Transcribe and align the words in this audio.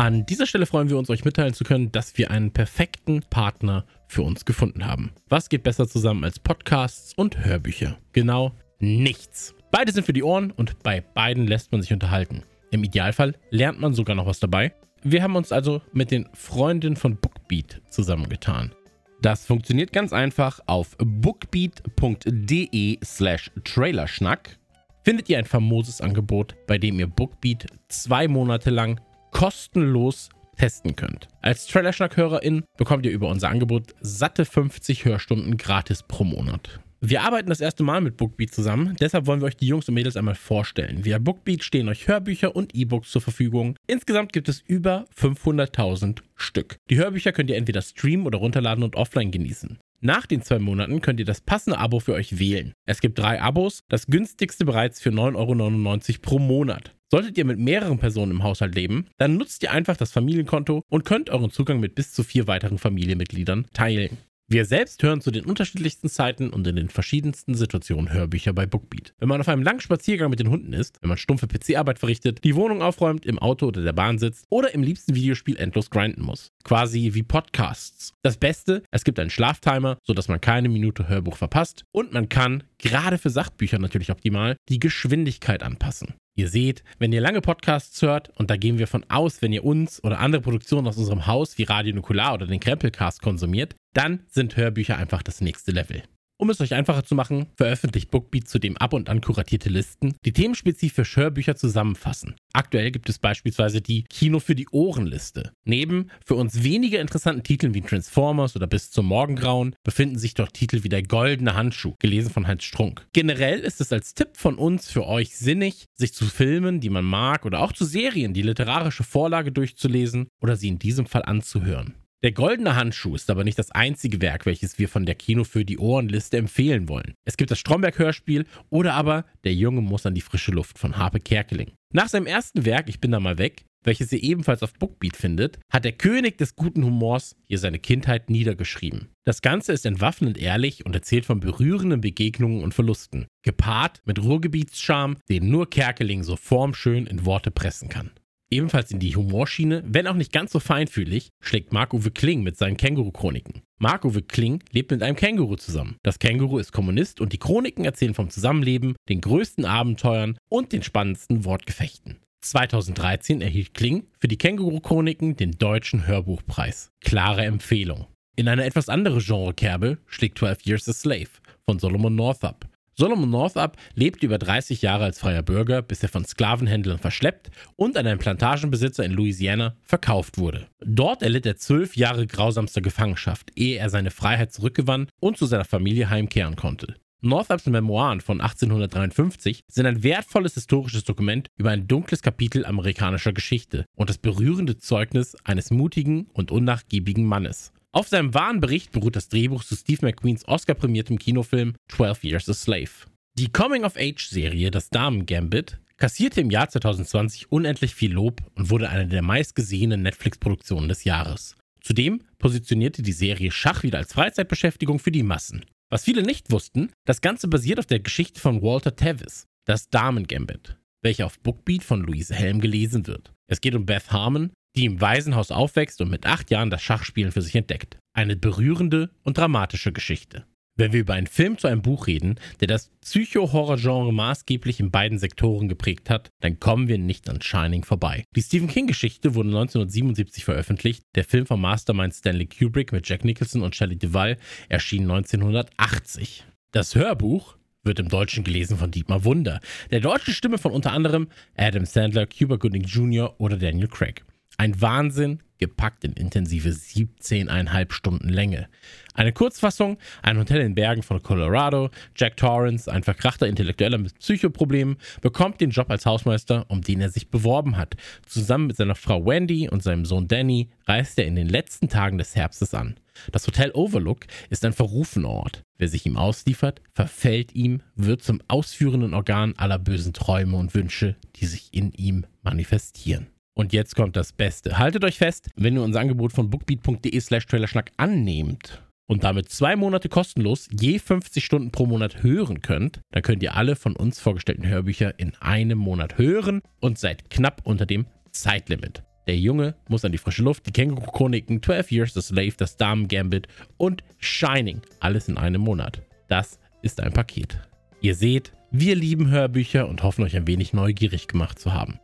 An 0.00 0.24
dieser 0.24 0.46
Stelle 0.46 0.64
freuen 0.64 0.88
wir 0.88 0.96
uns, 0.96 1.10
euch 1.10 1.26
mitteilen 1.26 1.52
zu 1.52 1.62
können, 1.62 1.92
dass 1.92 2.16
wir 2.16 2.30
einen 2.30 2.52
perfekten 2.52 3.20
Partner 3.28 3.84
für 4.08 4.22
uns 4.22 4.46
gefunden 4.46 4.86
haben. 4.86 5.12
Was 5.28 5.50
geht 5.50 5.62
besser 5.62 5.86
zusammen 5.86 6.24
als 6.24 6.38
Podcasts 6.38 7.12
und 7.12 7.44
Hörbücher? 7.44 7.98
Genau 8.14 8.52
nichts. 8.78 9.54
Beide 9.70 9.92
sind 9.92 10.06
für 10.06 10.14
die 10.14 10.22
Ohren 10.22 10.52
und 10.52 10.82
bei 10.82 11.02
beiden 11.02 11.46
lässt 11.46 11.70
man 11.70 11.82
sich 11.82 11.92
unterhalten. 11.92 12.44
Im 12.70 12.82
Idealfall 12.82 13.34
lernt 13.50 13.78
man 13.78 13.92
sogar 13.92 14.16
noch 14.16 14.24
was 14.24 14.40
dabei. 14.40 14.72
Wir 15.02 15.22
haben 15.22 15.36
uns 15.36 15.52
also 15.52 15.82
mit 15.92 16.10
den 16.10 16.26
Freundinnen 16.32 16.96
von 16.96 17.16
Bookbeat 17.16 17.82
zusammengetan. 17.90 18.72
Das 19.20 19.44
funktioniert 19.44 19.92
ganz 19.92 20.14
einfach 20.14 20.60
auf 20.64 20.96
bookbeat.de 20.96 22.98
slash 23.04 23.50
trailerschnack 23.64 24.56
findet 25.04 25.28
ihr 25.28 25.38
ein 25.38 25.44
famoses 25.44 26.00
Angebot, 26.00 26.56
bei 26.66 26.78
dem 26.78 26.98
ihr 26.98 27.06
Bookbeat 27.06 27.66
zwei 27.88 28.28
Monate 28.28 28.70
lang 28.70 29.00
kostenlos 29.30 30.30
testen 30.56 30.94
könnt. 30.94 31.28
Als 31.40 31.66
Trailerschnack-Hörerin 31.66 32.64
bekommt 32.76 33.06
ihr 33.06 33.12
über 33.12 33.28
unser 33.28 33.48
Angebot 33.48 33.94
satte 34.00 34.44
50 34.44 35.04
Hörstunden 35.04 35.56
gratis 35.56 36.02
pro 36.02 36.24
Monat. 36.24 36.80
Wir 37.02 37.22
arbeiten 37.22 37.48
das 37.48 37.62
erste 37.62 37.82
Mal 37.82 38.02
mit 38.02 38.18
Bookbeat 38.18 38.52
zusammen, 38.52 38.94
deshalb 39.00 39.26
wollen 39.26 39.40
wir 39.40 39.46
euch 39.46 39.56
die 39.56 39.66
Jungs 39.66 39.88
und 39.88 39.94
Mädels 39.94 40.18
einmal 40.18 40.34
vorstellen. 40.34 41.02
Via 41.02 41.18
Bookbeat 41.18 41.64
stehen 41.64 41.88
euch 41.88 42.06
Hörbücher 42.06 42.54
und 42.54 42.74
E-Books 42.74 43.10
zur 43.10 43.22
Verfügung. 43.22 43.74
Insgesamt 43.86 44.34
gibt 44.34 44.50
es 44.50 44.60
über 44.60 45.06
500.000 45.18 46.18
Stück. 46.36 46.76
Die 46.90 46.98
Hörbücher 46.98 47.32
könnt 47.32 47.48
ihr 47.48 47.56
entweder 47.56 47.80
streamen 47.80 48.26
oder 48.26 48.38
runterladen 48.38 48.84
und 48.84 48.96
offline 48.96 49.30
genießen. 49.30 49.78
Nach 50.02 50.26
den 50.26 50.42
zwei 50.42 50.58
Monaten 50.58 51.00
könnt 51.00 51.20
ihr 51.20 51.26
das 51.26 51.40
passende 51.40 51.78
Abo 51.78 52.00
für 52.00 52.12
euch 52.12 52.38
wählen. 52.38 52.74
Es 52.86 53.00
gibt 53.00 53.18
drei 53.18 53.40
Abos, 53.40 53.80
das 53.88 54.06
günstigste 54.06 54.66
bereits 54.66 55.00
für 55.00 55.10
9,99 55.10 55.36
Euro 55.36 56.18
pro 56.20 56.38
Monat. 56.38 56.94
Solltet 57.12 57.36
ihr 57.38 57.44
mit 57.44 57.58
mehreren 57.58 57.98
Personen 57.98 58.30
im 58.30 58.42
Haushalt 58.44 58.76
leben, 58.76 59.06
dann 59.16 59.36
nutzt 59.36 59.64
ihr 59.64 59.72
einfach 59.72 59.96
das 59.96 60.12
Familienkonto 60.12 60.84
und 60.88 61.04
könnt 61.04 61.28
euren 61.28 61.50
Zugang 61.50 61.80
mit 61.80 61.96
bis 61.96 62.12
zu 62.12 62.22
vier 62.22 62.46
weiteren 62.46 62.78
Familienmitgliedern 62.78 63.66
teilen. 63.72 64.16
Wir 64.52 64.64
selbst 64.64 65.00
hören 65.04 65.20
zu 65.20 65.30
den 65.30 65.44
unterschiedlichsten 65.44 66.08
Zeiten 66.08 66.50
und 66.50 66.66
in 66.66 66.74
den 66.74 66.88
verschiedensten 66.88 67.54
Situationen 67.54 68.12
Hörbücher 68.12 68.52
bei 68.52 68.66
Bookbeat. 68.66 69.14
Wenn 69.20 69.28
man 69.28 69.40
auf 69.40 69.46
einem 69.46 69.62
langen 69.62 69.78
Spaziergang 69.78 70.28
mit 70.28 70.40
den 70.40 70.50
Hunden 70.50 70.72
ist, 70.72 71.00
wenn 71.00 71.08
man 71.08 71.18
stumpfe 71.18 71.46
PC-Arbeit 71.46 72.00
verrichtet, 72.00 72.42
die 72.42 72.56
Wohnung 72.56 72.82
aufräumt, 72.82 73.26
im 73.26 73.38
Auto 73.38 73.68
oder 73.68 73.84
der 73.84 73.92
Bahn 73.92 74.18
sitzt 74.18 74.46
oder 74.50 74.74
im 74.74 74.82
liebsten 74.82 75.14
Videospiel 75.14 75.56
endlos 75.56 75.90
grinden 75.90 76.22
muss. 76.22 76.50
Quasi 76.64 77.10
wie 77.14 77.22
Podcasts. 77.22 78.12
Das 78.22 78.38
Beste, 78.38 78.82
es 78.90 79.04
gibt 79.04 79.20
einen 79.20 79.30
Schlaftimer, 79.30 79.98
sodass 80.02 80.26
man 80.26 80.40
keine 80.40 80.68
Minute 80.68 81.06
Hörbuch 81.06 81.36
verpasst 81.36 81.84
und 81.92 82.12
man 82.12 82.28
kann, 82.28 82.64
gerade 82.78 83.18
für 83.18 83.30
Sachbücher 83.30 83.78
natürlich 83.78 84.10
optimal, 84.10 84.56
die 84.68 84.80
Geschwindigkeit 84.80 85.62
anpassen. 85.62 86.14
Ihr 86.40 86.48
seht, 86.48 86.84
wenn 86.98 87.12
ihr 87.12 87.20
lange 87.20 87.40
Podcasts 87.40 88.00
hört, 88.02 88.30
und 88.38 88.50
da 88.50 88.56
gehen 88.56 88.78
wir 88.78 88.86
von 88.86 89.04
aus, 89.10 89.42
wenn 89.42 89.52
ihr 89.52 89.62
uns 89.62 90.02
oder 90.02 90.20
andere 90.20 90.40
Produktionen 90.40 90.86
aus 90.86 90.96
unserem 90.96 91.26
Haus 91.26 91.58
wie 91.58 91.64
Radio 91.64 91.94
Nukular 91.94 92.34
oder 92.34 92.46
den 92.46 92.60
Krempelcast 92.60 93.20
konsumiert, 93.20 93.74
dann 93.92 94.24
sind 94.28 94.56
Hörbücher 94.56 94.96
einfach 94.96 95.22
das 95.22 95.40
nächste 95.40 95.72
Level. 95.72 96.02
Um 96.40 96.48
es 96.48 96.58
euch 96.62 96.72
einfacher 96.72 97.04
zu 97.04 97.14
machen, 97.14 97.48
veröffentlicht 97.54 98.10
Bookbeat 98.10 98.48
zudem 98.48 98.78
ab 98.78 98.94
und 98.94 99.10
an 99.10 99.20
kuratierte 99.20 99.68
Listen, 99.68 100.14
die 100.24 100.32
themenspezifisch 100.32 101.16
Hörbücher 101.16 101.54
zusammenfassen. 101.54 102.34
Aktuell 102.54 102.92
gibt 102.92 103.10
es 103.10 103.18
beispielsweise 103.18 103.82
die 103.82 104.04
Kino 104.04 104.40
für 104.40 104.54
die 104.54 104.66
Ohren-Liste. 104.70 105.52
Neben 105.66 106.10
für 106.24 106.36
uns 106.36 106.62
weniger 106.62 106.98
interessanten 106.98 107.42
Titeln 107.42 107.74
wie 107.74 107.82
Transformers 107.82 108.56
oder 108.56 108.66
Bis 108.66 108.90
zum 108.90 109.04
Morgengrauen 109.04 109.76
befinden 109.84 110.16
sich 110.16 110.32
dort 110.32 110.54
Titel 110.54 110.82
wie 110.82 110.88
Der 110.88 111.02
goldene 111.02 111.56
Handschuh, 111.56 111.94
gelesen 111.98 112.30
von 112.30 112.46
Heinz 112.46 112.64
Strunk. 112.64 113.06
Generell 113.12 113.60
ist 113.60 113.82
es 113.82 113.92
als 113.92 114.14
Tipp 114.14 114.38
von 114.38 114.54
uns 114.54 114.90
für 114.90 115.06
euch 115.06 115.36
sinnig, 115.36 115.84
sich 115.94 116.14
zu 116.14 116.24
Filmen, 116.24 116.80
die 116.80 116.88
man 116.88 117.04
mag, 117.04 117.44
oder 117.44 117.60
auch 117.60 117.74
zu 117.74 117.84
Serien 117.84 118.32
die 118.32 118.40
literarische 118.40 119.04
Vorlage 119.04 119.52
durchzulesen 119.52 120.28
oder 120.40 120.56
sie 120.56 120.68
in 120.68 120.78
diesem 120.78 121.04
Fall 121.04 121.22
anzuhören. 121.22 121.96
Der 122.22 122.32
goldene 122.32 122.76
Handschuh 122.76 123.14
ist 123.14 123.30
aber 123.30 123.44
nicht 123.44 123.58
das 123.58 123.70
einzige 123.70 124.20
Werk, 124.20 124.44
welches 124.44 124.78
wir 124.78 124.90
von 124.90 125.06
der 125.06 125.14
Kino 125.14 125.44
für 125.44 125.64
die 125.64 125.78
Ohrenliste 125.78 126.36
empfehlen 126.36 126.86
wollen. 126.86 127.14
Es 127.24 127.38
gibt 127.38 127.50
das 127.50 127.58
Stromberg-Hörspiel 127.58 128.44
oder 128.68 128.92
aber 128.92 129.24
Der 129.44 129.54
Junge 129.54 129.80
muss 129.80 130.04
an 130.04 130.14
die 130.14 130.20
frische 130.20 130.50
Luft 130.50 130.78
von 130.78 130.98
Harpe 130.98 131.20
Kerkeling. 131.20 131.72
Nach 131.94 132.08
seinem 132.08 132.26
ersten 132.26 132.66
Werk 132.66 132.90
Ich 132.90 133.00
bin 133.00 133.10
da 133.10 133.20
mal 133.20 133.38
weg, 133.38 133.64
welches 133.82 134.12
ihr 134.12 134.22
ebenfalls 134.22 134.62
auf 134.62 134.74
Bookbeat 134.74 135.16
findet, 135.16 135.58
hat 135.72 135.86
der 135.86 135.92
König 135.92 136.36
des 136.36 136.56
guten 136.56 136.84
Humors 136.84 137.36
hier 137.46 137.58
seine 137.58 137.78
Kindheit 137.78 138.28
niedergeschrieben. 138.28 139.08
Das 139.24 139.40
Ganze 139.40 139.72
ist 139.72 139.86
entwaffnend 139.86 140.36
ehrlich 140.36 140.84
und 140.84 140.94
erzählt 140.94 141.24
von 141.24 141.40
berührenden 141.40 142.02
Begegnungen 142.02 142.62
und 142.62 142.74
Verlusten, 142.74 143.28
gepaart 143.42 144.02
mit 144.04 144.22
Ruhrgebietscharme, 144.22 145.16
den 145.30 145.48
nur 145.48 145.70
Kerkeling 145.70 146.22
so 146.22 146.36
formschön 146.36 147.06
in 147.06 147.24
Worte 147.24 147.50
pressen 147.50 147.88
kann. 147.88 148.10
Ebenfalls 148.52 148.90
in 148.90 148.98
die 148.98 149.14
Humorschiene, 149.14 149.84
wenn 149.86 150.08
auch 150.08 150.14
nicht 150.14 150.32
ganz 150.32 150.50
so 150.50 150.58
feinfühlig, 150.58 151.30
schlägt 151.40 151.72
Marc-Uwe 151.72 152.10
Kling 152.10 152.42
mit 152.42 152.56
seinen 152.56 152.76
Känguru-Chroniken. 152.76 153.62
Marc-Uwe 153.78 154.22
Kling 154.22 154.62
lebt 154.72 154.90
mit 154.90 155.04
einem 155.04 155.14
Känguru 155.14 155.54
zusammen. 155.54 155.96
Das 156.02 156.18
Känguru 156.18 156.58
ist 156.58 156.72
Kommunist 156.72 157.20
und 157.20 157.32
die 157.32 157.38
Chroniken 157.38 157.84
erzählen 157.84 158.14
vom 158.14 158.28
Zusammenleben, 158.28 158.96
den 159.08 159.20
größten 159.20 159.64
Abenteuern 159.64 160.36
und 160.48 160.72
den 160.72 160.82
spannendsten 160.82 161.44
Wortgefechten. 161.44 162.16
2013 162.42 163.40
erhielt 163.40 163.74
Kling 163.74 164.08
für 164.18 164.26
die 164.26 164.38
Känguru-Chroniken 164.38 165.36
den 165.36 165.52
Deutschen 165.52 166.08
Hörbuchpreis. 166.08 166.90
Klare 167.00 167.44
Empfehlung. 167.44 168.06
In 168.34 168.48
eine 168.48 168.64
etwas 168.64 168.88
andere 168.88 169.20
Genrekerbe 169.20 169.98
schlägt 170.06 170.38
12 170.38 170.66
Years 170.66 170.88
a 170.88 170.92
Slave 170.92 171.28
von 171.66 171.78
Solomon 171.78 172.16
Northup. 172.16 172.69
Solomon 173.00 173.30
Northup 173.30 173.78
lebte 173.94 174.26
über 174.26 174.36
30 174.36 174.82
Jahre 174.82 175.04
als 175.04 175.20
freier 175.20 175.42
Bürger, 175.42 175.80
bis 175.80 176.02
er 176.02 176.10
von 176.10 176.26
Sklavenhändlern 176.26 176.98
verschleppt 176.98 177.50
und 177.76 177.96
an 177.96 178.06
einen 178.06 178.18
Plantagenbesitzer 178.18 179.02
in 179.06 179.12
Louisiana 179.12 179.74
verkauft 179.84 180.36
wurde. 180.36 180.66
Dort 180.84 181.22
erlitt 181.22 181.46
er 181.46 181.56
zwölf 181.56 181.96
Jahre 181.96 182.26
grausamster 182.26 182.82
Gefangenschaft, 182.82 183.52
ehe 183.56 183.78
er 183.78 183.88
seine 183.88 184.10
Freiheit 184.10 184.52
zurückgewann 184.52 185.08
und 185.18 185.38
zu 185.38 185.46
seiner 185.46 185.64
Familie 185.64 186.10
heimkehren 186.10 186.56
konnte. 186.56 186.94
Northups 187.22 187.64
Memoiren 187.64 188.20
von 188.20 188.42
1853 188.42 189.62
sind 189.66 189.86
ein 189.86 190.02
wertvolles 190.02 190.52
historisches 190.52 191.04
Dokument 191.04 191.48
über 191.56 191.70
ein 191.70 191.88
dunkles 191.88 192.20
Kapitel 192.20 192.66
amerikanischer 192.66 193.32
Geschichte 193.32 193.86
und 193.96 194.10
das 194.10 194.18
berührende 194.18 194.76
Zeugnis 194.76 195.36
eines 195.44 195.70
mutigen 195.70 196.26
und 196.34 196.50
unnachgiebigen 196.50 197.24
Mannes. 197.24 197.72
Auf 197.92 198.06
seinem 198.06 198.34
wahren 198.34 198.60
Bericht 198.60 198.92
beruht 198.92 199.16
das 199.16 199.28
Drehbuch 199.28 199.64
zu 199.64 199.74
Steve 199.74 200.06
McQueens 200.06 200.46
Oscar-prämiertem 200.46 201.18
Kinofilm 201.18 201.74
12 201.88 202.22
Years 202.22 202.48
a 202.48 202.54
Slave. 202.54 202.90
Die 203.36 203.50
Coming-of-Age-Serie 203.50 204.70
Das 204.70 204.90
Damen-Gambit 204.90 205.80
kassierte 205.96 206.40
im 206.40 206.50
Jahr 206.50 206.68
2020 206.68 207.50
unendlich 207.50 207.96
viel 207.96 208.12
Lob 208.12 208.42
und 208.54 208.70
wurde 208.70 208.90
eine 208.90 209.08
der 209.08 209.22
meistgesehenen 209.22 210.02
Netflix-Produktionen 210.02 210.88
des 210.88 211.02
Jahres. 211.02 211.56
Zudem 211.80 212.22
positionierte 212.38 213.02
die 213.02 213.12
Serie 213.12 213.50
Schach 213.50 213.82
wieder 213.82 213.98
als 213.98 214.12
Freizeitbeschäftigung 214.12 215.00
für 215.00 215.10
die 215.10 215.24
Massen. 215.24 215.64
Was 215.90 216.04
viele 216.04 216.22
nicht 216.22 216.52
wussten, 216.52 216.92
das 217.06 217.20
Ganze 217.20 217.48
basiert 217.48 217.80
auf 217.80 217.86
der 217.86 217.98
Geschichte 217.98 218.40
von 218.40 218.62
Walter 218.62 218.94
Tevis, 218.94 219.46
das 219.64 219.90
Damen-Gambit, 219.90 220.76
welche 221.02 221.26
auf 221.26 221.40
Bookbeat 221.40 221.82
von 221.82 222.02
Louise 222.02 222.34
Helm 222.34 222.60
gelesen 222.60 223.08
wird. 223.08 223.32
Es 223.48 223.60
geht 223.60 223.74
um 223.74 223.84
Beth 223.84 224.12
Harmon, 224.12 224.52
die 224.76 224.84
im 224.84 225.00
Waisenhaus 225.00 225.50
aufwächst 225.50 226.00
und 226.00 226.10
mit 226.10 226.26
acht 226.26 226.50
Jahren 226.50 226.70
das 226.70 226.82
Schachspielen 226.82 227.32
für 227.32 227.42
sich 227.42 227.54
entdeckt. 227.54 227.98
Eine 228.12 228.36
berührende 228.36 229.10
und 229.22 229.38
dramatische 229.38 229.92
Geschichte. 229.92 230.44
Wenn 230.76 230.94
wir 230.94 231.00
über 231.00 231.12
einen 231.12 231.26
Film 231.26 231.58
zu 231.58 231.66
einem 231.66 231.82
Buch 231.82 232.06
reden, 232.06 232.36
der 232.60 232.68
das 232.68 232.90
Psycho-Horror-Genre 233.02 234.14
maßgeblich 234.14 234.80
in 234.80 234.90
beiden 234.90 235.18
Sektoren 235.18 235.68
geprägt 235.68 236.08
hat, 236.08 236.30
dann 236.40 236.58
kommen 236.58 236.88
wir 236.88 236.96
nicht 236.96 237.28
an 237.28 237.42
Shining 237.42 237.84
vorbei. 237.84 238.24
Die 238.34 238.40
Stephen 238.40 238.68
King-Geschichte 238.68 239.34
wurde 239.34 239.50
1977 239.50 240.44
veröffentlicht. 240.44 241.02
Der 241.16 241.24
Film 241.24 241.44
von 241.44 241.60
Mastermind 241.60 242.14
Stanley 242.14 242.46
Kubrick 242.46 242.92
mit 242.92 243.06
Jack 243.06 243.26
Nicholson 243.26 243.60
und 243.62 243.76
Shelley 243.76 243.98
Duvall 243.98 244.38
erschien 244.70 245.02
1980. 245.02 246.44
Das 246.72 246.94
Hörbuch 246.94 247.56
wird 247.82 247.98
im 247.98 248.08
Deutschen 248.08 248.44
gelesen 248.44 248.78
von 248.78 248.90
Dietmar 248.90 249.24
Wunder, 249.24 249.60
der 249.90 250.00
deutschen 250.00 250.32
Stimme 250.32 250.56
von 250.56 250.72
unter 250.72 250.92
anderem 250.92 251.28
Adam 251.56 251.84
Sandler, 251.84 252.26
Cuba 252.26 252.56
Gooding 252.56 252.84
Jr. 252.84 253.38
oder 253.38 253.56
Daniel 253.58 253.88
Craig. 253.88 254.24
Ein 254.60 254.78
Wahnsinn, 254.82 255.42
gepackt 255.56 256.04
in 256.04 256.12
intensive 256.12 256.68
17,5 256.68 257.92
Stunden 257.94 258.28
Länge. 258.28 258.68
Eine 259.14 259.32
Kurzfassung, 259.32 259.96
ein 260.22 260.36
Hotel 260.36 260.60
in 260.60 260.74
Bergen 260.74 261.02
von 261.02 261.22
Colorado, 261.22 261.88
Jack 262.14 262.36
Torrance, 262.36 262.92
ein 262.92 263.02
verkrachter 263.02 263.46
Intellektueller 263.46 263.96
mit 263.96 264.18
Psychoproblemen, 264.18 264.98
bekommt 265.22 265.62
den 265.62 265.70
Job 265.70 265.88
als 265.88 266.04
Hausmeister, 266.04 266.66
um 266.68 266.82
den 266.82 267.00
er 267.00 267.08
sich 267.08 267.30
beworben 267.30 267.78
hat. 267.78 267.94
Zusammen 268.26 268.66
mit 268.66 268.76
seiner 268.76 268.96
Frau 268.96 269.24
Wendy 269.24 269.66
und 269.66 269.82
seinem 269.82 270.04
Sohn 270.04 270.28
Danny 270.28 270.68
reist 270.86 271.18
er 271.18 271.24
in 271.24 271.36
den 271.36 271.48
letzten 271.48 271.88
Tagen 271.88 272.18
des 272.18 272.36
Herbstes 272.36 272.74
an. 272.74 273.00
Das 273.32 273.46
Hotel 273.46 273.70
Overlook 273.72 274.26
ist 274.50 274.66
ein 274.66 274.74
verrufener 274.74 275.30
Ort. 275.30 275.62
Wer 275.78 275.88
sich 275.88 276.04
ihm 276.04 276.18
ausliefert, 276.18 276.82
verfällt 276.92 277.54
ihm, 277.54 277.80
wird 277.94 278.22
zum 278.22 278.42
ausführenden 278.48 279.14
Organ 279.14 279.54
aller 279.56 279.78
bösen 279.78 280.12
Träume 280.12 280.58
und 280.58 280.74
Wünsche, 280.74 281.16
die 281.36 281.46
sich 281.46 281.72
in 281.72 281.92
ihm 281.92 282.26
manifestieren. 282.42 283.28
Und 283.60 283.74
jetzt 283.74 283.94
kommt 283.94 284.16
das 284.16 284.32
Beste. 284.32 284.78
Haltet 284.78 285.04
euch 285.04 285.18
fest, 285.18 285.50
wenn 285.54 285.74
ihr 285.74 285.82
unser 285.82 286.00
Angebot 286.00 286.32
von 286.32 286.48
bookbeat.de 286.48 287.20
slash 287.20 287.44
trailerschnack 287.44 287.92
annehmt 287.98 288.82
und 289.06 289.22
damit 289.22 289.50
zwei 289.50 289.76
Monate 289.76 290.08
kostenlos 290.08 290.66
je 290.72 290.98
50 290.98 291.44
Stunden 291.44 291.70
pro 291.70 291.84
Monat 291.84 292.22
hören 292.22 292.62
könnt, 292.62 293.02
dann 293.10 293.22
könnt 293.22 293.42
ihr 293.42 293.54
alle 293.54 293.76
von 293.76 293.94
uns 293.94 294.18
vorgestellten 294.18 294.66
Hörbücher 294.66 295.18
in 295.18 295.34
einem 295.40 295.76
Monat 295.76 296.16
hören 296.16 296.62
und 296.80 296.98
seid 296.98 297.28
knapp 297.28 297.60
unter 297.64 297.84
dem 297.84 298.06
Zeitlimit. 298.30 299.02
Der 299.26 299.36
Junge 299.36 299.74
muss 299.88 300.06
an 300.06 300.12
die 300.12 300.16
frische 300.16 300.42
Luft, 300.42 300.66
die 300.66 300.72
Känguru-Chroniken, 300.72 301.62
12 301.62 301.92
Years 301.92 302.14
the 302.14 302.22
Slave, 302.22 302.54
das 302.56 302.78
Damen-Gambit 302.78 303.46
und 303.76 304.02
Shining. 304.20 304.80
Alles 305.00 305.28
in 305.28 305.36
einem 305.36 305.60
Monat. 305.60 306.00
Das 306.28 306.58
ist 306.80 306.98
ein 307.02 307.12
Paket. 307.12 307.60
Ihr 308.00 308.14
seht, 308.14 308.54
wir 308.70 308.94
lieben 308.94 309.28
Hörbücher 309.28 309.86
und 309.86 310.02
hoffen 310.02 310.24
euch 310.24 310.34
ein 310.34 310.46
wenig 310.46 310.72
neugierig 310.72 311.28
gemacht 311.28 311.58
zu 311.58 311.74
haben. 311.74 312.00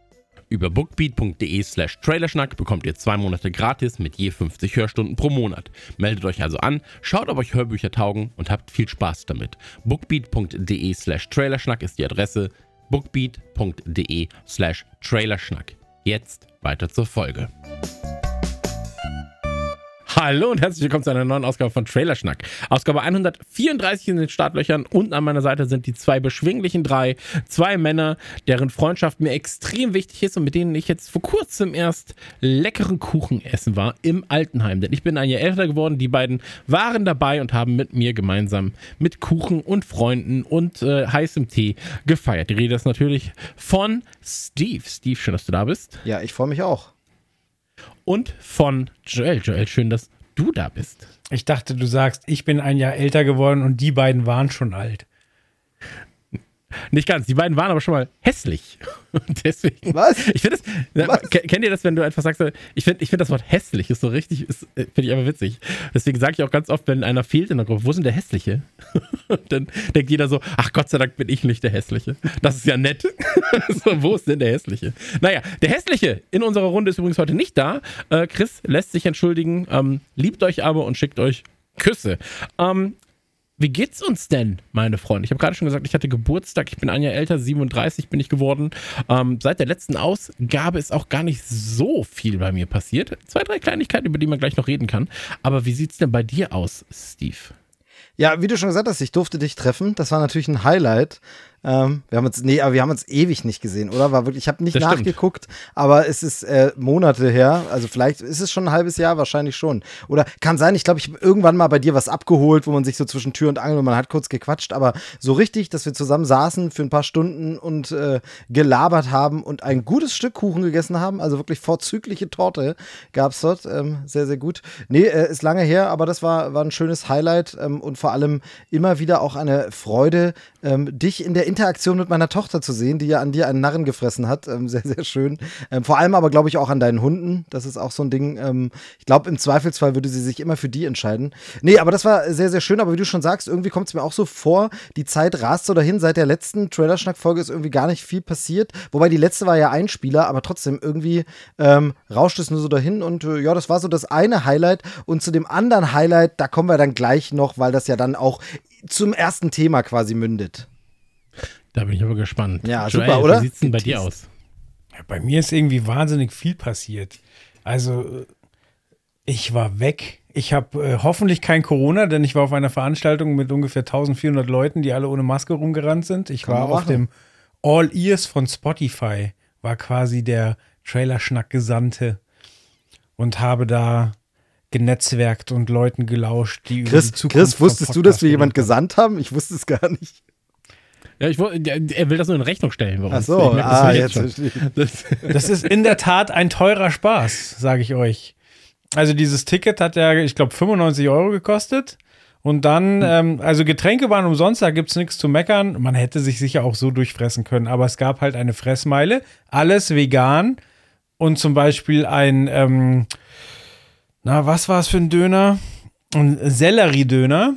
Über 0.49 0.71
bookbeat.de 0.71 1.63
slash 1.63 1.99
trailerschnack 2.01 2.57
bekommt 2.57 2.87
ihr 2.87 2.95
zwei 2.95 3.17
Monate 3.17 3.51
gratis 3.51 3.99
mit 3.99 4.17
je 4.17 4.31
50 4.31 4.77
Hörstunden 4.77 5.17
pro 5.17 5.29
Monat. 5.29 5.71
Meldet 5.99 6.25
euch 6.25 6.43
also 6.43 6.59
an, 6.59 6.81
schaut, 7.03 7.29
ob 7.29 7.39
euch 7.39 7.55
Hörbücher 7.55 7.91
taugen 7.91 8.31
und 8.37 8.51
habt 8.51 8.71
viel 8.71 8.89
Spaß 8.89 9.27
damit. 9.27 9.59
bookbeat.de 9.85 10.95
slash 10.95 11.29
trailerschnack 11.31 11.83
ist 11.83 11.99
die 11.99 12.05
Adresse. 12.05 12.51
bookbeat.de 12.91 14.29
slash 14.47 14.87
trailerschnack. 15.01 15.77
Jetzt 16.05 16.47
weiter 16.63 16.89
zur 16.89 17.07
Folge. 17.07 17.49
Hallo 20.19 20.51
und 20.51 20.63
herzlich 20.63 20.83
willkommen 20.83 21.05
zu 21.05 21.11
einer 21.11 21.27
neuen 21.27 21.45
Ausgabe 21.45 21.71
von 21.71 21.85
Trailerschnack. 21.85 22.43
Ausgabe 22.71 23.03
134 23.03 24.09
in 24.09 24.17
den 24.17 24.31
Startlöchern 24.31 24.87
und 24.87 25.13
an 25.13 25.23
meiner 25.23 25.43
Seite 25.43 25.67
sind 25.67 25.85
die 25.87 25.93
zwei 25.93 26.21
beschwinglichen 26.21 26.83
drei, 26.83 27.17
zwei 27.49 27.77
Männer, 27.77 28.17
deren 28.49 28.71
Freundschaft 28.71 29.21
mir 29.21 29.33
extrem 29.33 29.93
wichtig 29.93 30.23
ist 30.23 30.39
und 30.39 30.45
mit 30.45 30.55
denen 30.55 30.75
ich 30.75 30.89
jetzt 30.89 31.11
vor 31.11 31.21
kurzem 31.21 31.75
erst 31.75 32.15
leckeren 32.41 32.99
Kuchen 32.99 33.45
essen 33.45 33.77
war 33.77 33.95
im 34.01 34.25
Altenheim. 34.29 34.81
Denn 34.81 34.95
ich 34.95 35.03
bin 35.03 35.19
ein 35.19 35.29
Jahr 35.29 35.43
älter 35.43 35.69
geworden, 35.69 35.99
die 35.99 36.09
beiden 36.09 36.41
waren 36.67 37.05
dabei 37.05 37.43
und 37.43 37.53
haben 37.53 37.77
mit 37.77 37.93
mir 37.93 38.15
gemeinsam 38.15 38.73
mit 38.99 39.21
Kuchen 39.21 39.61
und 39.61 39.85
Freunden 39.85 40.45
und 40.45 40.81
äh, 40.81 41.09
heißem 41.09 41.49
Tee 41.49 41.77
gefeiert. 42.07 42.49
Die 42.49 42.55
Rede 42.55 42.75
ist 42.75 42.87
natürlich 42.87 43.33
von 43.55 44.03
Steve. 44.25 44.83
Steve, 44.87 45.17
schön, 45.17 45.33
dass 45.33 45.45
du 45.45 45.53
da 45.53 45.67
bist. 45.67 45.99
Ja, 46.07 46.23
ich 46.23 46.33
freue 46.33 46.49
mich 46.49 46.63
auch 46.63 46.96
und 48.05 48.35
von 48.39 48.91
Joel. 49.07 49.39
Joel, 49.39 49.67
schön, 49.69 49.91
dass 49.91 50.11
du 50.35 50.53
da 50.53 50.69
bist. 50.69 51.07
Ich 51.31 51.45
dachte, 51.45 51.75
du 51.75 51.87
sagst, 51.87 52.23
ich 52.27 52.45
bin 52.45 52.61
ein 52.61 52.77
Jahr 52.77 52.95
älter 52.95 53.25
geworden 53.25 53.63
und 53.63 53.81
die 53.81 53.93
beiden 53.93 54.27
waren 54.27 54.51
schon 54.51 54.75
alt. 54.75 55.07
Nicht 56.91 57.07
ganz. 57.07 57.27
Die 57.27 57.35
beiden 57.35 57.57
waren 57.57 57.71
aber 57.71 57.81
schon 57.81 57.95
mal 57.95 58.09
hässlich. 58.21 58.79
Deswegen. 59.45 59.95
Was? 59.95 60.29
Ich 60.29 60.43
finde 60.43 60.59
das. 60.95 61.31
Kennt 61.31 61.65
ihr 61.65 61.71
das, 61.71 61.85
wenn 61.85 61.95
du 61.95 62.03
einfach 62.03 62.23
sagst, 62.23 62.43
ich 62.75 62.85
finde 62.85 63.03
ich 63.05 63.11
find 63.11 63.21
das 63.21 63.31
Wort 63.31 63.45
hässlich 63.47 63.89
ist 63.89 64.01
so 64.01 64.09
richtig, 64.09 64.49
äh, 64.75 64.85
finde 64.93 65.03
ich 65.03 65.13
einfach 65.13 65.27
witzig. 65.27 65.61
Deswegen 65.95 66.19
sage 66.19 66.33
ich 66.33 66.43
auch 66.43 66.51
ganz 66.51 66.69
oft, 66.69 66.89
wenn 66.89 67.05
einer 67.05 67.23
fehlt 67.23 67.51
in 67.51 67.59
der 67.59 67.67
Gruppe, 67.67 67.85
wo 67.85 67.91
ist 67.91 67.97
denn 67.97 68.05
der 68.05 68.13
Hässliche? 68.13 68.63
dann 69.49 69.69
denkt 69.95 70.11
jeder 70.11 70.29
so, 70.29 70.41
ach 70.57 70.73
Gott 70.73 70.89
sei 70.89 70.99
Dank 70.99 71.17
bin 71.17 71.29
ich 71.29 71.45
nicht 71.45 71.63
der 71.63 71.71
Hässliche. 71.71 72.17
Das 72.43 72.57
ist 72.57 72.67
ja 72.67 72.77
nett. 72.77 73.03
so, 73.69 74.03
wo 74.03 74.17
ist 74.17 74.27
denn 74.27 74.41
der 74.41 74.51
Hässliche? 74.51 74.93
Naja, 75.21 75.43
der 75.63 75.71
Hässliche 75.71 76.23
in 76.33 76.43
unserer 76.43 76.67
Runde 76.67 76.91
ist 76.91 76.99
übrigens 76.99 77.19
heute 77.19 77.35
nicht 77.35 77.57
da. 77.57 77.81
Äh, 78.11 78.27
Chris 78.27 78.61
lässt 78.67 78.91
sich 78.91 79.07
entschuldigen, 79.07 79.69
ähm, 79.71 80.01
liebt 80.17 80.43
euch 80.43 80.65
aber 80.65 80.85
und 80.85 80.97
schickt 80.97 81.21
euch 81.21 81.45
Küsse. 81.79 82.19
Ähm, 82.59 82.95
wie 83.59 83.71
geht's 83.71 84.03
uns 84.03 84.29
denn, 84.29 84.61
meine 84.73 84.99
Freunde? 84.99 85.25
Ich 85.25 85.31
habe 85.31 85.39
gerade 85.39 85.55
schon 85.55 85.67
gesagt, 85.67 85.87
ich 85.87 85.95
hatte 85.95 86.09
Geburtstag. 86.09 86.71
Ich 86.71 86.77
bin 86.77 86.91
ein 86.91 87.03
Jahr 87.03 87.15
älter, 87.15 87.39
37 87.39 88.09
bin 88.09 88.21
ich 88.21 88.29
geworden. 88.29 88.71
Ähm, 89.09 89.39
seit 89.43 89.61
der 89.61 89.67
letzten 89.67 89.97
Ausgabe 89.97 90.79
ist 90.79 90.93
auch 90.93 91.09
gar 91.09 91.23
nicht 91.23 91.43
so 91.43 92.05
viel 92.05 92.37
bei 92.37 92.53
mir 92.53 92.67
passiert. 92.67 93.17
Zwei, 93.27 93.43
drei 93.45 93.59
Kleinigkeiten, 93.59 94.07
über 94.07 94.19
die 94.19 94.27
man 94.27 94.39
gleich 94.39 94.57
noch 94.57 94.67
reden 94.67 94.87
kann. 94.87 95.09
Aber 95.43 95.65
wie 95.65 95.73
sieht's 95.73 95.97
denn 95.97 96.13
bei 96.13 96.23
dir 96.23 96.53
aus, 96.53 96.85
Steve? 96.93 97.37
Ja, 98.19 98.41
wie 98.41 98.47
du 98.47 98.59
schon 98.59 98.69
gesagt 98.69 98.89
hast, 98.89 99.01
ich 99.01 99.13
durfte 99.13 99.39
dich 99.39 99.55
treffen. 99.57 99.95
Das 99.95 100.11
war 100.11 100.21
natürlich 100.21 100.49
ein 100.49 100.65
Highlight. 100.65 101.21
Ähm, 101.65 102.03
wir 102.09 102.19
haben 102.19 102.27
uns, 102.27 102.43
nee, 102.43 102.61
aber 102.61 102.73
wir 102.73 102.83
haben 102.83 102.91
uns 102.91 103.07
ewig 103.09 103.45
nicht 103.45 103.61
gesehen, 103.61 103.91
oder? 103.91 104.13
War 104.13 104.27
wirklich, 104.27 104.45
ich 104.45 104.49
habe 104.49 104.63
nicht 104.63 104.77
das 104.77 104.83
nachgeguckt, 104.83 105.45
stimmt. 105.45 105.59
aber 105.75 106.09
es 106.09 106.23
ist 106.23 106.45
äh, 106.45 106.73
Monate 106.77 107.29
her. 107.31 107.65
Also 107.71 107.89
vielleicht 107.89 108.21
ist 108.21 108.41
es 108.41 108.53
schon 108.53 108.69
ein 108.69 108.73
halbes 108.73 108.97
Jahr, 108.97 109.19
wahrscheinlich 109.19 109.57
schon. 109.57 109.83
Oder 110.09 110.25
kann 110.41 110.59
sein, 110.59 110.75
ich 110.75 110.85
glaube, 110.85 111.01
ich 111.01 111.09
habe 111.09 111.19
irgendwann 111.21 111.57
mal 111.57 111.69
bei 111.69 111.79
dir 111.79 111.95
was 111.95 112.09
abgeholt, 112.09 112.67
wo 112.67 112.73
man 112.73 112.85
sich 112.85 112.97
so 112.97 113.05
zwischen 113.05 113.33
Tür 113.33 113.49
und 113.49 113.59
Angel 113.59 113.79
und 113.79 113.85
man 113.85 113.97
hat 113.97 114.09
kurz 114.09 114.29
gequatscht, 114.29 114.73
aber 114.73 114.93
so 115.19 115.33
richtig, 115.33 115.69
dass 115.71 115.87
wir 115.87 115.95
zusammen 115.95 116.25
saßen 116.25 116.71
für 116.71 116.83
ein 116.83 116.91
paar 116.91 117.03
Stunden 117.03 117.59
und 117.59 117.91
äh, 117.91 118.21
gelabert 118.49 119.11
haben 119.11 119.43
und 119.43 119.63
ein 119.63 119.85
gutes 119.85 120.15
Stück 120.15 120.35
Kuchen 120.35 120.63
gegessen 120.63 121.01
haben. 121.01 121.21
Also 121.21 121.39
wirklich 121.39 121.59
vorzügliche 121.61 122.31
Torte 122.31 122.77
gab 123.13 123.33
es 123.33 123.41
dort. 123.41 123.67
Ähm, 123.67 123.99
sehr, 124.07 124.27
sehr 124.27 124.37
gut. 124.37 124.63
Nee, 124.89 125.05
äh, 125.05 125.31
ist 125.31 125.43
lange 125.43 125.63
her, 125.63 125.91
aber 125.91 126.07
das 126.07 126.23
war, 126.23 126.55
war 126.55 126.65
ein 126.65 126.71
schönes 126.71 127.09
Highlight 127.09 127.57
ähm, 127.61 127.81
und 127.81 127.99
vor 127.99 128.13
allem 128.13 128.41
immer 128.71 128.99
wieder 128.99 129.21
auch 129.21 129.35
eine 129.35 129.73
Freude, 129.73 130.35
ähm, 130.67 130.99
dich 130.99 131.25
in 131.25 131.33
der 131.33 131.47
Interaktion 131.47 131.97
mit 131.97 132.09
meiner 132.09 132.29
Tochter 132.29 132.61
zu 132.61 132.73
sehen, 132.73 132.99
die 132.99 133.07
ja 133.07 133.21
an 133.21 133.31
dir 133.31 133.47
einen 133.47 133.61
Narren 133.61 133.85
gefressen 133.85 134.29
hat. 134.29 134.49
Ähm, 134.49 134.69
sehr, 134.69 134.83
sehr 134.83 135.05
schön. 135.05 135.39
Ähm, 135.71 135.85
vor 135.85 135.99
allem 135.99 136.15
aber, 136.15 136.29
glaube 136.29 136.49
ich, 136.49 136.59
auch 136.59 136.69
an 136.69 136.81
deinen 136.81 137.01
Hunden. 137.01 137.47
Das 137.51 137.65
ist 137.65 137.77
auch 137.77 137.93
so 137.93 138.03
ein 138.03 138.11
Ding. 138.11 138.37
Ähm, 138.37 138.71
ich 138.99 139.07
glaube, 139.07 139.31
im 139.31 139.39
Zweifelsfall 139.39 139.95
würde 139.95 140.09
sie 140.09 140.21
sich 140.21 140.41
immer 140.41 140.57
für 140.57 140.69
die 140.69 140.85
entscheiden. 140.85 141.35
Nee, 141.63 141.79
aber 141.79 141.93
das 141.93 142.05
war 142.05 142.33
sehr, 142.33 142.51
sehr 142.51 142.61
schön. 142.61 142.81
Aber 142.81 142.93
wie 142.93 142.97
du 142.97 143.05
schon 143.05 143.23
sagst, 143.23 143.47
irgendwie 143.47 143.71
kommt 143.71 143.87
es 143.89 143.95
mir 143.95 144.03
auch 144.03 144.13
so 144.13 144.27
vor, 144.27 144.71
die 144.97 145.05
Zeit 145.05 145.41
rast 145.41 145.67
so 145.67 145.75
dahin. 145.75 146.01
Seit 146.01 146.17
der 146.17 146.27
letzten 146.27 146.69
Trailerschnack-Folge 146.69 147.41
ist 147.41 147.51
irgendwie 147.51 147.71
gar 147.71 147.87
nicht 147.87 148.05
viel 148.05 148.21
passiert. 148.21 148.73
Wobei 148.91 149.09
die 149.09 149.17
letzte 149.17 149.47
war 149.47 149.57
ja 149.57 149.71
ein 149.71 149.87
Spieler, 149.87 150.27
aber 150.27 150.43
trotzdem 150.43 150.81
irgendwie 150.83 151.25
ähm, 151.59 151.95
rauscht 152.13 152.41
es 152.41 152.51
nur 152.51 152.61
so 152.61 152.69
dahin. 152.69 153.03
Und 153.03 153.23
äh, 153.23 153.39
ja, 153.39 153.55
das 153.55 153.69
war 153.69 153.79
so 153.79 153.87
das 153.87 154.05
eine 154.05 154.45
Highlight. 154.45 154.83
Und 155.05 155.23
zu 155.23 155.31
dem 155.31 155.47
anderen 155.47 155.93
Highlight, 155.93 156.41
da 156.41 156.49
kommen 156.49 156.69
wir 156.69 156.79
dann 156.79 156.95
gleich 156.95 157.33
noch, 157.33 157.57
weil 157.57 157.71
das 157.71 157.87
ja 157.87 157.97
dann 157.97 158.17
auch 158.17 158.41
zum 158.87 159.13
ersten 159.13 159.51
Thema 159.51 159.83
quasi 159.83 160.15
mündet. 160.15 160.69
Da 161.73 161.85
bin 161.85 161.95
ich 161.95 162.03
aber 162.03 162.15
gespannt. 162.15 162.67
Ja, 162.67 162.89
Joel, 162.89 163.07
super, 163.07 163.23
oder? 163.23 163.37
Wie 163.41 163.45
sieht 163.45 163.55
es 163.55 163.61
denn 163.61 163.71
bei 163.71 163.79
dir 163.79 164.01
aus? 164.01 164.29
Ja, 164.93 165.01
bei 165.07 165.21
mir 165.21 165.41
ist 165.41 165.53
irgendwie 165.53 165.87
wahnsinnig 165.87 166.33
viel 166.33 166.55
passiert. 166.55 167.19
Also, 167.65 168.25
ich 169.27 169.53
war 169.53 169.79
weg. 169.79 170.23
Ich 170.33 170.53
habe 170.53 170.83
äh, 170.85 170.99
hoffentlich 171.03 171.41
kein 171.41 171.63
Corona, 171.63 172.07
denn 172.07 172.25
ich 172.25 172.35
war 172.35 172.45
auf 172.45 172.53
einer 172.53 172.71
Veranstaltung 172.71 173.35
mit 173.35 173.53
ungefähr 173.53 173.81
1400 173.81 174.47
Leuten, 174.49 174.83
die 174.83 174.93
alle 174.93 175.09
ohne 175.09 175.23
Maske 175.23 175.55
rumgerannt 175.55 176.07
sind. 176.07 176.31
Ich 176.31 176.43
Kann 176.43 176.55
war 176.55 176.69
auf 176.69 176.87
dem 176.87 177.09
All 177.63 177.95
Ears 177.95 178.27
von 178.27 178.47
Spotify, 178.47 179.33
war 179.61 179.77
quasi 179.77 180.23
der 180.23 180.57
Trailerschnack-Gesandte 180.85 182.21
und 183.17 183.41
habe 183.41 183.67
da 183.67 184.13
genetzwerkt 184.71 185.53
und 185.53 185.71
Leuten 185.71 186.07
gelauscht, 186.07 186.69
die 186.69 186.85
Chris, 186.85 187.09
über 187.09 187.13
die 187.13 187.21
Zukunft 187.21 187.47
Chris, 187.47 187.61
wusstest 187.61 187.97
du, 187.97 188.03
dass 188.03 188.23
wir 188.23 188.31
jemand 188.31 188.55
gesandt 188.55 188.97
haben? 188.97 189.19
Ich 189.19 189.33
wusste 189.33 189.55
es 189.55 189.67
gar 189.67 189.89
nicht. 189.89 190.23
Ja, 191.19 191.29
ich, 191.29 191.39
er 191.39 192.11
will 192.11 192.19
das 192.19 192.29
nur 192.29 192.37
in 192.37 192.43
Rechnung 192.43 192.71
stellen. 192.71 193.09
Ach 193.11 193.23
so, 193.23 193.53
ah, 193.53 193.91
jetzt. 193.93 194.21
Das, 194.75 195.05
das 195.23 195.49
ist 195.49 195.65
in 195.65 195.83
der 195.83 195.97
Tat 195.97 196.31
ein 196.31 196.51
teurer 196.51 196.91
Spaß, 196.91 197.57
sage 197.59 197.81
ich 197.81 197.95
euch. 197.95 198.35
Also 198.95 199.15
dieses 199.15 199.45
Ticket 199.47 199.81
hat 199.81 199.97
ja, 199.97 200.13
ich 200.15 200.35
glaube, 200.35 200.55
95 200.55 201.09
Euro 201.09 201.31
gekostet. 201.31 201.97
Und 202.43 202.65
dann, 202.65 203.03
hm. 203.03 203.03
ähm, 203.03 203.41
also 203.41 203.65
Getränke 203.65 204.09
waren 204.09 204.25
umsonst, 204.25 204.63
da 204.63 204.71
gibt 204.71 204.91
es 204.91 204.97
nichts 204.97 205.19
zu 205.19 205.29
meckern. 205.29 205.81
Man 205.81 205.95
hätte 205.95 206.21
sich 206.21 206.39
sicher 206.39 206.63
auch 206.65 206.75
so 206.77 206.91
durchfressen 206.91 207.45
können, 207.45 207.67
aber 207.67 207.87
es 207.87 207.97
gab 207.97 208.21
halt 208.21 208.37
eine 208.37 208.53
Fressmeile, 208.53 209.23
alles 209.49 209.95
vegan 209.95 210.57
und 211.19 211.39
zum 211.39 211.55
Beispiel 211.55 212.07
ein, 212.07 212.47
ähm, 212.49 213.07
na, 214.27 214.45
was 214.45 214.69
war 214.69 214.81
es 214.81 214.89
für 214.89 214.97
ein 214.97 215.09
Döner? 215.09 215.61
Ein 216.13 216.39
Sellerie-Döner 216.43 217.55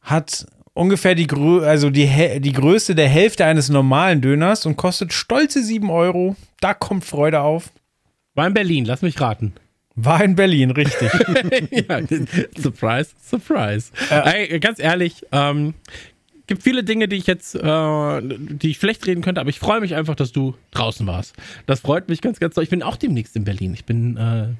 hat 0.00 0.46
ungefähr 0.72 1.14
die, 1.14 1.26
Grö 1.26 1.62
also 1.62 1.90
die, 1.90 2.40
die 2.40 2.52
Größe 2.52 2.94
der 2.94 3.08
Hälfte 3.08 3.44
eines 3.44 3.68
normalen 3.68 4.22
Döners 4.22 4.64
und 4.64 4.76
kostet 4.76 5.12
stolze 5.12 5.62
7 5.62 5.90
Euro. 5.90 6.34
Da 6.60 6.72
kommt 6.72 7.04
Freude 7.04 7.42
auf. 7.42 7.70
War 8.34 8.46
in 8.46 8.54
Berlin, 8.54 8.86
lass 8.86 9.02
mich 9.02 9.20
raten. 9.20 9.52
War 9.94 10.24
in 10.24 10.36
Berlin, 10.36 10.70
richtig. 10.70 11.10
ja, 11.70 12.00
surprise, 12.56 13.10
surprise. 13.22 13.92
Äh, 14.10 14.48
Ey, 14.48 14.58
ganz 14.58 14.78
ehrlich, 14.78 15.26
ähm, 15.32 15.74
gibt 16.46 16.62
viele 16.62 16.82
Dinge, 16.82 17.08
die 17.08 17.16
ich 17.16 17.26
jetzt, 17.26 17.56
äh, 17.56 18.20
die 18.22 18.70
ich 18.70 18.78
schlecht 18.78 19.06
reden 19.06 19.20
könnte, 19.20 19.42
aber 19.42 19.50
ich 19.50 19.58
freue 19.58 19.80
mich 19.80 19.94
einfach, 19.94 20.14
dass 20.14 20.32
du 20.32 20.54
draußen 20.70 21.06
warst. 21.06 21.34
Das 21.66 21.80
freut 21.80 22.08
mich 22.08 22.22
ganz, 22.22 22.40
ganz 22.40 22.54
doll. 22.54 22.64
Ich 22.64 22.70
bin 22.70 22.82
auch 22.82 22.96
demnächst 22.96 23.36
in 23.36 23.44
Berlin. 23.44 23.74
Ich 23.74 23.84
bin 23.84 24.16
äh, 24.16 24.54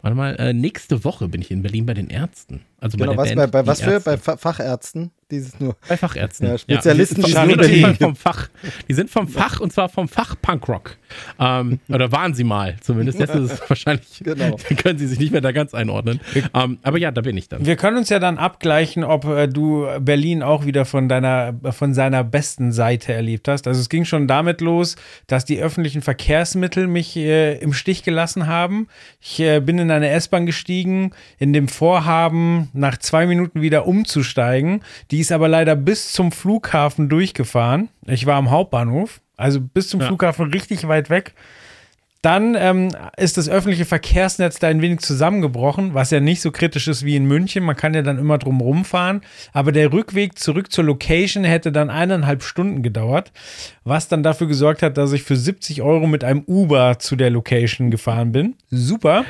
Warte 0.00 0.16
mal, 0.16 0.36
äh, 0.36 0.52
nächste 0.52 1.04
Woche 1.04 1.28
bin 1.28 1.40
ich 1.40 1.50
in 1.50 1.62
Berlin 1.62 1.86
bei 1.86 1.94
den 1.94 2.08
Ärzten. 2.08 2.62
Also 2.80 2.96
genau, 2.96 3.14
bei, 3.14 3.18
was, 3.18 3.34
bei, 3.34 3.46
bei 3.46 3.66
was 3.66 3.80
für? 3.80 4.00
Bei 4.00 4.16
Fachärzten? 4.16 5.10
Dieses 5.32 5.58
nur. 5.58 5.76
Bei 5.88 5.96
Fachärzten. 5.96 6.46
Ja, 6.46 6.58
Spezialisten 6.58 7.22
ja, 7.22 7.46
die, 7.46 7.54
sind, 7.54 7.98
die, 7.98 8.04
vom 8.04 8.14
Fach. 8.14 8.50
Die 8.86 8.92
sind 8.92 9.08
vom 9.08 9.26
Fach 9.26 9.60
und 9.60 9.72
zwar 9.72 9.88
vom 9.88 10.06
Fach 10.06 10.36
Punkrock. 10.42 10.98
Ähm, 11.38 11.80
oder 11.88 12.12
waren 12.12 12.34
sie 12.34 12.44
mal 12.44 12.76
zumindest. 12.82 13.18
Jetzt 13.18 13.34
ist 13.34 13.52
es 13.52 13.62
wahrscheinlich, 13.70 14.20
genau. 14.22 14.56
können 14.82 14.98
sie 14.98 15.06
sich 15.06 15.18
nicht 15.18 15.32
mehr 15.32 15.40
da 15.40 15.52
ganz 15.52 15.72
einordnen. 15.72 16.20
Ähm, 16.52 16.78
aber 16.82 16.98
ja, 16.98 17.10
da 17.10 17.22
bin 17.22 17.34
ich 17.38 17.48
dann. 17.48 17.64
Wir 17.64 17.76
können 17.76 17.96
uns 17.96 18.10
ja 18.10 18.18
dann 18.18 18.36
abgleichen, 18.36 19.04
ob 19.04 19.24
äh, 19.24 19.48
du 19.48 19.86
Berlin 20.00 20.42
auch 20.42 20.66
wieder 20.66 20.84
von 20.84 21.08
deiner, 21.08 21.54
von 21.70 21.94
seiner 21.94 22.24
besten 22.24 22.70
Seite 22.70 23.14
erlebt 23.14 23.48
hast. 23.48 23.66
Also 23.66 23.80
es 23.80 23.88
ging 23.88 24.04
schon 24.04 24.28
damit 24.28 24.60
los, 24.60 24.96
dass 25.28 25.46
die 25.46 25.60
öffentlichen 25.60 26.02
Verkehrsmittel 26.02 26.88
mich 26.88 27.16
äh, 27.16 27.54
im 27.54 27.72
Stich 27.72 28.02
gelassen 28.02 28.48
haben. 28.48 28.86
Ich 29.18 29.40
äh, 29.40 29.60
bin 29.60 29.78
in 29.78 29.90
eine 29.90 30.10
S-Bahn 30.10 30.44
gestiegen, 30.44 31.12
in 31.38 31.54
dem 31.54 31.68
Vorhaben, 31.68 32.68
nach 32.74 32.98
zwei 32.98 33.24
Minuten 33.24 33.62
wieder 33.62 33.86
umzusteigen. 33.86 34.82
Die 35.10 35.21
ist 35.22 35.32
aber 35.32 35.48
leider 35.48 35.74
bis 35.76 36.12
zum 36.12 36.32
Flughafen 36.32 37.08
durchgefahren. 37.08 37.88
Ich 38.06 38.26
war 38.26 38.34
am 38.34 38.50
Hauptbahnhof, 38.50 39.20
also 39.36 39.60
bis 39.60 39.88
zum 39.88 40.00
ja. 40.00 40.06
Flughafen 40.08 40.50
richtig 40.50 40.86
weit 40.88 41.08
weg. 41.08 41.34
Dann 42.22 42.54
ähm, 42.54 42.90
ist 43.16 43.36
das 43.36 43.48
öffentliche 43.48 43.84
Verkehrsnetz 43.84 44.60
da 44.60 44.68
ein 44.68 44.80
wenig 44.80 45.00
zusammengebrochen, 45.00 45.92
was 45.92 46.12
ja 46.12 46.20
nicht 46.20 46.40
so 46.40 46.52
kritisch 46.52 46.86
ist 46.86 47.04
wie 47.04 47.16
in 47.16 47.24
München. 47.24 47.64
Man 47.64 47.74
kann 47.74 47.94
ja 47.94 48.02
dann 48.02 48.16
immer 48.18 48.38
drum 48.38 48.60
rumfahren. 48.60 49.22
Aber 49.52 49.72
der 49.72 49.92
Rückweg 49.92 50.38
zurück 50.38 50.70
zur 50.70 50.84
Location 50.84 51.42
hätte 51.42 51.72
dann 51.72 51.90
eineinhalb 51.90 52.44
Stunden 52.44 52.84
gedauert, 52.84 53.32
was 53.82 54.06
dann 54.06 54.22
dafür 54.22 54.46
gesorgt 54.46 54.82
hat, 54.82 54.98
dass 54.98 55.12
ich 55.12 55.24
für 55.24 55.34
70 55.34 55.82
Euro 55.82 56.06
mit 56.06 56.22
einem 56.22 56.44
Uber 56.46 57.00
zu 57.00 57.16
der 57.16 57.30
Location 57.30 57.90
gefahren 57.90 58.30
bin. 58.30 58.54
Super. 58.70 59.24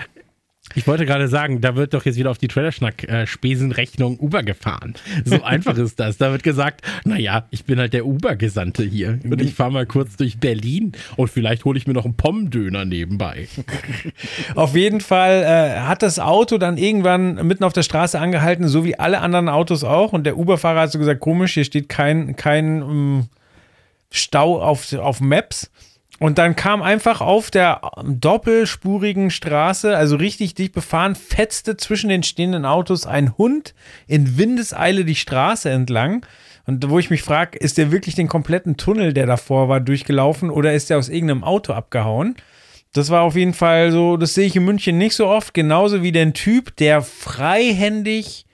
Ich 0.75 0.87
wollte 0.87 1.07
gerade 1.07 1.29
sagen, 1.29 1.61
da 1.61 1.77
wird 1.77 1.95
doch 1.95 2.05
jetzt 2.05 2.17
wieder 2.17 2.31
auf 2.31 2.39
die 2.39 2.49
Trailerschnack-Spesenrechnung 2.49 4.19
Uber 4.19 4.43
gefahren. 4.43 4.95
So 5.25 5.43
einfach 5.45 5.77
ist 5.77 6.01
das. 6.01 6.19
Da 6.19 6.33
wird 6.33 6.43
gesagt, 6.43 6.83
naja, 7.05 7.47
ich 7.51 7.65
bin 7.65 7.79
halt 7.79 7.93
der 7.93 8.07
Uber-Gesandte 8.07 8.85
hier 8.85 9.19
und 9.25 9.41
ich 9.41 9.55
fahre 9.55 9.73
mal 9.73 9.87
kurz 9.87 10.17
durch 10.17 10.39
Berlin 10.39 10.93
und 11.17 11.29
vielleicht 11.29 11.65
hole 11.65 11.79
ich 11.79 11.87
mir 11.87 11.95
noch 11.95 12.05
einen 12.05 12.17
Pommdöner 12.17 12.85
nebenbei. 12.85 13.49
Auf 14.55 14.75
jeden 14.75 15.01
Fall 15.01 15.43
äh, 15.43 15.81
hat 15.81 16.03
das 16.03 16.19
Auto 16.19 16.59
dann 16.59 16.77
irgendwann 16.77 17.47
mitten 17.47 17.65
auf 17.65 17.73
der 17.73 17.83
Straße 17.83 18.19
angehalten, 18.19 18.69
so 18.69 18.85
wie 18.85 18.99
alle 18.99 19.21
anderen 19.21 19.49
Autos 19.49 19.85
auch. 19.85 20.13
Und 20.13 20.25
der 20.25 20.39
Uber-Fahrer 20.39 20.83
hat 20.83 20.93
so 20.93 20.99
gesagt, 20.99 21.21
komisch, 21.21 21.55
hier 21.55 21.65
steht 21.65 21.89
kein, 21.89 22.37
kein 22.37 22.83
um, 22.83 22.91
ähm, 22.91 23.29
Stau 24.13 24.61
auf, 24.61 24.93
auf 24.93 25.21
Maps. 25.21 25.71
Und 26.23 26.39
dann 26.39 26.55
kam 26.55 26.83
einfach 26.83 27.21
auf 27.21 27.51
der 27.51 27.81
doppelspurigen 28.05 29.33
Straße, 29.33 29.97
also 29.97 30.15
richtig 30.15 30.55
dicht 30.55 30.73
befahren, 30.73 31.17
fetzte 31.17 31.77
zwischen 31.77 32.09
den 32.11 32.23
stehenden 32.23 32.65
Autos 32.65 33.07
ein 33.07 33.37
Hund 33.37 33.75
in 34.07 34.39
Windeseile 34.39 35.05
die 35.05 35.17
Straße 35.17 35.69
entlang. 35.69 36.25
Und 36.65 36.89
wo 36.89 37.01
ich 37.01 37.11
mich 37.11 37.23
frage, 37.23 37.59
ist 37.59 37.77
der 37.77 37.91
wirklich 37.91 38.15
den 38.15 38.29
kompletten 38.29 38.77
Tunnel, 38.77 39.13
der 39.13 39.27
davor 39.27 39.69
war, 39.69 39.81
durchgelaufen 39.81 40.49
oder 40.51 40.73
ist 40.75 40.91
der 40.91 40.99
aus 40.99 41.09
irgendeinem 41.09 41.43
Auto 41.43 41.73
abgehauen? 41.73 42.37
Das 42.93 43.11
war 43.11 43.23
auf 43.23 43.35
jeden 43.35 43.55
Fall 43.55 43.91
so, 43.91 44.17
das 44.17 44.35
sehe 44.35 44.47
ich 44.47 44.55
in 44.55 44.65
München 44.65 44.99
nicht 44.99 45.17
so 45.17 45.27
oft, 45.27 45.55
genauso 45.55 46.05
wie 46.05 46.13
den 46.13 46.35
Typ, 46.35 46.77
der 46.77 47.03
freihändig 47.03 48.47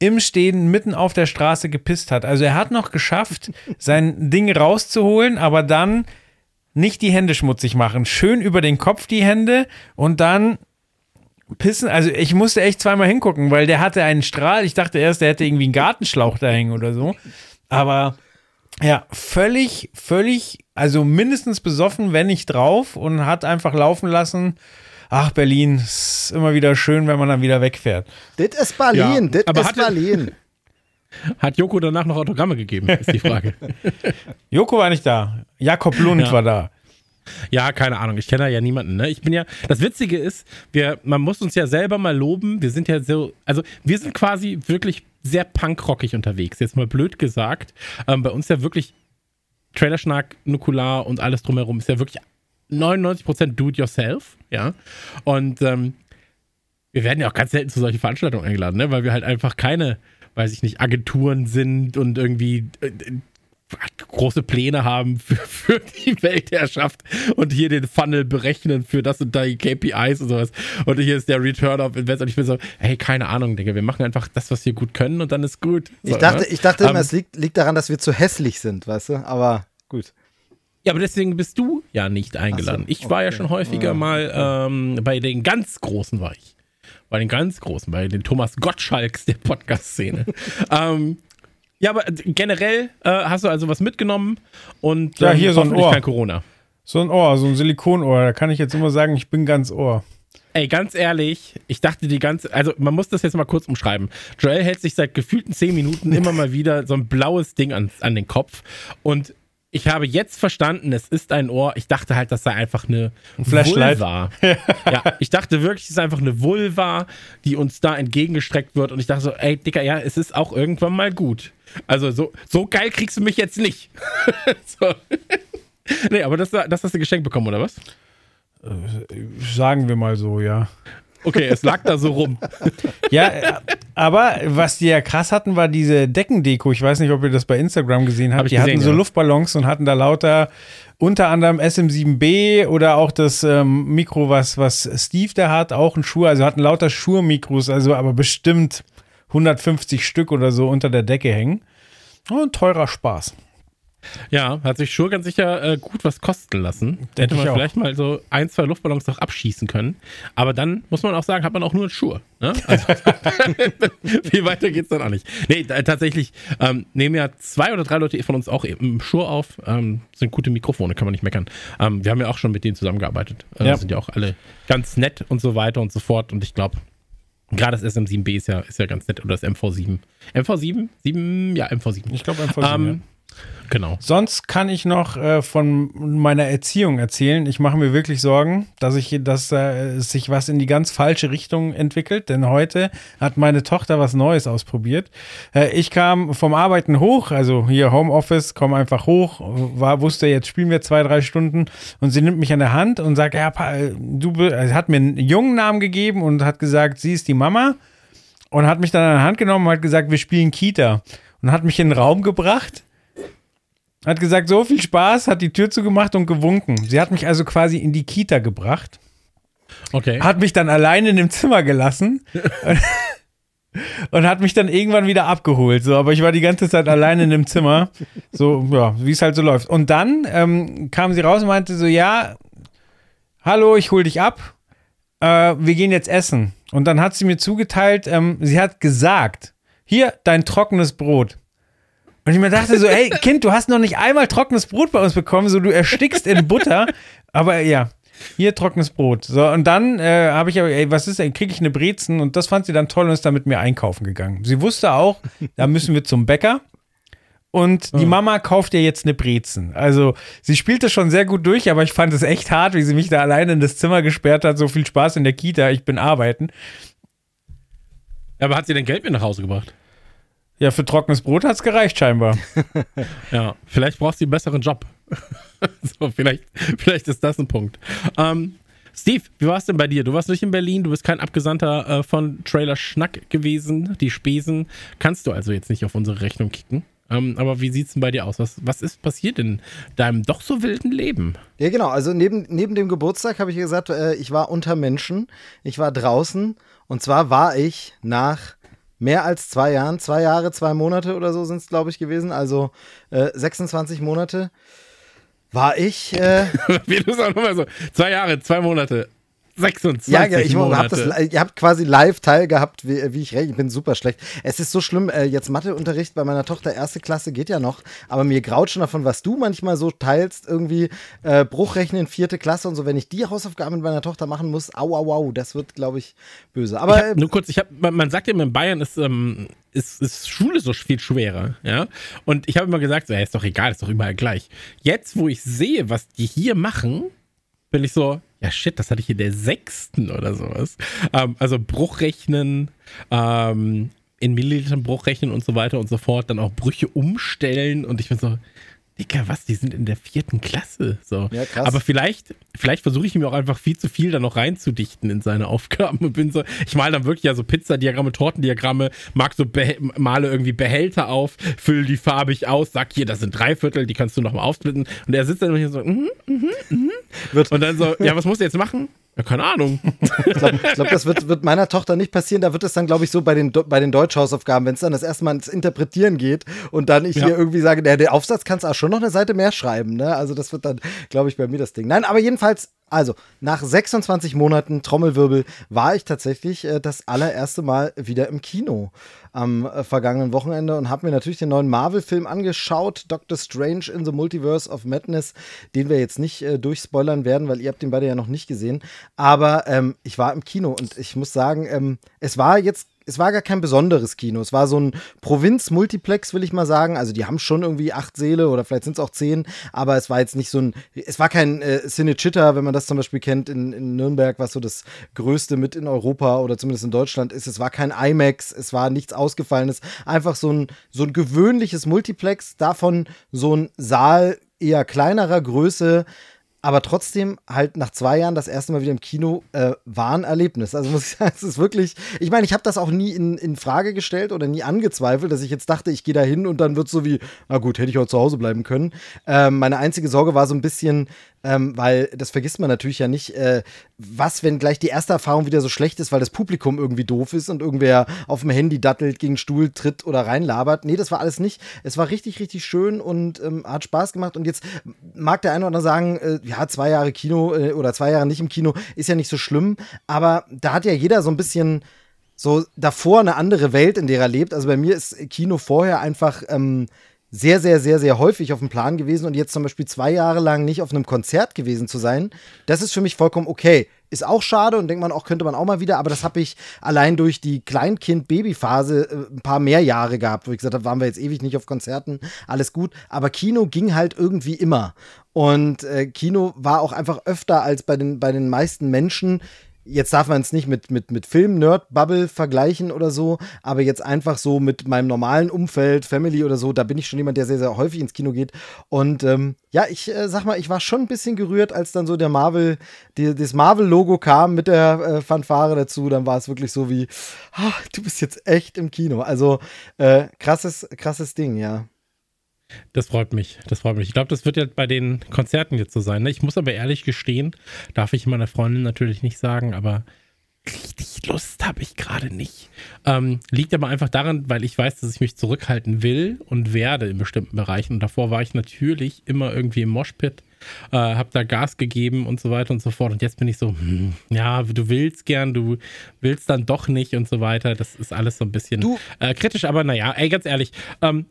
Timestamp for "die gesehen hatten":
138.48-138.80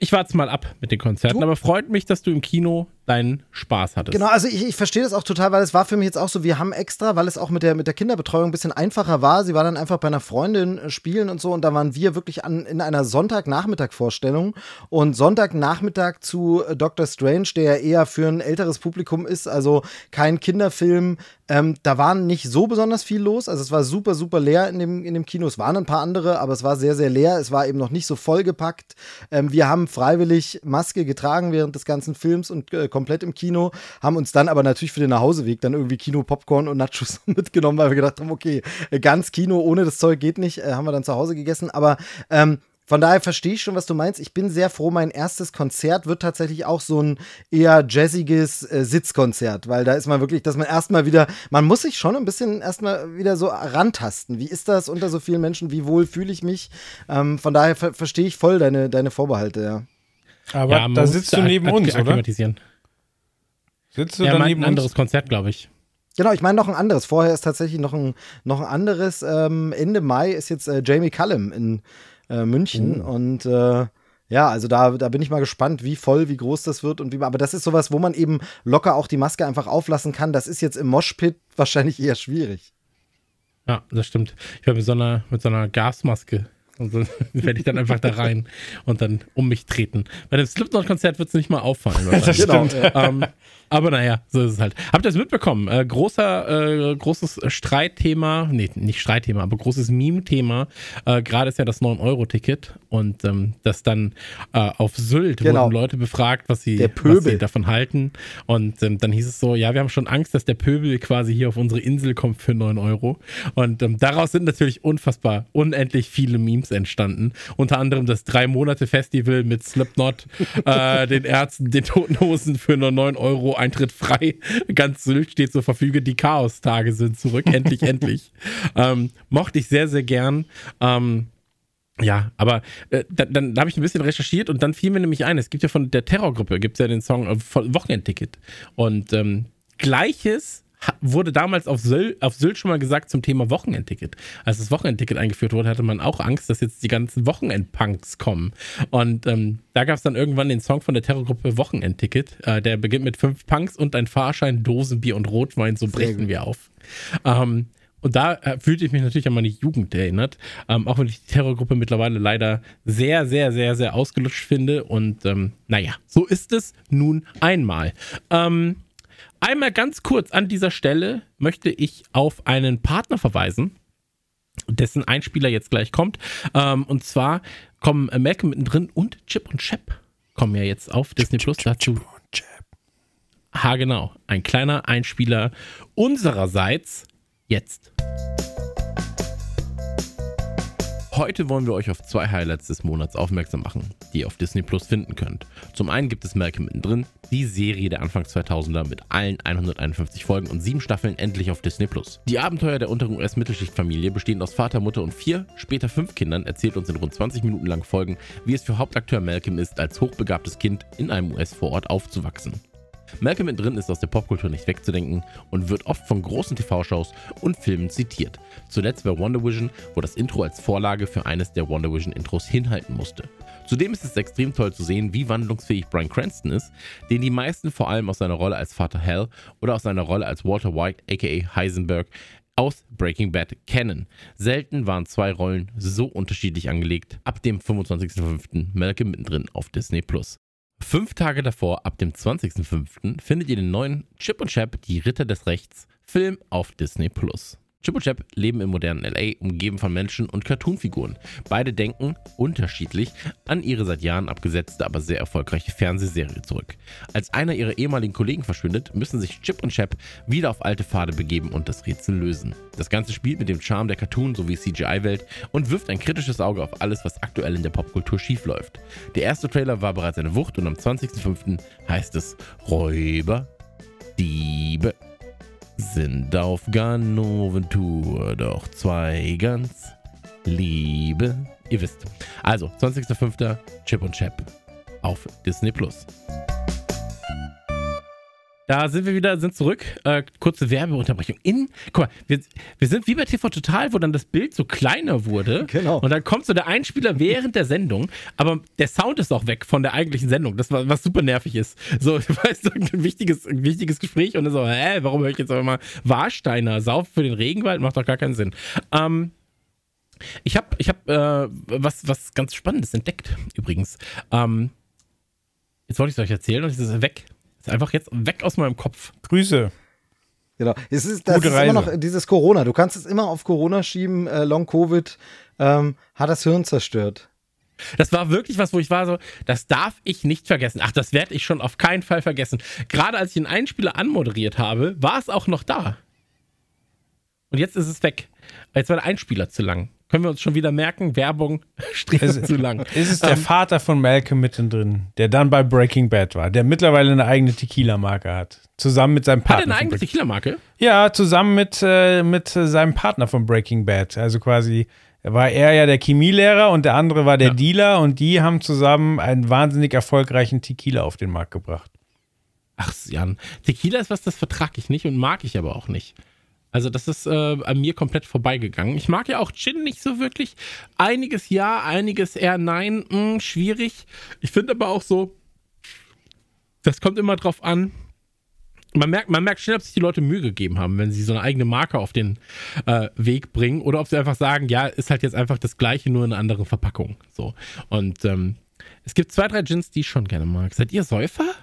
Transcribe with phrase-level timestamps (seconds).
[0.00, 1.44] ich warte mal ab mit den Konzerten, du?
[1.44, 4.12] aber freut mich, dass du im Kino deinen Spaß hattest.
[4.12, 6.28] Genau, also ich, ich verstehe das auch total, weil es war für mich jetzt auch
[6.28, 9.20] so, wir haben extra, weil es auch mit der, mit der Kinderbetreuung ein bisschen einfacher
[9.20, 9.44] war.
[9.44, 12.14] Sie war dann einfach bei einer Freundin äh, spielen und so und da waren wir
[12.14, 14.54] wirklich an, in einer Sonntagnachmittag-Vorstellung
[14.88, 20.38] und Sonntagnachmittag zu äh, Doctor Strange, der eher für ein älteres Publikum ist, also kein
[20.38, 21.18] Kinderfilm.
[21.48, 24.78] Ähm, da war nicht so besonders viel los, also es war super, super leer in
[24.78, 25.48] dem, in dem Kino.
[25.48, 27.38] Es waren ein paar andere, aber es war sehr, sehr leer.
[27.38, 28.94] Es war eben noch nicht so vollgepackt.
[29.32, 33.70] Ähm, wir haben freiwillig Maske getragen während des ganzen Films und äh, komplett im Kino,
[34.02, 37.78] haben uns dann aber natürlich für den Nachhauseweg dann irgendwie Kino, Popcorn und Nachos mitgenommen,
[37.78, 38.60] weil wir gedacht haben, okay,
[38.90, 41.70] äh, ganz Kino ohne das Zeug geht nicht, äh, haben wir dann zu Hause gegessen.
[41.70, 41.96] Aber
[42.28, 44.20] ähm, von daher verstehe ich schon, was du meinst.
[44.20, 47.18] Ich bin sehr froh, mein erstes Konzert wird tatsächlich auch so ein
[47.50, 51.82] eher jazziges äh, Sitzkonzert, weil da ist man wirklich, dass man erstmal wieder, man muss
[51.82, 54.38] sich schon ein bisschen erstmal wieder so rantasten.
[54.38, 55.70] Wie ist das unter so vielen Menschen?
[55.70, 56.70] Wie wohl fühle ich mich?
[57.08, 59.82] Ähm, von daher ver verstehe ich voll deine, deine Vorbehalte, ja.
[60.52, 62.22] Aber ja, da sitzt du neben uns, oder?
[64.00, 65.68] Sitzt du ja, dann neben ein anderes Konzert, glaube ich.
[66.16, 67.04] Genau, ich meine noch ein anderes.
[67.04, 69.22] Vorher ist tatsächlich noch ein, noch ein anderes.
[69.22, 71.82] Ähm, Ende Mai ist jetzt äh, Jamie Cullum in
[72.30, 73.02] äh, München.
[73.02, 73.12] Oh.
[73.12, 73.86] Und äh,
[74.30, 77.12] ja, also da, da bin ich mal gespannt, wie voll, wie groß das wird und
[77.12, 77.22] wie.
[77.22, 80.32] Aber das ist sowas, wo man eben locker auch die Maske einfach auflassen kann.
[80.32, 82.72] Das ist jetzt im Moshpit wahrscheinlich eher schwierig.
[83.68, 84.34] Ja, das stimmt.
[84.62, 86.48] Ich war mit so einer, mit so einer Gasmaske
[86.80, 88.48] und so werde ich dann einfach da rein
[88.86, 90.04] und dann um mich treten.
[90.30, 92.08] Bei dem Slipknot-Konzert wird es nicht mal auffallen.
[92.24, 92.74] das stimmt.
[92.92, 93.24] Ähm,
[93.68, 94.74] aber naja, so ist es halt.
[94.92, 95.68] Habt ihr das mitbekommen?
[95.68, 100.66] Äh, großer, äh, großes Streitthema, nee, nicht Streitthema, aber großes Meme-Thema.
[101.04, 104.14] Äh, Gerade ist ja das 9-Euro-Ticket und ähm, das dann
[104.52, 105.64] äh, auf Sylt genau.
[105.64, 108.10] wurden Leute befragt, was sie, was sie davon halten.
[108.46, 111.32] Und ähm, dann hieß es so, ja, wir haben schon Angst, dass der Pöbel quasi
[111.32, 113.18] hier auf unsere Insel kommt für 9 Euro.
[113.54, 117.32] Und ähm, daraus sind natürlich unfassbar, unendlich viele Memes entstanden.
[117.56, 120.26] Unter anderem das Drei-Monate-Festival mit Slipknot,
[120.64, 124.36] äh, den Ärzten, den Toten Hosen für nur 9 Euro Eintritt frei.
[124.74, 126.04] Ganz Sylt steht zur Verfügung.
[126.04, 127.46] Die Chaos-Tage sind zurück.
[127.52, 128.32] Endlich, endlich.
[128.76, 130.46] Ähm, mochte ich sehr, sehr gern.
[130.80, 131.26] Ähm,
[132.00, 135.24] ja, aber äh, dann, dann habe ich ein bisschen recherchiert und dann fiel mir nämlich
[135.24, 138.38] ein, es gibt ja von der Terrorgruppe, gibt es ja den Song äh, Wochenendticket.
[138.74, 139.46] Und ähm,
[139.78, 140.64] gleiches
[141.00, 144.16] wurde damals auf Sylt, auf Sylt schon mal gesagt zum Thema Wochenendticket.
[144.44, 148.52] Als das Wochenendticket eingeführt wurde, hatte man auch Angst, dass jetzt die ganzen Wochenendpunks kommen.
[148.90, 152.36] Und ähm, da gab es dann irgendwann den Song von der Terrorgruppe Wochenendticket.
[152.46, 155.76] Äh, der beginnt mit fünf Punks und ein Fahrschein, Dosenbier und Rotwein.
[155.76, 156.70] So brechen wir auf.
[157.24, 157.66] Ähm,
[158.00, 160.38] und da äh, fühlte ich mich natürlich an meine Jugend erinnert.
[160.68, 164.84] Ähm, auch wenn ich die Terrorgruppe mittlerweile leider sehr, sehr, sehr, sehr ausgelutscht finde.
[164.84, 167.92] Und ähm, naja, so ist es nun einmal.
[168.30, 168.76] Ähm,
[169.40, 173.76] Einmal ganz kurz an dieser Stelle möchte ich auf einen Partner verweisen,
[174.68, 176.18] dessen Einspieler jetzt gleich kommt.
[176.54, 177.40] Ähm, und zwar
[177.80, 180.00] kommen Malcolm mittendrin und Chip und Chap
[180.34, 182.00] kommen ja jetzt auf Disney Plus dazu.
[183.52, 184.14] Ha, genau.
[184.26, 185.50] Ein kleiner Einspieler
[185.94, 187.06] unsererseits
[187.48, 187.92] jetzt.
[191.20, 193.82] Heute wollen wir euch auf zwei Highlights des Monats aufmerksam machen,
[194.14, 195.46] die ihr auf Disney Plus finden könnt.
[195.74, 200.46] Zum einen gibt es Malcolm mittendrin, die Serie der Anfang 2000er mit allen 151 Folgen
[200.46, 202.20] und sieben Staffeln endlich auf Disney Plus.
[202.26, 206.78] Die Abenteuer der unteren US-Mittelschichtfamilie, bestehend aus Vater, Mutter und vier, später fünf Kindern, erzählt
[206.78, 210.58] uns in rund 20 Minuten langen Folgen, wie es für Hauptakteur Malcolm ist, als hochbegabtes
[210.58, 212.54] Kind in einem US-Vorort aufzuwachsen.
[213.20, 217.56] Malcolm drin ist aus der Popkultur nicht wegzudenken und wird oft von großen TV-Shows und
[217.56, 218.38] Filmen zitiert.
[218.68, 222.46] Zuletzt bei Wonder Vision, wo das Intro als Vorlage für eines der Wonder Vision Intros
[222.46, 223.28] hinhalten musste.
[223.66, 226.72] Zudem ist es extrem toll zu sehen, wie wandlungsfähig Brian Cranston ist,
[227.08, 229.28] den die meisten vor allem aus seiner Rolle als Vater Hell
[229.60, 232.08] oder aus seiner Rolle als Walter White aka Heisenberg
[232.56, 234.06] aus Breaking Bad kennen.
[234.34, 237.18] Selten waren zwei Rollen so unterschiedlich angelegt.
[237.24, 238.68] Ab dem 25.05.
[238.74, 240.36] Malcolm mittendrin auf Disney Plus.
[240.82, 245.24] Fünf Tage davor, ab dem 20.05., findet ihr den neuen Chip und Chap, die Ritter
[245.24, 247.58] des Rechts, Film auf Disney Plus.
[247.82, 251.18] Chip und Chap leben im modernen LA, umgeben von Menschen und Cartoonfiguren.
[251.48, 253.10] Beide denken unterschiedlich
[253.48, 256.76] an ihre seit Jahren abgesetzte, aber sehr erfolgreiche Fernsehserie zurück.
[257.14, 261.14] Als einer ihrer ehemaligen Kollegen verschwindet, müssen sich Chip und Chap wieder auf alte Pfade
[261.14, 262.54] begeben und das Rätsel lösen.
[262.76, 266.62] Das Ganze spielt mit dem Charme der Cartoon- sowie CGI-Welt und wirft ein kritisches Auge
[266.62, 268.78] auf alles, was aktuell in der Popkultur schiefläuft.
[269.14, 271.58] Der erste Trailer war bereits eine Wucht und am 20.05.
[271.88, 272.36] heißt es
[272.68, 273.48] Räuber,
[274.18, 274.94] Diebe,
[275.80, 279.92] sind auf Ganoventour, doch zwei ganz
[280.44, 281.36] liebe.
[281.68, 282.04] Ihr wisst.
[282.42, 283.56] Also, 20.05.
[283.84, 284.42] Chip und Chap
[285.02, 286.06] auf Disney Plus.
[288.70, 289.84] Da sind wir wieder, sind zurück.
[290.04, 291.36] Äh, kurze Werbeunterbrechung.
[291.42, 292.38] In, guck mal, wir,
[292.78, 295.66] wir sind wie bei TV Total, wo dann das Bild so kleiner wurde.
[295.66, 295.98] Genau.
[295.98, 299.66] Und dann kommt so der Einspieler während der Sendung, aber der Sound ist auch weg
[299.66, 301.76] von der eigentlichen Sendung, das was, was super nervig ist.
[301.98, 305.38] So, du weißt, ein wichtiges, ein wichtiges Gespräch und dann so, hä, warum höre ich
[305.38, 307.80] jetzt aber mal Warsteiner saufen für den Regenwald?
[307.80, 308.54] Macht doch gar keinen Sinn.
[308.92, 309.32] Ähm,
[310.44, 313.98] ich habe ich hab, äh, was, was ganz Spannendes entdeckt, übrigens.
[314.30, 314.70] Ähm,
[315.88, 317.24] jetzt wollte ich es euch erzählen und es ist weg.
[317.60, 319.12] Ist einfach jetzt weg aus meinem Kopf.
[319.28, 319.70] Grüße.
[320.58, 320.74] Genau.
[320.90, 321.70] Es ist, das Gute ist Reise.
[321.70, 322.64] immer noch dieses Corona.
[322.64, 324.26] Du kannst es immer auf Corona schieben.
[324.26, 325.16] Äh, Long Covid
[325.58, 327.30] ähm, hat das Hirn zerstört.
[327.96, 330.80] Das war wirklich was, wo ich war so, das darf ich nicht vergessen.
[330.82, 332.62] Ach, das werde ich schon auf keinen Fall vergessen.
[332.88, 335.96] Gerade als ich den Einspieler anmoderiert habe, war es auch noch da.
[337.50, 338.28] Und jetzt ist es weg.
[338.74, 342.56] Jetzt war der Einspieler zu lang können wir uns schon wieder merken, Werbung strebt zu
[342.56, 342.80] lang.
[342.94, 346.64] Ist es der ähm, Vater von Malcolm mittendrin, der dann bei Breaking Bad war, der
[346.64, 348.60] mittlerweile eine eigene Tequila-Marke hat.
[348.76, 349.62] Zusammen mit seinem Partner.
[349.62, 350.58] Hat er eine eigene Tequila-Marke?
[350.78, 354.18] Ja, zusammen mit, äh, mit seinem Partner von Breaking Bad.
[354.18, 354.88] Also quasi
[355.22, 357.54] war er ja der Chemielehrer und der andere war der ja.
[357.54, 361.90] Dealer und die haben zusammen einen wahnsinnig erfolgreichen Tequila auf den Markt gebracht.
[362.76, 366.14] Ach, Jan, Tequila ist was, das vertrage ich nicht und mag ich aber auch nicht.
[366.72, 368.96] Also das ist äh, an mir komplett vorbeigegangen.
[368.96, 370.54] Ich mag ja auch Gin nicht so wirklich.
[370.96, 373.04] Einiges ja, einiges eher nein.
[373.08, 374.06] Mh, hm, schwierig.
[374.40, 375.36] Ich finde aber auch so,
[376.82, 377.92] das kommt immer drauf an.
[378.92, 381.32] Man merkt, man merkt schnell, ob sich die Leute Mühe gegeben haben, wenn sie so
[381.32, 382.38] eine eigene Marke auf den
[382.86, 386.10] äh, Weg bringen oder ob sie einfach sagen, ja, ist halt jetzt einfach das Gleiche,
[386.10, 387.16] nur in einer anderen Verpackung.
[387.30, 387.54] So.
[387.88, 388.56] Und ähm,
[389.04, 390.74] es gibt zwei, drei Gins, die ich schon gerne mag.
[390.74, 391.54] Seid ihr Säufer?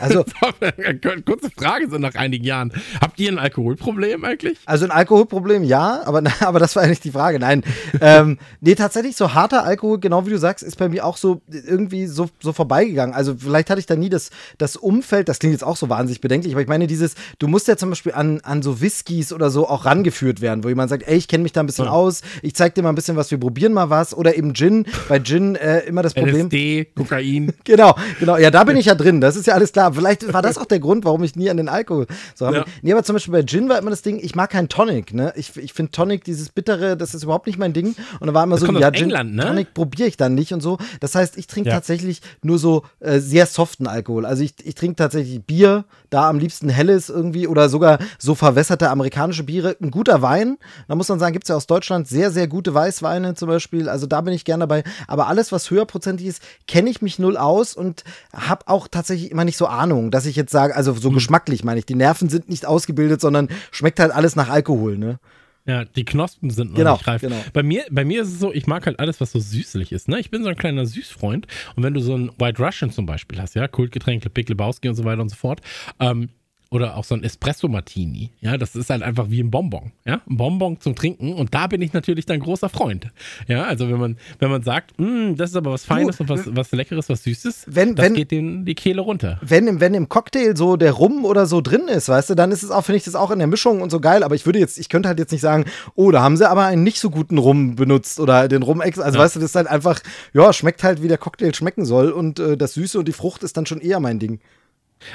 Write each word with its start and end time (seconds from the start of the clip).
Also, 0.00 0.24
kurze 1.24 1.50
Frage 1.56 1.88
so 1.90 1.98
nach 1.98 2.14
einigen 2.14 2.44
Jahren. 2.44 2.72
Habt 3.00 3.18
ihr 3.20 3.30
ein 3.30 3.38
Alkoholproblem 3.38 4.24
eigentlich? 4.24 4.58
Also 4.66 4.84
ein 4.84 4.90
Alkoholproblem 4.90 5.64
ja, 5.64 6.02
aber, 6.04 6.22
aber 6.40 6.58
das 6.58 6.76
war 6.76 6.82
eigentlich 6.82 7.00
die 7.00 7.10
Frage. 7.10 7.38
Nein. 7.38 7.62
ähm, 8.00 8.38
nee, 8.60 8.74
tatsächlich 8.74 9.16
so 9.16 9.34
harter 9.34 9.64
Alkohol, 9.64 10.00
genau 10.00 10.26
wie 10.26 10.30
du 10.30 10.38
sagst, 10.38 10.62
ist 10.62 10.78
bei 10.78 10.88
mir 10.88 11.04
auch 11.04 11.16
so 11.16 11.42
irgendwie 11.48 12.06
so, 12.06 12.28
so 12.40 12.52
vorbeigegangen. 12.52 13.14
Also 13.14 13.36
vielleicht 13.36 13.70
hatte 13.70 13.80
ich 13.80 13.86
da 13.86 13.96
nie 13.96 14.08
das, 14.08 14.30
das 14.58 14.76
Umfeld, 14.76 15.28
das 15.28 15.38
klingt 15.38 15.52
jetzt 15.52 15.64
auch 15.64 15.76
so 15.76 15.88
wahnsinnig 15.88 16.20
bedenklich, 16.20 16.54
aber 16.54 16.62
ich 16.62 16.68
meine 16.68 16.86
dieses, 16.86 17.14
du 17.38 17.48
musst 17.48 17.68
ja 17.68 17.76
zum 17.76 17.90
Beispiel 17.90 18.12
an, 18.12 18.40
an 18.42 18.62
so 18.62 18.80
Whiskys 18.80 19.32
oder 19.32 19.50
so 19.50 19.68
auch 19.68 19.84
rangeführt 19.84 20.40
werden, 20.40 20.64
wo 20.64 20.68
jemand 20.68 20.90
sagt, 20.90 21.06
ey, 21.06 21.16
ich 21.16 21.28
kenne 21.28 21.42
mich 21.42 21.52
da 21.52 21.60
ein 21.60 21.66
bisschen 21.66 21.86
ja. 21.86 21.90
aus, 21.90 22.22
ich 22.42 22.54
zeig 22.54 22.74
dir 22.74 22.82
mal 22.82 22.90
ein 22.90 22.94
bisschen 22.94 23.16
was, 23.16 23.30
wir 23.30 23.38
probieren 23.38 23.72
mal 23.72 23.90
was. 23.90 24.14
Oder 24.14 24.36
eben 24.36 24.54
Gin, 24.54 24.86
bei 25.08 25.18
Gin 25.20 25.56
äh, 25.56 25.80
immer 25.80 26.02
das 26.02 26.14
Problem. 26.14 26.46
LSD, 26.46 26.86
Kokain. 26.96 27.52
genau, 27.64 27.94
genau. 28.18 28.36
Ja, 28.36 28.50
da 28.50 28.64
bin 28.64 28.76
ich 28.76 28.86
ja 28.86 28.94
drin. 28.94 29.20
Das 29.20 29.36
ist 29.36 29.41
ja 29.46 29.54
alles 29.54 29.72
klar. 29.72 29.92
Vielleicht 29.94 30.32
war 30.32 30.42
das 30.42 30.58
auch 30.58 30.66
der 30.66 30.80
Grund, 30.80 31.04
warum 31.04 31.22
ich 31.24 31.36
nie 31.36 31.50
an 31.50 31.56
den 31.56 31.68
Alkohol 31.68 32.06
so 32.34 32.46
habe. 32.46 32.58
Ja. 32.58 32.64
Nee, 32.82 32.92
aber 32.92 33.02
zum 33.02 33.14
Beispiel 33.14 33.32
bei 33.32 33.42
Gin 33.42 33.68
war 33.68 33.78
immer 33.78 33.90
das 33.90 34.02
Ding, 34.02 34.18
ich 34.22 34.34
mag 34.34 34.50
keinen 34.50 34.68
Tonic, 34.68 35.14
ne? 35.14 35.32
Ich, 35.36 35.56
ich 35.56 35.72
finde 35.72 35.92
Tonic, 35.92 36.24
dieses 36.24 36.48
bittere, 36.48 36.96
das 36.96 37.14
ist 37.14 37.22
überhaupt 37.22 37.46
nicht 37.46 37.58
mein 37.58 37.72
Ding. 37.72 37.94
Und 38.20 38.26
da 38.26 38.34
war 38.34 38.44
immer 38.44 38.56
das 38.56 38.66
so, 38.66 38.72
ja, 38.72 38.90
Gin, 38.90 39.04
England, 39.04 39.34
ne? 39.34 39.42
Tonic 39.42 39.74
probiere 39.74 40.08
ich 40.08 40.16
dann 40.16 40.34
nicht 40.34 40.52
und 40.52 40.60
so. 40.60 40.78
Das 41.00 41.14
heißt, 41.14 41.36
ich 41.38 41.46
trinke 41.46 41.70
ja. 41.70 41.76
tatsächlich 41.76 42.22
nur 42.42 42.58
so 42.58 42.84
äh, 43.00 43.18
sehr 43.18 43.46
soften 43.46 43.86
Alkohol. 43.86 44.26
Also 44.26 44.42
ich, 44.42 44.54
ich 44.64 44.74
trinke 44.74 44.96
tatsächlich 44.96 45.42
Bier, 45.44 45.84
da 46.12 46.28
am 46.28 46.38
liebsten 46.38 46.68
helles 46.68 47.08
irgendwie 47.08 47.46
oder 47.48 47.68
sogar 47.68 47.98
so 48.18 48.34
verwässerte 48.34 48.90
amerikanische 48.90 49.44
Biere. 49.44 49.76
Ein 49.80 49.90
guter 49.90 50.22
Wein, 50.22 50.58
da 50.88 50.94
muss 50.94 51.08
man 51.08 51.18
sagen, 51.18 51.32
gibt 51.32 51.44
es 51.44 51.48
ja 51.48 51.56
aus 51.56 51.66
Deutschland 51.66 52.06
sehr, 52.06 52.30
sehr 52.30 52.48
gute 52.48 52.74
Weißweine 52.74 53.34
zum 53.34 53.48
Beispiel. 53.48 53.88
Also 53.88 54.06
da 54.06 54.20
bin 54.20 54.34
ich 54.34 54.44
gerne 54.44 54.62
dabei. 54.62 54.84
Aber 55.08 55.28
alles, 55.28 55.52
was 55.52 55.70
höherprozentig 55.70 56.26
ist, 56.26 56.42
kenne 56.66 56.90
ich 56.90 57.02
mich 57.02 57.18
null 57.18 57.36
aus 57.36 57.74
und 57.74 58.04
habe 58.34 58.68
auch 58.68 58.88
tatsächlich 58.88 59.30
immer 59.30 59.44
nicht 59.44 59.56
so 59.56 59.66
Ahnung, 59.66 60.10
dass 60.10 60.26
ich 60.26 60.36
jetzt 60.36 60.52
sage, 60.52 60.76
also 60.76 60.92
so 60.94 61.08
hm. 61.08 61.14
geschmacklich 61.14 61.64
meine 61.64 61.78
ich, 61.78 61.86
die 61.86 61.94
Nerven 61.94 62.28
sind 62.28 62.48
nicht 62.48 62.66
ausgebildet, 62.66 63.20
sondern 63.20 63.48
schmeckt 63.70 63.98
halt 63.98 64.12
alles 64.12 64.36
nach 64.36 64.50
Alkohol, 64.50 64.98
ne? 64.98 65.18
Ja, 65.64 65.84
die 65.84 66.04
Knospen 66.04 66.50
sind 66.50 66.70
noch 66.70 66.78
genau, 66.78 66.92
nicht 66.94 67.06
reif. 67.06 67.20
Genau. 67.20 67.36
Bei, 67.52 67.62
mir, 67.62 67.84
bei 67.90 68.04
mir 68.04 68.22
ist 68.22 68.28
es 68.28 68.40
so, 68.40 68.52
ich 68.52 68.66
mag 68.66 68.86
halt 68.86 68.98
alles, 68.98 69.20
was 69.20 69.30
so 69.30 69.38
süßlich 69.38 69.92
ist. 69.92 70.08
Ne? 70.08 70.18
Ich 70.18 70.30
bin 70.30 70.42
so 70.42 70.48
ein 70.48 70.56
kleiner 70.56 70.86
Süßfreund. 70.86 71.46
Und 71.76 71.82
wenn 71.84 71.94
du 71.94 72.00
so 72.00 72.16
ein 72.16 72.30
White 72.38 72.60
Russian 72.60 72.90
zum 72.90 73.06
Beispiel 73.06 73.40
hast, 73.40 73.54
ja, 73.54 73.68
Kultgetränk, 73.68 74.32
Big 74.34 74.48
Lebowski 74.48 74.88
und 74.88 74.96
so 74.96 75.04
weiter 75.04 75.22
und 75.22 75.28
so 75.28 75.36
fort, 75.36 75.60
ähm, 76.00 76.30
oder 76.72 76.96
auch 76.96 77.04
so 77.04 77.14
ein 77.14 77.22
Espresso 77.22 77.68
Martini. 77.68 78.30
Ja, 78.40 78.56
das 78.56 78.74
ist 78.74 78.88
halt 78.88 79.02
einfach 79.02 79.28
wie 79.28 79.40
ein 79.42 79.50
Bonbon. 79.50 79.92
Ja, 80.06 80.22
ein 80.28 80.38
Bonbon 80.38 80.80
zum 80.80 80.94
Trinken. 80.94 81.34
Und 81.34 81.52
da 81.52 81.66
bin 81.66 81.82
ich 81.82 81.92
natürlich 81.92 82.24
dein 82.24 82.40
großer 82.40 82.70
Freund. 82.70 83.08
Ja, 83.46 83.64
also 83.64 83.90
wenn 83.90 84.00
man, 84.00 84.16
wenn 84.38 84.50
man 84.50 84.62
sagt, 84.62 84.96
hm, 84.96 85.36
das 85.36 85.50
ist 85.50 85.56
aber 85.56 85.70
was 85.70 85.84
Feines 85.84 86.16
du, 86.16 86.22
und 86.22 86.30
was, 86.30 86.56
was 86.56 86.72
Leckeres, 86.72 87.10
was 87.10 87.24
Süßes, 87.24 87.66
wenn, 87.66 87.94
das 87.94 88.06
wenn, 88.06 88.14
geht 88.14 88.30
den, 88.30 88.64
die 88.64 88.74
Kehle 88.74 89.02
runter. 89.02 89.38
Wenn 89.42 89.66
im, 89.66 89.80
wenn 89.80 89.92
im 89.92 90.08
Cocktail 90.08 90.56
so 90.56 90.76
der 90.76 90.92
Rum 90.92 91.26
oder 91.26 91.44
so 91.44 91.60
drin 91.60 91.88
ist, 91.88 92.08
weißt 92.08 92.30
du, 92.30 92.34
dann 92.34 92.50
ist 92.50 92.62
es 92.62 92.70
auch, 92.70 92.86
finde 92.86 92.96
ich 92.96 93.04
das 93.04 93.16
auch 93.16 93.30
in 93.30 93.38
der 93.38 93.48
Mischung 93.48 93.82
und 93.82 93.90
so 93.90 94.00
geil. 94.00 94.22
Aber 94.22 94.34
ich 94.34 94.46
würde 94.46 94.58
jetzt, 94.58 94.78
ich 94.78 94.88
könnte 94.88 95.10
halt 95.10 95.18
jetzt 95.18 95.32
nicht 95.32 95.42
sagen, 95.42 95.66
oh, 95.94 96.10
da 96.10 96.22
haben 96.22 96.38
sie 96.38 96.48
aber 96.48 96.64
einen 96.64 96.84
nicht 96.84 97.00
so 97.00 97.10
guten 97.10 97.36
Rum 97.36 97.76
benutzt 97.76 98.18
oder 98.18 98.48
den 98.48 98.62
Rum 98.62 98.80
extra. 98.80 99.04
Also 99.04 99.18
ja. 99.18 99.24
weißt 99.24 99.36
du, 99.36 99.40
das 99.40 99.50
ist 99.50 99.56
halt 99.56 99.66
einfach, 99.66 100.00
ja, 100.32 100.50
schmeckt 100.54 100.82
halt, 100.82 101.02
wie 101.02 101.08
der 101.08 101.18
Cocktail 101.18 101.52
schmecken 101.54 101.84
soll. 101.84 102.12
Und 102.12 102.38
äh, 102.38 102.56
das 102.56 102.72
Süße 102.72 102.98
und 102.98 103.08
die 103.08 103.12
Frucht 103.12 103.42
ist 103.42 103.58
dann 103.58 103.66
schon 103.66 103.82
eher 103.82 104.00
mein 104.00 104.18
Ding. 104.18 104.40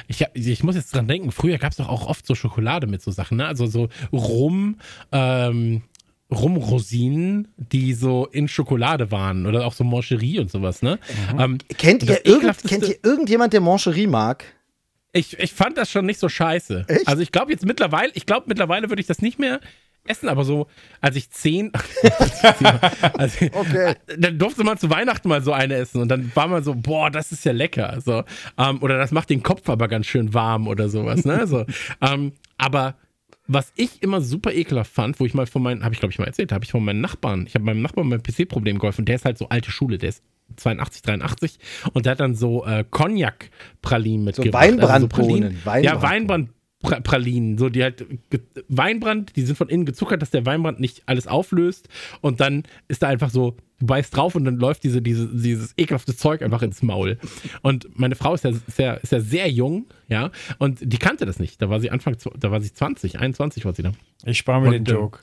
Ich, 0.08 0.24
ich 0.34 0.64
muss 0.64 0.76
jetzt 0.76 0.94
dran 0.94 1.08
denken, 1.08 1.32
früher 1.32 1.58
gab 1.58 1.72
es 1.72 1.78
doch 1.78 1.90
auch 1.90 2.08
oft 2.08 2.26
so 2.26 2.36
Schokolade 2.36 2.88
mit 2.88 3.02
so 3.02 3.12
Sachen, 3.12 3.38
ne? 3.38 3.48
Also 3.48 3.68
so 3.68 3.90
Rum, 4.12 4.80
ähm, 5.12 5.84
Rumrosinen, 6.30 7.48
die 7.58 7.94
so 7.94 8.26
in 8.26 8.48
Schokolade 8.48 9.12
waren 9.12 9.46
oder 9.46 9.66
auch 9.66 9.74
so 9.74 9.84
Mancherie 9.84 10.40
und 10.40 10.52
sowas, 10.52 10.82
ne? 10.82 11.00
Mhm. 11.34 11.40
Ähm, 11.40 11.58
kennt, 11.78 12.04
ihr 12.04 12.26
irgend, 12.26 12.64
kennt 12.64 12.88
ihr 12.88 12.98
irgendjemand, 13.04 13.54
der 13.54 13.62
Mancherie 13.62 14.08
mag? 14.08 14.44
Ich, 15.14 15.40
ich 15.40 15.54
fand 15.54 15.78
das 15.78 15.90
schon 15.90 16.06
nicht 16.06 16.20
so 16.20 16.28
scheiße. 16.28 16.86
Echt? 16.88 17.08
Also 17.08 17.22
ich 17.22 17.32
glaube 17.32 17.52
jetzt 17.52 17.66
mittlerweile, 17.66 18.12
ich 18.14 18.26
glaube 18.26 18.46
mittlerweile 18.48 18.90
würde 18.90 19.00
ich 19.00 19.08
das 19.08 19.22
nicht 19.22 19.40
mehr 19.40 19.62
essen, 20.08 20.30
aber 20.30 20.44
so, 20.44 20.68
als 21.02 21.16
ich 21.16 21.30
zehn, 21.30 21.72
also, 23.18 23.46
okay. 23.52 23.96
dann 24.18 24.38
durfte 24.38 24.64
man 24.64 24.78
zu 24.78 24.90
Weihnachten 24.90 25.30
mal 25.30 25.42
so 25.42 25.54
eine 25.54 25.76
essen 25.76 26.02
und 26.02 26.10
dann 26.10 26.32
war 26.36 26.48
man 26.48 26.64
so, 26.64 26.76
boah, 26.76 27.10
das 27.10 27.32
ist 27.32 27.46
ja 27.46 27.52
lecker. 27.52 28.00
So, 28.02 28.24
ähm, 28.58 28.82
oder 28.82 28.98
das 28.98 29.12
macht 29.12 29.30
den 29.30 29.44
Kopf 29.44 29.70
aber 29.70 29.88
ganz 29.88 30.06
schön 30.06 30.34
warm 30.34 30.68
oder 30.68 30.90
sowas, 30.90 31.26
ne? 31.26 31.48
So, 31.48 31.66
ähm, 32.02 32.34
aber 32.58 32.96
was 33.48 33.72
ich 33.76 34.04
immer 34.04 34.22
super 34.22 34.54
ekelhaft 34.54 34.92
fand, 34.92 35.20
wo 35.20 35.26
ich 35.26 35.34
mal 35.34 35.48
von 35.48 35.64
meinen, 35.64 35.84
habe 35.84 35.94
ich 35.94 36.00
glaube 36.00 36.12
ich 36.12 36.20
mal 36.20 36.26
erzählt, 36.26 36.52
habe 36.52 36.66
ich 36.66 36.72
von 36.72 36.84
meinen 36.84 37.02
Nachbarn, 37.02 37.46
ich 37.48 37.56
habe 37.56 37.64
meinem 37.64 37.82
Nachbarn 37.82 38.10
mein 38.10 38.22
PC-Problem 38.22 38.78
geholfen, 38.78 39.06
der 39.06 39.16
ist 39.16 39.26
halt 39.26 39.38
so 39.38 39.48
alte 39.50 39.72
Schule, 39.72 39.98
der 39.98 40.10
ist 40.10 40.24
82, 40.58 41.02
83 41.02 41.60
und 41.94 42.06
der 42.06 42.12
hat 42.12 42.20
dann 42.20 42.36
so 42.36 42.66
äh, 42.66 42.84
Cognac-Pralinen 42.90 44.26
mitgebracht. 44.26 44.64
So 44.64 44.72
Weinbrandbohnen. 44.72 45.44
Also 45.44 45.56
so 45.58 45.66
Weinbrand 45.66 45.86
ja, 45.86 46.02
Weinbrand 46.02 46.50
Pralinen, 46.82 47.58
so 47.58 47.70
die 47.70 47.82
halt 47.82 48.06
Weinbrand, 48.68 49.36
die 49.36 49.42
sind 49.42 49.56
von 49.56 49.68
innen 49.68 49.86
gezuckert, 49.86 50.22
dass 50.22 50.30
der 50.30 50.46
Weinbrand 50.46 50.80
nicht 50.80 51.04
alles 51.08 51.26
auflöst 51.26 51.90
und 52.22 52.40
dann 52.40 52.64
ist 52.88 53.02
da 53.02 53.08
einfach 53.08 53.32
so, 53.32 53.58
du 53.80 53.86
beißt 53.88 54.16
drauf 54.16 54.36
und 54.36 54.46
dann 54.46 54.58
läuft 54.58 54.84
diese, 54.84 55.02
diese, 55.02 55.28
dieses 55.28 55.74
ekelhafte 55.78 56.16
Zeug 56.16 56.44
einfach 56.44 56.62
ins 56.62 56.84
Maul. 56.84 57.18
Und 57.64 57.88
meine 57.98 58.16
Frau 58.16 58.36
ist 58.36 58.44
ja, 58.44 58.52
ist 58.52 58.78
ja, 58.78 58.94
ist 58.94 59.12
ja 59.12 59.20
sehr 59.20 59.50
jung, 59.50 59.88
ja, 60.08 60.32
und 60.60 60.80
die 60.82 60.98
kannte 61.00 61.26
das 61.26 61.40
nicht. 61.40 61.62
Da 61.62 61.70
war 61.70 61.80
sie 61.80 61.90
Anfang, 61.90 62.16
da 62.38 62.52
war 62.52 62.62
sie 62.62 62.72
20, 62.72 63.20
21 63.20 63.66
war 63.66 63.74
sie 63.74 63.84
da. 63.84 63.92
Ich 64.26 64.38
spare 64.38 64.62
mir 64.62 64.68
und, 64.68 64.74
den 64.74 64.86
ähm, 64.86 65.02
Joke. 65.02 65.20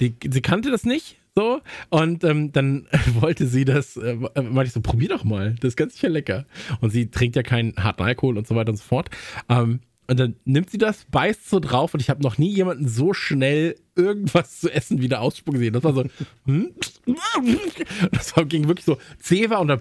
Die, 0.00 0.16
sie 0.30 0.40
kannte 0.40 0.70
das 0.70 0.84
nicht, 0.84 1.18
so, 1.36 1.60
und 1.90 2.24
ähm, 2.24 2.52
dann 2.52 2.86
wollte 3.20 3.46
sie 3.46 3.64
das, 3.64 3.96
äh, 3.96 4.14
meinte 4.14 4.64
ich 4.64 4.72
so, 4.72 4.80
probier 4.80 5.10
doch 5.10 5.24
mal, 5.24 5.54
das 5.60 5.68
ist 5.68 5.76
ganz 5.76 5.94
sicher 5.94 6.08
lecker. 6.08 6.46
Und 6.80 6.90
sie 6.90 7.10
trinkt 7.10 7.36
ja 7.36 7.42
keinen 7.42 7.76
harten 7.76 8.02
Alkohol 8.02 8.38
und 8.38 8.46
so 8.46 8.56
weiter 8.56 8.70
und 8.70 8.76
so 8.76 8.84
fort. 8.84 9.10
Ähm, 9.48 9.80
und 10.10 10.18
dann 10.18 10.34
nimmt 10.44 10.70
sie 10.70 10.78
das, 10.78 11.06
beißt 11.08 11.48
so 11.48 11.60
drauf 11.60 11.94
und 11.94 12.00
ich 12.00 12.10
habe 12.10 12.20
noch 12.20 12.36
nie 12.36 12.50
jemanden 12.50 12.88
so 12.88 13.14
schnell 13.14 13.76
irgendwas 14.00 14.60
zu 14.60 14.70
essen 14.70 15.00
wieder 15.00 15.20
ausspucken 15.20 15.60
sehen. 15.60 15.72
Das 15.72 15.84
war 15.84 15.94
so, 15.94 16.04
hm? 16.46 16.70
das 18.12 18.36
war, 18.36 18.44
ging 18.44 18.68
wirklich 18.68 18.84
so 18.84 18.98
Zewa 19.20 19.56
und 19.56 19.68
dann. 19.68 19.80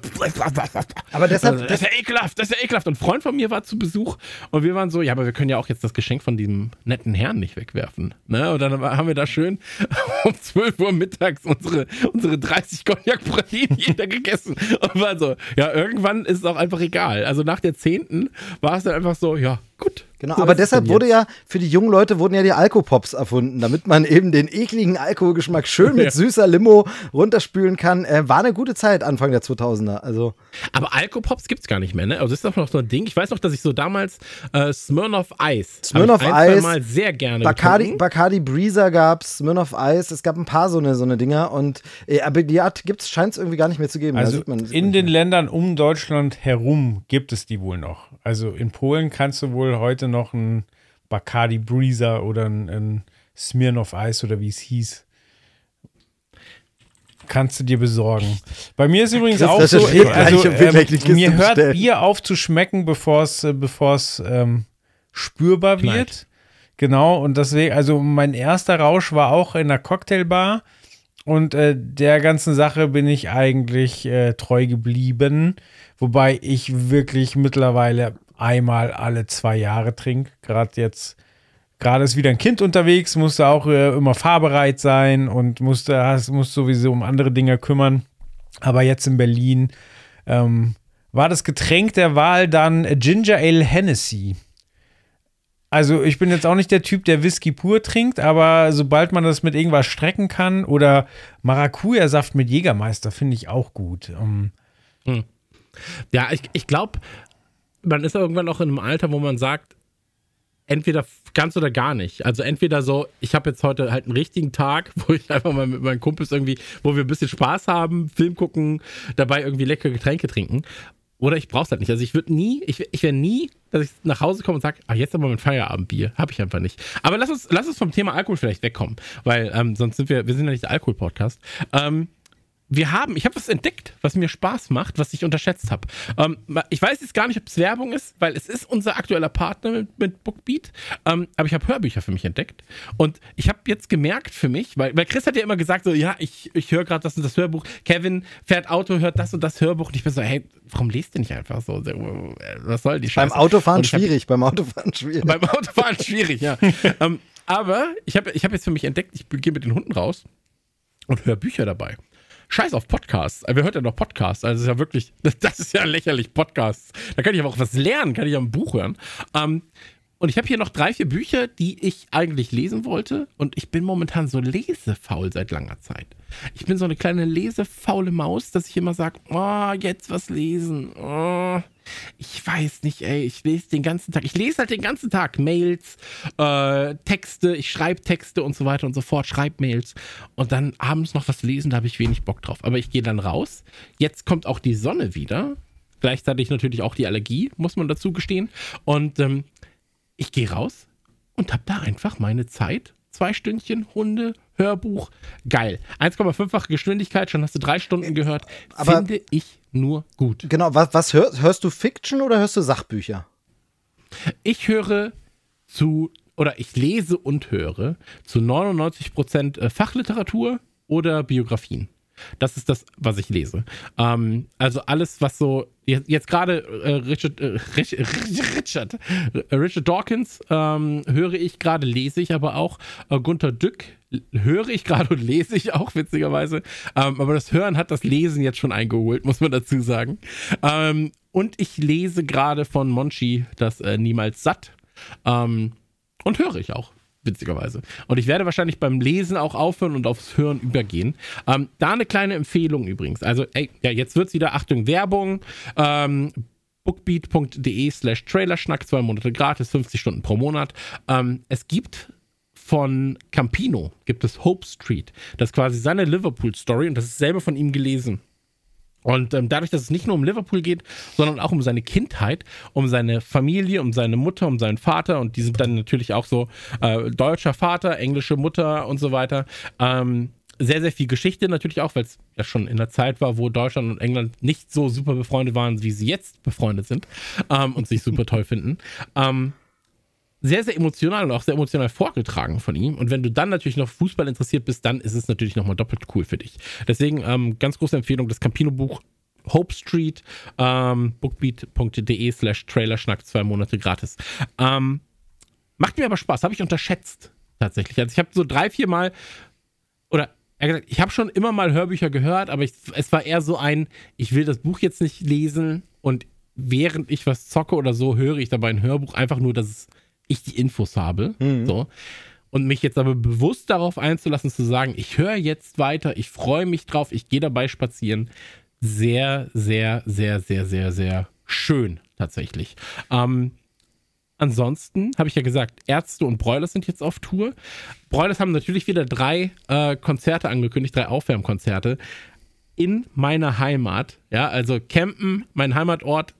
Aber 1.11 1.27
deshalb. 1.27 1.55
Also, 1.55 1.65
das 1.65 1.81
ist 1.81 1.87
ja 1.91 1.99
ekelhaft, 1.99 2.39
das 2.39 2.49
ist 2.49 2.57
ja 2.57 2.63
ekelhaft. 2.63 2.87
Und 2.87 2.93
ein 2.93 2.95
Freund 2.95 3.23
von 3.23 3.35
mir 3.35 3.49
war 3.49 3.63
zu 3.63 3.77
Besuch 3.77 4.17
und 4.51 4.63
wir 4.63 4.75
waren 4.75 4.89
so, 4.89 5.01
ja, 5.01 5.13
aber 5.13 5.25
wir 5.25 5.31
können 5.31 5.49
ja 5.49 5.57
auch 5.57 5.69
jetzt 5.69 5.83
das 5.83 5.93
Geschenk 5.93 6.23
von 6.23 6.37
diesem 6.37 6.71
netten 6.85 7.13
Herrn 7.13 7.39
nicht 7.39 7.55
wegwerfen. 7.55 8.13
Ne? 8.27 8.51
Und 8.51 8.59
dann 8.59 8.79
haben 8.81 9.07
wir 9.07 9.15
da 9.15 9.27
schön 9.27 9.59
um 10.23 10.33
12 10.39 10.79
Uhr 10.79 10.91
mittags 10.91 11.45
unsere, 11.45 11.87
unsere 12.13 12.37
30 12.37 12.85
Cognac-Pralinen 12.85 13.77
jeder 13.77 14.07
gegessen. 14.07 14.55
Und 14.81 15.01
war 15.01 15.17
so, 15.17 15.35
ja, 15.57 15.73
irgendwann 15.73 16.25
ist 16.25 16.39
es 16.39 16.45
auch 16.45 16.55
einfach 16.55 16.79
egal. 16.79 17.25
Also 17.25 17.43
nach 17.43 17.59
der 17.59 17.73
10. 17.73 18.29
war 18.61 18.77
es 18.77 18.83
dann 18.83 18.95
einfach 18.95 19.15
so, 19.15 19.35
ja, 19.35 19.59
gut. 19.77 20.05
Genau, 20.19 20.35
so 20.35 20.41
aber 20.41 20.53
deshalb 20.53 20.89
wurde 20.89 21.07
ja, 21.07 21.25
für 21.47 21.59
die 21.59 21.69
jungen 21.69 21.89
Leute 21.89 22.19
wurden 22.19 22.33
ja 22.33 22.43
die 22.43 22.51
Alkopops 22.51 23.13
erfunden, 23.13 23.61
damit 23.61 23.87
man 23.87 24.03
eben 24.09 24.31
den 24.31 24.47
ekligen 24.47 24.97
Alkoholgeschmack 24.97 25.67
schön 25.67 25.95
mit 25.95 26.05
ja. 26.05 26.11
süßer 26.11 26.47
Limo 26.47 26.87
runterspülen 27.13 27.77
kann. 27.77 28.05
Äh, 28.05 28.27
war 28.27 28.39
eine 28.39 28.53
gute 28.53 28.75
Zeit 28.75 29.03
Anfang 29.03 29.31
der 29.31 29.41
2000er. 29.41 29.97
Also. 29.97 30.33
Aber 30.73 30.93
Alkopops 30.93 31.47
gibt 31.47 31.61
es 31.61 31.67
gar 31.67 31.79
nicht 31.79 31.95
mehr, 31.95 32.05
ne? 32.05 32.19
Also 32.19 32.33
ist 32.33 32.43
das 32.43 32.55
noch 32.55 32.67
so 32.67 32.79
ein 32.79 32.87
Ding. 32.87 33.05
Ich 33.07 33.15
weiß 33.15 33.29
noch, 33.29 33.39
dass 33.39 33.53
ich 33.53 33.61
so 33.61 33.73
damals 33.73 34.19
äh, 34.53 34.73
Smirnoff 34.73 35.33
Ice. 35.41 35.79
Smirnoff 35.83 36.21
Ice. 36.21 36.61
Mal 36.61 36.81
sehr 36.81 37.13
gerne 37.13 37.43
Bacardi, 37.43 37.95
Bacardi 37.97 38.39
Breezer 38.39 38.91
gab's, 38.91 39.37
Smirnoff 39.37 39.73
Ice. 39.77 40.13
Es 40.13 40.23
gab 40.23 40.37
ein 40.37 40.45
paar 40.45 40.69
so 40.69 40.77
eine, 40.77 40.95
so 40.95 41.03
eine 41.03 41.17
Dinger. 41.17 41.51
Und, 41.51 41.81
äh, 42.07 42.21
aber 42.21 42.43
die 42.43 42.61
Art 42.61 42.83
gibt's, 42.83 43.09
scheint 43.09 43.33
es 43.33 43.37
irgendwie 43.37 43.57
gar 43.57 43.67
nicht 43.67 43.79
mehr 43.79 43.89
zu 43.89 43.99
geben. 43.99 44.17
Also 44.17 44.41
man, 44.45 44.59
in 44.59 44.91
den 44.91 45.07
Ländern 45.07 45.47
um 45.47 45.75
Deutschland 45.75 46.43
herum 46.43 47.03
gibt 47.07 47.31
es 47.31 47.45
die 47.45 47.61
wohl 47.61 47.77
noch. 47.77 48.07
Also 48.23 48.49
in 48.49 48.71
Polen 48.71 49.09
kannst 49.09 49.41
du 49.41 49.51
wohl 49.51 49.77
heute 49.77 50.07
noch 50.07 50.33
ein 50.33 50.65
Bacardi 51.09 51.57
Breezer 51.57 52.23
oder 52.23 52.45
ein, 52.45 52.69
ein 52.69 53.03
Smirnoff 53.39 53.93
Ice 53.93 54.25
oder 54.25 54.39
wie 54.39 54.49
es 54.49 54.59
hieß. 54.59 55.05
Kannst 57.27 57.59
du 57.59 57.63
dir 57.63 57.77
besorgen. 57.79 58.39
Bei 58.75 58.87
mir 58.87 59.03
ist 59.03 59.13
übrigens 59.13 59.41
auch 59.43 59.61
so, 59.61 59.85
also, 59.85 60.45
ähm, 60.45 61.15
mir 61.15 61.37
hört 61.37 61.55
bestellen. 61.55 61.73
Bier 61.73 62.01
auf 62.01 62.21
zu 62.21 62.35
schmecken, 62.35 62.85
bevor 62.85 63.23
es 63.23 63.43
äh, 63.43 63.49
ähm, 63.51 64.65
spürbar 65.11 65.77
Knallt. 65.77 65.97
wird. 65.97 66.27
Genau, 66.77 67.23
und 67.23 67.37
deswegen, 67.37 67.73
also 67.73 67.99
mein 67.99 68.33
erster 68.33 68.79
Rausch 68.79 69.11
war 69.11 69.31
auch 69.31 69.55
in 69.55 69.67
der 69.67 69.79
Cocktailbar 69.79 70.63
und 71.25 71.53
äh, 71.53 71.75
der 71.77 72.21
ganzen 72.21 72.55
Sache 72.55 72.87
bin 72.87 73.05
ich 73.05 73.29
eigentlich 73.29 74.05
äh, 74.05 74.33
treu 74.33 74.65
geblieben, 74.65 75.57
wobei 75.97 76.39
ich 76.41 76.89
wirklich 76.89 77.35
mittlerweile 77.35 78.15
einmal 78.37 78.91
alle 78.91 79.27
zwei 79.27 79.57
Jahre 79.57 79.95
trinke. 79.95 80.31
Gerade 80.41 80.71
jetzt, 80.81 81.17
gerade 81.79 82.03
ist 82.03 82.15
wieder 82.15 82.29
ein 82.29 82.37
Kind 82.37 82.61
unterwegs, 82.61 83.15
musste 83.15 83.47
auch 83.47 83.65
äh, 83.67 83.89
immer 83.89 84.13
fahrbereit 84.13 84.79
sein 84.79 85.27
und 85.27 85.61
musste, 85.61 86.03
hast, 86.03 86.25
sowieso 86.25 86.91
um 86.91 87.03
andere 87.03 87.31
Dinge 87.31 87.57
kümmern. 87.57 88.05
Aber 88.59 88.81
jetzt 88.81 89.07
in 89.07 89.17
Berlin 89.17 89.71
ähm, 90.25 90.75
war 91.11 91.29
das 91.29 91.43
Getränk 91.43 91.93
der 91.93 92.15
Wahl 92.15 92.47
dann 92.47 92.83
Ginger 92.99 93.37
Ale 93.37 93.63
Hennessy. 93.63 94.35
Also 95.71 96.03
ich 96.03 96.17
bin 96.17 96.29
jetzt 96.29 96.45
auch 96.45 96.55
nicht 96.55 96.71
der 96.71 96.81
Typ, 96.81 97.05
der 97.05 97.21
Whisky 97.21 97.51
pur 97.51 97.81
trinkt, 97.83 98.19
aber 98.19 98.73
sobald 98.73 99.11
man 99.11 99.23
das 99.23 99.43
mit 99.43 99.53
irgendwas 99.53 99.85
strecken 99.85 100.27
kann 100.27 100.65
oder 100.65 101.07
Maracuja-Saft 101.43 102.33
mit 102.33 102.49
Jägermeister, 102.49 103.11
finde 103.11 103.35
ich 103.35 103.49
auch 103.49 103.73
gut. 103.73 104.09
Ähm, 104.09 104.51
hm. 105.05 105.23
Ja, 106.11 106.29
ich, 106.31 106.41
ich 106.53 106.65
glaube, 106.65 106.99
man 107.83 108.03
ist 108.03 108.15
irgendwann 108.15 108.49
auch 108.49 108.61
in 108.61 108.69
einem 108.69 108.79
Alter, 108.79 109.11
wo 109.11 109.19
man 109.19 109.37
sagt, 109.37 109.75
entweder 110.69 111.05
ganz 111.33 111.57
oder 111.57 111.71
gar 111.71 111.95
nicht. 111.95 112.25
Also 112.25 112.43
entweder 112.43 112.81
so, 112.81 113.07
ich 113.19 113.35
habe 113.35 113.49
jetzt 113.49 113.63
heute 113.63 113.91
halt 113.91 114.05
einen 114.05 114.15
richtigen 114.15 114.51
Tag, 114.51 114.91
wo 115.07 115.13
ich 115.13 115.29
einfach 115.29 115.51
mal 115.51 115.67
mit 115.67 115.81
meinen 115.81 115.99
Kumpels 115.99 116.31
irgendwie, 116.31 116.57
wo 116.83 116.95
wir 116.95 117.03
ein 117.03 117.07
bisschen 117.07 117.27
Spaß 117.27 117.67
haben, 117.67 118.09
Film 118.09 118.35
gucken, 118.35 118.81
dabei 119.15 119.41
irgendwie 119.43 119.65
leckere 119.65 119.91
Getränke 119.91 120.27
trinken. 120.27 120.63
Oder 121.17 121.35
ich 121.35 121.49
brauch's 121.49 121.69
halt 121.69 121.81
nicht. 121.81 121.89
Also 121.89 122.01
ich 122.01 122.13
würde 122.13 122.33
nie, 122.33 122.63
ich, 122.65 122.87
ich 122.91 123.03
wäre 123.03 123.13
nie, 123.13 123.51
dass 123.71 123.83
ich 123.83 123.89
nach 124.03 124.21
Hause 124.21 124.41
komme 124.41 124.55
und 124.55 124.61
sage, 124.61 124.79
ach, 124.87 124.95
jetzt 124.95 125.13
aber 125.13 125.27
mein 125.27 125.37
Feierabendbier. 125.37 126.13
Habe 126.15 126.31
ich 126.31 126.41
einfach 126.41 126.59
nicht. 126.59 126.81
Aber 127.03 127.17
lass 127.17 127.29
uns, 127.29 127.47
lass 127.51 127.67
uns 127.67 127.77
vom 127.77 127.91
Thema 127.91 128.13
Alkohol 128.13 128.37
vielleicht 128.37 128.63
wegkommen, 128.63 128.95
weil 129.25 129.51
ähm, 129.53 129.75
sonst 129.75 129.97
sind 129.97 130.07
wir, 130.07 130.27
wir 130.27 130.33
sind 130.33 130.45
ja 130.45 130.51
nicht 130.51 130.63
der 130.63 130.71
Alkohol-Podcast. 130.71 131.41
Ähm, 131.73 132.07
wir 132.69 132.91
haben, 132.91 133.17
ich 133.17 133.25
habe 133.25 133.35
was 133.35 133.49
entdeckt, 133.49 133.93
was 134.01 134.15
mir 134.15 134.29
Spaß 134.29 134.69
macht, 134.69 134.99
was 134.99 135.13
ich 135.13 135.25
unterschätzt 135.25 135.71
habe. 135.71 135.87
Ähm, 136.17 136.37
ich 136.69 136.81
weiß 136.81 137.01
jetzt 137.01 137.13
gar 137.13 137.27
nicht, 137.27 137.37
ob 137.37 137.47
es 137.47 137.57
Werbung 137.57 137.93
ist, 137.93 138.15
weil 138.19 138.37
es 138.37 138.47
ist 138.47 138.65
unser 138.69 138.97
aktueller 138.97 139.29
Partner 139.29 139.71
mit, 139.71 139.99
mit 139.99 140.23
Bookbeat. 140.23 140.71
Ähm, 141.05 141.27
aber 141.35 141.47
ich 141.47 141.53
habe 141.53 141.67
Hörbücher 141.67 142.01
für 142.01 142.11
mich 142.11 142.25
entdeckt. 142.25 142.63
Und 142.97 143.19
ich 143.35 143.49
habe 143.49 143.59
jetzt 143.67 143.89
gemerkt 143.89 144.33
für 144.33 144.49
mich, 144.49 144.77
weil, 144.77 144.95
weil 144.95 145.05
Chris 145.05 145.25
hat 145.25 145.35
ja 145.35 145.41
immer 145.41 145.57
gesagt, 145.57 145.85
so, 145.85 145.93
ja, 145.93 146.15
ich, 146.19 146.51
ich 146.53 146.71
höre 146.71 146.85
gerade 146.85 147.01
das 147.01 147.17
und 147.17 147.23
das 147.23 147.35
Hörbuch. 147.37 147.63
Kevin 147.85 148.23
fährt 148.45 148.69
Auto, 148.69 148.99
hört 148.99 149.17
das 149.17 149.33
und 149.33 149.43
das 149.43 149.59
Hörbuch. 149.61 149.87
Und 149.87 149.95
ich 149.95 150.03
bin 150.03 150.13
so, 150.13 150.21
hey, 150.21 150.43
warum 150.69 150.91
lest 150.91 151.15
du 151.15 151.19
nicht 151.19 151.31
einfach 151.31 151.61
so? 151.61 151.83
Was 151.83 152.83
soll 152.83 152.99
die 152.99 153.09
Scheiße? 153.09 153.29
Beim 153.29 153.39
Autofahren 153.39 153.83
schwierig, 153.83 154.27
beim 154.27 154.43
Autofahren 154.43 154.93
schwierig. 154.93 155.25
Beim 155.25 155.43
Autofahren 155.43 155.97
schwierig, 155.99 156.41
ja. 156.41 156.57
ähm, 156.99 157.19
aber 157.47 157.95
ich 158.05 158.15
habe 158.15 158.29
ich 158.31 158.45
hab 158.45 158.51
jetzt 158.51 158.63
für 158.63 158.71
mich 158.71 158.83
entdeckt, 158.83 159.15
ich 159.15 159.27
gehe 159.27 159.51
mit 159.51 159.63
den 159.63 159.73
Hunden 159.73 159.91
raus 159.91 160.25
und 161.07 161.25
höre 161.25 161.35
Bücher 161.35 161.65
dabei. 161.65 161.97
Scheiß 162.49 162.73
auf 162.73 162.87
Podcasts. 162.87 163.43
Wer 163.47 163.63
hört 163.63 163.75
ja 163.75 163.81
noch 163.81 163.95
Podcasts? 163.95 164.43
Also, 164.43 164.55
das 164.55 164.61
ist 164.63 164.67
ja 164.67 164.79
wirklich, 164.79 165.13
das 165.39 165.59
ist 165.59 165.73
ja 165.73 165.83
lächerlich, 165.85 166.33
Podcasts. 166.33 166.91
Da 167.15 167.21
kann 167.21 167.33
ich 167.33 167.39
aber 167.39 167.49
auch 167.49 167.59
was 167.59 167.73
lernen, 167.73 168.13
kann 168.13 168.25
ich 168.25 168.33
ja 168.33 168.39
ein 168.39 168.51
Buch 168.51 168.73
hören. 168.73 168.97
Ähm, 169.33 169.61
und 170.19 170.27
ich 170.27 170.37
habe 170.37 170.47
hier 170.47 170.57
noch 170.57 170.69
drei, 170.69 170.93
vier 170.93 171.07
Bücher, 171.07 171.47
die 171.47 171.79
ich 171.79 172.07
eigentlich 172.11 172.51
lesen 172.51 172.83
wollte. 172.83 173.29
Und 173.37 173.57
ich 173.57 173.69
bin 173.69 173.85
momentan 173.85 174.27
so 174.27 174.41
lesefaul 174.41 175.31
seit 175.31 175.49
langer 175.49 175.79
Zeit. 175.79 176.07
Ich 176.53 176.65
bin 176.65 176.77
so 176.77 176.83
eine 176.83 176.97
kleine 176.97 177.23
lesefaule 177.23 178.11
Maus, 178.11 178.51
dass 178.51 178.67
ich 178.67 178.75
immer 178.75 178.93
sage, 178.93 179.21
oh, 179.29 179.71
jetzt 179.79 180.09
was 180.09 180.29
lesen. 180.29 180.91
Oh, 180.97 181.61
ich 182.17 182.45
weiß 182.45 182.83
nicht, 182.83 183.01
ey, 183.01 183.23
ich 183.23 183.45
lese 183.45 183.69
den 183.69 183.81
ganzen 183.81 184.11
Tag. 184.11 184.25
Ich 184.25 184.35
lese 184.35 184.57
halt 184.57 184.71
den 184.71 184.81
ganzen 184.81 185.09
Tag 185.09 185.39
Mails, 185.39 185.95
äh, 186.37 186.95
Texte, 187.05 187.55
ich 187.55 187.71
schreibe 187.71 188.01
Texte 188.01 188.43
und 188.43 188.57
so 188.57 188.65
weiter 188.65 188.87
und 188.87 188.93
so 188.93 189.01
fort, 189.01 189.25
schreibe 189.25 189.55
Mails. 189.59 189.95
Und 190.35 190.51
dann 190.51 190.73
abends 190.79 191.13
noch 191.13 191.29
was 191.29 191.43
lesen, 191.43 191.69
da 191.69 191.77
habe 191.77 191.87
ich 191.87 191.97
wenig 191.97 192.23
Bock 192.23 192.41
drauf. 192.41 192.59
Aber 192.63 192.77
ich 192.77 192.89
gehe 192.89 193.01
dann 193.01 193.19
raus. 193.19 193.63
Jetzt 193.97 194.25
kommt 194.25 194.45
auch 194.45 194.59
die 194.59 194.75
Sonne 194.75 195.15
wieder. 195.15 195.55
Gleichzeitig 196.01 196.49
natürlich 196.49 196.81
auch 196.81 196.95
die 196.95 197.07
Allergie, 197.07 197.51
muss 197.57 197.75
man 197.75 197.87
dazu 197.87 198.11
gestehen. 198.11 198.49
Und 198.85 199.19
ähm, 199.19 199.43
ich 200.19 200.31
gehe 200.31 200.51
raus 200.51 200.87
und 201.35 201.53
habe 201.53 201.63
da 201.65 201.79
einfach 201.79 202.19
meine 202.19 202.45
Zeit. 202.45 202.93
Zwei 203.11 203.33
Stündchen, 203.33 203.87
Hunde, 203.95 204.33
Hörbuch, 204.53 205.09
geil. 205.47 205.79
1,5-fache 205.99 206.67
Geschwindigkeit, 206.67 207.31
schon 207.31 207.41
hast 207.41 207.55
du 207.55 207.59
drei 207.59 207.79
Stunden 207.79 208.13
gehört. 208.13 208.45
Aber 208.75 208.97
Finde 208.97 209.21
ich 209.31 209.59
nur 209.71 210.05
gut. 210.17 210.45
Genau, 210.47 210.75
was, 210.75 210.93
was 210.93 211.13
hörst, 211.13 211.41
hörst 211.41 211.63
du 211.63 211.69
Fiction 211.69 212.21
oder 212.21 212.37
hörst 212.37 212.55
du 212.57 212.61
Sachbücher? 212.61 213.25
Ich 214.43 214.67
höre 214.67 215.11
zu, 215.65 216.11
oder 216.35 216.59
ich 216.59 216.75
lese 216.75 217.17
und 217.17 217.49
höre 217.49 217.95
zu 218.25 218.39
99% 218.39 219.59
äh, 219.59 219.69
Fachliteratur 219.69 220.59
oder 220.87 221.23
Biografien. 221.23 221.89
Das 222.39 222.57
ist 222.57 222.69
das, 222.69 222.85
was 222.97 223.17
ich 223.17 223.29
lese. 223.29 223.63
Ähm, 223.97 224.47
also 224.57 224.81
alles, 224.81 225.21
was 225.21 225.37
so 225.37 225.67
jetzt, 225.85 226.09
jetzt 226.09 226.27
gerade 226.27 226.63
äh, 226.83 226.95
Richard, 226.95 227.39
äh, 227.41 227.57
Richard, 227.77 228.97
äh, 229.33 229.55
Richard 229.55 229.87
Dawkins 229.87 230.39
ähm, 230.49 231.03
höre 231.07 231.33
ich 231.33 231.59
gerade, 231.59 231.85
lese 231.85 232.21
ich 232.21 232.33
aber 232.33 232.55
auch. 232.55 232.79
Äh, 233.09 233.19
Gunter 233.19 233.51
Dück 233.51 233.85
höre 234.31 234.69
ich 234.69 234.83
gerade 234.83 235.13
und 235.13 235.21
lese 235.21 235.55
ich 235.55 235.73
auch, 235.73 235.95
witzigerweise. 235.95 236.63
Ähm, 236.95 237.21
aber 237.21 237.33
das 237.33 237.51
Hören 237.51 237.77
hat 237.77 237.91
das 237.91 238.03
Lesen 238.03 238.41
jetzt 238.41 238.57
schon 238.57 238.71
eingeholt, 238.71 239.25
muss 239.25 239.41
man 239.41 239.51
dazu 239.51 239.81
sagen. 239.81 240.17
Ähm, 240.63 241.11
und 241.31 241.55
ich 241.59 241.77
lese 241.77 242.23
gerade 242.23 242.65
von 242.65 242.89
Monchi 242.89 243.45
das 243.55 243.81
äh, 243.81 243.97
Niemals 243.97 244.41
satt. 244.41 244.71
Ähm, 245.25 245.73
und 246.23 246.39
höre 246.39 246.55
ich 246.55 246.73
auch 246.73 246.91
witzigerweise. 247.29 247.81
Und 248.07 248.17
ich 248.17 248.27
werde 248.27 248.45
wahrscheinlich 248.45 248.79
beim 248.79 248.99
Lesen 248.99 249.37
auch 249.37 249.55
aufhören 249.55 249.95
und 249.95 250.07
aufs 250.07 250.37
Hören 250.37 250.59
übergehen. 250.59 251.15
Ähm, 251.47 251.69
da 251.77 251.93
eine 251.93 252.05
kleine 252.05 252.33
Empfehlung 252.33 252.87
übrigens. 252.87 253.23
Also, 253.23 253.45
ey, 253.53 253.69
ja, 253.81 253.91
jetzt 253.91 254.15
wird 254.15 254.29
es 254.29 254.33
wieder, 254.33 254.53
Achtung, 254.53 254.87
Werbung. 254.87 255.41
Ähm, 255.77 256.33
bookbeat.de 256.83 257.91
slash 257.91 258.25
Trailerschnack, 258.25 258.87
zwei 258.87 259.01
Monate 259.01 259.31
gratis, 259.31 259.69
50 259.69 260.01
Stunden 260.01 260.21
pro 260.21 260.37
Monat. 260.37 260.73
Ähm, 261.07 261.43
es 261.49 261.67
gibt 261.67 262.11
von 262.53 263.17
Campino, 263.31 263.91
gibt 264.05 264.23
es 264.23 264.43
Hope 264.43 264.65
Street. 264.65 265.11
Das 265.37 265.49
ist 265.49 265.53
quasi 265.53 265.79
seine 265.79 266.05
Liverpool-Story 266.05 266.87
und 266.87 266.95
das 266.95 267.05
ist 267.05 267.17
selber 267.17 267.41
von 267.41 267.55
ihm 267.55 267.71
gelesen. 267.71 268.21
Und 269.03 269.33
ähm, 269.33 269.49
dadurch, 269.49 269.71
dass 269.71 269.81
es 269.81 269.89
nicht 269.89 270.07
nur 270.07 270.15
um 270.15 270.23
Liverpool 270.23 270.61
geht, 270.61 270.83
sondern 271.15 271.39
auch 271.39 271.51
um 271.51 271.61
seine 271.61 271.81
Kindheit, 271.81 272.43
um 272.73 272.87
seine 272.87 273.21
Familie, 273.21 273.81
um 273.81 273.93
seine 273.93 274.17
Mutter, 274.17 274.47
um 274.47 274.59
seinen 274.59 274.77
Vater 274.77 275.19
und 275.19 275.35
die 275.35 275.41
sind 275.41 275.59
dann 275.59 275.75
natürlich 275.75 276.13
auch 276.13 276.25
so 276.25 276.47
äh, 276.81 277.09
deutscher 277.11 277.53
Vater, 277.53 277.97
englische 277.97 278.35
Mutter 278.35 278.87
und 278.87 278.99
so 278.99 279.11
weiter. 279.11 279.45
Ähm, 279.79 280.29
sehr, 280.59 280.81
sehr 280.81 280.91
viel 280.91 281.07
Geschichte 281.07 281.47
natürlich 281.47 281.79
auch, 281.79 281.95
weil 281.95 282.03
es 282.03 282.17
ja 282.35 282.43
schon 282.43 282.67
in 282.67 282.77
der 282.77 282.89
Zeit 282.89 283.21
war, 283.21 283.37
wo 283.37 283.47
Deutschland 283.49 283.91
und 283.91 284.01
England 284.01 284.43
nicht 284.43 284.71
so 284.71 284.89
super 284.89 285.15
befreundet 285.15 285.55
waren, 285.55 285.81
wie 285.81 285.91
sie 285.91 286.07
jetzt 286.07 286.43
befreundet 286.43 286.85
sind 286.85 287.07
ähm, 287.49 287.75
und 287.75 287.87
sich 287.87 288.03
super 288.03 288.25
toll 288.25 288.43
finden. 288.43 288.77
Ähm, 289.15 289.53
sehr, 290.41 290.63
sehr 290.63 290.75
emotional 290.75 291.25
und 291.25 291.31
auch 291.31 291.41
sehr 291.41 291.53
emotional 291.53 291.89
vorgetragen 291.89 292.59
von 292.59 292.75
ihm. 292.75 292.95
Und 292.95 293.09
wenn 293.09 293.23
du 293.23 293.31
dann 293.31 293.49
natürlich 293.49 293.77
noch 293.77 293.89
Fußball 293.89 294.27
interessiert 294.27 294.65
bist, 294.65 294.85
dann 294.85 295.01
ist 295.01 295.13
es 295.13 295.27
natürlich 295.27 295.55
nochmal 295.55 295.75
doppelt 295.75 296.03
cool 296.15 296.23
für 296.23 296.37
dich. 296.37 296.57
Deswegen 296.87 297.21
ähm, 297.25 297.59
ganz 297.59 297.77
große 297.77 297.97
Empfehlung, 297.97 298.27
das 298.27 298.39
Campino-Buch 298.39 299.01
Hope 299.47 299.73
Street, 299.73 300.23
ähm, 300.57 301.13
bookbeat.de 301.19 302.31
slash 302.31 302.65
Trailerschnack, 302.65 303.25
zwei 303.25 303.43
Monate 303.43 303.77
gratis. 303.77 304.15
Ähm, 304.57 305.01
macht 305.77 305.97
mir 305.97 306.05
aber 306.05 306.17
Spaß, 306.17 306.43
habe 306.43 306.53
ich 306.53 306.61
unterschätzt 306.61 307.31
tatsächlich. 307.59 307.99
Also 307.99 308.11
ich 308.11 308.19
habe 308.19 308.29
so 308.31 308.43
drei, 308.43 308.69
vier 308.69 308.87
Mal 308.87 309.11
oder 310.09 310.29
er 310.57 310.67
gesagt, 310.67 310.87
ich 310.89 310.99
habe 310.99 311.11
schon 311.11 311.29
immer 311.29 311.51
mal 311.51 311.71
Hörbücher 311.71 312.09
gehört, 312.09 312.49
aber 312.49 312.63
ich, 312.63 312.73
es 312.93 313.11
war 313.11 313.25
eher 313.25 313.41
so 313.41 313.57
ein, 313.57 313.87
ich 314.17 314.35
will 314.35 314.43
das 314.43 314.59
Buch 314.59 314.79
jetzt 314.79 315.01
nicht 315.01 315.21
lesen 315.21 315.83
und 316.01 316.25
während 316.55 317.09
ich 317.09 317.25
was 317.25 317.47
zocke 317.47 317.75
oder 317.75 317.93
so, 317.93 318.17
höre 318.17 318.37
ich 318.37 318.49
dabei 318.49 318.69
ein 318.69 318.81
Hörbuch 318.81 319.13
einfach 319.13 319.39
nur, 319.39 319.53
dass 319.53 319.67
es 319.67 319.87
ich 320.29 320.43
die 320.43 320.57
Infos 320.57 320.95
habe. 320.95 321.35
Mhm. 321.39 321.65
So. 321.65 321.87
Und 322.51 322.65
mich 322.65 322.81
jetzt 322.81 322.97
aber 322.97 323.13
bewusst 323.13 323.69
darauf 323.69 323.97
einzulassen, 323.97 324.49
zu 324.49 324.63
sagen, 324.63 324.93
ich 324.95 325.17
höre 325.17 325.35
jetzt 325.35 325.77
weiter, 325.77 326.17
ich 326.17 326.29
freue 326.29 326.65
mich 326.65 326.85
drauf, 326.85 327.11
ich 327.11 327.27
gehe 327.27 327.41
dabei 327.41 327.67
spazieren. 327.67 328.29
Sehr, 328.79 329.49
sehr, 329.53 330.03
sehr, 330.05 330.39
sehr, 330.39 330.65
sehr, 330.65 330.91
sehr 330.91 331.27
schön 331.45 331.99
tatsächlich. 332.15 332.75
Ähm, 333.11 333.51
ansonsten 334.37 335.11
habe 335.17 335.27
ich 335.27 335.35
ja 335.35 335.41
gesagt, 335.41 335.81
Ärzte 335.85 336.25
und 336.25 336.37
Broilers 336.37 336.73
sind 336.73 336.87
jetzt 336.87 337.03
auf 337.03 337.19
Tour. 337.19 337.53
Broilers 338.09 338.39
haben 338.39 338.51
natürlich 338.51 338.87
wieder 338.87 339.05
drei 339.05 339.51
äh, 339.67 339.95
Konzerte 339.95 340.49
angekündigt, 340.49 340.95
drei 340.95 341.07
Aufwärmkonzerte 341.07 341.97
in 342.75 343.05
meiner 343.13 343.59
Heimat. 343.59 344.17
Ja, 344.31 344.47
also 344.47 344.79
Campen, 344.79 345.45
mein 345.53 345.75
Heimatort, 345.75 346.33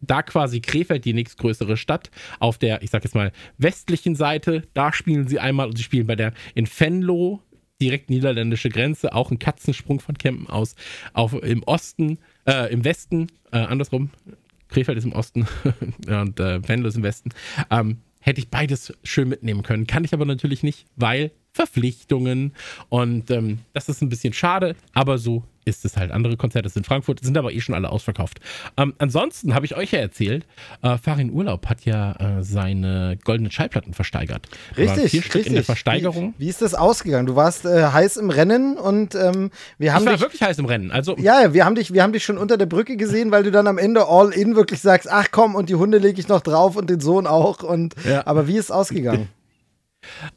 da 0.00 0.22
quasi 0.22 0.60
Krefeld, 0.60 1.04
die 1.04 1.12
nächstgrößere 1.12 1.76
Stadt, 1.76 2.10
auf 2.38 2.58
der, 2.58 2.82
ich 2.82 2.90
sag 2.90 3.04
jetzt 3.04 3.14
mal, 3.14 3.32
westlichen 3.58 4.14
Seite, 4.14 4.62
da 4.74 4.92
spielen 4.92 5.28
sie 5.28 5.38
einmal 5.38 5.68
und 5.68 5.76
sie 5.76 5.84
spielen 5.84 6.06
bei 6.06 6.16
der 6.16 6.32
in 6.54 6.66
Venlo, 6.66 7.40
direkt 7.80 8.10
niederländische 8.10 8.68
Grenze, 8.68 9.14
auch 9.14 9.30
ein 9.30 9.38
Katzensprung 9.38 10.00
von 10.00 10.16
Kempen 10.18 10.48
aus, 10.48 10.74
auf, 11.12 11.32
im 11.42 11.62
Osten, 11.62 12.18
äh, 12.46 12.72
im 12.72 12.84
Westen, 12.84 13.28
äh, 13.52 13.58
andersrum, 13.58 14.10
Krefeld 14.68 14.98
ist 14.98 15.04
im 15.04 15.12
Osten 15.12 15.46
und 16.06 16.40
äh, 16.40 16.66
Venlo 16.66 16.88
ist 16.88 16.96
im 16.96 17.02
Westen, 17.02 17.30
ähm, 17.70 17.98
hätte 18.20 18.40
ich 18.40 18.48
beides 18.48 18.92
schön 19.02 19.28
mitnehmen 19.28 19.62
können. 19.62 19.86
Kann 19.86 20.04
ich 20.04 20.12
aber 20.12 20.26
natürlich 20.26 20.62
nicht, 20.62 20.86
weil 20.96 21.32
Verpflichtungen 21.52 22.54
und 22.88 23.30
ähm, 23.30 23.60
das 23.72 23.88
ist 23.88 24.02
ein 24.02 24.08
bisschen 24.08 24.32
schade, 24.32 24.76
aber 24.94 25.18
so 25.18 25.44
ist 25.64 25.84
es 25.84 25.96
halt. 25.96 26.10
Andere 26.10 26.36
Konzerte 26.36 26.68
sind 26.68 26.80
in 26.80 26.84
Frankfurt, 26.84 27.20
sind 27.20 27.36
aber 27.36 27.52
eh 27.52 27.60
schon 27.60 27.74
alle 27.74 27.90
ausverkauft. 27.90 28.40
Ähm, 28.76 28.94
ansonsten 28.98 29.54
habe 29.54 29.66
ich 29.66 29.76
euch 29.76 29.92
ja 29.92 29.98
erzählt, 29.98 30.46
äh, 30.82 30.96
Farin 30.96 31.30
Urlaub 31.30 31.66
hat 31.66 31.84
ja 31.84 32.12
äh, 32.12 32.42
seine 32.42 33.18
goldenen 33.24 33.50
Schallplatten 33.50 33.92
versteigert. 33.92 34.48
Richtig, 34.76 35.10
vier 35.10 35.22
richtig. 35.22 35.46
in 35.46 35.54
der 35.54 35.64
Versteigerung. 35.64 36.34
Wie, 36.38 36.46
wie 36.46 36.48
ist 36.48 36.62
das 36.62 36.74
ausgegangen? 36.74 37.26
Du 37.26 37.36
warst 37.36 37.64
äh, 37.64 37.84
heiß 37.84 38.16
im 38.16 38.30
Rennen 38.30 38.76
und 38.76 39.14
ähm, 39.14 39.50
wir 39.78 39.92
haben 39.92 40.02
ich 40.02 40.06
war 40.06 40.12
dich, 40.14 40.22
wirklich 40.22 40.42
heiß 40.42 40.58
im 40.58 40.64
Rennen. 40.64 40.90
Also 40.90 41.16
ja, 41.18 41.52
wir 41.52 41.64
haben 41.64 41.74
dich, 41.74 41.92
wir 41.92 42.02
haben 42.02 42.12
dich 42.12 42.24
schon 42.24 42.38
unter 42.38 42.56
der 42.56 42.66
Brücke 42.66 42.96
gesehen, 42.96 43.30
weil 43.30 43.42
du 43.42 43.50
dann 43.50 43.66
am 43.66 43.78
Ende 43.78 44.06
all 44.06 44.30
in 44.30 44.56
wirklich 44.56 44.80
sagst, 44.80 45.10
ach 45.10 45.28
komm 45.30 45.54
und 45.54 45.68
die 45.68 45.74
Hunde 45.74 45.98
lege 45.98 46.20
ich 46.20 46.28
noch 46.28 46.40
drauf 46.40 46.76
und 46.76 46.88
den 46.88 47.00
Sohn 47.00 47.26
auch. 47.26 47.62
Und 47.62 47.94
ja. 48.04 48.26
aber 48.26 48.48
wie 48.48 48.56
ist 48.56 48.66
es 48.66 48.70
ausgegangen? 48.70 49.28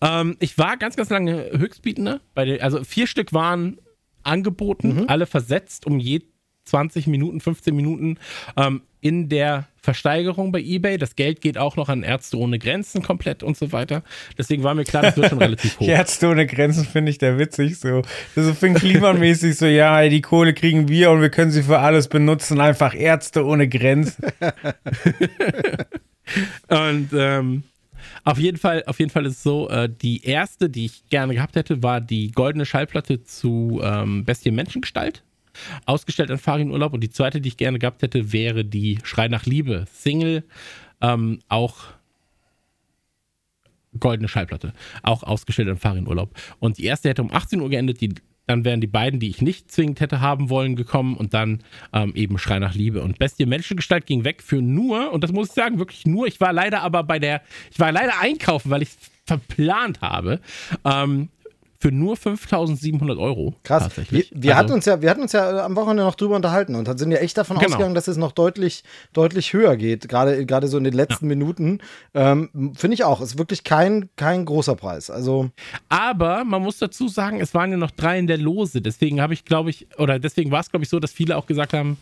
Ähm, 0.01 0.37
ich 0.39 0.57
war 0.57 0.77
ganz, 0.77 0.95
ganz 0.95 1.09
lange 1.09 1.51
Höchstbietender. 1.51 2.21
Den, 2.37 2.61
also 2.61 2.83
vier 2.83 3.07
Stück 3.07 3.33
waren 3.33 3.79
angeboten, 4.23 5.01
mhm. 5.01 5.05
alle 5.07 5.25
versetzt 5.25 5.85
um 5.85 5.99
je 5.99 6.21
20 6.65 7.07
Minuten, 7.07 7.41
15 7.41 7.75
Minuten 7.75 8.17
ähm, 8.55 8.83
in 9.01 9.27
der 9.27 9.67
Versteigerung 9.81 10.53
bei 10.53 10.61
eBay. 10.61 10.97
Das 10.97 11.17
Geld 11.17 11.41
geht 11.41 11.57
auch 11.57 11.75
noch 11.75 11.89
an 11.89 12.03
Ärzte 12.03 12.37
ohne 12.37 12.57
Grenzen 12.57 13.01
komplett 13.03 13.43
und 13.43 13.57
so 13.57 13.73
weiter. 13.73 14.01
Deswegen 14.37 14.63
war 14.63 14.73
mir 14.73 14.85
klar, 14.85 15.03
das 15.03 15.17
wird 15.17 15.29
schon 15.29 15.37
relativ 15.39 15.77
hoch. 15.79 15.87
Ärzte 15.87 16.29
ohne 16.29 16.47
Grenzen 16.47 16.85
finde 16.85 17.11
ich 17.11 17.17
da 17.17 17.37
witzig 17.37 17.79
so. 17.79 18.01
Das 18.35 18.45
ist 18.45 18.61
so 18.61 18.73
klimamäßig 18.73 19.57
so, 19.57 19.65
ja, 19.65 20.07
die 20.07 20.21
Kohle 20.21 20.53
kriegen 20.53 20.87
wir 20.87 21.11
und 21.11 21.19
wir 21.19 21.29
können 21.29 21.51
sie 21.51 21.63
für 21.63 21.79
alles 21.79 22.07
benutzen. 22.07 22.61
Einfach 22.61 22.95
Ärzte 22.95 23.45
ohne 23.45 23.67
Grenzen. 23.67 24.23
und 26.69 27.09
ähm, 27.13 27.63
auf 28.23 28.39
jeden 28.39 28.57
Fall, 28.57 28.83
auf 28.85 28.99
jeden 28.99 29.11
Fall 29.11 29.25
ist 29.25 29.37
es 29.37 29.43
so, 29.43 29.69
äh, 29.69 29.89
die 29.89 30.23
erste, 30.23 30.69
die 30.69 30.85
ich 30.85 31.07
gerne 31.09 31.33
gehabt 31.33 31.55
hätte, 31.55 31.83
war 31.83 31.99
die 31.99 32.31
goldene 32.31 32.65
Schallplatte 32.65 33.23
zu 33.23 33.81
ähm, 33.83 34.23
Bestie 34.23 34.51
Menschengestalt. 34.51 35.23
Ausgestellt 35.85 36.31
an 36.31 36.39
Farin 36.39 36.71
Urlaub. 36.71 36.93
Und 36.93 37.01
die 37.01 37.09
zweite, 37.09 37.41
die 37.41 37.49
ich 37.49 37.57
gerne 37.57 37.79
gehabt 37.79 38.01
hätte, 38.01 38.31
wäre 38.31 38.65
die 38.65 38.99
Schrei 39.03 39.27
nach 39.27 39.45
Liebe 39.45 39.85
Single. 39.91 40.43
Ähm, 41.01 41.39
auch 41.47 41.85
goldene 43.99 44.27
Schallplatte. 44.27 44.73
Auch 45.03 45.23
ausgestellt 45.23 45.69
an 45.69 45.77
Farin 45.77 46.07
Urlaub. 46.07 46.31
Und 46.59 46.77
die 46.77 46.85
erste 46.85 47.09
hätte 47.09 47.21
um 47.21 47.31
18 47.31 47.61
Uhr 47.61 47.69
geendet, 47.69 48.01
die 48.01 48.15
dann 48.47 48.65
wären 48.65 48.81
die 48.81 48.87
beiden, 48.87 49.19
die 49.19 49.29
ich 49.29 49.41
nicht 49.41 49.71
zwingend 49.71 50.01
hätte 50.01 50.21
haben 50.21 50.49
wollen, 50.49 50.75
gekommen 50.75 51.15
und 51.15 51.33
dann 51.33 51.63
ähm, 51.93 52.13
eben 52.15 52.37
Schrei 52.37 52.59
nach 52.59 52.75
Liebe. 52.75 53.01
Und 53.01 53.19
Bestie 53.19 53.45
Menschengestalt 53.45 54.05
ging 54.05 54.23
weg 54.23 54.41
für 54.41 54.61
nur, 54.61 55.11
und 55.11 55.23
das 55.23 55.31
muss 55.31 55.49
ich 55.49 55.53
sagen, 55.53 55.79
wirklich 55.79 56.05
nur. 56.05 56.27
Ich 56.27 56.39
war 56.41 56.53
leider 56.53 56.81
aber 56.81 57.03
bei 57.03 57.19
der, 57.19 57.41
ich 57.71 57.79
war 57.79 57.91
leider 57.91 58.19
einkaufen, 58.19 58.69
weil 58.69 58.81
ich 58.81 58.89
verplant 59.25 60.01
habe. 60.01 60.41
Ähm, 60.83 61.29
für 61.83 61.91
nur 61.91 62.15
5700 62.15 63.17
Euro. 63.17 63.55
Krass. 63.63 63.89
Wir, 64.09 64.23
wir 64.31 64.55
also, 64.55 64.57
hatten 64.57 64.71
uns 64.71 64.85
ja, 64.85 65.01
wir 65.01 65.09
hatten 65.09 65.21
uns 65.21 65.33
ja 65.33 65.57
äh, 65.57 65.59
am 65.59 65.75
Wochenende 65.75 66.03
noch 66.03 66.15
drüber 66.15 66.37
unterhalten 66.37 66.75
und 66.75 66.87
dann 66.87 66.97
sind 66.97 67.11
ja 67.11 67.17
echt 67.17 67.37
davon 67.37 67.57
genau. 67.57 67.71
ausgegangen, 67.71 67.93
dass 67.93 68.07
es 68.07 68.15
noch 68.15 68.31
deutlich, 68.31 68.85
deutlich 69.11 69.51
höher 69.51 69.75
geht, 69.75 70.07
gerade, 70.07 70.45
gerade 70.45 70.69
so 70.69 70.77
in 70.77 70.85
den 70.85 70.93
letzten 70.93 71.25
ja. 71.25 71.35
Minuten. 71.35 71.79
Ähm, 72.13 72.71
Finde 72.73 72.93
ich 72.93 73.03
auch. 73.03 73.19
Ist 73.19 73.37
wirklich 73.37 73.65
kein, 73.65 74.07
kein 74.15 74.45
großer 74.45 74.77
Preis. 74.77 75.09
Also. 75.09 75.49
Aber 75.89 76.45
man 76.45 76.61
muss 76.61 76.77
dazu 76.77 77.09
sagen, 77.09 77.41
es 77.41 77.53
waren 77.53 77.71
ja 77.71 77.75
noch 77.75 77.91
drei 77.91 78.17
in 78.17 78.27
der 78.27 78.37
Lose. 78.37 78.79
Deswegen 78.79 79.19
habe 79.19 79.33
ich, 79.33 79.43
glaube 79.43 79.69
ich, 79.69 79.87
oder 79.97 80.19
deswegen 80.19 80.51
war 80.51 80.61
es, 80.61 80.69
glaube 80.69 80.85
ich, 80.85 80.89
so, 80.89 81.01
dass 81.01 81.11
viele 81.11 81.35
auch 81.35 81.47
gesagt 81.47 81.73
haben, 81.73 81.97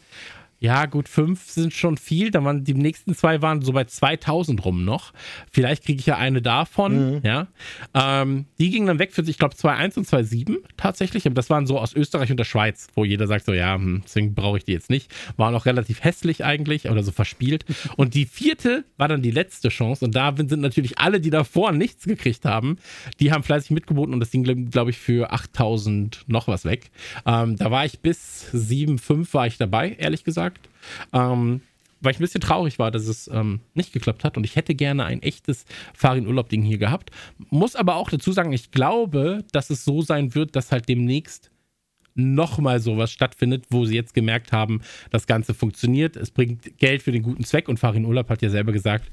ja, 0.61 0.85
gut, 0.85 1.09
fünf 1.09 1.49
sind 1.49 1.73
schon 1.73 1.97
viel. 1.97 2.29
Dann 2.29 2.45
waren 2.45 2.63
die 2.63 2.75
nächsten 2.75 3.15
zwei 3.15 3.41
waren 3.41 3.63
so 3.63 3.73
bei 3.73 3.85
2000 3.85 4.63
rum 4.63 4.85
noch. 4.85 5.11
Vielleicht 5.51 5.83
kriege 5.83 5.99
ich 5.99 6.05
ja 6.05 6.17
eine 6.17 6.43
davon. 6.43 7.15
Mhm. 7.15 7.21
Ja, 7.23 7.47
ähm, 7.95 8.45
die 8.59 8.69
gingen 8.69 8.85
dann 8.85 8.99
weg 8.99 9.11
für 9.11 9.23
sich, 9.23 9.31
ich 9.31 9.37
glaube 9.39 9.55
2,1 9.55 9.97
und 9.97 10.07
2,7 10.07 10.57
tatsächlich. 10.77 11.25
Aber 11.25 11.33
das 11.33 11.49
waren 11.49 11.65
so 11.65 11.79
aus 11.79 11.95
Österreich 11.95 12.29
und 12.29 12.37
der 12.37 12.43
Schweiz, 12.43 12.89
wo 12.93 13.03
jeder 13.03 13.25
sagt 13.25 13.45
so, 13.45 13.53
ja, 13.53 13.73
hm, 13.73 14.03
deswegen 14.05 14.35
brauche 14.35 14.59
ich 14.59 14.63
die 14.63 14.73
jetzt 14.73 14.91
nicht. 14.91 15.11
Waren 15.35 15.55
auch 15.55 15.65
relativ 15.65 16.03
hässlich 16.03 16.45
eigentlich 16.45 16.87
oder 16.91 17.01
so 17.01 17.11
verspielt. 17.11 17.65
Und 17.97 18.13
die 18.13 18.25
vierte 18.25 18.85
war 18.97 19.07
dann 19.07 19.21
die 19.21 19.31
letzte 19.31 19.69
Chance. 19.69 20.05
Und 20.05 20.15
da 20.15 20.33
sind 20.35 20.61
natürlich 20.61 20.99
alle, 20.99 21.19
die 21.19 21.29
davor 21.29 21.71
nichts 21.71 22.05
gekriegt 22.05 22.45
haben, 22.45 22.77
die 23.19 23.31
haben 23.31 23.43
fleißig 23.43 23.71
mitgeboten 23.71 24.13
und 24.13 24.19
das 24.19 24.31
ging, 24.31 24.69
glaube 24.69 24.91
ich, 24.91 24.97
für 24.97 25.31
8000 25.31 26.25
noch 26.27 26.47
was 26.47 26.65
weg. 26.65 26.91
Ähm, 27.25 27.55
da 27.57 27.71
war 27.71 27.85
ich 27.85 27.99
bis 27.99 28.45
7,5 28.53 29.33
war 29.33 29.47
ich 29.47 29.57
dabei, 29.57 29.95
ehrlich 29.97 30.23
gesagt. 30.23 30.50
Ähm, 31.13 31.61
weil 32.01 32.11
ich 32.11 32.19
ein 32.19 32.23
bisschen 32.23 32.41
traurig 32.41 32.79
war, 32.79 32.91
dass 32.91 33.07
es 33.07 33.27
ähm, 33.27 33.61
nicht 33.75 33.93
geklappt 33.93 34.23
hat 34.23 34.35
und 34.35 34.43
ich 34.43 34.55
hätte 34.55 34.75
gerne 34.75 35.05
ein 35.05 35.21
echtes 35.21 35.65
Farin-Urlaub-Ding 35.93 36.63
hier 36.63 36.79
gehabt. 36.79 37.11
Muss 37.49 37.75
aber 37.75 37.95
auch 37.95 38.09
dazu 38.09 38.31
sagen, 38.31 38.51
ich 38.53 38.71
glaube, 38.71 39.45
dass 39.51 39.69
es 39.69 39.85
so 39.85 40.01
sein 40.01 40.33
wird, 40.33 40.55
dass 40.55 40.71
halt 40.71 40.89
demnächst 40.89 41.51
nochmal 42.13 42.79
sowas 42.79 43.11
stattfindet, 43.11 43.65
wo 43.69 43.85
sie 43.85 43.95
jetzt 43.95 44.13
gemerkt 44.13 44.51
haben, 44.51 44.81
das 45.11 45.27
Ganze 45.27 45.53
funktioniert, 45.53 46.17
es 46.17 46.31
bringt 46.31 46.77
Geld 46.77 47.03
für 47.03 47.11
den 47.11 47.23
guten 47.23 47.43
Zweck 47.43 47.69
und 47.69 47.79
Farin 47.79 48.05
Urlaub 48.05 48.29
hat 48.29 48.41
ja 48.41 48.49
selber 48.49 48.71
gesagt, 48.71 49.09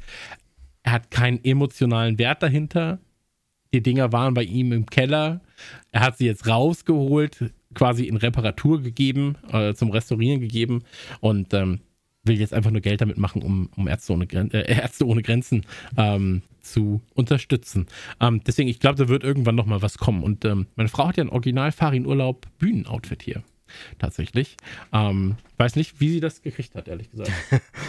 er 0.83 0.93
hat 0.93 1.11
keinen 1.11 1.45
emotionalen 1.45 2.19
Wert 2.19 2.43
dahinter. 2.43 2.99
Die 3.73 3.83
Dinger 3.83 4.13
waren 4.13 4.35
bei 4.35 4.45
ihm 4.45 4.73
im 4.73 4.87
Keller. 4.87 5.41
Er 5.93 6.01
hat 6.01 6.19
sie 6.19 6.27
jetzt 6.27 6.47
rausgeholt, 6.47 7.53
quasi 7.75 8.05
in 8.05 8.17
Reparatur 8.17 8.83
gegeben, 8.83 9.37
äh, 9.53 9.75
zum 9.75 9.91
Restaurieren 9.91 10.41
gegeben 10.41 10.83
und 11.21 11.53
ähm, 11.55 11.81
will 12.25 12.39
jetzt 12.39 12.55
einfach 12.55 12.71
nur 12.71 12.81
Geld 12.81 13.01
damit 13.01 13.19
machen, 13.19 13.43
um, 13.43 13.71
um 13.77 13.89
Ärzte, 13.89 14.13
ohne 14.13 14.25
äh, 14.25 14.73
Ärzte 14.73 15.07
ohne 15.07 15.23
Grenzen 15.23 15.65
ähm, 15.97 16.43
zu 16.61 17.03
unterstützen. 17.15 17.87
Ähm, 18.21 18.43
deswegen, 18.47 18.69
ich 18.69 18.81
glaube, 18.81 18.97
da 18.97 19.09
wird 19.09 19.25
irgendwann 19.25 19.55
noch 19.55 19.67
mal 19.67 19.83
was 19.83 19.99
kommen. 19.99 20.23
Und 20.23 20.45
ähm, 20.45 20.67
meine 20.77 20.89
Frau 20.89 21.09
hat 21.09 21.17
ja 21.17 21.25
ein 21.25 21.31
original 21.31 21.73
Farin 21.73 22.07
Urlaub 22.07 22.47
Bühnenoutfit 22.59 23.23
hier. 23.23 23.43
Tatsächlich. 23.99 24.57
Ähm, 24.93 25.37
weiß 25.57 25.77
nicht, 25.77 26.01
wie 26.01 26.11
sie 26.11 26.21
das 26.21 26.43
gekriegt 26.43 26.75
hat, 26.75 26.89
ehrlich 26.89 27.11
gesagt. 27.11 27.33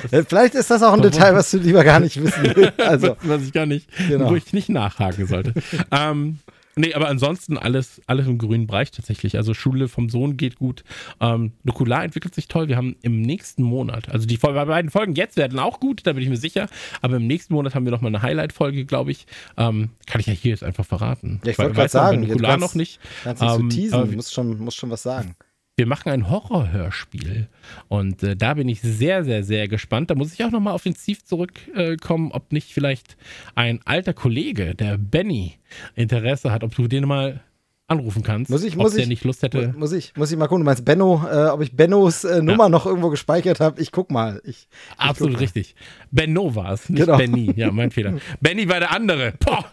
Vielleicht 0.28 0.56
ist 0.56 0.72
das 0.72 0.84
auch 0.84 0.94
ein 0.94 1.02
Detail, 1.02 1.36
was 1.36 1.52
du 1.52 1.58
lieber 1.58 1.84
gar 1.84 2.00
nicht 2.00 2.22
wissen 2.22 2.44
willst. 2.56 2.80
Also, 2.82 3.18
was 3.22 3.44
ich 3.44 3.54
gar 3.54 3.66
nicht, 3.66 3.90
genau. 4.08 4.30
wo 4.30 4.36
ich 4.36 4.54
nicht 4.54 4.70
nachhaken 4.70 5.28
sollte. 5.28 5.54
ähm, 5.92 6.40
Nee, 6.80 6.94
aber 6.94 7.10
ansonsten 7.10 7.58
alles, 7.58 8.02
alles 8.08 8.26
im 8.26 8.38
grünen 8.38 8.66
Bereich 8.66 8.92
tatsächlich. 8.92 9.36
Also 9.36 9.54
Schule 9.54 9.90
vom 9.90 10.08
Sohn 10.08 10.38
geht 10.38 10.56
gut. 10.56 10.86
Ähm, 11.20 11.52
Nukular 11.64 12.06
entwickelt 12.06 12.34
sich 12.34 12.48
toll. 12.48 12.70
Wir 12.70 12.78
haben 12.78 12.96
im 13.02 13.22
nächsten 13.22 13.64
Monat, 13.64 14.08
also 14.08 14.26
die 14.26 14.38
beiden 14.38 14.90
Folgen 14.90 15.14
jetzt 15.14 15.36
werden 15.36 15.60
auch 15.60 15.82
gut, 15.82 16.08
da 16.08 16.14
bin 16.14 16.24
ich 16.24 16.30
mir 16.30 16.38
sicher. 16.38 16.68
Aber 17.02 17.18
im 17.18 17.28
nächsten 17.28 17.54
Monat 17.54 17.76
haben 17.76 17.84
wir 17.84 17.92
nochmal 17.92 18.16
eine 18.16 18.22
Highlight-Folge, 18.22 18.86
glaube 18.86 19.12
ich. 19.12 19.28
Ähm, 19.58 19.90
kann 20.06 20.22
ich 20.22 20.28
ja 20.28 20.34
hier 20.34 20.52
jetzt 20.52 20.64
einfach 20.64 20.86
verraten. 20.86 21.42
Ja, 21.44 21.52
ich 21.52 21.58
wollte 21.58 21.74
gerade 21.74 21.90
sagen, 21.90 22.22
Nukular 22.22 22.56
noch 22.56 22.76
nicht. 22.76 23.02
Kannst 23.26 23.42
nicht 23.42 23.52
ähm, 23.52 23.62
so 23.62 23.68
teasen, 23.68 24.16
musst 24.16 24.34
schon, 24.34 24.58
musst 24.60 24.78
schon 24.78 24.90
was 24.90 25.04
sagen 25.04 25.36
wir 25.80 25.88
machen 25.88 26.10
ein 26.10 26.30
Horrorhörspiel. 26.30 27.48
Und 27.88 28.22
äh, 28.22 28.36
da 28.36 28.54
bin 28.54 28.68
ich 28.68 28.82
sehr, 28.82 29.24
sehr, 29.24 29.44
sehr 29.44 29.70
gespannt. 29.70 30.12
Da 30.12 30.16
muss 30.16 30.34
ich 30.34 30.44
auch 30.44 30.52
nochmal 30.52 30.74
Steve 30.94 31.20
zurückkommen, 31.24 32.32
äh, 32.32 32.34
ob 32.34 32.52
nicht 32.52 32.74
vielleicht 32.74 33.16
ein 33.56 33.80
alter 33.86 34.14
Kollege, 34.14 34.76
der 34.76 34.98
Benny, 34.98 35.54
Interesse 35.96 36.52
hat, 36.52 36.64
ob 36.64 36.76
du 36.76 36.88
den 36.88 37.08
mal 37.08 37.42
anrufen 37.90 38.24
kannst. 38.24 38.52
Muss 38.52 38.64
ich, 38.64 38.76
muss 38.76 38.94
der 38.94 39.04
ich, 39.04 39.10
nicht 39.10 39.24
Lust 39.24 39.42
hätte. 39.42 39.74
Muss 39.76 39.92
ich, 39.92 40.14
muss 40.16 40.32
ich 40.32 40.38
mal 40.38 40.48
gucken. 40.48 40.62
Du 40.62 40.66
meinst 40.66 40.86
Benno, 40.86 41.26
äh, 41.32 41.48
ob 41.48 41.62
ich 41.62 41.76
Bennos 41.76 42.24
äh, 42.24 42.42
Nummer 42.42 42.66
ja. 42.66 42.70
noch 42.70 42.86
irgendwo 42.86 43.10
gespeichert 43.10 43.60
habe? 43.60 43.82
Ich 43.82 43.92
guck 43.92 44.12
mal. 44.12 44.42
Ich, 44.44 44.50
ich 44.50 44.68
Absolut 44.98 45.34
guck 45.34 45.40
mal. 45.40 45.44
richtig. 45.44 45.76
Benno 46.12 46.56
war 46.56 46.74
es, 46.74 46.90
nicht 46.90 47.06
genau. 47.06 47.18
Benny. 47.18 47.52
Ja, 47.56 47.72
mein 47.72 47.92
Fehler. 47.92 48.16
Benny 48.42 48.70
war 48.70 48.80
der 48.80 48.92
andere. 48.92 49.34
Boah. 49.40 49.66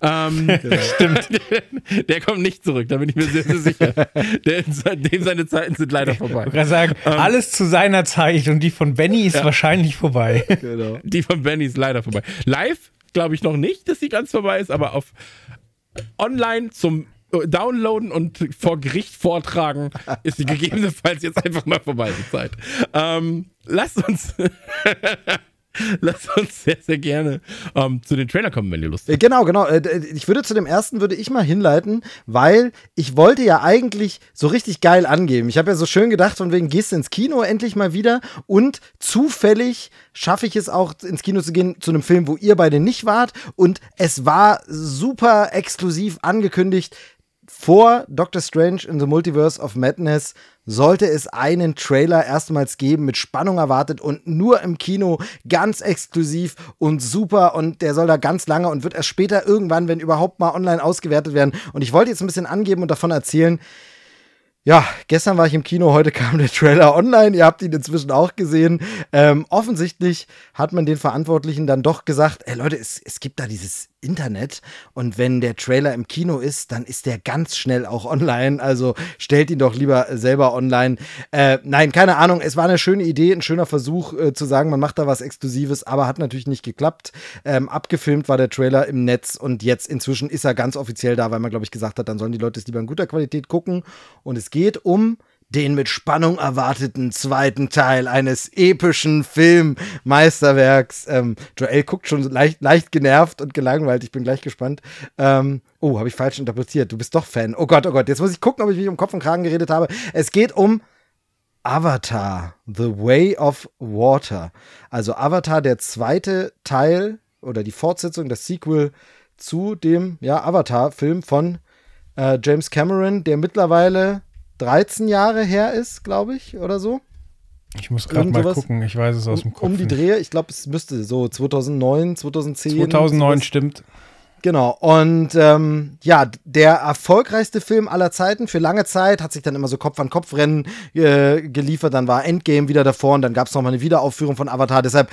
Ähm, 0.00 0.46
genau. 0.62 0.76
Stimmt. 0.94 1.28
Der, 1.30 2.02
der, 2.08 2.20
kommt 2.20 2.40
nicht 2.40 2.64
zurück, 2.64 2.88
da 2.88 2.96
bin 2.98 3.08
ich 3.08 3.16
mir 3.16 3.24
sehr, 3.24 3.42
sehr 3.42 3.58
sicher. 3.58 3.92
Der, 4.46 4.62
dem 4.96 5.22
seine 5.22 5.46
Zeiten 5.46 5.74
sind 5.74 5.90
leider 5.90 6.14
vorbei. 6.14 6.44
Ich 6.46 6.52
kann 6.52 6.68
sagen, 6.68 6.94
ähm, 7.04 7.12
alles 7.14 7.50
zu 7.50 7.64
seiner 7.64 8.04
Zeit 8.04 8.48
und 8.48 8.60
die 8.60 8.70
von 8.70 8.94
Benny 8.94 9.22
ist 9.22 9.36
ja. 9.36 9.44
wahrscheinlich 9.44 9.96
vorbei. 9.96 10.44
Genau. 10.60 10.98
Die 11.02 11.22
von 11.22 11.42
Benny 11.42 11.64
ist 11.64 11.76
leider 11.76 12.02
vorbei. 12.02 12.22
Live 12.44 12.92
glaube 13.12 13.34
ich 13.34 13.42
noch 13.42 13.56
nicht, 13.56 13.88
dass 13.88 14.00
sie 14.00 14.08
ganz 14.08 14.30
vorbei 14.30 14.60
ist, 14.60 14.70
aber 14.70 14.94
auf 14.94 15.12
online 16.18 16.70
zum 16.70 17.06
downloaden 17.42 18.10
und 18.10 18.38
vor 18.58 18.80
Gericht 18.80 19.14
vortragen, 19.14 19.90
ist 20.22 20.38
die 20.38 20.46
gegebenenfalls 20.46 21.22
jetzt 21.22 21.44
einfach 21.44 21.66
mal 21.66 21.80
vorbei, 21.80 22.12
die 22.16 22.30
Zeit. 22.30 22.52
Ähm, 22.92 23.46
lasst 23.64 24.06
uns. 24.08 24.34
Lass 26.00 26.28
uns 26.36 26.62
sehr, 26.62 26.76
sehr 26.80 26.98
gerne 26.98 27.40
ähm, 27.74 28.00
zu 28.04 28.14
den 28.14 28.28
Trailer 28.28 28.52
kommen, 28.52 28.70
wenn 28.70 28.82
ihr 28.82 28.88
Lust 28.88 29.08
habt. 29.08 29.18
Genau, 29.18 29.44
genau. 29.44 29.66
Äh, 29.66 30.06
ich 30.12 30.28
würde 30.28 30.42
zu 30.42 30.54
dem 30.54 30.66
ersten 30.66 31.00
würde 31.00 31.16
ich 31.16 31.30
mal 31.30 31.42
hinleiten, 31.42 32.02
weil 32.26 32.70
ich 32.94 33.16
wollte 33.16 33.42
ja 33.42 33.60
eigentlich 33.60 34.20
so 34.32 34.46
richtig 34.46 34.80
geil 34.80 35.04
angeben. 35.04 35.48
Ich 35.48 35.58
habe 35.58 35.72
ja 35.72 35.76
so 35.76 35.86
schön 35.86 36.10
gedacht, 36.10 36.36
von 36.36 36.52
wegen 36.52 36.68
gehst 36.68 36.92
du 36.92 36.96
ins 36.96 37.10
Kino 37.10 37.42
endlich 37.42 37.74
mal 37.74 37.92
wieder 37.92 38.20
und 38.46 38.80
zufällig 39.00 39.90
schaffe 40.12 40.46
ich 40.46 40.54
es 40.54 40.68
auch 40.68 40.94
ins 41.02 41.22
Kino 41.22 41.40
zu 41.40 41.52
gehen 41.52 41.80
zu 41.80 41.90
einem 41.90 42.02
Film, 42.02 42.28
wo 42.28 42.36
ihr 42.36 42.54
beide 42.54 42.78
nicht 42.78 43.04
wart 43.04 43.32
und 43.56 43.80
es 43.96 44.24
war 44.24 44.60
super 44.68 45.48
exklusiv 45.52 46.18
angekündigt 46.22 46.96
vor 47.64 48.04
Doctor 48.08 48.42
Strange 48.42 48.82
in 48.86 49.00
the 49.00 49.06
Multiverse 49.06 49.58
of 49.58 49.74
Madness 49.74 50.34
sollte 50.66 51.06
es 51.06 51.28
einen 51.28 51.74
Trailer 51.74 52.22
erstmals 52.22 52.76
geben, 52.76 53.06
mit 53.06 53.16
Spannung 53.16 53.56
erwartet 53.56 54.02
und 54.02 54.26
nur 54.26 54.60
im 54.60 54.76
Kino, 54.76 55.18
ganz 55.48 55.80
exklusiv 55.80 56.56
und 56.76 57.00
super 57.00 57.54
und 57.54 57.80
der 57.80 57.94
soll 57.94 58.06
da 58.06 58.18
ganz 58.18 58.46
lange 58.48 58.68
und 58.68 58.84
wird 58.84 58.92
erst 58.92 59.08
später 59.08 59.46
irgendwann, 59.46 59.88
wenn 59.88 59.98
überhaupt 59.98 60.40
mal 60.40 60.54
online 60.54 60.84
ausgewertet 60.84 61.32
werden. 61.32 61.54
Und 61.72 61.80
ich 61.80 61.94
wollte 61.94 62.10
jetzt 62.10 62.20
ein 62.20 62.26
bisschen 62.26 62.44
angeben 62.44 62.82
und 62.82 62.90
davon 62.90 63.10
erzählen, 63.10 63.58
ja, 64.66 64.86
gestern 65.08 65.38
war 65.38 65.46
ich 65.46 65.54
im 65.54 65.64
Kino, 65.64 65.94
heute 65.94 66.10
kam 66.12 66.36
der 66.36 66.48
Trailer 66.48 66.94
online. 66.94 67.34
Ihr 67.34 67.46
habt 67.46 67.62
ihn 67.62 67.72
inzwischen 67.72 68.10
auch 68.10 68.36
gesehen. 68.36 68.80
Ähm, 69.10 69.46
offensichtlich 69.48 70.26
hat 70.52 70.74
man 70.74 70.84
den 70.84 70.98
Verantwortlichen 70.98 71.66
dann 71.66 71.82
doch 71.82 72.04
gesagt: 72.04 72.42
Ey 72.44 72.56
Leute, 72.56 72.76
es, 72.76 73.00
es 73.02 73.20
gibt 73.20 73.40
da 73.40 73.46
dieses 73.46 73.88
Internet 74.04 74.60
und 74.92 75.18
wenn 75.18 75.40
der 75.40 75.56
Trailer 75.56 75.94
im 75.94 76.06
Kino 76.06 76.38
ist, 76.38 76.70
dann 76.72 76.84
ist 76.84 77.06
der 77.06 77.18
ganz 77.18 77.56
schnell 77.56 77.86
auch 77.86 78.04
online. 78.04 78.62
Also 78.62 78.94
stellt 79.18 79.50
ihn 79.50 79.58
doch 79.58 79.74
lieber 79.74 80.06
selber 80.10 80.54
online. 80.54 80.96
Äh, 81.30 81.58
nein, 81.64 81.90
keine 81.90 82.16
Ahnung. 82.16 82.40
Es 82.40 82.56
war 82.56 82.64
eine 82.64 82.78
schöne 82.78 83.04
Idee, 83.04 83.32
ein 83.32 83.42
schöner 83.42 83.66
Versuch 83.66 84.12
äh, 84.12 84.32
zu 84.32 84.44
sagen, 84.44 84.70
man 84.70 84.80
macht 84.80 84.98
da 84.98 85.06
was 85.06 85.20
Exklusives, 85.20 85.82
aber 85.82 86.06
hat 86.06 86.18
natürlich 86.18 86.46
nicht 86.46 86.62
geklappt. 86.62 87.12
Ähm, 87.44 87.68
abgefilmt 87.68 88.28
war 88.28 88.36
der 88.36 88.50
Trailer 88.50 88.86
im 88.86 89.04
Netz 89.04 89.36
und 89.36 89.62
jetzt 89.62 89.88
inzwischen 89.88 90.28
ist 90.30 90.44
er 90.44 90.54
ganz 90.54 90.76
offiziell 90.76 91.16
da, 91.16 91.30
weil 91.30 91.40
man, 91.40 91.50
glaube 91.50 91.64
ich, 91.64 91.70
gesagt 91.70 91.98
hat, 91.98 92.08
dann 92.08 92.18
sollen 92.18 92.32
die 92.32 92.38
Leute 92.38 92.60
es 92.60 92.66
lieber 92.66 92.80
in 92.80 92.86
guter 92.86 93.06
Qualität 93.06 93.48
gucken. 93.48 93.82
Und 94.22 94.36
es 94.36 94.50
geht 94.50 94.84
um 94.84 95.18
den 95.54 95.74
mit 95.74 95.88
Spannung 95.88 96.38
erwarteten 96.38 97.12
zweiten 97.12 97.68
Teil 97.68 98.08
eines 98.08 98.50
epischen 98.52 99.24
Filmmeisterwerks. 99.24 101.06
Ähm, 101.08 101.36
Joel 101.56 101.84
guckt 101.84 102.08
schon 102.08 102.22
leicht, 102.22 102.60
leicht 102.60 102.90
genervt 102.92 103.40
und 103.40 103.54
gelangweilt. 103.54 104.02
Ich 104.04 104.12
bin 104.12 104.24
gleich 104.24 104.40
gespannt. 104.40 104.82
Ähm, 105.16 105.62
oh, 105.80 105.98
habe 105.98 106.08
ich 106.08 106.14
falsch 106.14 106.38
interpretiert. 106.38 106.90
Du 106.90 106.98
bist 106.98 107.14
doch 107.14 107.24
Fan. 107.24 107.54
Oh 107.54 107.66
Gott, 107.66 107.86
oh 107.86 107.92
Gott. 107.92 108.08
Jetzt 108.08 108.20
muss 108.20 108.32
ich 108.32 108.40
gucken, 108.40 108.64
ob 108.64 108.70
ich 108.70 108.76
mich 108.76 108.88
um 108.88 108.96
Kopf 108.96 109.14
und 109.14 109.22
Kragen 109.22 109.44
geredet 109.44 109.70
habe. 109.70 109.86
Es 110.12 110.30
geht 110.30 110.52
um 110.52 110.82
Avatar, 111.62 112.56
The 112.66 112.98
Way 112.98 113.36
of 113.38 113.68
Water. 113.78 114.52
Also 114.90 115.14
Avatar, 115.14 115.62
der 115.62 115.78
zweite 115.78 116.52
Teil 116.64 117.20
oder 117.40 117.62
die 117.62 117.72
Fortsetzung, 117.72 118.28
das 118.28 118.46
Sequel 118.46 118.92
zu 119.36 119.74
dem 119.74 120.18
ja, 120.20 120.44
Avatar-Film 120.44 121.22
von 121.22 121.58
äh, 122.16 122.38
James 122.42 122.70
Cameron, 122.70 123.24
der 123.24 123.36
mittlerweile 123.36 124.22
13 124.64 125.08
Jahre 125.08 125.44
her 125.44 125.74
ist, 125.74 126.04
glaube 126.04 126.34
ich, 126.34 126.56
oder 126.56 126.80
so. 126.80 127.00
Ich 127.78 127.90
muss 127.90 128.08
gerade 128.08 128.30
mal 128.30 128.54
gucken, 128.54 128.82
ich 128.82 128.96
weiß 128.96 129.16
es 129.16 129.26
aus 129.26 129.42
dem 129.42 129.52
Kopf. 129.52 129.64
Um 129.64 129.76
die 129.76 129.86
Drehe, 129.86 130.18
ich 130.18 130.30
glaube, 130.30 130.48
es 130.50 130.66
müsste 130.66 131.02
so 131.04 131.28
2009, 131.28 132.16
2010. 132.16 132.72
2009 132.90 133.42
stimmt. 133.42 133.84
Genau, 134.42 134.76
und 134.80 135.30
ähm, 135.34 135.98
ja, 136.02 136.30
der 136.44 136.74
erfolgreichste 136.74 137.60
Film 137.60 137.88
aller 137.88 138.10
Zeiten 138.10 138.46
für 138.46 138.58
lange 138.58 138.84
Zeit 138.84 139.22
hat 139.22 139.32
sich 139.32 139.42
dann 139.42 139.54
immer 139.54 139.68
so 139.68 139.78
Kopf-an-Kopf-Rennen 139.78 140.66
äh, 140.92 141.40
geliefert. 141.42 141.94
Dann 141.94 142.06
war 142.08 142.24
Endgame 142.24 142.68
wieder 142.68 142.84
davor 142.84 143.14
und 143.14 143.22
dann 143.22 143.32
gab 143.32 143.48
es 143.48 143.54
nochmal 143.54 143.72
eine 143.72 143.80
Wiederaufführung 143.80 144.36
von 144.36 144.50
Avatar. 144.50 144.82
Deshalb 144.82 145.10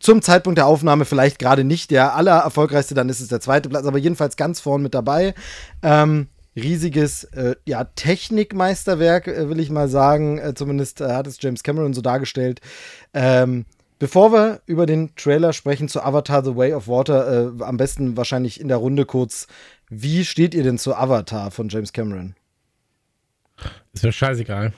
zum 0.00 0.20
Zeitpunkt 0.20 0.58
der 0.58 0.66
Aufnahme 0.66 1.04
vielleicht 1.04 1.38
gerade 1.38 1.62
nicht 1.62 1.92
der 1.92 2.16
allererfolgreichste, 2.16 2.94
dann 2.94 3.08
ist 3.08 3.20
es 3.20 3.28
der 3.28 3.40
zweite 3.40 3.68
Platz, 3.68 3.86
aber 3.86 3.98
jedenfalls 3.98 4.36
ganz 4.36 4.58
vorn 4.58 4.82
mit 4.82 4.94
dabei. 4.94 5.34
Ähm, 5.82 6.26
riesiges 6.56 7.24
äh, 7.24 7.56
ja, 7.66 7.84
Technikmeisterwerk, 7.84 9.28
äh, 9.28 9.48
will 9.48 9.60
ich 9.60 9.70
mal 9.70 9.88
sagen. 9.88 10.38
Äh, 10.38 10.54
zumindest 10.54 11.00
äh, 11.00 11.12
hat 11.12 11.26
es 11.26 11.40
James 11.40 11.62
Cameron 11.62 11.94
so 11.94 12.00
dargestellt. 12.00 12.60
Ähm, 13.14 13.64
bevor 13.98 14.32
wir 14.32 14.60
über 14.66 14.86
den 14.86 15.14
Trailer 15.16 15.52
sprechen 15.52 15.88
zu 15.88 16.02
Avatar 16.02 16.44
The 16.44 16.56
Way 16.56 16.74
of 16.74 16.88
Water, 16.88 17.54
äh, 17.58 17.62
am 17.64 17.76
besten 17.76 18.16
wahrscheinlich 18.16 18.60
in 18.60 18.68
der 18.68 18.78
Runde 18.78 19.06
kurz. 19.06 19.46
Wie 19.88 20.24
steht 20.24 20.54
ihr 20.54 20.62
denn 20.62 20.78
zu 20.78 20.94
Avatar 20.94 21.50
von 21.50 21.68
James 21.68 21.92
Cameron? 21.92 22.34
Ist 23.92 24.04
mir 24.04 24.12
scheißegal. 24.12 24.72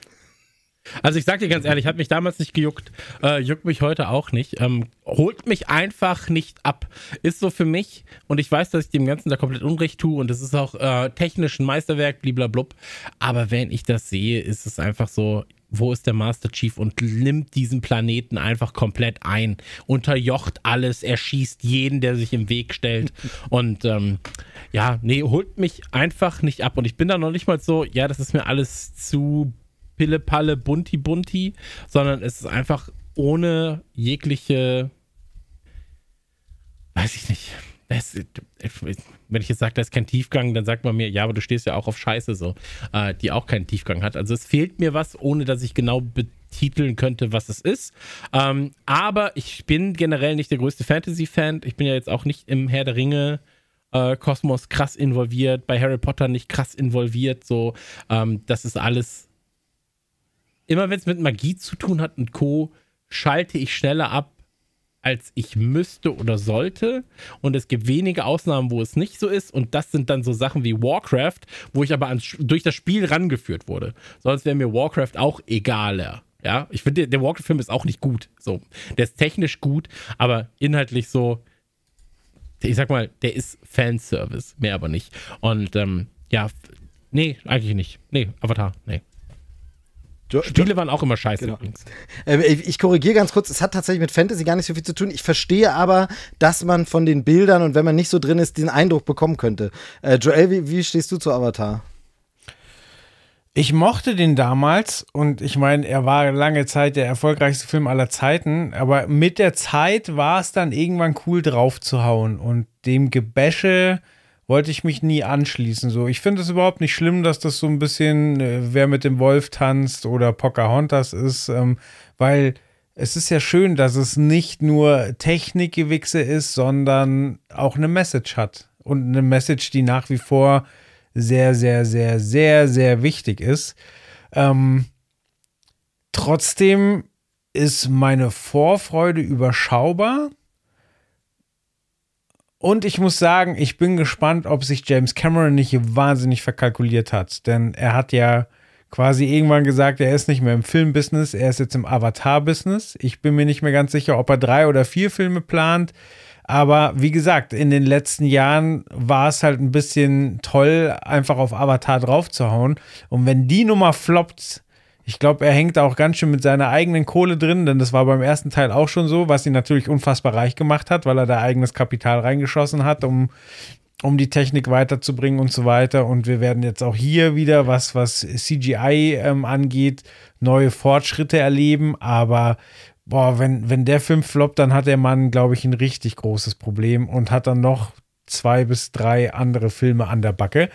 Also 1.03 1.19
ich 1.19 1.25
sag 1.25 1.41
dir 1.41 1.49
ganz 1.49 1.65
ehrlich, 1.65 1.87
hat 1.87 1.97
mich 1.97 2.09
damals 2.09 2.39
nicht 2.39 2.55
gejuckt, 2.55 2.93
äh, 3.23 3.41
juckt 3.41 3.65
mich 3.65 3.81
heute 3.83 4.09
auch 4.09 4.33
nicht, 4.33 4.61
ähm, 4.61 4.87
holt 5.07 5.47
mich 5.47 5.69
einfach 5.69 6.29
nicht 6.29 6.59
ab. 6.63 6.87
Ist 7.23 7.41
so 7.41 7.51
für 7.51 7.65
mich 7.65 8.05
und 8.27 8.39
ich 8.39 8.51
weiß, 8.51 8.71
dass 8.71 8.87
ich 8.87 8.91
dem 8.91 9.07
Ganzen 9.07 9.31
da 9.31 9.37
komplett 9.37 9.63
Unrecht 9.63 9.99
tue 9.99 10.21
und 10.21 10.31
es 10.31 10.43
ist 10.43 10.55
auch 10.55 10.75
äh, 10.75 11.11
technisch 11.11 11.59
ein 11.59 11.67
Meisterwerk, 11.67 12.21
bliblablub. 12.23 12.75
Aber 13.19 13.51
wenn 13.51 13.71
ich 13.71 13.83
das 13.83 14.09
sehe, 14.09 14.41
ist 14.41 14.67
es 14.67 14.79
einfach 14.79 15.09
so, 15.09 15.45
wo 15.71 15.93
ist 15.93 16.07
der 16.07 16.15
Master 16.15 16.51
Chief 16.51 16.79
und 16.79 17.01
nimmt 17.01 17.55
diesen 17.55 17.81
Planeten 17.81 18.39
einfach 18.39 18.73
komplett 18.75 19.25
ein, 19.25 19.57
unterjocht 19.87 20.61
alles, 20.63 21.03
erschießt 21.03 21.65
jeden, 21.65 22.01
der 22.01 22.15
sich 22.17 22.33
im 22.33 22.49
Weg 22.49 22.75
stellt 22.75 23.13
und 23.51 23.85
ähm, 23.85 24.19
ja, 24.73 24.99
nee, 25.03 25.23
holt 25.23 25.59
mich 25.59 25.83
einfach 25.91 26.43
nicht 26.43 26.63
ab 26.63 26.77
und 26.77 26.85
ich 26.85 26.97
bin 26.97 27.09
da 27.09 27.19
noch 27.19 27.31
nicht 27.31 27.47
mal 27.47 27.59
so, 27.59 27.85
ja, 27.85 28.07
das 28.07 28.21
ist 28.21 28.35
mir 28.35 28.47
alles 28.47 28.95
zu 28.95 29.53
Pille-Palle, 29.97 30.57
Bunti-Bunti, 30.57 31.55
sondern 31.89 32.23
es 32.23 32.41
ist 32.41 32.47
einfach 32.47 32.89
ohne 33.15 33.83
jegliche, 33.93 34.91
weiß 36.95 37.15
ich 37.17 37.29
nicht, 37.29 37.51
das, 37.89 38.19
wenn 39.29 39.43
ich 39.43 39.49
jetzt 39.49 39.59
sage, 39.59 39.75
da 39.75 39.83
ist 39.83 39.93
kein 39.93 40.07
Tiefgang, 40.07 40.55
dann 40.55 40.65
sagt 40.65 40.85
man 40.85 40.97
mir, 40.97 41.09
ja, 41.11 41.25
aber 41.25 41.35
du 41.35 41.41
stehst 41.41 41.67
ja 41.67 41.75
auch 41.75 41.87
auf 41.87 41.99
Scheiße 41.99 42.35
so, 42.35 42.55
äh, 42.93 43.15
die 43.15 43.31
auch 43.31 43.47
keinen 43.47 43.67
Tiefgang 43.67 44.03
hat. 44.03 44.17
Also 44.17 44.35
es 44.35 44.47
fehlt 44.47 44.81
mir 44.81 44.95
was, 44.95 45.19
ohne 45.21 45.45
dass 45.45 45.63
ich 45.63 45.75
genau 45.75 46.01
betiteln 46.01 46.97
könnte, 46.97 47.33
was 47.33 47.49
es 47.49 47.61
ist. 47.61 47.93
Ähm, 48.33 48.73
aber 48.87 49.37
ich 49.37 49.67
bin 49.67 49.93
generell 49.93 50.35
nicht 50.35 50.51
der 50.51 50.59
größte 50.59 50.85
Fantasy-Fan. 50.85 51.61
Ich 51.65 51.77
bin 51.77 51.87
ja 51.87 51.95
jetzt 51.95 52.09
auch 52.09 52.25
nicht 52.25 52.49
im 52.49 52.69
Herr 52.69 52.85
der 52.85 52.97
Ringe. 52.97 53.41
Äh, 53.93 54.17
Kosmos 54.17 54.69
krass 54.69 54.97
involviert, 54.97 55.67
bei 55.67 55.81
Harry 55.81 55.99
Potter 55.99 56.27
nicht 56.27 56.49
krass 56.49 56.75
involviert, 56.75 57.45
so, 57.45 57.75
ähm, 58.11 58.45
das 58.47 58.65
ist 58.65 58.77
alles. 58.77 59.29
Immer 60.67 60.91
wenn 60.91 60.99
es 60.99 61.07
mit 61.07 61.19
Magie 61.21 61.57
zu 61.57 61.77
tun 61.77 62.01
hat 62.01 62.19
und 62.19 62.33
Co., 62.33 62.73
schalte 63.09 63.59
ich 63.59 63.77
schneller 63.77 64.11
ab, 64.11 64.33
als 65.03 65.33
ich 65.35 65.57
müsste 65.57 66.17
oder 66.17 66.39
sollte. 66.39 67.05
Und 67.43 67.55
es 67.55 67.69
gibt 67.69 67.87
wenige 67.87 68.25
Ausnahmen, 68.25 68.71
wo 68.71 68.81
es 68.81 68.97
nicht 68.97 69.21
so 69.21 69.29
ist. 69.29 69.53
Und 69.53 69.75
das 69.75 69.93
sind 69.93 70.09
dann 70.09 70.23
so 70.23 70.33
Sachen 70.33 70.65
wie 70.65 70.83
Warcraft, 70.83 71.41
wo 71.73 71.85
ich 71.85 71.93
aber 71.93 72.09
ans, 72.09 72.37
durch 72.39 72.63
das 72.63 72.75
Spiel 72.75 73.05
rangeführt 73.05 73.69
wurde. 73.69 73.95
Sonst 74.21 74.47
wäre 74.47 74.57
mir 74.57 74.73
Warcraft 74.73 75.19
auch 75.19 75.41
egaler. 75.47 76.23
Ja, 76.43 76.67
ich 76.71 76.83
finde, 76.83 77.09
der 77.09 77.23
Warcraft-Film 77.23 77.59
ist 77.59 77.71
auch 77.71 77.85
nicht 77.85 78.01
gut. 78.01 78.29
So, 78.39 78.61
der 78.99 79.05
ist 79.05 79.17
technisch 79.17 79.61
gut, 79.61 79.89
aber 80.19 80.51
inhaltlich 80.59 81.09
so, 81.09 81.43
ich 82.63 82.77
sag 82.77 82.91
mal, 82.91 83.11
der 83.23 83.35
ist 83.35 83.59
Fanservice, 83.63 84.55
mehr 84.59 84.75
aber 84.75 84.89
nicht. 84.89 85.11
Und 85.41 85.75
ähm, 85.77 86.09
ja, 86.31 86.49
nee, 87.11 87.39
eigentlich 87.47 87.75
nicht. 87.75 87.99
Nee, 88.11 88.29
Avatar, 88.41 88.73
nee. 88.85 89.01
Spiele 90.43 90.77
waren 90.77 90.89
auch 90.89 91.03
immer 91.03 91.17
scheiße 91.17 91.45
genau. 91.45 91.57
übrigens. 91.57 91.85
Äh, 92.27 92.39
ich 92.39 92.79
korrigiere 92.79 93.15
ganz 93.15 93.33
kurz, 93.33 93.51
es 93.51 93.61
hat 93.61 93.73
tatsächlich 93.73 94.01
mit 94.01 94.11
Fantasy 94.11 94.45
gar 94.45 94.57
nicht 94.57 94.67
so 94.67 94.75
viel 94.75 94.83
zu 94.83 94.95
tun. 94.95 95.11
Ich 95.11 95.23
verstehe 95.23 95.73
aber, 95.73 96.09
dass 96.39 96.65
man 96.65 96.87
von 96.87 97.07
den 97.07 97.25
Bildern 97.25 97.63
und 97.63 97.75
wenn 97.75 97.85
man 97.85 97.97
nicht 97.97 98.09
so 98.09 98.19
drin 98.19 98.39
ist, 98.39 98.59
den 98.59 98.69
Eindruck 98.69 99.05
bekommen 99.05 99.37
könnte. 99.37 99.71
Äh, 100.03 100.17
Joel, 100.17 100.51
wie, 100.51 100.69
wie 100.69 100.85
stehst 100.85 101.13
du 101.13 101.19
zu 101.19 101.33
Avatar? 101.33 101.83
Ich 103.57 103.73
mochte 103.73 104.17
den 104.17 104.35
damals 104.35 105.07
und 105.13 105.41
ich 105.41 105.57
meine, 105.57 105.87
er 105.87 106.05
war 106.05 106.33
lange 106.33 106.67
Zeit 106.67 106.97
der 106.97 107.07
erfolgreichste 107.07 107.69
Film 107.69 107.87
aller 107.87 108.09
Zeiten, 108.09 108.75
aber 108.75 109.07
mit 109.07 109.39
der 109.39 109.53
Zeit 109.53 110.17
war 110.17 110.41
es 110.41 110.51
dann 110.51 110.73
irgendwann 110.73 111.15
cool 111.25 111.41
drauf 111.41 111.81
zu 111.81 112.03
hauen 112.03 112.41
und 112.41 112.67
dem 112.85 113.11
Gebäsche 113.11 114.03
wollte 114.47 114.71
ich 114.71 114.85
mich 114.85 115.03
nie 115.03 115.25
anschließen. 115.25 115.91
So, 115.91 116.09
ich 116.09 116.21
finde 116.21 116.43
es 116.43 116.51
überhaupt 116.51 116.81
nicht 116.81 116.95
schlimm, 116.95 117.23
dass 117.23 117.39
das 117.39 117.59
so 117.59 117.67
ein 117.67 117.79
bisschen 117.79 118.41
äh, 118.41 118.75
wer 118.75 118.87
mit 118.87 119.05
dem 119.05 119.19
Wolf 119.19 119.51
tanzt 119.51 120.07
oder 120.07 120.33
Pocahontas 120.33 121.13
ist, 121.13 121.49
ähm, 121.49 121.79
weil 122.19 122.55
es 122.95 123.17
ist 123.17 123.29
ja 123.31 123.41
schön, 123.41 123.75
dass 123.75 123.97
es 123.97 124.17
nicht 124.17 124.63
nur 124.63 125.17
Technikgewichse 125.19 126.21
ist, 126.21 126.55
sondern 126.55 127.41
auch 127.53 127.77
eine 127.77 127.89
Message 127.89 128.37
hat. 128.37 128.71
Und 128.79 129.09
eine 129.09 129.23
Message, 129.23 129.71
die 129.71 129.83
nach 129.83 130.11
wie 130.11 130.19
vor 130.19 130.67
sehr, 131.15 131.55
sehr, 131.55 131.85
sehr, 131.85 132.21
sehr, 132.21 132.69
sehr 132.69 133.03
wichtig 133.03 133.41
ist. 133.41 133.75
Ähm, 134.33 134.85
trotzdem 136.13 137.05
ist 137.53 137.89
meine 137.89 138.31
Vorfreude 138.31 139.21
überschaubar 139.21 140.31
und 142.65 142.87
ich 142.87 142.99
muss 142.99 143.19
sagen, 143.19 143.57
ich 143.59 143.77
bin 143.77 143.99
gespannt, 143.99 144.47
ob 144.47 144.65
sich 144.65 144.89
James 144.89 145.15
Cameron 145.15 145.55
nicht 145.55 145.77
wahnsinnig 145.95 146.41
verkalkuliert 146.41 147.13
hat. 147.13 147.47
Denn 147.47 147.75
er 147.75 147.93
hat 147.93 148.11
ja 148.11 148.47
quasi 148.91 149.27
irgendwann 149.27 149.65
gesagt, 149.65 150.01
er 150.01 150.15
ist 150.15 150.29
nicht 150.29 150.41
mehr 150.41 150.55
im 150.55 150.63
Filmbusiness, 150.63 151.35
er 151.35 151.51
ist 151.51 151.61
jetzt 151.61 151.75
im 151.75 151.85
Avatar-Business. 151.85 152.97
Ich 153.01 153.21
bin 153.21 153.35
mir 153.35 153.45
nicht 153.45 153.61
mehr 153.61 153.71
ganz 153.73 153.93
sicher, 153.93 154.19
ob 154.19 154.31
er 154.31 154.39
drei 154.39 154.67
oder 154.67 154.87
vier 154.87 155.11
Filme 155.11 155.43
plant. 155.43 155.93
Aber 156.45 156.95
wie 156.97 157.11
gesagt, 157.11 157.53
in 157.53 157.69
den 157.69 157.83
letzten 157.83 158.25
Jahren 158.25 158.87
war 158.89 159.29
es 159.29 159.43
halt 159.43 159.61
ein 159.61 159.71
bisschen 159.71 160.39
toll, 160.41 160.97
einfach 161.03 161.37
auf 161.37 161.53
Avatar 161.53 162.01
draufzuhauen. 162.01 162.77
Und 163.11 163.27
wenn 163.27 163.47
die 163.47 163.67
Nummer 163.67 163.93
floppt, 163.93 164.64
ich 165.05 165.19
glaube, 165.19 165.45
er 165.45 165.53
hängt 165.53 165.79
auch 165.79 165.97
ganz 165.97 166.17
schön 166.17 166.31
mit 166.31 166.43
seiner 166.43 166.69
eigenen 166.69 167.05
Kohle 167.05 167.37
drin, 167.37 167.67
denn 167.67 167.79
das 167.79 167.93
war 167.93 168.07
beim 168.07 168.23
ersten 168.23 168.51
Teil 168.51 168.73
auch 168.73 168.89
schon 168.89 169.07
so, 169.07 169.29
was 169.29 169.45
ihn 169.45 169.53
natürlich 169.53 169.89
unfassbar 169.89 170.35
reich 170.35 170.57
gemacht 170.57 170.91
hat, 170.91 171.05
weil 171.05 171.19
er 171.19 171.27
da 171.27 171.41
eigenes 171.41 171.75
Kapital 171.75 172.21
reingeschossen 172.21 172.85
hat, 172.85 173.05
um, 173.05 173.29
um 174.03 174.17
die 174.17 174.31
Technik 174.31 174.71
weiterzubringen 174.71 175.41
und 175.41 175.53
so 175.53 175.67
weiter. 175.67 176.07
Und 176.07 176.27
wir 176.27 176.41
werden 176.41 176.63
jetzt 176.63 176.83
auch 176.83 176.97
hier 176.97 177.37
wieder, 177.37 177.67
was, 177.67 177.95
was 177.95 178.21
CGI 178.21 179.19
ähm, 179.23 179.45
angeht, 179.45 180.05
neue 180.41 180.71
Fortschritte 180.71 181.39
erleben. 181.39 181.97
Aber 182.01 182.57
boah, 183.05 183.39
wenn, 183.39 183.69
wenn 183.69 183.85
der 183.85 184.01
Film 184.01 184.23
floppt, 184.23 184.59
dann 184.59 184.73
hat 184.73 184.87
der 184.87 184.97
Mann, 184.97 185.31
glaube 185.31 185.53
ich, 185.53 185.67
ein 185.67 185.75
richtig 185.75 186.17
großes 186.17 186.55
Problem 186.55 187.11
und 187.11 187.31
hat 187.31 187.47
dann 187.47 187.61
noch 187.61 187.93
zwei 188.27 188.65
bis 188.65 188.91
drei 188.91 189.35
andere 189.35 189.69
Filme 189.69 190.09
an 190.09 190.23
der 190.23 190.33
Backe. 190.33 190.71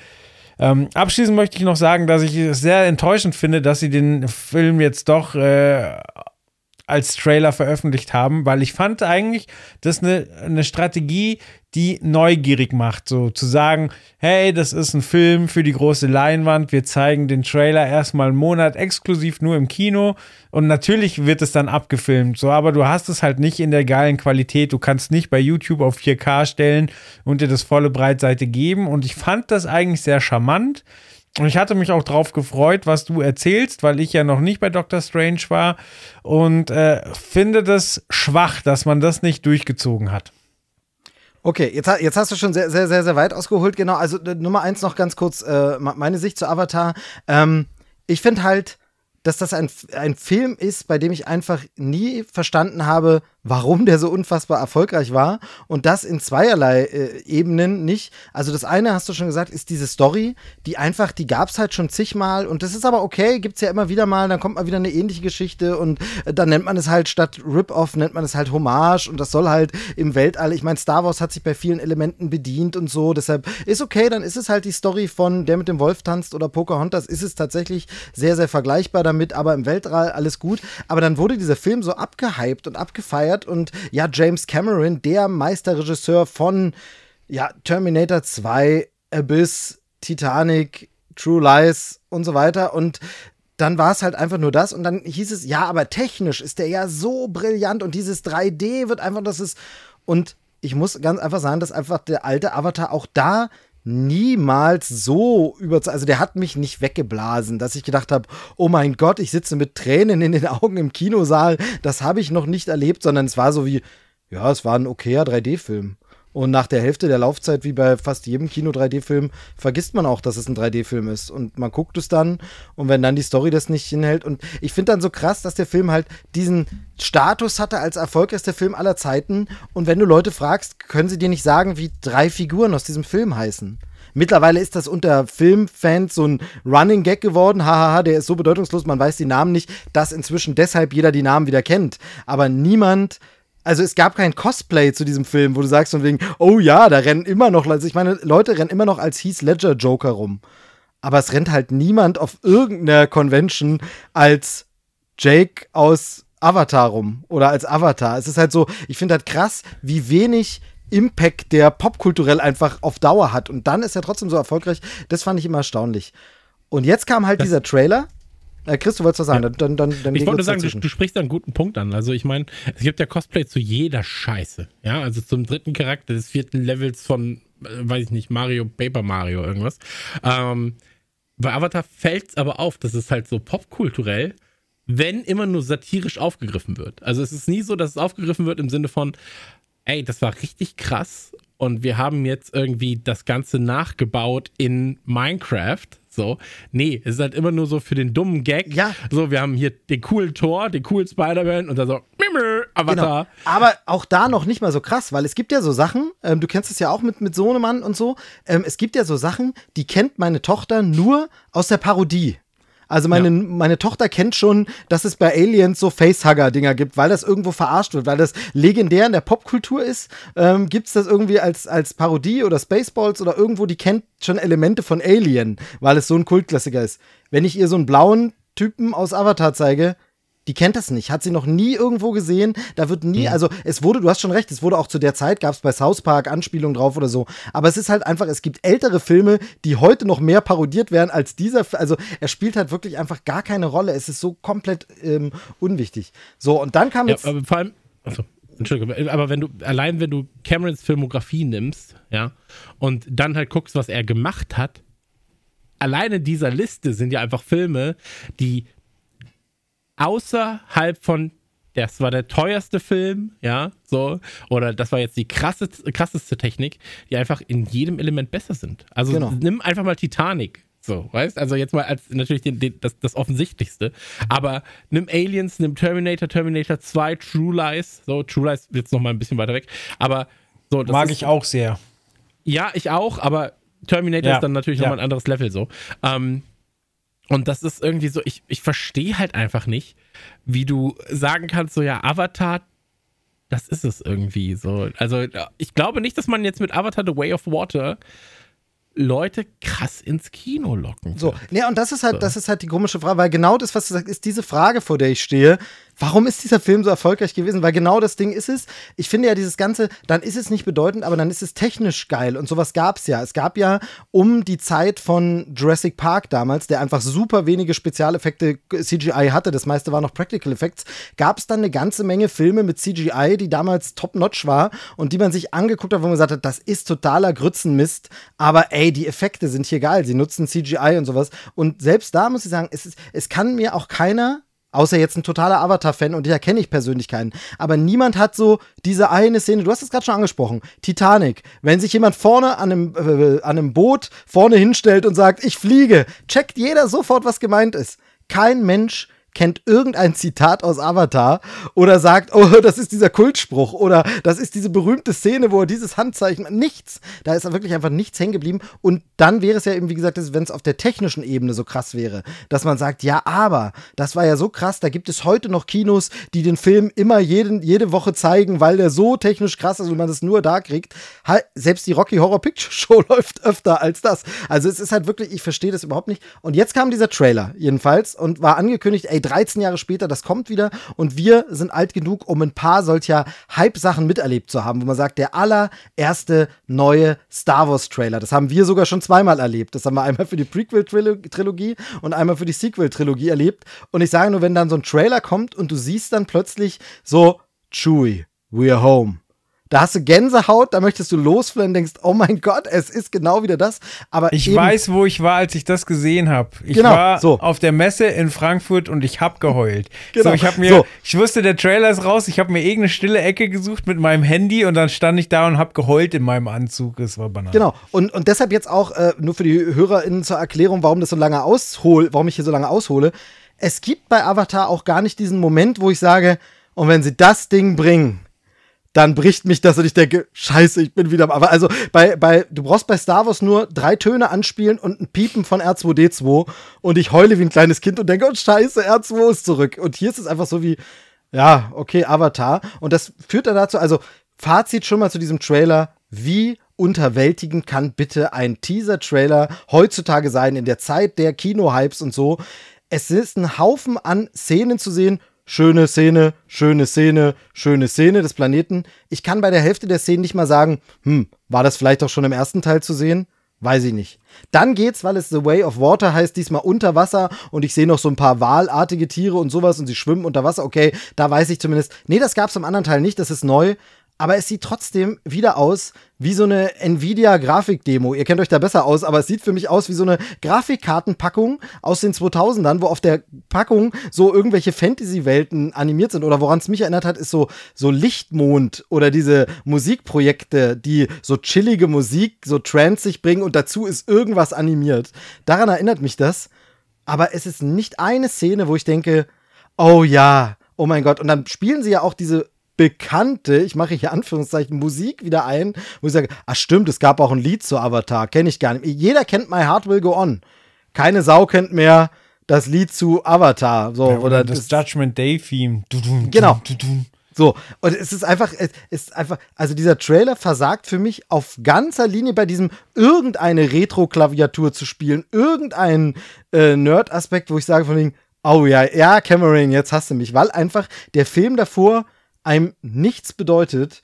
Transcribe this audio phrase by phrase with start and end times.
[0.60, 4.28] Ähm, abschließend möchte ich noch sagen, dass ich es sehr enttäuschend finde, dass sie den
[4.28, 5.98] Film jetzt doch äh,
[6.90, 9.48] als Trailer veröffentlicht haben, weil ich fand eigentlich,
[9.82, 11.40] das eine, eine Strategie,
[11.76, 16.72] die neugierig macht, so zu sagen, hey, das ist ein Film für die große Leinwand,
[16.72, 20.16] wir zeigen den Trailer erstmal einen Monat exklusiv nur im Kino
[20.50, 23.86] und natürlich wird es dann abgefilmt, so, aber du hast es halt nicht in der
[23.86, 26.90] geilen Qualität, du kannst nicht bei YouTube auf 4K stellen
[27.24, 30.84] und dir das volle Breitseite geben und ich fand das eigentlich sehr charmant.
[31.38, 34.60] Und ich hatte mich auch drauf gefreut, was du erzählst, weil ich ja noch nicht
[34.60, 35.78] bei Doctor Strange war
[36.24, 40.32] und äh, finde das schwach, dass man das nicht durchgezogen hat.
[41.42, 43.78] Okay, jetzt, jetzt hast du schon sehr, sehr, sehr, sehr weit ausgeholt.
[43.78, 46.94] Genau, also äh, Nummer eins noch ganz kurz, äh, meine Sicht zu Avatar.
[47.28, 47.68] Ähm,
[48.08, 48.78] ich finde halt,
[49.24, 54.00] dass das ein, ein Film ist, bei dem ich einfach nie verstanden habe, warum der
[54.00, 58.14] so unfassbar erfolgreich war und das in zweierlei äh, Ebenen nicht.
[58.34, 60.36] Also das eine, hast du schon gesagt, ist diese Story,
[60.66, 63.62] die einfach, die gab es halt schon zigmal und das ist aber okay, gibt es
[63.62, 66.66] ja immer wieder mal, dann kommt mal wieder eine ähnliche Geschichte und äh, dann nennt
[66.66, 70.16] man es halt statt Rip-Off, nennt man es halt Hommage und das soll halt im
[70.16, 73.82] Weltall, ich meine, Star Wars hat sich bei vielen Elementen bedient und so, deshalb ist
[73.82, 77.06] okay, dann ist es halt die Story von Der mit dem Wolf tanzt oder Pocahontas,
[77.06, 80.60] ist es tatsächlich sehr, sehr vergleichbar damit, aber im Weltall alles gut,
[80.90, 83.46] aber dann wurde dieser Film so abgehypt und abgefeiert gefeiert.
[83.46, 86.74] Und ja, James Cameron, der Meisterregisseur von
[87.28, 92.74] ja, Terminator 2, Abyss, Titanic, True Lies und so weiter.
[92.74, 93.00] Und
[93.58, 94.74] dann war es halt einfach nur das.
[94.74, 98.88] Und dann hieß es, ja, aber technisch ist der ja so brillant und dieses 3D
[98.90, 99.58] wird einfach, das ist
[100.06, 103.50] und ich muss ganz einfach sagen, dass einfach der alte Avatar auch da
[103.84, 108.28] niemals so über also der hat mich nicht weggeblasen, dass ich gedacht habe,
[108.58, 112.32] oh mein Gott, ich sitze mit Tränen in den Augen im Kinosaal, das habe ich
[112.32, 113.82] noch nicht erlebt, sondern es war so wie
[114.30, 115.98] ja, es war ein okayer 3D-Film.
[116.32, 120.38] Und nach der Hälfte der Laufzeit, wie bei fast jedem Kino-3D-Film, vergisst man auch, dass
[120.38, 121.32] es ein 3D-Film ist.
[121.32, 122.38] Und man guckt es dann
[122.76, 124.24] und wenn dann die Story das nicht hinhält.
[124.24, 126.06] Und ich finde dann so krass, dass der Film halt
[126.36, 126.68] diesen
[127.00, 129.48] Status hatte als erfolgreichster Film aller Zeiten.
[129.74, 133.04] Und wenn du Leute fragst, können sie dir nicht sagen, wie drei Figuren aus diesem
[133.04, 133.80] Film heißen.
[134.14, 137.66] Mittlerweile ist das unter Filmfans so ein Running Gag geworden.
[137.66, 141.24] Hahaha, der ist so bedeutungslos, man weiß die Namen nicht, dass inzwischen deshalb jeder die
[141.24, 141.98] Namen wieder kennt.
[142.26, 143.20] Aber niemand
[143.64, 146.90] also es gab kein Cosplay zu diesem Film, wo du sagst von wegen, oh ja,
[146.90, 150.12] da rennen immer noch, also ich meine, Leute rennen immer noch als Heath Ledger Joker
[150.12, 150.40] rum.
[151.02, 153.80] Aber es rennt halt niemand auf irgendeiner Convention
[154.14, 154.66] als
[155.18, 158.18] Jake aus Avatar rum oder als Avatar.
[158.18, 163.00] Es ist halt so, ich finde halt krass, wie wenig Impact der popkulturell einfach auf
[163.00, 163.50] Dauer hat.
[163.50, 164.82] Und dann ist er trotzdem so erfolgreich.
[165.10, 166.14] Das fand ich immer erstaunlich.
[166.70, 168.08] Und jetzt kam halt das dieser Trailer
[168.66, 169.50] äh, Chris, du wolltest was sagen, ja.
[169.50, 171.94] dann, dann, dann Ich wollte sagen, du, du, sprichst da einen guten Punkt an.
[171.94, 172.46] Also ich meine,
[172.76, 174.68] es gibt ja Cosplay zu jeder Scheiße.
[174.84, 179.02] Ja, also zum dritten Charakter des vierten Levels von, äh, weiß ich nicht, Mario, Paper
[179.02, 179.80] Mario, irgendwas.
[180.24, 180.76] Ähm,
[181.38, 184.36] bei Avatar fällt es aber auf, dass es halt so popkulturell,
[184.86, 187.02] wenn immer nur satirisch aufgegriffen wird.
[187.04, 189.14] Also es ist nie so, dass es aufgegriffen wird im Sinne von,
[189.86, 195.88] ey, das war richtig krass und wir haben jetzt irgendwie das Ganze nachgebaut in Minecraft
[196.20, 196.38] so.
[196.74, 198.74] Nee, es ist halt immer nur so für den dummen Gag.
[198.76, 198.94] Ja.
[199.10, 202.02] So, wir haben hier den coolen Thor, den coolen Spider-Man und dann so,
[202.74, 203.26] Avatar.
[203.26, 203.56] Genau.
[203.56, 206.42] Aber auch da noch nicht mal so krass, weil es gibt ja so Sachen, ähm,
[206.42, 209.16] du kennst es ja auch mit, mit Sohnemann und so, ähm, es gibt ja so
[209.16, 212.38] Sachen, die kennt meine Tochter nur aus der Parodie.
[212.90, 213.32] Also meine, ja.
[213.32, 217.94] meine Tochter kennt schon, dass es bei Aliens so Facehugger-Dinger gibt, weil das irgendwo verarscht
[217.94, 220.10] wird, weil das legendär in der Popkultur ist.
[220.36, 224.40] Ähm, gibt es das irgendwie als, als Parodie oder Spaceballs oder irgendwo, die kennt schon
[224.40, 227.00] Elemente von Alien, weil es so ein Kultklassiker ist.
[227.30, 229.96] Wenn ich ihr so einen blauen Typen aus Avatar zeige,
[230.50, 232.54] die kennt das nicht, hat sie noch nie irgendwo gesehen.
[232.74, 233.34] Da wird nie, mhm.
[233.34, 235.60] also es wurde, du hast schon recht, es wurde auch zu der Zeit, gab es
[235.60, 237.28] bei South Park Anspielungen drauf oder so.
[237.54, 241.12] Aber es ist halt einfach, es gibt ältere Filme, die heute noch mehr parodiert werden
[241.12, 241.68] als dieser.
[241.74, 243.92] Also er spielt halt wirklich einfach gar keine Rolle.
[243.92, 245.30] Es ist so komplett ähm,
[245.60, 246.14] unwichtig.
[246.40, 247.28] So, und dann kam ja, jetzt.
[247.28, 247.74] Aber vor allem,
[248.04, 248.24] achso.
[248.58, 252.32] Entschuldigung, aber wenn du, allein wenn du Camerons Filmografie nimmst, ja,
[252.80, 254.82] und dann halt guckst, was er gemacht hat,
[255.78, 257.96] alleine dieser Liste sind ja einfach Filme,
[258.40, 258.66] die
[260.00, 261.32] außerhalb von
[261.76, 264.20] das war der teuerste Film, ja, so,
[264.50, 266.80] oder das war jetzt die krasseste, krasseste Technik,
[267.10, 268.86] die einfach in jedem Element besser sind.
[268.92, 269.32] Also genau.
[269.40, 273.16] nimm einfach mal Titanic, so, weißt Also jetzt mal als natürlich den, den, das, das
[273.16, 273.92] Offensichtlichste.
[274.30, 278.02] Aber nimm Aliens, nimm Terminator, Terminator 2, True Lies.
[278.06, 279.68] So, True Lies wird jetzt noch mal ein bisschen weiter weg.
[280.00, 280.28] Aber
[280.72, 281.80] so, das Mag ist, ich auch sehr.
[282.44, 283.54] Ja, ich auch, aber
[283.88, 284.36] Terminator ja.
[284.38, 284.86] ist dann natürlich ja.
[284.86, 285.68] nochmal ein anderes Level so.
[286.02, 286.44] Ähm,
[287.30, 289.96] und das ist irgendwie so, ich, ich verstehe halt einfach nicht,
[290.46, 292.62] wie du sagen kannst, so ja, Avatar,
[293.50, 294.90] das ist es irgendwie so.
[294.98, 295.26] Also
[295.58, 297.98] ich glaube nicht, dass man jetzt mit Avatar The Way of Water
[298.96, 301.18] Leute krass ins Kino locken.
[301.18, 302.20] So, ja, und das ist halt, so.
[302.20, 304.82] das ist halt die komische Frage, weil genau das, was du sagst, ist diese Frage,
[304.82, 305.58] vor der ich stehe.
[306.00, 307.62] Warum ist dieser Film so erfolgreich gewesen?
[307.62, 308.66] Weil genau das Ding ist es.
[308.96, 312.08] Ich finde ja dieses Ganze, dann ist es nicht bedeutend, aber dann ist es technisch
[312.08, 312.38] geil.
[312.38, 313.22] Und sowas gab es ja.
[313.22, 313.80] Es gab ja
[314.12, 319.66] um die Zeit von Jurassic Park damals, der einfach super wenige Spezialeffekte CGI hatte, das
[319.66, 320.86] meiste war noch Practical Effects,
[321.18, 325.18] gab es dann eine ganze Menge Filme mit CGI, die damals top-notch war und die
[325.18, 329.08] man sich angeguckt hat, wo man gesagt hat, das ist totaler Grützenmist, aber ey, die
[329.08, 330.06] Effekte sind hier geil.
[330.06, 331.30] Sie nutzen CGI und sowas.
[331.56, 334.42] Und selbst da muss ich sagen, es, ist, es kann mir auch keiner
[334.72, 337.34] Außer jetzt ein totaler Avatar-Fan und da kenne ich persönlich keinen.
[337.58, 341.42] Aber niemand hat so diese eine Szene, du hast es gerade schon angesprochen, Titanic.
[341.64, 345.58] Wenn sich jemand vorne an einem, äh, an einem Boot vorne hinstellt und sagt, ich
[345.58, 347.98] fliege, checkt jeder sofort, was gemeint ist.
[348.28, 351.42] Kein Mensch kennt irgendein Zitat aus Avatar
[351.76, 355.66] oder sagt, oh, das ist dieser Kultspruch oder das ist diese berühmte Szene, wo er
[355.66, 357.00] dieses Handzeichen, nichts.
[357.24, 358.60] Da ist wirklich einfach nichts hängen geblieben.
[358.82, 361.64] Und dann wäre es ja eben, wie gesagt, wenn es auf der technischen Ebene so
[361.64, 365.24] krass wäre, dass man sagt, ja, aber das war ja so krass, da gibt es
[365.24, 369.58] heute noch Kinos, die den Film immer jeden, jede Woche zeigen, weil der so technisch
[369.58, 370.96] krass ist und man das nur da kriegt.
[371.56, 374.24] Selbst die Rocky Horror Picture Show läuft öfter als das.
[374.48, 376.22] Also es ist halt wirklich, ich verstehe das überhaupt nicht.
[376.42, 380.24] Und jetzt kam dieser Trailer jedenfalls und war angekündigt, ey, ey, 13 Jahre später, das
[380.24, 384.82] kommt wieder und wir sind alt genug, um ein paar solcher Hype-Sachen miterlebt zu haben,
[384.82, 389.76] wo man sagt, der allererste neue Star Wars-Trailer, das haben wir sogar schon zweimal erlebt.
[389.76, 393.66] Das haben wir einmal für die Prequel-Trilogie und einmal für die Sequel-Trilogie erlebt.
[393.92, 396.80] Und ich sage nur, wenn dann so ein Trailer kommt und du siehst dann plötzlich
[397.04, 397.42] so,
[397.72, 399.20] Chewie, we're home.
[399.70, 403.12] Da hast du Gänsehaut, da möchtest du losfliegen und denkst, oh mein Gott, es ist
[403.12, 403.80] genau wieder das.
[404.10, 406.50] Aber ich weiß, wo ich war, als ich das gesehen habe.
[406.66, 407.40] Ich genau, war so.
[407.40, 409.90] auf der Messe in Frankfurt und ich habe geheult.
[410.14, 410.30] Genau.
[410.30, 410.86] So, ich habe mir, so.
[411.04, 412.28] ich wusste, der Trailer ist raus.
[412.28, 415.46] Ich habe mir irgendeine stille Ecke gesucht mit meinem Handy und dann stand ich da
[415.46, 417.00] und habe geheult in meinem Anzug.
[417.00, 417.54] Es war banal.
[417.54, 417.76] Genau.
[417.92, 421.16] Und, und deshalb jetzt auch äh, nur für die HörerInnen zur Erklärung, warum das so
[421.16, 423.12] lange aushol, warum ich hier so lange aushole.
[423.58, 426.40] Es gibt bei Avatar auch gar nicht diesen Moment, wo ich sage,
[426.74, 428.22] und wenn sie das Ding bringen,
[429.00, 431.32] dann bricht mich das und ich denke, scheiße, ich bin wieder am.
[431.32, 435.08] Aber also bei, bei, du brauchst bei Star Wars nur drei Töne anspielen und ein
[435.08, 436.50] Piepen von R2D2
[436.82, 439.78] und ich heule wie ein kleines Kind und denke, oh scheiße, R2 ist zurück.
[439.82, 440.76] Und hier ist es einfach so wie,
[441.32, 442.60] Ja, okay, Avatar.
[442.82, 444.00] Und das führt dann dazu, also
[444.38, 445.94] Fazit schon mal zu diesem Trailer.
[446.10, 452.38] Wie unterwältigend kann bitte ein Teaser-Trailer heutzutage sein in der Zeit der Kino-Hypes und so?
[452.90, 455.22] Es ist ein Haufen an Szenen zu sehen.
[455.52, 458.84] Schöne Szene, schöne Szene, schöne Szene des Planeten.
[459.10, 462.10] Ich kann bei der Hälfte der Szenen nicht mal sagen, hm, war das vielleicht auch
[462.10, 463.26] schon im ersten Teil zu sehen?
[463.60, 464.20] Weiß ich nicht.
[464.52, 467.88] Dann geht's, weil es The Way of Water heißt, diesmal unter Wasser und ich sehe
[467.88, 470.64] noch so ein paar walartige Tiere und sowas und sie schwimmen unter Wasser.
[470.64, 471.96] Okay, da weiß ich zumindest.
[472.06, 473.74] Nee, das gab's im anderen Teil nicht, das ist neu
[474.20, 478.14] aber es sieht trotzdem wieder aus wie so eine Nvidia-Grafikdemo.
[478.14, 480.18] Ihr kennt euch da besser aus, aber es sieht für mich aus wie so eine
[480.42, 486.26] Grafikkartenpackung aus den 2000ern, wo auf der Packung so irgendwelche Fantasy-Welten animiert sind.
[486.26, 491.38] Oder woran es mich erinnert hat, ist so, so Lichtmond oder diese Musikprojekte, die so
[491.38, 495.12] chillige Musik, so transig bringen und dazu ist irgendwas animiert.
[495.46, 496.50] Daran erinnert mich das.
[497.06, 499.28] Aber es ist nicht eine Szene, wo ich denke,
[499.78, 501.22] oh ja, oh mein Gott.
[501.22, 502.50] Und dann spielen sie ja auch diese
[502.80, 507.20] bekannte, ich mache hier Anführungszeichen, Musik wieder ein, wo ich sage, ach stimmt, es gab
[507.20, 508.86] auch ein Lied zu Avatar, kenne ich gar nicht.
[508.86, 510.40] Jeder kennt My Heart Will Go On.
[510.94, 512.10] Keine Sau kennt mehr
[512.48, 513.94] das Lied zu Avatar.
[513.94, 515.84] So, ja, oder, oder, das, das Judgment Day Theme.
[516.32, 516.62] Genau.
[517.36, 521.60] So, und es ist einfach, es ist einfach, also dieser Trailer versagt für mich auf
[521.62, 526.16] ganzer Linie bei diesem irgendeine Retro-Klaviatur zu spielen, irgendeinen
[526.54, 530.34] äh, Nerd-Aspekt, wo ich sage von wegen, oh ja, ja, Cameron, jetzt hast du mich,
[530.34, 532.06] weil einfach der Film davor
[532.44, 534.02] einem nichts bedeutet,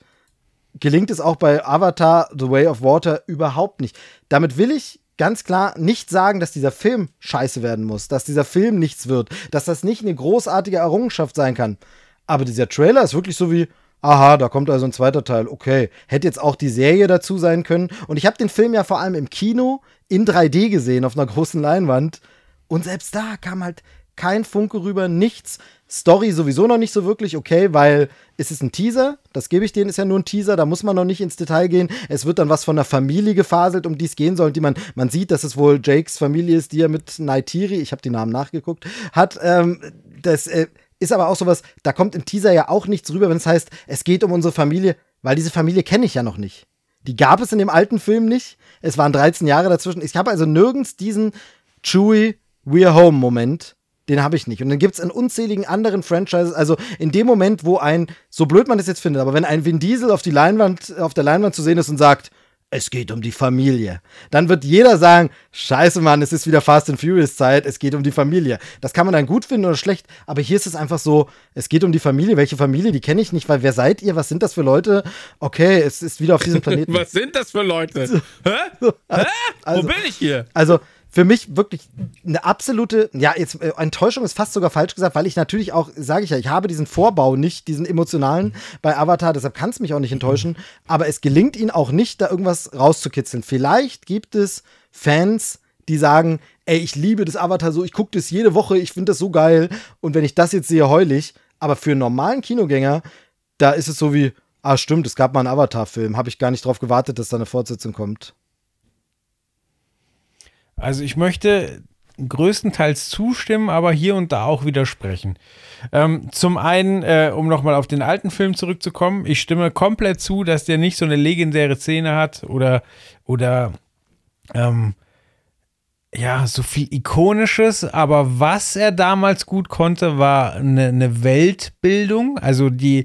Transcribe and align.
gelingt 0.78 1.10
es 1.10 1.20
auch 1.20 1.36
bei 1.36 1.64
Avatar 1.64 2.28
The 2.36 2.50
Way 2.50 2.66
of 2.66 2.82
Water 2.82 3.22
überhaupt 3.26 3.80
nicht. 3.80 3.98
Damit 4.28 4.56
will 4.56 4.70
ich 4.70 5.00
ganz 5.18 5.44
klar 5.44 5.74
nicht 5.78 6.10
sagen, 6.10 6.40
dass 6.40 6.52
dieser 6.52 6.70
Film 6.70 7.08
scheiße 7.18 7.62
werden 7.62 7.84
muss, 7.84 8.08
dass 8.08 8.24
dieser 8.24 8.44
Film 8.44 8.78
nichts 8.78 9.08
wird, 9.08 9.30
dass 9.50 9.64
das 9.64 9.82
nicht 9.82 10.02
eine 10.02 10.14
großartige 10.14 10.76
Errungenschaft 10.76 11.34
sein 11.36 11.54
kann. 11.54 11.78
Aber 12.26 12.44
dieser 12.44 12.68
Trailer 12.68 13.02
ist 13.02 13.14
wirklich 13.14 13.36
so 13.36 13.50
wie, 13.50 13.68
aha, 14.02 14.36
da 14.36 14.48
kommt 14.48 14.68
also 14.68 14.84
ein 14.84 14.92
zweiter 14.92 15.24
Teil, 15.24 15.48
okay. 15.48 15.90
Hätte 16.06 16.26
jetzt 16.26 16.40
auch 16.40 16.56
die 16.56 16.68
Serie 16.68 17.06
dazu 17.06 17.38
sein 17.38 17.62
können. 17.62 17.88
Und 18.08 18.16
ich 18.16 18.26
habe 18.26 18.36
den 18.36 18.48
Film 18.48 18.74
ja 18.74 18.84
vor 18.84 19.00
allem 19.00 19.14
im 19.14 19.30
Kino 19.30 19.80
in 20.08 20.26
3D 20.26 20.68
gesehen, 20.68 21.04
auf 21.04 21.16
einer 21.16 21.26
großen 21.26 21.60
Leinwand. 21.60 22.20
Und 22.68 22.84
selbst 22.84 23.14
da 23.14 23.36
kam 23.40 23.64
halt 23.64 23.82
kein 24.16 24.44
Funke 24.44 24.82
rüber, 24.82 25.08
nichts. 25.08 25.58
Story 25.88 26.32
sowieso 26.32 26.66
noch 26.66 26.78
nicht 26.78 26.92
so 26.92 27.04
wirklich 27.04 27.36
okay, 27.36 27.72
weil 27.72 28.08
es 28.36 28.50
ist 28.50 28.62
ein 28.62 28.72
Teaser, 28.72 29.18
das 29.32 29.48
gebe 29.48 29.64
ich 29.64 29.72
denen, 29.72 29.88
ist 29.88 29.98
ja 29.98 30.04
nur 30.04 30.18
ein 30.18 30.24
Teaser, 30.24 30.56
da 30.56 30.66
muss 30.66 30.82
man 30.82 30.96
noch 30.96 31.04
nicht 31.04 31.20
ins 31.20 31.36
Detail 31.36 31.68
gehen. 31.68 31.88
Es 32.08 32.26
wird 32.26 32.40
dann 32.40 32.48
was 32.48 32.64
von 32.64 32.76
der 32.76 32.84
Familie 32.84 33.34
gefaselt, 33.34 33.86
um 33.86 33.96
die 33.96 34.06
es 34.06 34.16
gehen 34.16 34.36
soll, 34.36 34.50
die 34.50 34.60
man, 34.60 34.74
man 34.96 35.10
sieht, 35.10 35.30
dass 35.30 35.44
es 35.44 35.56
wohl 35.56 35.80
Jakes 35.82 36.18
Familie 36.18 36.56
ist, 36.56 36.72
die 36.72 36.80
er 36.80 36.88
mit 36.88 37.18
Naitiri, 37.18 37.76
ich 37.76 37.92
habe 37.92 38.02
die 38.02 38.10
Namen 38.10 38.32
nachgeguckt, 38.32 38.84
hat. 39.12 39.38
Ähm, 39.40 39.80
das 40.22 40.48
äh, 40.48 40.66
ist 40.98 41.12
aber 41.12 41.28
auch 41.28 41.36
sowas, 41.36 41.62
da 41.84 41.92
kommt 41.92 42.16
im 42.16 42.24
Teaser 42.24 42.52
ja 42.52 42.68
auch 42.68 42.88
nichts 42.88 43.12
rüber, 43.12 43.28
wenn 43.28 43.36
es 43.36 43.46
heißt, 43.46 43.70
es 43.86 44.02
geht 44.02 44.24
um 44.24 44.32
unsere 44.32 44.52
Familie, 44.52 44.96
weil 45.22 45.36
diese 45.36 45.50
Familie 45.50 45.84
kenne 45.84 46.06
ich 46.06 46.14
ja 46.14 46.22
noch 46.24 46.36
nicht. 46.36 46.66
Die 47.02 47.16
gab 47.16 47.40
es 47.40 47.52
in 47.52 47.58
dem 47.58 47.70
alten 47.70 48.00
Film 48.00 48.26
nicht. 48.26 48.58
Es 48.82 48.98
waren 48.98 49.12
13 49.12 49.46
Jahre 49.46 49.68
dazwischen. 49.68 50.02
Ich 50.02 50.16
habe 50.16 50.30
also 50.30 50.44
nirgends 50.44 50.96
diesen 50.96 51.30
Chewie 51.82 52.38
We're 52.64 52.94
Home 52.94 53.16
Moment 53.16 53.75
den 54.08 54.22
habe 54.22 54.36
ich 54.36 54.46
nicht. 54.46 54.62
Und 54.62 54.68
dann 54.68 54.78
gibt 54.78 54.94
es 54.94 55.00
in 55.00 55.10
unzähligen 55.10 55.64
anderen 55.64 56.02
Franchises, 56.02 56.52
also 56.52 56.76
in 56.98 57.10
dem 57.10 57.26
Moment, 57.26 57.64
wo 57.64 57.78
ein, 57.78 58.06
so 58.30 58.46
blöd 58.46 58.68
man 58.68 58.78
das 58.78 58.86
jetzt 58.86 59.00
findet, 59.00 59.20
aber 59.20 59.34
wenn 59.34 59.44
ein 59.44 59.64
Vin 59.64 59.78
Diesel 59.78 60.10
auf 60.10 60.22
die 60.22 60.30
Leinwand, 60.30 60.98
auf 60.98 61.14
der 61.14 61.24
Leinwand 61.24 61.54
zu 61.54 61.62
sehen 61.62 61.78
ist 61.78 61.88
und 61.88 61.98
sagt, 61.98 62.30
es 62.70 62.90
geht 62.90 63.12
um 63.12 63.22
die 63.22 63.30
Familie. 63.30 64.00
Dann 64.30 64.48
wird 64.48 64.64
jeder 64.64 64.98
sagen, 64.98 65.30
scheiße 65.52 66.00
Mann, 66.00 66.20
es 66.20 66.32
ist 66.32 66.46
wieder 66.48 66.60
Fast 66.60 66.90
and 66.90 67.00
Furious 67.00 67.36
Zeit, 67.36 67.64
es 67.64 67.78
geht 67.78 67.94
um 67.94 68.02
die 68.02 68.10
Familie. 68.10 68.58
Das 68.80 68.92
kann 68.92 69.06
man 69.06 69.12
dann 69.12 69.26
gut 69.26 69.44
finden 69.44 69.66
oder 69.66 69.76
schlecht, 69.76 70.06
aber 70.26 70.42
hier 70.42 70.56
ist 70.56 70.66
es 70.66 70.74
einfach 70.74 70.98
so, 70.98 71.28
es 71.54 71.68
geht 71.68 71.84
um 71.84 71.92
die 71.92 72.00
Familie. 72.00 72.36
Welche 72.36 72.56
Familie, 72.56 72.90
die 72.90 73.00
kenne 73.00 73.20
ich 73.20 73.32
nicht, 73.32 73.48
weil 73.48 73.62
wer 73.62 73.72
seid 73.72 74.02
ihr, 74.02 74.16
was 74.16 74.28
sind 74.28 74.42
das 74.42 74.54
für 74.54 74.62
Leute? 74.62 75.04
Okay, 75.38 75.80
es 75.80 76.02
ist 76.02 76.20
wieder 76.20 76.34
auf 76.34 76.42
diesem 76.42 76.60
Planeten. 76.60 76.92
was 76.94 77.12
sind 77.12 77.36
das 77.36 77.52
für 77.52 77.62
Leute? 77.62 78.20
Hä? 78.42 78.50
Hä? 79.10 79.26
Also, 79.62 79.82
Wo 79.82 79.86
bin 79.86 79.96
ich 80.04 80.16
hier? 80.16 80.46
Also, 80.52 80.80
für 81.16 81.24
mich 81.24 81.56
wirklich 81.56 81.80
eine 82.26 82.44
absolute, 82.44 83.08
ja, 83.14 83.32
jetzt 83.34 83.62
äh, 83.62 83.72
Enttäuschung 83.78 84.22
ist 84.22 84.36
fast 84.36 84.52
sogar 84.52 84.68
falsch 84.68 84.94
gesagt, 84.94 85.14
weil 85.14 85.26
ich 85.26 85.34
natürlich 85.34 85.72
auch, 85.72 85.88
sage 85.96 86.24
ich 86.24 86.28
ja, 86.28 86.36
ich 86.36 86.48
habe 86.48 86.68
diesen 86.68 86.84
Vorbau 86.86 87.36
nicht, 87.36 87.68
diesen 87.68 87.86
emotionalen 87.86 88.54
bei 88.82 88.98
Avatar, 88.98 89.32
deshalb 89.32 89.54
kann 89.54 89.70
es 89.70 89.80
mich 89.80 89.94
auch 89.94 89.98
nicht 89.98 90.12
enttäuschen, 90.12 90.58
aber 90.86 91.08
es 91.08 91.22
gelingt 91.22 91.56
ihnen 91.56 91.70
auch 91.70 91.90
nicht, 91.90 92.20
da 92.20 92.28
irgendwas 92.28 92.70
rauszukitzeln. 92.74 93.42
Vielleicht 93.42 94.04
gibt 94.04 94.34
es 94.34 94.62
Fans, 94.90 95.60
die 95.88 95.96
sagen, 95.96 96.38
ey, 96.66 96.76
ich 96.76 96.96
liebe 96.96 97.24
das 97.24 97.36
Avatar 97.36 97.72
so, 97.72 97.82
ich 97.82 97.94
gucke 97.94 98.10
das 98.12 98.28
jede 98.28 98.52
Woche, 98.52 98.76
ich 98.76 98.92
finde 98.92 99.12
das 99.12 99.18
so 99.18 99.30
geil 99.30 99.70
und 100.02 100.14
wenn 100.14 100.22
ich 100.22 100.34
das 100.34 100.52
jetzt 100.52 100.68
sehe, 100.68 100.86
heulig, 100.86 101.32
aber 101.60 101.76
für 101.76 101.92
einen 101.92 102.00
normalen 102.00 102.42
Kinogänger, 102.42 103.00
da 103.56 103.70
ist 103.70 103.88
es 103.88 103.98
so 103.98 104.12
wie, 104.12 104.32
ah, 104.60 104.76
stimmt, 104.76 105.06
es 105.06 105.16
gab 105.16 105.32
mal 105.32 105.40
einen 105.40 105.48
Avatar-Film, 105.48 106.18
habe 106.18 106.28
ich 106.28 106.38
gar 106.38 106.50
nicht 106.50 106.66
drauf 106.66 106.78
gewartet, 106.78 107.18
dass 107.18 107.30
da 107.30 107.38
eine 107.38 107.46
Fortsetzung 107.46 107.94
kommt. 107.94 108.34
Also 110.76 111.02
ich 111.02 111.16
möchte 111.16 111.82
größtenteils 112.18 113.08
zustimmen, 113.08 113.68
aber 113.68 113.92
hier 113.92 114.14
und 114.14 114.32
da 114.32 114.44
auch 114.44 114.64
widersprechen. 114.64 115.38
Ähm, 115.92 116.28
zum 116.32 116.56
einen, 116.56 117.02
äh, 117.02 117.32
um 117.34 117.48
nochmal 117.48 117.74
auf 117.74 117.86
den 117.86 118.02
alten 118.02 118.30
Film 118.30 118.54
zurückzukommen, 118.54 119.26
ich 119.26 119.40
stimme 119.40 119.70
komplett 119.70 120.20
zu, 120.20 120.44
dass 120.44 120.64
der 120.64 120.78
nicht 120.78 120.96
so 120.96 121.04
eine 121.04 121.16
legendäre 121.16 121.76
Szene 121.76 122.14
hat 122.14 122.44
oder, 122.44 122.82
oder 123.24 123.72
ähm, 124.54 124.94
ja, 126.16 126.46
so 126.46 126.62
viel 126.62 126.88
Ikonisches, 126.92 127.84
aber 127.84 128.40
was 128.40 128.74
er 128.74 128.90
damals 128.90 129.44
gut 129.46 129.68
konnte, 129.68 130.18
war 130.18 130.54
eine, 130.54 130.88
eine 130.88 131.22
Weltbildung, 131.22 132.38
also 132.38 132.70
die, 132.70 133.04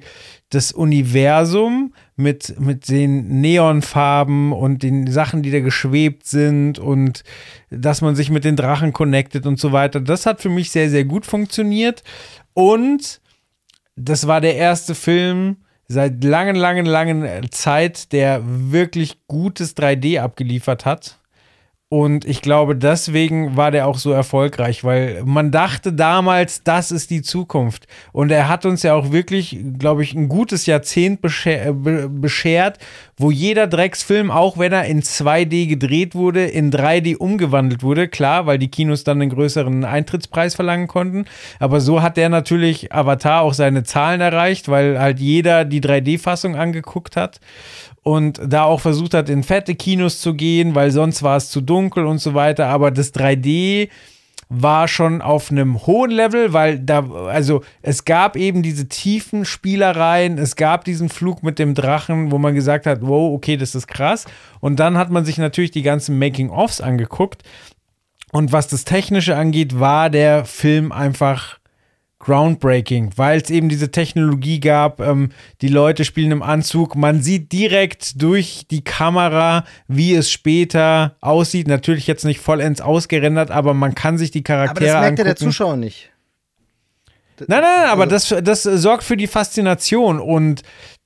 das 0.50 0.72
Universum 0.72 1.94
mit, 2.16 2.60
mit 2.60 2.90
den 2.90 3.42
Neonfarben 3.42 4.54
und 4.54 4.84
den 4.84 5.12
Sachen, 5.12 5.44
die 5.44 5.52
da 5.52 5.60
geschwebt 5.60 6.26
sind 6.26 6.80
und 6.80 7.24
dass 7.70 8.02
man 8.02 8.16
sich 8.16 8.30
mit 8.30 8.44
den 8.44 8.56
Drachen 8.56 8.94
connectet 8.94 9.46
und 9.46 9.60
so 9.60 9.72
weiter. 9.72 10.00
Das 10.00 10.26
hat 10.26 10.42
für 10.42 10.50
mich 10.50 10.72
sehr, 10.72 10.90
sehr 10.90 11.06
gut 11.06 11.26
funktioniert. 11.26 12.04
Und 12.54 13.22
das 13.96 14.28
war 14.28 14.42
der 14.42 14.56
erste 14.56 14.96
Film 14.96 15.58
seit 15.88 16.24
langen, 16.24 16.56
langen, 16.56 16.86
langen 16.86 17.52
Zeit, 17.52 18.12
der 18.14 18.42
wirklich 18.46 19.20
gutes 19.28 19.76
3D 19.76 20.20
abgeliefert 20.20 20.86
hat. 20.86 21.21
Und 21.94 22.24
ich 22.24 22.42
glaube, 22.42 22.78
deswegen 22.78 23.58
war 23.58 23.70
der 23.70 23.86
auch 23.86 23.98
so 23.98 24.14
erfolgreich, 24.14 24.86
weil 24.86 25.24
man 25.26 25.52
dachte 25.52 25.92
damals, 25.92 26.64
das 26.64 26.90
ist 26.90 27.10
die 27.10 27.22
Zukunft. 27.22 27.86
Und 28.14 28.32
er 28.32 28.48
hat 28.48 28.66
uns 28.66 28.84
ja 28.84 28.94
auch 28.94 29.12
wirklich, 29.12 29.60
glaube 29.78 30.02
ich, 30.02 30.14
ein 30.14 30.30
gutes 30.30 30.68
Jahrzehnt 30.68 31.20
äh, 31.44 31.74
beschert, 31.74 32.78
wo 33.18 33.30
jeder 33.30 33.68
Drecksfilm, 33.68 34.32
auch 34.32 34.58
wenn 34.58 34.72
er 34.72 34.86
in 34.86 35.02
2D 35.02 35.68
gedreht 35.68 36.16
wurde, 36.16 36.46
in 36.46 36.72
3D 36.72 37.18
umgewandelt 37.18 37.84
wurde. 37.84 38.08
Klar, 38.08 38.46
weil 38.46 38.58
die 38.58 38.72
Kinos 38.72 39.04
dann 39.04 39.22
einen 39.22 39.30
größeren 39.30 39.84
Eintrittspreis 39.84 40.56
verlangen 40.56 40.88
konnten. 40.88 41.26
Aber 41.60 41.82
so 41.82 42.02
hat 42.02 42.16
der 42.16 42.30
natürlich 42.30 42.94
Avatar 42.94 43.42
auch 43.42 43.54
seine 43.54 43.84
Zahlen 43.84 44.22
erreicht, 44.22 44.70
weil 44.70 44.98
halt 44.98 45.20
jeder 45.20 45.66
die 45.66 45.82
3D-Fassung 45.82 46.56
angeguckt 46.56 47.18
hat 47.18 47.42
und 48.04 48.42
da 48.46 48.64
auch 48.64 48.82
versucht 48.82 49.14
hat, 49.14 49.30
in 49.30 49.44
fette 49.44 49.76
Kinos 49.76 50.20
zu 50.22 50.34
gehen, 50.34 50.76
weil 50.76 50.92
sonst 50.92 51.24
war 51.24 51.38
es 51.38 51.50
zu 51.50 51.62
dunkel 51.62 52.06
und 52.06 52.18
so 52.18 52.34
weiter. 52.34 52.68
Aber 52.68 52.92
das 52.92 53.14
3D 53.14 53.90
war 54.54 54.90
schon 54.90 55.22
auf 55.22 55.50
einem 55.50 55.86
hohen 55.86 56.12
Level, 56.12 56.52
weil 56.52 56.80
da, 56.80 57.10
also 57.10 57.64
es 57.82 58.04
gab 58.04 58.36
eben 58.36 58.62
diese 58.64 58.90
tiefen 58.90 59.46
Spielereien, 59.46 60.38
es 60.38 60.58
gab 60.58 60.84
diesen 60.84 61.08
Flug 61.08 61.42
mit 61.42 61.58
dem 61.58 61.74
Drachen, 61.74 62.32
wo 62.32 62.38
man 62.38 62.54
gesagt 62.54 62.86
hat, 62.86 63.00
wow, 63.02 63.34
okay, 63.34 63.56
das 63.56 63.76
ist 63.76 63.88
krass. 63.88 64.26
Und 64.60 64.80
dann 64.82 64.98
hat 64.98 65.10
man 65.10 65.24
sich 65.24 65.38
natürlich 65.38 65.72
die 65.72 65.84
ganzen 65.84 66.20
Making-ofs 66.20 66.82
angeguckt. 66.82 67.44
Und 68.34 68.52
was 68.52 68.68
das 68.68 68.84
Technische 68.84 69.38
angeht, 69.38 69.80
war 69.80 70.10
der 70.10 70.44
Film 70.44 70.92
einfach 70.92 71.61
groundbreaking, 72.22 73.12
weil 73.16 73.42
es 73.42 73.50
eben 73.50 73.68
diese 73.68 73.92
Technologie 73.92 74.60
gab. 74.60 75.02
Ähm, 75.02 75.30
die 75.62 75.68
Leute 75.68 76.06
spielen 76.06 76.32
im 76.32 76.44
Anzug. 76.44 76.96
Man 76.96 77.22
sieht 77.22 77.52
direkt 77.52 78.22
durch 78.22 78.66
die 78.70 78.84
Kamera, 78.84 79.66
wie 79.88 80.14
es 80.14 80.32
später 80.32 81.16
aussieht. 81.20 81.68
Natürlich 81.68 82.08
jetzt 82.08 82.24
nicht 82.24 82.40
vollends 82.40 82.80
ausgerendert, 82.80 83.52
aber 83.52 83.74
man 83.74 83.96
kann 83.96 84.18
sich 84.18 84.32
die 84.32 84.44
Charaktere 84.44 84.92
Aber 84.92 84.94
das 84.94 85.02
merkt 85.02 85.20
ja 85.20 85.26
der 85.26 85.36
Zuschauer 85.36 85.76
nicht. 85.78 86.12
Nein, 87.48 87.62
nein, 87.62 87.82
nein, 87.82 87.90
aber 87.90 88.04
also 88.04 88.36
das, 88.40 88.64
das 88.64 88.82
sorgt 88.82 89.04
für 89.04 89.18
die 89.18 89.28
Faszination 89.28 90.20
und 90.20 90.62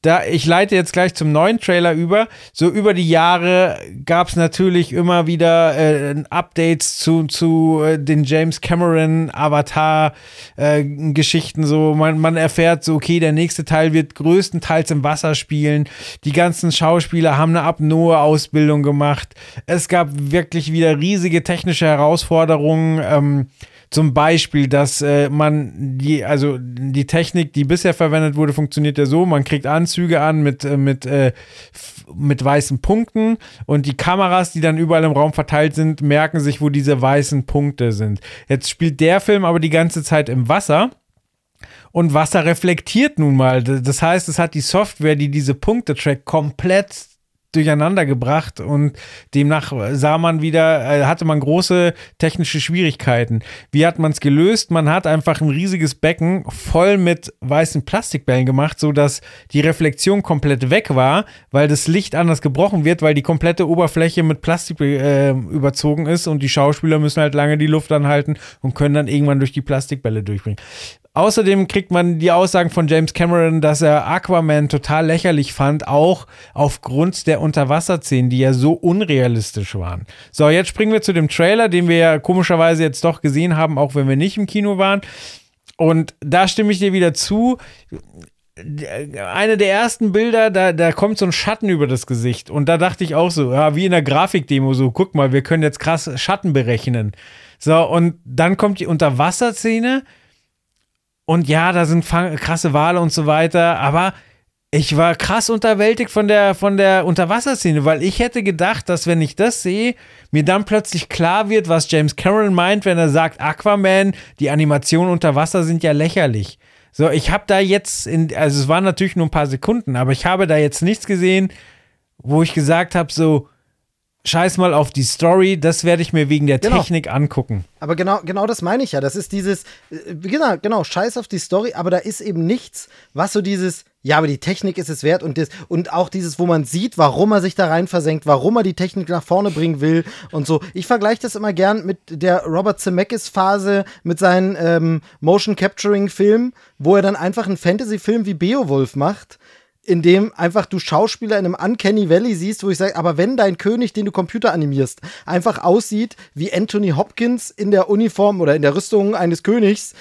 da, 0.05 0.23
ich 0.23 0.45
leite 0.45 0.75
jetzt 0.75 0.93
gleich 0.93 1.15
zum 1.15 1.31
neuen 1.31 1.59
Trailer 1.59 1.93
über. 1.93 2.27
So 2.53 2.69
über 2.69 2.93
die 2.93 3.09
Jahre 3.09 3.79
gab 4.05 4.27
es 4.27 4.35
natürlich 4.35 4.93
immer 4.93 5.25
wieder 5.27 5.75
äh, 5.77 6.23
Updates 6.29 6.99
zu, 6.99 7.23
zu 7.23 7.81
äh, 7.83 7.97
den 7.97 8.23
James 8.23 8.61
Cameron 8.61 9.31
Avatar-Geschichten. 9.33 11.63
Äh, 11.63 11.65
so, 11.65 11.95
man, 11.95 12.19
man 12.19 12.37
erfährt 12.37 12.83
so, 12.83 12.93
okay, 12.95 13.19
der 13.19 13.31
nächste 13.31 13.65
Teil 13.65 13.93
wird 13.93 14.13
größtenteils 14.15 14.91
im 14.91 15.03
Wasser 15.03 15.33
spielen. 15.33 15.89
Die 16.23 16.31
ganzen 16.31 16.71
Schauspieler 16.71 17.35
haben 17.37 17.55
eine 17.55 17.65
Apnoe-Ausbildung 17.65 18.83
gemacht. 18.83 19.33
Es 19.65 19.87
gab 19.87 20.09
wirklich 20.11 20.71
wieder 20.71 20.99
riesige 20.99 21.41
technische 21.43 21.87
Herausforderungen. 21.87 23.01
Ähm, 23.03 23.47
zum 23.89 24.13
Beispiel, 24.13 24.67
dass 24.67 25.01
äh, 25.01 25.29
man 25.29 25.97
die, 25.97 26.25
also 26.25 26.57
die 26.59 27.05
Technik, 27.05 27.53
die 27.53 27.63
bisher 27.63 27.93
verwendet 27.93 28.35
wurde, 28.35 28.53
funktioniert 28.53 28.97
ja 28.97 29.05
so: 29.05 29.25
man 29.25 29.43
kriegt 29.43 29.65
Anzüge 29.65 30.21
an 30.21 30.43
mit, 30.43 30.63
äh, 30.65 30.77
mit, 30.77 31.05
äh, 31.05 31.33
mit 32.13 32.43
weißen 32.43 32.79
Punkten 32.79 33.37
und 33.65 33.85
die 33.85 33.97
Kameras, 33.97 34.51
die 34.51 34.61
dann 34.61 34.77
überall 34.77 35.03
im 35.03 35.11
Raum 35.11 35.33
verteilt 35.33 35.75
sind, 35.75 36.01
merken 36.01 36.39
sich, 36.39 36.61
wo 36.61 36.69
diese 36.69 37.01
weißen 37.01 37.45
Punkte 37.45 37.91
sind. 37.91 38.19
Jetzt 38.47 38.69
spielt 38.69 38.99
der 38.99 39.19
Film 39.21 39.45
aber 39.45 39.59
die 39.59 39.69
ganze 39.69 40.03
Zeit 40.03 40.29
im 40.29 40.49
Wasser. 40.49 40.91
Und 41.91 42.13
Wasser 42.13 42.43
reflektiert 42.43 43.19
nun 43.19 43.37
mal. 43.37 43.63
Das 43.63 44.01
heißt, 44.01 44.27
es 44.27 44.37
hat 44.37 44.53
die 44.53 44.59
Software, 44.61 45.15
die 45.15 45.31
diese 45.31 45.53
Punkte 45.53 45.95
trackt, 45.95 46.25
komplett 46.25 47.14
durcheinander 47.55 48.05
gebracht 48.05 48.59
und 48.59 48.93
demnach 49.33 49.73
sah 49.91 50.17
man 50.17 50.41
wieder, 50.41 50.99
äh, 50.99 51.05
hatte 51.05 51.25
man 51.25 51.39
große 51.39 51.93
technische 52.17 52.59
Schwierigkeiten. 52.59 53.41
Wie 53.71 53.85
hat 53.85 53.99
man 53.99 54.11
es 54.11 54.19
gelöst? 54.19 54.71
Man 54.71 54.89
hat 54.89 55.07
einfach 55.07 55.41
ein 55.41 55.49
riesiges 55.49 55.95
Becken 55.95 56.45
voll 56.49 56.97
mit 56.97 57.33
weißen 57.41 57.85
Plastikbällen 57.85 58.45
gemacht, 58.45 58.79
sodass 58.79 59.21
die 59.51 59.61
Reflexion 59.61 60.23
komplett 60.23 60.69
weg 60.69 60.93
war, 60.95 61.25
weil 61.51 61.67
das 61.67 61.87
Licht 61.87 62.15
anders 62.15 62.41
gebrochen 62.41 62.85
wird, 62.85 63.01
weil 63.01 63.13
die 63.13 63.21
komplette 63.21 63.67
Oberfläche 63.67 64.23
mit 64.23 64.41
Plastik 64.41 64.79
äh, 64.81 65.31
überzogen 65.31 66.05
ist 66.05 66.27
und 66.27 66.43
die 66.43 66.49
Schauspieler 66.49 66.99
müssen 66.99 67.21
halt 67.21 67.35
lange 67.35 67.57
die 67.57 67.67
Luft 67.67 67.91
anhalten 67.91 68.37
und 68.61 68.75
können 68.75 68.95
dann 68.95 69.07
irgendwann 69.07 69.39
durch 69.39 69.51
die 69.51 69.61
Plastikbälle 69.61 70.23
durchbringen. 70.23 70.57
Außerdem 71.15 71.69
kriegt 71.69 71.91
man 71.91 72.19
die 72.19 72.33
Aussagen 72.33 72.69
von 72.69 72.89
James 72.89 73.13
Cameron, 73.13 73.61
dass 73.61 73.81
er 73.81 74.05
Aquaman 74.05 74.67
total 74.67 75.05
lächerlich 75.05 75.53
fand, 75.53 75.87
auch 75.87 76.27
aufgrund 76.53 77.25
der 77.25 77.39
Unterwasserszenen, 77.45 78.29
die 78.29 78.39
ja 78.39 78.51
so 78.51 78.73
unrealistisch 78.73 79.75
waren. 79.75 80.05
So, 80.31 80.49
jetzt 80.49 80.67
springen 80.67 80.91
wir 80.91 81.01
zu 81.01 81.13
dem 81.13 81.29
Trailer, 81.29 81.69
den 81.69 81.87
wir 81.87 81.97
ja 81.97 82.19
komischerweise 82.19 82.83
jetzt 82.83 83.03
doch 83.03 83.21
gesehen 83.21 83.55
haben, 83.55 83.77
auch 83.77 83.95
wenn 83.95 84.09
wir 84.09 84.17
nicht 84.17 84.37
im 84.37 84.47
Kino 84.47 84.77
waren. 84.77 85.01
Und 85.77 86.15
da 86.19 86.47
stimme 86.47 86.71
ich 86.71 86.79
dir 86.79 86.91
wieder 86.91 87.13
zu. 87.13 87.57
Eine 88.57 89.57
der 89.57 89.69
ersten 89.69 90.11
Bilder, 90.11 90.49
da, 90.49 90.73
da 90.73 90.91
kommt 90.91 91.17
so 91.17 91.25
ein 91.25 91.31
Schatten 91.31 91.69
über 91.69 91.87
das 91.87 92.07
Gesicht. 92.07 92.49
Und 92.49 92.67
da 92.67 92.77
dachte 92.77 93.03
ich 93.03 93.15
auch 93.15 93.31
so, 93.31 93.53
ja, 93.53 93.75
wie 93.75 93.85
in 93.85 93.91
der 93.91 94.01
Grafikdemo, 94.01 94.73
so, 94.73 94.91
guck 94.91 95.13
mal, 95.15 95.31
wir 95.31 95.41
können 95.41 95.63
jetzt 95.63 95.79
krass 95.79 96.09
Schatten 96.15 96.53
berechnen. 96.53 97.11
So, 97.59 97.83
und 97.83 98.15
dann 98.25 98.57
kommt 98.57 98.79
die 98.79 98.87
Unterwasserszene. 98.87 100.03
Und 101.25 101.47
ja, 101.47 101.71
da 101.71 101.85
sind 101.85 102.05
krasse 102.05 102.73
Wale 102.73 103.01
und 103.01 103.11
so 103.11 103.25
weiter, 103.25 103.79
aber 103.79 104.13
ich 104.71 104.97
war 104.97 105.15
krass 105.15 105.49
unterwältigt 105.49 106.11
von 106.11 106.27
der, 106.27 106.53
von 106.53 106.75
der 106.75 107.05
Unterwasserszene, 107.05 107.85
weil 107.85 108.03
ich 108.03 108.19
hätte 108.19 108.43
gedacht, 108.43 108.89
dass 108.89 109.07
wenn 109.07 109.21
ich 109.21 109.35
das 109.35 109.61
sehe, 109.61 109.95
mir 110.31 110.43
dann 110.43 110.65
plötzlich 110.65 111.07
klar 111.07 111.49
wird, 111.49 111.69
was 111.69 111.89
James 111.89 112.15
Cameron 112.15 112.53
meint, 112.53 112.83
wenn 112.83 112.97
er 112.97 113.09
sagt, 113.09 113.39
Aquaman, 113.39 114.13
die 114.39 114.49
Animationen 114.49 115.11
unter 115.11 115.35
Wasser 115.35 115.63
sind 115.63 115.83
ja 115.83 115.93
lächerlich. 115.93 116.59
So, 116.91 117.09
ich 117.09 117.29
habe 117.29 117.43
da 117.47 117.59
jetzt, 117.59 118.07
in, 118.07 118.35
also 118.35 118.59
es 118.59 118.67
waren 118.67 118.83
natürlich 118.83 119.15
nur 119.15 119.27
ein 119.27 119.31
paar 119.31 119.47
Sekunden, 119.47 119.95
aber 119.95 120.11
ich 120.11 120.25
habe 120.25 120.47
da 120.47 120.57
jetzt 120.57 120.81
nichts 120.81 121.05
gesehen, 121.05 121.51
wo 122.17 122.41
ich 122.41 122.53
gesagt 122.53 122.95
habe, 122.95 123.11
so, 123.11 123.49
scheiß 124.25 124.57
mal 124.57 124.73
auf 124.73 124.91
die 124.91 125.03
Story, 125.03 125.59
das 125.59 125.83
werde 125.83 126.01
ich 126.01 126.13
mir 126.13 126.29
wegen 126.29 126.47
der 126.47 126.59
genau. 126.59 126.77
Technik 126.77 127.11
angucken. 127.11 127.65
Aber 127.79 127.95
genau, 127.95 128.21
genau 128.25 128.47
das 128.47 128.61
meine 128.61 128.83
ich 128.83 128.93
ja. 128.93 129.01
Das 129.01 129.15
ist 129.15 129.31
dieses, 129.31 129.63
äh, 129.91 130.15
genau, 130.15 130.55
genau, 130.61 130.83
scheiß 130.83 131.17
auf 131.17 131.27
die 131.27 131.39
Story, 131.39 131.73
aber 131.73 131.91
da 131.91 131.97
ist 131.97 132.21
eben 132.21 132.45
nichts, 132.45 132.89
was 133.13 133.33
so 133.33 133.41
dieses, 133.41 133.85
ja, 134.01 134.17
aber 134.17 134.27
die 134.27 134.39
Technik 134.39 134.77
ist 134.77 134.89
es 134.89 135.03
wert 135.03 135.23
und, 135.23 135.37
das, 135.37 135.49
und 135.67 135.93
auch 135.93 136.09
dieses, 136.09 136.39
wo 136.39 136.45
man 136.45 136.63
sieht, 136.63 136.97
warum 136.97 137.31
er 137.31 137.41
sich 137.41 137.55
da 137.55 137.67
rein 137.67 137.87
versenkt, 137.87 138.25
warum 138.25 138.57
er 138.57 138.63
die 138.63 138.73
Technik 138.73 139.09
nach 139.09 139.23
vorne 139.23 139.51
bringen 139.51 139.81
will 139.81 140.03
und 140.31 140.47
so. 140.47 140.61
Ich 140.73 140.87
vergleiche 140.87 141.21
das 141.21 141.35
immer 141.35 141.53
gern 141.53 141.85
mit 141.85 141.99
der 142.09 142.43
Robert 142.45 142.79
Zemeckis-Phase 142.79 143.85
mit 144.03 144.19
seinen 144.19 144.57
ähm, 144.59 145.01
Motion 145.21 145.55
Capturing-Filmen, 145.55 146.53
wo 146.77 146.95
er 146.95 147.01
dann 147.01 147.15
einfach 147.15 147.47
einen 147.47 147.57
Fantasy-Film 147.57 148.25
wie 148.25 148.33
Beowulf 148.33 148.95
macht 148.95 149.39
in 149.85 150.01
dem 150.01 150.33
einfach 150.35 150.65
du 150.65 150.79
Schauspieler 150.79 151.37
in 151.37 151.45
einem 151.45 151.55
Uncanny 151.55 152.09
Valley 152.09 152.35
siehst, 152.35 152.63
wo 152.63 152.69
ich 152.69 152.77
sage, 152.77 152.95
aber 152.95 153.17
wenn 153.17 153.37
dein 153.37 153.57
König, 153.57 153.93
den 153.93 154.05
du 154.05 154.11
Computer 154.11 154.51
animierst, 154.51 155.01
einfach 155.25 155.63
aussieht 155.63 156.15
wie 156.33 156.51
Anthony 156.51 156.89
Hopkins 156.89 157.51
in 157.51 157.71
der 157.71 157.89
Uniform 157.89 158.41
oder 158.41 158.55
in 158.55 158.61
der 158.61 158.75
Rüstung 158.75 159.15
eines 159.15 159.43
Königs, 159.43 159.93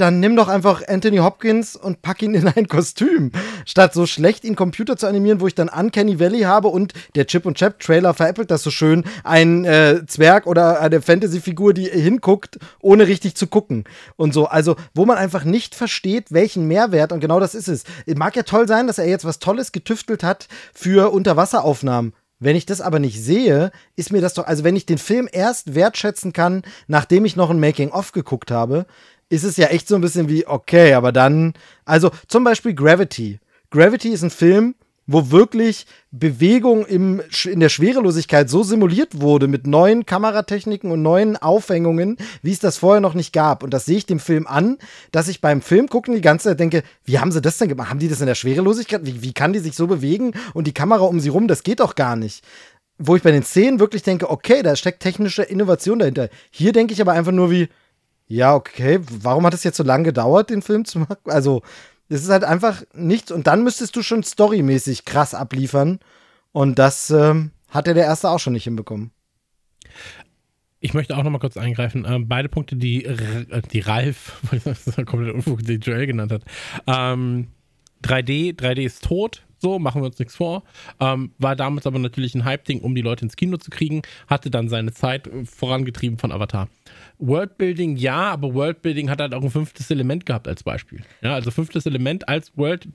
dann 0.00 0.20
nimm 0.20 0.36
doch 0.36 0.48
einfach 0.48 0.82
Anthony 0.88 1.18
Hopkins 1.18 1.76
und 1.76 2.02
pack 2.02 2.22
ihn 2.22 2.34
in 2.34 2.48
ein 2.48 2.68
Kostüm. 2.68 3.32
Statt 3.66 3.94
so 3.94 4.06
schlecht 4.06 4.44
ihn 4.44 4.56
Computer 4.56 4.96
zu 4.96 5.06
animieren, 5.06 5.40
wo 5.40 5.46
ich 5.46 5.54
dann 5.54 5.68
Uncanny 5.68 6.18
Valley 6.18 6.40
habe 6.42 6.68
und 6.68 6.92
der 7.14 7.26
Chip 7.26 7.46
und 7.46 7.58
Chap 7.58 7.80
Trailer 7.80 8.14
veräppelt 8.14 8.50
das 8.50 8.62
so 8.62 8.70
schön, 8.70 9.04
ein 9.24 9.64
äh, 9.64 10.06
Zwerg 10.06 10.46
oder 10.46 10.80
eine 10.80 11.02
Fantasy-Figur, 11.02 11.74
die 11.74 11.84
hinguckt, 11.84 12.58
ohne 12.80 13.06
richtig 13.06 13.34
zu 13.34 13.46
gucken. 13.46 13.84
Und 14.16 14.32
so, 14.32 14.46
also, 14.46 14.76
wo 14.94 15.04
man 15.04 15.18
einfach 15.18 15.44
nicht 15.44 15.74
versteht, 15.74 16.32
welchen 16.32 16.66
Mehrwert, 16.66 17.12
und 17.12 17.20
genau 17.20 17.40
das 17.40 17.54
ist 17.54 17.68
es. 17.68 17.84
Mag 18.06 18.36
ja 18.36 18.42
toll 18.42 18.66
sein, 18.66 18.86
dass 18.86 18.98
er 18.98 19.08
jetzt 19.08 19.24
was 19.24 19.38
Tolles 19.38 19.72
getüftelt 19.72 20.22
hat 20.22 20.48
für 20.72 21.12
Unterwasseraufnahmen. 21.12 22.14
Wenn 22.42 22.56
ich 22.56 22.64
das 22.64 22.80
aber 22.80 22.98
nicht 22.98 23.22
sehe, 23.22 23.70
ist 23.96 24.12
mir 24.12 24.22
das 24.22 24.32
doch, 24.32 24.46
also 24.46 24.64
wenn 24.64 24.74
ich 24.74 24.86
den 24.86 24.96
Film 24.96 25.28
erst 25.30 25.74
wertschätzen 25.74 26.32
kann, 26.32 26.62
nachdem 26.88 27.26
ich 27.26 27.36
noch 27.36 27.50
ein 27.50 27.60
Making-of 27.60 28.12
geguckt 28.12 28.50
habe, 28.50 28.86
ist 29.30 29.44
es 29.44 29.56
ja 29.56 29.68
echt 29.68 29.88
so 29.88 29.94
ein 29.94 30.02
bisschen 30.02 30.28
wie, 30.28 30.46
okay, 30.46 30.92
aber 30.92 31.12
dann, 31.12 31.54
also 31.86 32.10
zum 32.28 32.44
Beispiel 32.44 32.74
Gravity. 32.74 33.38
Gravity 33.70 34.10
ist 34.10 34.22
ein 34.22 34.30
Film, 34.30 34.74
wo 35.06 35.30
wirklich 35.30 35.86
Bewegung 36.12 36.86
im, 36.86 37.20
in 37.44 37.60
der 37.60 37.68
Schwerelosigkeit 37.68 38.48
so 38.48 38.62
simuliert 38.62 39.20
wurde 39.20 39.48
mit 39.48 39.66
neuen 39.66 40.06
Kameratechniken 40.06 40.90
und 40.90 41.02
neuen 41.02 41.36
Aufhängungen, 41.36 42.16
wie 42.42 42.52
es 42.52 42.60
das 42.60 42.78
vorher 42.78 43.00
noch 43.00 43.14
nicht 43.14 43.32
gab. 43.32 43.64
Und 43.64 43.74
das 43.74 43.86
sehe 43.86 43.96
ich 43.96 44.06
dem 44.06 44.20
Film 44.20 44.46
an, 44.46 44.78
dass 45.10 45.26
ich 45.28 45.40
beim 45.40 45.62
Film 45.62 45.88
gucken 45.88 46.14
die 46.14 46.20
ganze 46.20 46.50
Zeit 46.50 46.60
denke, 46.60 46.82
wie 47.04 47.18
haben 47.18 47.32
sie 47.32 47.40
das 47.40 47.58
denn 47.58 47.68
gemacht? 47.68 47.90
Haben 47.90 47.98
die 47.98 48.08
das 48.08 48.20
in 48.20 48.26
der 48.26 48.36
Schwerelosigkeit? 48.36 49.04
Wie, 49.04 49.22
wie 49.22 49.32
kann 49.32 49.52
die 49.52 49.58
sich 49.58 49.74
so 49.74 49.88
bewegen 49.88 50.32
und 50.54 50.66
die 50.66 50.74
Kamera 50.74 51.02
um 51.02 51.18
sie 51.18 51.28
rum? 51.28 51.48
Das 51.48 51.64
geht 51.64 51.80
doch 51.80 51.96
gar 51.96 52.14
nicht. 52.14 52.44
Wo 52.98 53.16
ich 53.16 53.22
bei 53.22 53.32
den 53.32 53.42
Szenen 53.42 53.80
wirklich 53.80 54.02
denke, 54.04 54.30
okay, 54.30 54.62
da 54.62 54.76
steckt 54.76 55.02
technische 55.02 55.42
Innovation 55.42 55.98
dahinter. 55.98 56.28
Hier 56.50 56.72
denke 56.72 56.92
ich 56.92 57.00
aber 57.00 57.12
einfach 57.12 57.32
nur 57.32 57.50
wie, 57.50 57.68
ja, 58.30 58.54
okay, 58.54 59.00
warum 59.22 59.44
hat 59.44 59.54
es 59.54 59.64
jetzt 59.64 59.76
so 59.76 59.82
lange 59.82 60.04
gedauert, 60.04 60.50
den 60.50 60.62
Film 60.62 60.84
zu 60.84 61.00
machen? 61.00 61.16
Also, 61.24 61.62
es 62.08 62.22
ist 62.22 62.30
halt 62.30 62.44
einfach 62.44 62.84
nichts. 62.94 63.32
Und 63.32 63.48
dann 63.48 63.64
müsstest 63.64 63.96
du 63.96 64.02
schon 64.02 64.22
storymäßig 64.22 65.04
krass 65.04 65.34
abliefern. 65.34 65.98
Und 66.52 66.78
das 66.78 67.10
ähm, 67.10 67.50
hat 67.68 67.88
ja 67.88 67.92
der 67.92 68.04
erste 68.04 68.30
auch 68.30 68.38
schon 68.38 68.52
nicht 68.52 68.64
hinbekommen. 68.64 69.10
Ich 70.78 70.94
möchte 70.94 71.16
auch 71.16 71.24
noch 71.24 71.30
mal 71.30 71.40
kurz 71.40 71.56
eingreifen. 71.56 72.06
Ähm, 72.08 72.28
beide 72.28 72.48
Punkte, 72.48 72.76
die, 72.76 73.04
äh, 73.04 73.62
die 73.72 73.80
Ralf, 73.80 74.40
komplett 75.06 75.34
Unfug, 75.34 75.64
die 75.64 75.74
Joel 75.74 76.06
genannt 76.06 76.30
hat. 76.30 76.44
Ähm, 76.86 77.48
3D, 78.04 78.56
3D 78.56 78.84
ist 78.84 79.02
tot. 79.02 79.44
So, 79.60 79.78
machen 79.78 80.00
wir 80.00 80.06
uns 80.06 80.18
nichts 80.18 80.36
vor. 80.36 80.62
Ähm, 81.00 81.32
war 81.38 81.54
damals 81.54 81.86
aber 81.86 81.98
natürlich 81.98 82.34
ein 82.34 82.46
Hype-Ding, 82.46 82.80
um 82.80 82.94
die 82.94 83.02
Leute 83.02 83.26
ins 83.26 83.36
Kino 83.36 83.58
zu 83.58 83.70
kriegen. 83.70 84.00
Hatte 84.26 84.50
dann 84.50 84.70
seine 84.70 84.92
Zeit 84.92 85.26
äh, 85.26 85.44
vorangetrieben 85.44 86.18
von 86.18 86.32
Avatar. 86.32 86.68
Worldbuilding 87.18 87.96
ja, 87.96 88.30
aber 88.30 88.54
Worldbuilding 88.54 89.10
hat 89.10 89.20
halt 89.20 89.34
auch 89.34 89.42
ein 89.42 89.50
fünftes 89.50 89.90
Element 89.90 90.24
gehabt 90.24 90.48
als 90.48 90.62
Beispiel. 90.62 91.02
Ja, 91.20 91.34
also 91.34 91.50
fünftes 91.50 91.84
Element 91.84 92.26
als 92.26 92.56
World 92.56 92.88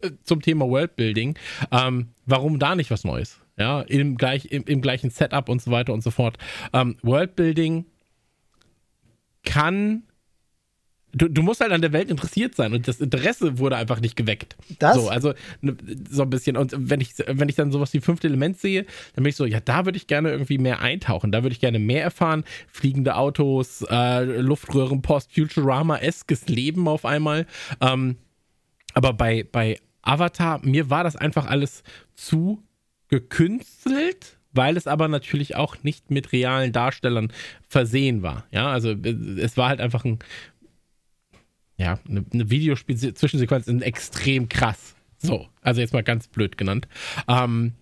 äh, 0.00 0.12
zum 0.24 0.40
Thema 0.40 0.66
Worldbuilding. 0.66 1.38
Ähm, 1.70 2.08
warum 2.24 2.58
da 2.58 2.74
nicht 2.74 2.90
was 2.90 3.04
Neues? 3.04 3.38
Ja, 3.58 3.82
im, 3.82 4.16
gleich, 4.16 4.46
im, 4.46 4.64
im 4.64 4.80
gleichen 4.80 5.10
Setup 5.10 5.50
und 5.50 5.60
so 5.60 5.70
weiter 5.70 5.92
und 5.92 6.02
so 6.02 6.10
fort. 6.10 6.38
Ähm, 6.72 6.96
Worldbuilding 7.02 7.84
kann 9.44 10.04
du, 11.18 11.28
du, 11.28 11.42
musst 11.42 11.60
halt 11.60 11.72
an 11.72 11.80
der 11.80 11.92
Welt 11.92 12.10
interessiert 12.10 12.54
sein 12.54 12.72
und 12.72 12.88
das 12.88 13.00
Interesse 13.00 13.58
wurde 13.58 13.76
einfach 13.76 14.00
nicht 14.00 14.16
geweckt. 14.16 14.56
Das? 14.78 14.96
So, 14.96 15.08
also 15.08 15.34
ne, 15.60 15.76
so 16.08 16.22
ein 16.22 16.30
bisschen. 16.30 16.56
Und 16.56 16.74
wenn 16.76 17.00
ich, 17.00 17.14
wenn 17.26 17.48
ich 17.48 17.56
dann 17.56 17.72
sowas 17.72 17.92
wie 17.92 18.00
fünfte 18.00 18.28
Element 18.28 18.58
sehe, 18.58 18.84
dann 19.14 19.24
bin 19.24 19.30
ich 19.30 19.36
so, 19.36 19.44
ja, 19.44 19.60
da 19.60 19.84
würde 19.84 19.96
ich 19.96 20.06
gerne 20.06 20.30
irgendwie 20.30 20.58
mehr 20.58 20.80
eintauchen. 20.80 21.32
Da 21.32 21.42
würde 21.42 21.52
ich 21.52 21.60
gerne 21.60 21.78
mehr 21.78 22.02
erfahren. 22.02 22.44
Fliegende 22.68 23.16
Autos, 23.16 23.84
äh, 23.90 24.24
Luftröhrenpost, 24.40 25.32
Futurama-eskes 25.34 26.48
Leben 26.48 26.88
auf 26.88 27.04
einmal. 27.04 27.46
Ähm, 27.80 28.16
aber 28.94 29.12
bei, 29.12 29.46
bei 29.50 29.78
Avatar, 30.02 30.60
mir 30.64 30.90
war 30.90 31.04
das 31.04 31.16
einfach 31.16 31.46
alles 31.46 31.82
zu 32.14 32.62
gekünstelt 33.08 34.38
weil 34.52 34.76
es 34.76 34.86
aber 34.86 35.08
natürlich 35.08 35.56
auch 35.56 35.76
nicht 35.82 36.10
mit 36.10 36.32
realen 36.32 36.72
Darstellern 36.72 37.32
versehen 37.68 38.22
war. 38.22 38.44
Ja, 38.50 38.70
also 38.70 38.90
es 38.90 39.56
war 39.56 39.68
halt 39.68 39.80
einfach 39.80 40.04
ein, 40.04 40.18
ja, 41.78 41.98
eine, 42.08 42.24
eine 42.32 42.50
Videospiel-Zwischensequenz 42.50 43.68
extrem 43.68 44.48
krass. 44.48 44.94
So, 45.18 45.48
also 45.62 45.80
jetzt 45.80 45.92
mal 45.92 46.02
ganz 46.02 46.28
blöd 46.28 46.58
genannt. 46.58 46.86
Ähm, 47.26 47.72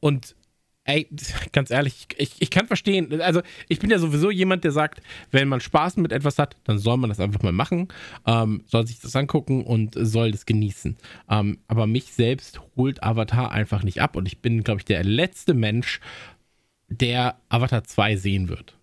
und 0.00 0.36
ey, 0.84 1.08
ganz 1.52 1.70
ehrlich, 1.70 2.06
ich, 2.16 2.34
ich 2.38 2.50
kann 2.50 2.66
verstehen, 2.66 3.20
also 3.20 3.42
ich 3.68 3.78
bin 3.80 3.90
ja 3.90 3.98
sowieso 3.98 4.30
jemand, 4.30 4.64
der 4.64 4.72
sagt, 4.72 5.02
wenn 5.30 5.48
man 5.48 5.60
Spaß 5.60 5.96
mit 5.96 6.12
etwas 6.12 6.38
hat, 6.38 6.56
dann 6.64 6.78
soll 6.78 6.96
man 6.96 7.10
das 7.10 7.20
einfach 7.20 7.42
mal 7.42 7.52
machen, 7.52 7.88
ähm, 8.26 8.62
soll 8.66 8.86
sich 8.86 9.00
das 9.00 9.16
angucken 9.16 9.64
und 9.64 9.94
soll 9.96 10.30
das 10.30 10.46
genießen. 10.46 10.96
Ähm, 11.28 11.58
aber 11.66 11.86
mich 11.86 12.12
selbst 12.12 12.60
holt 12.76 13.02
Avatar 13.02 13.50
einfach 13.50 13.82
nicht 13.82 14.00
ab 14.00 14.16
und 14.16 14.26
ich 14.26 14.40
bin, 14.40 14.62
glaube 14.62 14.80
ich, 14.80 14.84
der 14.84 15.04
letzte 15.04 15.54
Mensch, 15.54 16.00
der 16.88 17.40
Avatar 17.48 17.82
2 17.82 18.16
sehen 18.16 18.48
wird. 18.48 18.76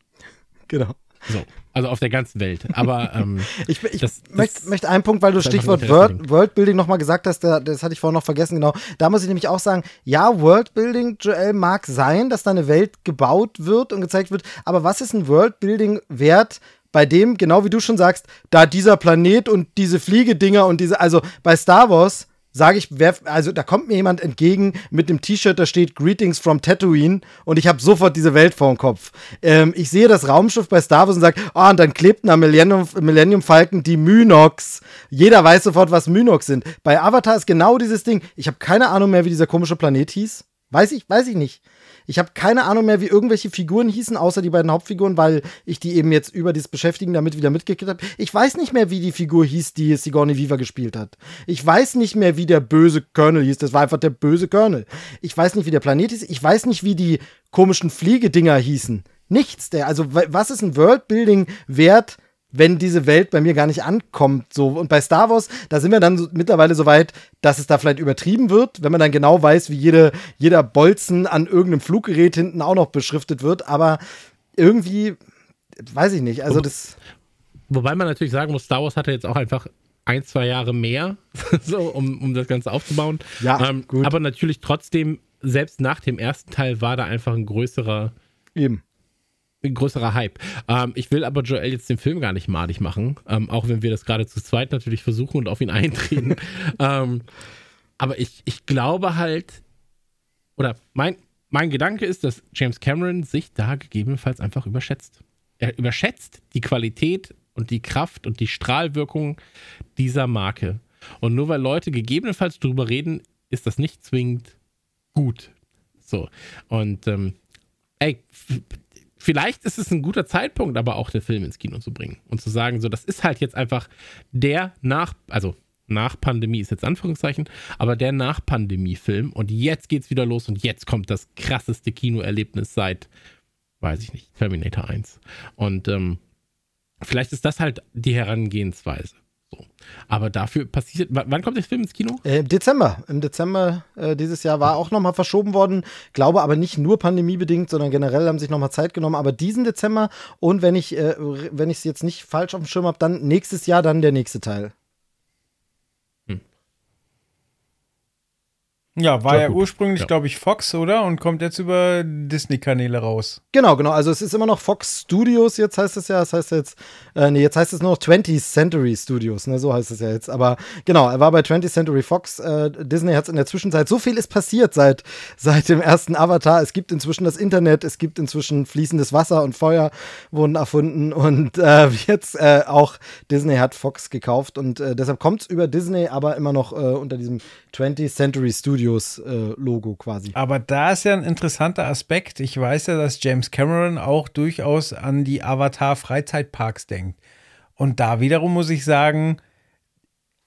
Genau. 0.67 0.95
So, 1.29 1.43
also 1.73 1.89
auf 1.89 1.99
der 1.99 2.09
ganzen 2.09 2.39
Welt. 2.39 2.65
Aber 2.73 3.11
ähm, 3.15 3.39
ich, 3.67 3.83
ich 3.83 4.01
das, 4.01 4.21
möchte, 4.29 4.59
das 4.59 4.65
möchte 4.69 4.89
einen 4.89 5.03
Punkt, 5.03 5.21
weil 5.21 5.33
du 5.33 5.41
Stichwort 5.41 5.87
World, 5.89 6.29
Worldbuilding 6.29 6.75
nochmal 6.75 6.97
gesagt 6.97 7.27
hast, 7.27 7.43
das 7.43 7.83
hatte 7.83 7.93
ich 7.93 7.99
vorhin 7.99 8.13
noch 8.13 8.23
vergessen, 8.23 8.55
genau. 8.55 8.73
Da 8.97 9.09
muss 9.09 9.23
ich 9.23 9.27
nämlich 9.27 9.47
auch 9.47 9.59
sagen, 9.59 9.83
ja, 10.03 10.39
Worldbuilding, 10.39 11.17
Joel, 11.19 11.53
mag 11.53 11.85
sein, 11.87 12.29
dass 12.29 12.43
da 12.43 12.51
eine 12.51 12.67
Welt 12.67 13.03
gebaut 13.03 13.57
wird 13.57 13.91
und 13.91 14.01
gezeigt 14.01 14.31
wird, 14.31 14.43
aber 14.65 14.83
was 14.83 15.01
ist 15.01 15.13
ein 15.13 15.27
Worldbuilding 15.27 16.01
wert, 16.09 16.59
bei 16.91 17.07
dem, 17.07 17.37
genau 17.37 17.65
wie 17.65 17.71
du 17.71 17.79
schon 17.79 17.97
sagst, 17.97 18.27
da 18.51 18.65
dieser 18.67 18.97
Planet 18.97 19.49
und 19.49 19.67
diese 19.77 19.99
Fliegedinger 19.99 20.67
und 20.67 20.79
diese, 20.79 21.01
also 21.01 21.21
bei 21.41 21.55
Star 21.57 21.89
Wars 21.89 22.27
sage 22.53 22.77
ich, 22.77 22.87
wer, 22.91 23.15
also 23.25 23.51
da 23.51 23.63
kommt 23.63 23.87
mir 23.87 23.95
jemand 23.95 24.21
entgegen 24.21 24.73
mit 24.91 25.09
einem 25.09 25.19
T-Shirt, 25.19 25.57
da 25.57 25.65
steht 25.65 25.95
Greetings 25.95 26.39
from 26.39 26.61
Tatooine 26.61 27.21
und 27.45 27.57
ich 27.59 27.67
habe 27.67 27.81
sofort 27.81 28.15
diese 28.15 28.33
Welt 28.33 28.53
vor 28.53 28.71
dem 28.71 28.77
Kopf. 28.77 29.11
Ähm, 29.41 29.73
ich 29.75 29.89
sehe 29.89 30.07
das 30.07 30.27
Raumschiff 30.27 30.69
bei 30.69 30.79
Star 30.79 31.07
Wars 31.07 31.17
und 31.17 31.21
sage, 31.21 31.41
ah, 31.53 31.67
oh, 31.67 31.69
und 31.71 31.79
dann 31.79 31.93
klebt 31.93 32.29
am 32.29 32.39
Millennium, 32.39 32.87
Millennium 33.01 33.41
Falcon 33.41 33.83
die 33.83 33.97
Mynox. 33.97 34.81
Jeder 35.09 35.43
weiß 35.43 35.63
sofort, 35.63 35.91
was 35.91 36.07
Mynox 36.07 36.45
sind. 36.45 36.63
Bei 36.83 37.01
Avatar 37.01 37.35
ist 37.35 37.47
genau 37.47 37.77
dieses 37.77 38.03
Ding. 38.03 38.21
Ich 38.35 38.47
habe 38.47 38.57
keine 38.59 38.89
Ahnung 38.89 39.09
mehr, 39.09 39.25
wie 39.25 39.29
dieser 39.29 39.47
komische 39.47 39.75
Planet 39.75 40.11
hieß. 40.11 40.45
Weiß 40.69 40.91
ich, 40.91 41.09
weiß 41.09 41.27
ich 41.27 41.35
nicht. 41.35 41.61
Ich 42.05 42.19
habe 42.19 42.31
keine 42.33 42.63
Ahnung 42.63 42.85
mehr, 42.85 43.01
wie 43.01 43.07
irgendwelche 43.07 43.49
Figuren 43.49 43.89
hießen, 43.89 44.17
außer 44.17 44.41
die 44.41 44.49
beiden 44.49 44.71
Hauptfiguren, 44.71 45.17
weil 45.17 45.41
ich 45.65 45.79
die 45.79 45.95
eben 45.95 46.11
jetzt 46.11 46.33
über 46.33 46.53
das 46.53 46.67
Beschäftigen 46.67 47.13
damit 47.13 47.37
wieder 47.37 47.49
mitgekriegt 47.49 47.89
habe. 47.89 48.03
Ich 48.17 48.33
weiß 48.33 48.57
nicht 48.57 48.73
mehr, 48.73 48.89
wie 48.89 48.99
die 48.99 49.11
Figur 49.11 49.45
hieß, 49.45 49.73
die 49.73 49.95
Sigourney 49.95 50.37
Weaver 50.37 50.57
gespielt 50.57 50.95
hat. 50.95 51.17
Ich 51.47 51.65
weiß 51.65 51.95
nicht 51.95 52.15
mehr, 52.15 52.37
wie 52.37 52.45
der 52.45 52.59
böse 52.59 53.01
Colonel 53.13 53.43
hieß. 53.43 53.57
Das 53.57 53.73
war 53.73 53.81
einfach 53.81 53.99
der 53.99 54.09
böse 54.09 54.47
Colonel. 54.47 54.85
Ich 55.21 55.35
weiß 55.35 55.55
nicht, 55.55 55.65
wie 55.65 55.71
der 55.71 55.79
Planet 55.79 56.11
hieß. 56.11 56.23
Ich 56.23 56.41
weiß 56.41 56.65
nicht, 56.65 56.83
wie 56.83 56.95
die 56.95 57.19
komischen 57.51 57.89
Fliegedinger 57.89 58.57
hießen. 58.57 59.03
Nichts. 59.29 59.69
Der, 59.69 59.87
also, 59.87 60.07
was 60.09 60.51
ist 60.51 60.61
ein 60.61 60.75
Worldbuilding 60.75 61.47
wert, 61.67 62.17
wenn 62.53 62.77
diese 62.77 63.05
Welt 63.05 63.31
bei 63.31 63.41
mir 63.41 63.53
gar 63.53 63.67
nicht 63.67 63.83
ankommt. 63.83 64.53
So. 64.53 64.67
Und 64.67 64.87
bei 64.87 65.01
Star 65.01 65.29
Wars, 65.29 65.49
da 65.69 65.81
sind 65.81 65.91
wir 65.91 65.99
dann 65.99 66.17
so, 66.17 66.27
mittlerweile 66.31 66.75
so 66.75 66.85
weit, 66.85 67.11
dass 67.41 67.59
es 67.59 67.67
da 67.67 67.79
vielleicht 67.79 67.99
übertrieben 67.99 68.49
wird, 68.49 68.83
wenn 68.83 68.91
man 68.91 69.01
dann 69.01 69.11
genau 69.11 69.41
weiß, 69.41 69.71
wie 69.71 69.75
jede, 69.75 70.11
jeder 70.37 70.63
Bolzen 70.63 71.27
an 71.27 71.47
irgendeinem 71.47 71.81
Fluggerät 71.81 72.35
hinten 72.35 72.61
auch 72.61 72.75
noch 72.75 72.87
beschriftet 72.87 73.41
wird. 73.41 73.67
Aber 73.67 73.97
irgendwie, 74.55 75.15
weiß 75.93 76.13
ich 76.13 76.21
nicht. 76.21 76.45
Also 76.45 76.61
das. 76.61 76.95
Wobei 77.69 77.95
man 77.95 78.07
natürlich 78.07 78.31
sagen 78.31 78.51
muss, 78.51 78.65
Star 78.65 78.83
Wars 78.83 78.95
hatte 78.95 79.11
jetzt 79.11 79.25
auch 79.25 79.35
einfach 79.35 79.65
ein, 80.05 80.23
zwei 80.23 80.45
Jahre 80.45 80.73
mehr, 80.73 81.17
so, 81.63 81.79
um, 81.79 82.21
um 82.21 82.33
das 82.35 82.47
Ganze 82.47 82.71
aufzubauen. 82.71 83.17
Ja, 83.41 83.67
ähm, 83.67 83.85
gut. 83.87 84.05
Aber 84.05 84.19
natürlich 84.19 84.59
trotzdem, 84.59 85.19
selbst 85.41 85.81
nach 85.81 86.01
dem 86.01 86.19
ersten 86.19 86.51
Teil 86.51 86.81
war 86.81 86.97
da 86.97 87.05
einfach 87.05 87.33
ein 87.33 87.47
größerer. 87.47 88.13
Eben 88.53 88.83
größerer 89.71 90.13
Hype. 90.13 90.39
Ähm, 90.67 90.91
ich 90.95 91.11
will 91.11 91.23
aber 91.23 91.41
Joel 91.41 91.71
jetzt 91.71 91.89
den 91.89 91.97
Film 91.97 92.19
gar 92.19 92.33
nicht 92.33 92.47
madig 92.47 92.81
machen, 92.81 93.17
ähm, 93.27 93.49
auch 93.49 93.67
wenn 93.67 93.81
wir 93.81 93.91
das 93.91 94.05
gerade 94.05 94.25
zu 94.25 94.41
zweit 94.41 94.71
natürlich 94.71 95.03
versuchen 95.03 95.37
und 95.37 95.47
auf 95.47 95.61
ihn 95.61 95.69
eintreten. 95.69 96.35
ähm, 96.79 97.21
aber 97.97 98.19
ich, 98.19 98.41
ich 98.45 98.65
glaube 98.65 99.15
halt, 99.15 99.63
oder 100.57 100.75
mein, 100.93 101.17
mein 101.49 101.69
Gedanke 101.69 102.05
ist, 102.05 102.23
dass 102.23 102.43
James 102.53 102.79
Cameron 102.79 103.23
sich 103.23 103.53
da 103.53 103.75
gegebenenfalls 103.75 104.39
einfach 104.39 104.65
überschätzt. 104.65 105.21
Er 105.57 105.77
überschätzt 105.77 106.41
die 106.53 106.61
Qualität 106.61 107.33
und 107.53 107.69
die 107.69 107.81
Kraft 107.81 108.27
und 108.27 108.39
die 108.39 108.47
Strahlwirkung 108.47 109.39
dieser 109.97 110.27
Marke. 110.27 110.79
Und 111.19 111.35
nur 111.35 111.47
weil 111.47 111.61
Leute 111.61 111.91
gegebenenfalls 111.91 112.59
drüber 112.59 112.89
reden, 112.89 113.21
ist 113.49 113.67
das 113.67 113.77
nicht 113.77 114.03
zwingend 114.03 114.57
gut. 115.13 115.51
So. 115.99 116.29
Und 116.67 117.07
ähm, 117.07 117.35
ey, 117.99 118.23
vielleicht 119.23 119.63
ist 119.63 119.77
es 119.77 119.89
ein 119.89 120.01
guter 120.01 120.25
Zeitpunkt, 120.25 120.77
aber 120.77 120.97
auch 120.97 121.09
den 121.09 121.21
Film 121.21 121.45
ins 121.45 121.57
Kino 121.57 121.79
zu 121.79 121.93
bringen 121.93 122.17
und 122.27 122.41
zu 122.41 122.49
sagen, 122.49 122.81
so, 122.81 122.89
das 122.89 123.05
ist 123.05 123.23
halt 123.23 123.39
jetzt 123.39 123.55
einfach 123.55 123.87
der 124.33 124.73
nach, 124.81 125.13
also 125.29 125.55
nach 125.87 126.19
Pandemie 126.19 126.59
ist 126.59 126.71
jetzt 126.71 126.83
Anführungszeichen, 126.83 127.49
aber 127.77 127.95
der 127.95 128.11
nach 128.11 128.45
Pandemie-Film 128.45 129.31
und 129.31 129.49
jetzt 129.49 129.87
geht's 129.87 130.09
wieder 130.09 130.25
los 130.25 130.49
und 130.49 130.61
jetzt 130.63 130.87
kommt 130.87 131.09
das 131.09 131.29
krasseste 131.35 131.93
Kinoerlebnis 131.93 132.73
seit, 132.73 133.07
weiß 133.79 134.01
ich 134.03 134.11
nicht, 134.11 134.33
Terminator 134.35 134.89
1. 134.89 135.21
Und 135.55 135.87
ähm, 135.87 136.17
vielleicht 137.01 137.31
ist 137.31 137.45
das 137.45 137.61
halt 137.61 137.81
die 137.93 138.15
Herangehensweise. 138.15 139.15
So. 139.57 139.65
Aber 140.07 140.29
dafür 140.29 140.65
passiert. 140.65 141.09
Wann 141.11 141.41
kommt 141.41 141.57
der 141.57 141.63
Film 141.63 141.81
ins 141.81 141.93
Kino? 141.93 142.15
Äh, 142.23 142.43
Dezember. 142.43 143.03
Im 143.07 143.21
Dezember 143.21 143.83
äh, 143.95 144.15
dieses 144.15 144.43
Jahr 144.43 144.59
war 144.59 144.75
auch 144.75 144.91
nochmal 144.91 145.13
verschoben 145.13 145.53
worden. 145.53 145.83
Glaube 146.13 146.41
aber 146.41 146.55
nicht 146.55 146.77
nur 146.77 146.97
pandemiebedingt, 146.97 147.69
sondern 147.69 147.91
generell 147.91 148.27
haben 148.27 148.39
sich 148.39 148.49
nochmal 148.49 148.71
Zeit 148.71 148.93
genommen. 148.93 149.15
Aber 149.15 149.31
diesen 149.31 149.63
Dezember 149.63 150.09
und 150.39 150.61
wenn 150.61 150.75
ich 150.75 150.97
äh, 150.97 151.15
wenn 151.17 151.69
ich 151.69 151.77
es 151.77 151.83
jetzt 151.83 152.03
nicht 152.03 152.23
falsch 152.23 152.53
auf 152.53 152.61
dem 152.61 152.67
Schirm 152.67 152.85
habe, 152.85 152.97
dann 152.97 153.21
nächstes 153.27 153.65
Jahr 153.65 153.81
dann 153.81 154.01
der 154.01 154.11
nächste 154.11 154.39
Teil. 154.39 154.73
Ja, 158.95 159.23
war 159.23 159.39
ja, 159.41 159.49
ursprünglich, 159.49 160.01
ja. 160.01 160.05
glaube 160.05 160.27
ich, 160.27 160.37
Fox, 160.37 160.75
oder? 160.75 161.03
Und 161.03 161.19
kommt 161.19 161.41
jetzt 161.41 161.57
über 161.57 162.03
Disney-Kanäle 162.05 162.99
raus. 162.99 163.41
Genau, 163.51 163.75
genau. 163.75 163.89
Also 163.89 164.11
es 164.11 164.21
ist 164.21 164.35
immer 164.35 164.45
noch 164.45 164.59
Fox 164.59 165.01
Studios, 165.01 165.57
jetzt 165.57 165.79
heißt 165.79 165.97
es 165.97 166.09
ja. 166.09 166.19
Das 166.19 166.31
heißt 166.31 166.51
jetzt, 166.51 166.77
äh, 167.15 167.31
nee, 167.31 167.41
jetzt 167.41 167.55
heißt 167.55 167.73
es 167.73 167.81
nur 167.81 167.89
noch 167.89 167.97
20th 167.97 168.39
Century 168.39 168.95
Studios, 168.95 169.47
ne? 169.47 169.57
So 169.57 169.73
heißt 169.73 169.89
es 169.89 169.99
ja 169.99 170.11
jetzt. 170.11 170.29
Aber 170.29 170.57
genau, 170.85 171.09
er 171.09 171.19
war 171.19 171.31
bei 171.31 171.39
20th 171.39 171.71
Century 171.71 172.03
Fox. 172.03 172.37
Äh, 172.37 172.69
Disney 172.69 173.13
hat 173.13 173.23
es 173.23 173.29
in 173.29 173.35
der 173.35 173.47
Zwischenzeit, 173.47 173.89
so 173.89 173.97
viel 173.97 174.15
ist 174.15 174.27
passiert 174.27 174.75
seit, 174.75 175.01
seit 175.37 175.69
dem 175.69 175.81
ersten 175.81 176.15
Avatar. 176.15 176.61
Es 176.61 176.71
gibt 176.71 176.91
inzwischen 176.91 177.23
das 177.23 177.35
Internet, 177.35 177.83
es 177.83 177.97
gibt 177.97 178.19
inzwischen 178.19 178.67
fließendes 178.67 179.11
Wasser 179.11 179.41
und 179.41 179.57
Feuer 179.57 179.89
wurden 180.29 180.53
erfunden. 180.53 181.13
Und 181.13 181.57
äh, 181.57 181.87
jetzt 181.87 182.35
äh, 182.35 182.61
auch 182.67 182.99
Disney 183.31 183.55
hat 183.55 183.73
Fox 183.73 184.11
gekauft 184.11 184.59
und 184.59 184.79
äh, 184.79 184.95
deshalb 184.95 185.17
kommt 185.19 185.41
es 185.41 185.47
über 185.47 185.67
Disney, 185.67 186.09
aber 186.09 186.37
immer 186.37 186.53
noch 186.53 186.73
äh, 186.73 186.75
unter 186.75 187.17
diesem 187.17 187.39
20th 187.73 188.15
Century 188.15 188.51
Studios 188.51 189.19
äh, 189.19 189.53
Logo 189.57 189.95
quasi. 189.95 190.31
Aber 190.33 190.59
da 190.59 190.91
ist 190.91 191.05
ja 191.05 191.13
ein 191.13 191.23
interessanter 191.23 191.87
Aspekt. 191.87 192.39
Ich 192.39 192.59
weiß 192.59 192.87
ja, 192.87 192.97
dass 192.97 193.21
James 193.23 193.51
Cameron 193.51 193.97
auch 193.97 194.27
durchaus 194.27 194.93
an 194.93 195.23
die 195.23 195.43
Avatar 195.43 195.95
Freizeitparks 195.95 196.87
denkt. 196.87 197.19
Und 197.75 197.99
da 197.99 198.19
wiederum 198.19 198.53
muss 198.53 198.69
ich 198.69 198.85
sagen, 198.85 199.37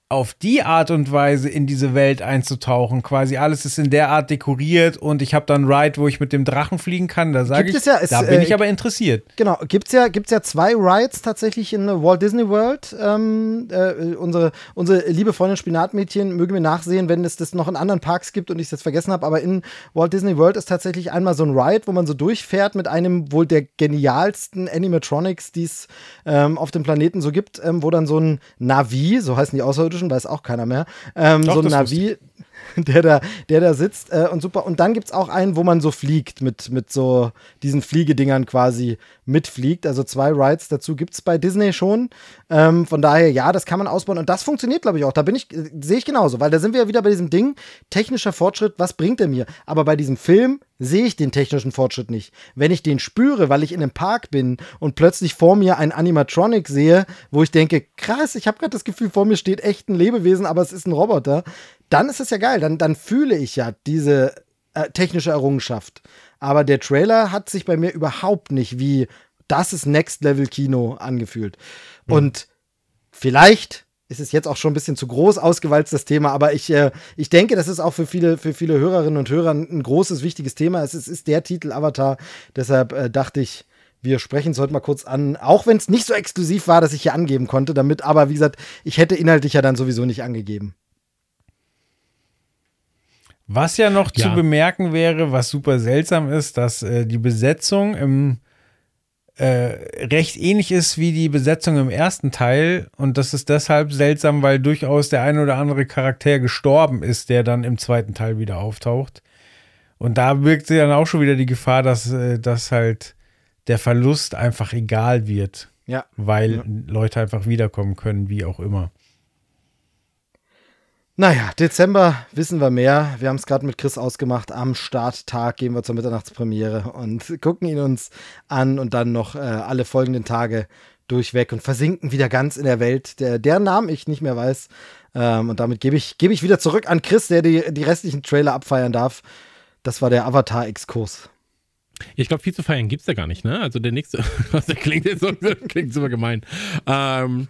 auf 0.09 0.33
die 0.33 0.63
Art 0.63 0.89
und 0.89 1.11
Weise 1.11 1.49
in 1.49 1.67
diese 1.67 1.93
Welt 1.93 2.21
einzutauchen. 2.21 3.03
Quasi 3.03 3.35
alles 3.35 3.65
ist 3.65 3.77
in 3.77 3.89
der 3.89 4.07
Art 4.07 4.29
dekoriert 4.29 4.95
und 4.95 5.21
ich 5.21 5.33
habe 5.33 5.45
dann 5.45 5.65
Ride, 5.65 5.99
wo 5.99 6.07
ich 6.07 6.21
mit 6.21 6.31
dem 6.31 6.45
Drachen 6.45 6.79
fliegen 6.79 7.07
kann. 7.07 7.33
Da 7.33 7.43
sage 7.43 7.69
ich, 7.69 7.85
ja, 7.85 7.97
es, 8.01 8.11
da 8.11 8.21
bin 8.21 8.39
äh, 8.39 8.43
ich 8.43 8.53
aber 8.53 8.67
interessiert. 8.67 9.25
Genau, 9.35 9.57
gibt 9.67 9.87
es 9.87 9.93
ja, 9.93 10.07
gibt's 10.07 10.31
ja 10.31 10.41
zwei 10.41 10.73
Rides 10.75 11.21
tatsächlich 11.21 11.73
in 11.73 11.87
Walt 11.87 12.21
Disney 12.21 12.47
World. 12.47 12.95
Ähm, 12.97 13.67
äh, 13.69 14.15
unsere, 14.15 14.53
unsere 14.75 15.09
liebe 15.09 15.33
Freundin 15.33 15.57
Spinatmädchen 15.57 16.37
mögen 16.37 16.53
wir 16.53 16.61
nachsehen, 16.61 17.09
wenn 17.09 17.25
es 17.25 17.35
das 17.35 17.53
noch 17.53 17.67
in 17.67 17.75
anderen 17.75 17.99
Parks 17.99 18.31
gibt 18.31 18.49
und 18.49 18.59
ich 18.59 18.67
es 18.67 18.71
jetzt 18.71 18.83
vergessen 18.83 19.11
habe. 19.11 19.25
Aber 19.25 19.41
in 19.41 19.61
Walt 19.93 20.13
Disney 20.13 20.37
World 20.37 20.55
ist 20.55 20.69
tatsächlich 20.69 21.11
einmal 21.11 21.33
so 21.33 21.43
ein 21.43 21.51
Ride, 21.51 21.85
wo 21.85 21.91
man 21.91 22.07
so 22.07 22.13
durchfährt 22.13 22.75
mit 22.75 22.87
einem 22.87 23.29
wohl 23.33 23.45
der 23.45 23.63
genialsten 23.75 24.69
Animatronics, 24.69 25.51
die 25.51 25.65
es 25.65 25.89
ähm, 26.25 26.57
auf 26.57 26.71
dem 26.71 26.83
Planeten 26.83 27.19
so 27.19 27.33
gibt, 27.33 27.59
ähm, 27.61 27.83
wo 27.83 27.91
dann 27.91 28.07
so 28.07 28.21
ein 28.21 28.39
Navi, 28.57 29.19
so 29.19 29.35
heißen 29.35 29.57
die 29.57 29.63
Außerirdischen, 29.63 29.96
Außerirdischen, 29.97 30.09
weiß 30.11 30.25
auch 30.25 30.43
keiner 30.43 30.65
mehr. 30.65 30.85
Ähm, 31.15 31.43
Doch, 31.43 31.55
so 31.55 31.61
ein 31.61 31.67
Navi. 31.67 32.17
der 32.77 33.01
da, 33.01 33.21
der 33.49 33.61
da 33.61 33.73
sitzt 33.73 34.11
äh, 34.11 34.27
und 34.31 34.41
super. 34.41 34.65
Und 34.65 34.79
dann 34.79 34.93
gibt 34.93 35.07
es 35.07 35.11
auch 35.13 35.29
einen, 35.29 35.55
wo 35.55 35.63
man 35.63 35.81
so 35.81 35.91
fliegt, 35.91 36.41
mit, 36.41 36.69
mit 36.69 36.91
so 36.91 37.31
diesen 37.63 37.81
Fliegedingern 37.81 38.45
quasi 38.45 38.97
mitfliegt. 39.25 39.85
Also 39.85 40.03
zwei 40.03 40.31
Rides 40.31 40.67
dazu 40.67 40.95
gibt 40.95 41.13
es 41.13 41.21
bei 41.21 41.37
Disney 41.37 41.73
schon. 41.73 42.09
Ähm, 42.49 42.85
von 42.85 43.01
daher, 43.01 43.31
ja, 43.31 43.51
das 43.51 43.65
kann 43.65 43.79
man 43.79 43.87
ausbauen. 43.87 44.17
Und 44.17 44.29
das 44.29 44.43
funktioniert, 44.43 44.81
glaube 44.81 44.99
ich, 44.99 45.05
auch. 45.05 45.13
Da 45.13 45.21
bin 45.21 45.35
ich, 45.35 45.53
äh, 45.53 45.69
sehe 45.81 45.97
ich 45.97 46.05
genauso, 46.05 46.39
weil 46.39 46.51
da 46.51 46.59
sind 46.59 46.73
wir 46.73 46.81
ja 46.81 46.87
wieder 46.87 47.01
bei 47.01 47.09
diesem 47.09 47.29
Ding, 47.29 47.55
technischer 47.89 48.33
Fortschritt, 48.33 48.75
was 48.77 48.93
bringt 48.93 49.21
er 49.21 49.27
mir? 49.27 49.45
Aber 49.65 49.85
bei 49.85 49.95
diesem 49.95 50.17
Film 50.17 50.59
sehe 50.79 51.05
ich 51.05 51.15
den 51.15 51.31
technischen 51.31 51.71
Fortschritt 51.71 52.11
nicht. 52.11 52.33
Wenn 52.55 52.71
ich 52.71 52.83
den 52.83 52.99
spüre, 52.99 53.49
weil 53.49 53.63
ich 53.63 53.71
in 53.71 53.81
einem 53.81 53.91
Park 53.91 54.29
bin 54.29 54.57
und 54.79 54.95
plötzlich 54.95 55.33
vor 55.33 55.55
mir 55.55 55.77
ein 55.77 55.91
Animatronic 55.91 56.67
sehe, 56.67 57.05
wo 57.31 57.43
ich 57.43 57.51
denke, 57.51 57.85
krass, 57.97 58.35
ich 58.35 58.47
habe 58.47 58.59
gerade 58.59 58.71
das 58.71 58.83
Gefühl, 58.83 59.09
vor 59.09 59.25
mir 59.25 59.37
steht 59.37 59.61
echt 59.61 59.89
ein 59.89 59.95
Lebewesen, 59.95 60.45
aber 60.45 60.61
es 60.61 60.71
ist 60.71 60.87
ein 60.87 60.91
Roboter, 60.91 61.43
dann 61.89 62.09
ist 62.09 62.19
es 62.19 62.29
ja 62.29 62.37
geil. 62.37 62.59
Dann, 62.59 62.77
dann 62.77 62.95
fühle 62.95 63.37
ich 63.37 63.55
ja 63.55 63.73
diese 63.85 64.33
äh, 64.73 64.89
technische 64.91 65.31
Errungenschaft. 65.31 66.01
Aber 66.39 66.63
der 66.63 66.79
Trailer 66.79 67.31
hat 67.31 67.49
sich 67.49 67.65
bei 67.65 67.77
mir 67.77 67.91
überhaupt 67.91 68.51
nicht 68.51 68.79
wie 68.79 69.07
das 69.47 69.73
ist 69.73 69.85
Next 69.85 70.23
Level 70.23 70.47
Kino 70.47 70.93
angefühlt. 70.95 71.57
Mhm. 72.05 72.13
Und 72.13 72.47
vielleicht 73.11 73.85
ist 74.09 74.19
es 74.19 74.31
jetzt 74.31 74.47
auch 74.47 74.57
schon 74.57 74.71
ein 74.71 74.73
bisschen 74.73 74.95
zu 74.95 75.07
groß 75.07 75.37
ausgewalzt, 75.37 75.91
das 75.91 76.05
Thema, 76.05 76.31
aber 76.31 76.53
ich, 76.53 76.69
äh, 76.69 76.91
ich 77.17 77.29
denke, 77.29 77.55
das 77.55 77.67
ist 77.67 77.79
auch 77.79 77.93
für 77.93 78.05
viele, 78.05 78.37
für 78.37 78.53
viele 78.53 78.77
Hörerinnen 78.77 79.17
und 79.17 79.29
Hörer 79.29 79.51
ein 79.51 79.83
großes, 79.83 80.23
wichtiges 80.23 80.55
Thema. 80.55 80.81
Es 80.83 80.93
ist, 80.93 81.07
ist 81.07 81.27
der 81.27 81.43
Titel 81.43 81.73
Avatar. 81.73 82.17
Deshalb 82.55 82.93
äh, 82.93 83.09
dachte 83.09 83.41
ich, 83.41 83.65
wir 84.01 84.19
sprechen 84.19 84.51
es 84.51 84.59
heute 84.59 84.71
mal 84.71 84.79
kurz 84.79 85.05
an, 85.05 85.35
auch 85.35 85.67
wenn 85.67 85.77
es 85.77 85.89
nicht 85.89 86.05
so 86.05 86.13
exklusiv 86.13 86.67
war, 86.67 86.79
dass 86.81 86.93
ich 86.93 87.01
hier 87.01 87.13
angeben 87.13 87.47
konnte, 87.47 87.73
damit, 87.73 88.03
aber 88.03 88.29
wie 88.29 88.33
gesagt, 88.33 88.57
ich 88.83 88.97
hätte 88.97 89.15
inhaltlich 89.15 89.53
ja 89.53 89.61
dann 89.61 89.75
sowieso 89.75 90.05
nicht 90.05 90.23
angegeben. 90.23 90.75
Was 93.47 93.77
ja 93.77 93.89
noch 93.89 94.11
ja. 94.15 94.25
zu 94.25 94.35
bemerken 94.35 94.91
wäre, 94.91 95.31
was 95.31 95.49
super 95.49 95.79
seltsam 95.79 96.31
ist, 96.31 96.57
dass 96.57 96.83
äh, 96.83 97.05
die 97.05 97.17
Besetzung 97.17 97.95
im 97.95 98.39
äh, 99.37 100.05
recht 100.05 100.35
ähnlich 100.35 100.71
ist 100.71 100.97
wie 100.97 101.11
die 101.11 101.29
Besetzung 101.29 101.77
im 101.77 101.89
ersten 101.89 102.31
Teil. 102.31 102.87
Und 102.97 103.17
das 103.17 103.33
ist 103.33 103.49
deshalb 103.49 103.93
seltsam, 103.93 104.41
weil 104.41 104.59
durchaus 104.59 105.09
der 105.09 105.21
ein 105.21 105.37
oder 105.37 105.57
andere 105.57 105.85
Charakter 105.85 106.39
gestorben 106.39 107.03
ist, 107.03 107.29
der 107.29 107.43
dann 107.43 107.63
im 107.63 107.77
zweiten 107.77 108.13
Teil 108.13 108.39
wieder 108.39 108.57
auftaucht. 108.57 109.21
Und 109.99 110.17
da 110.17 110.33
birgt 110.35 110.67
sich 110.67 110.77
dann 110.77 110.91
auch 110.91 111.07
schon 111.07 111.21
wieder 111.21 111.35
die 111.35 111.45
Gefahr, 111.45 111.83
dass, 111.83 112.11
äh, 112.11 112.39
dass 112.39 112.71
halt 112.71 113.15
der 113.67 113.77
Verlust 113.77 114.35
einfach 114.35 114.73
egal 114.73 115.27
wird. 115.27 115.71
Ja. 115.85 116.05
Weil 116.17 116.55
ja. 116.55 116.63
Leute 116.87 117.21
einfach 117.21 117.45
wiederkommen 117.45 117.95
können, 117.95 118.29
wie 118.29 118.43
auch 118.43 118.59
immer. 118.59 118.91
Naja, 121.19 121.49
Dezember 121.57 122.27
wissen 122.31 122.61
wir 122.61 122.69
mehr. 122.69 123.15
Wir 123.17 123.29
haben 123.29 123.37
es 123.37 123.47
gerade 123.47 123.65
mit 123.65 123.79
Chris 123.79 123.97
ausgemacht. 123.97 124.51
Am 124.51 124.75
Starttag 124.75 125.57
gehen 125.57 125.73
wir 125.73 125.81
zur 125.81 125.95
Mitternachtspremiere 125.95 126.91
und 126.91 127.37
gucken 127.41 127.67
ihn 127.67 127.79
uns 127.79 128.11
an 128.47 128.77
und 128.77 128.93
dann 128.93 129.13
noch 129.13 129.33
äh, 129.33 129.39
alle 129.39 129.83
folgenden 129.83 130.25
Tage 130.25 130.67
durchweg 131.07 131.53
und 131.53 131.63
versinken 131.63 132.11
wieder 132.11 132.29
ganz 132.29 132.55
in 132.55 132.65
der 132.65 132.79
Welt, 132.79 133.19
der, 133.19 133.39
deren 133.39 133.63
Namen 133.63 133.89
ich 133.89 134.07
nicht 134.07 134.21
mehr 134.21 134.35
weiß. 134.35 134.67
Ähm, 135.15 135.49
und 135.49 135.59
damit 135.59 135.81
gebe 135.81 135.95
ich, 135.95 136.19
gebe 136.19 136.35
ich 136.35 136.43
wieder 136.43 136.59
zurück 136.59 136.87
an 136.87 137.01
Chris, 137.01 137.29
der 137.29 137.41
die, 137.41 137.63
die 137.71 137.83
restlichen 137.83 138.21
Trailer 138.21 138.53
abfeiern 138.53 138.93
darf. 138.93 139.23
Das 139.81 140.03
war 140.03 140.11
der 140.11 140.27
Avatar-Exkurs. 140.27 141.31
Ich 142.15 142.27
glaube, 142.27 142.43
viel 142.43 142.53
zu 142.53 142.61
feiern 142.61 142.89
gibt 142.89 143.01
es 143.01 143.07
ja 143.07 143.15
gar 143.15 143.25
nicht, 143.25 143.43
ne? 143.43 143.59
Also 143.59 143.79
der 143.79 143.91
nächste, 143.91 144.23
was 144.51 144.67
der 144.67 144.75
klingt 144.75 145.05
jetzt 145.05 145.21
so, 145.21 145.33
klingt 145.67 145.95
super 145.95 146.09
gemein. 146.09 146.41
Ähm, 146.85 147.47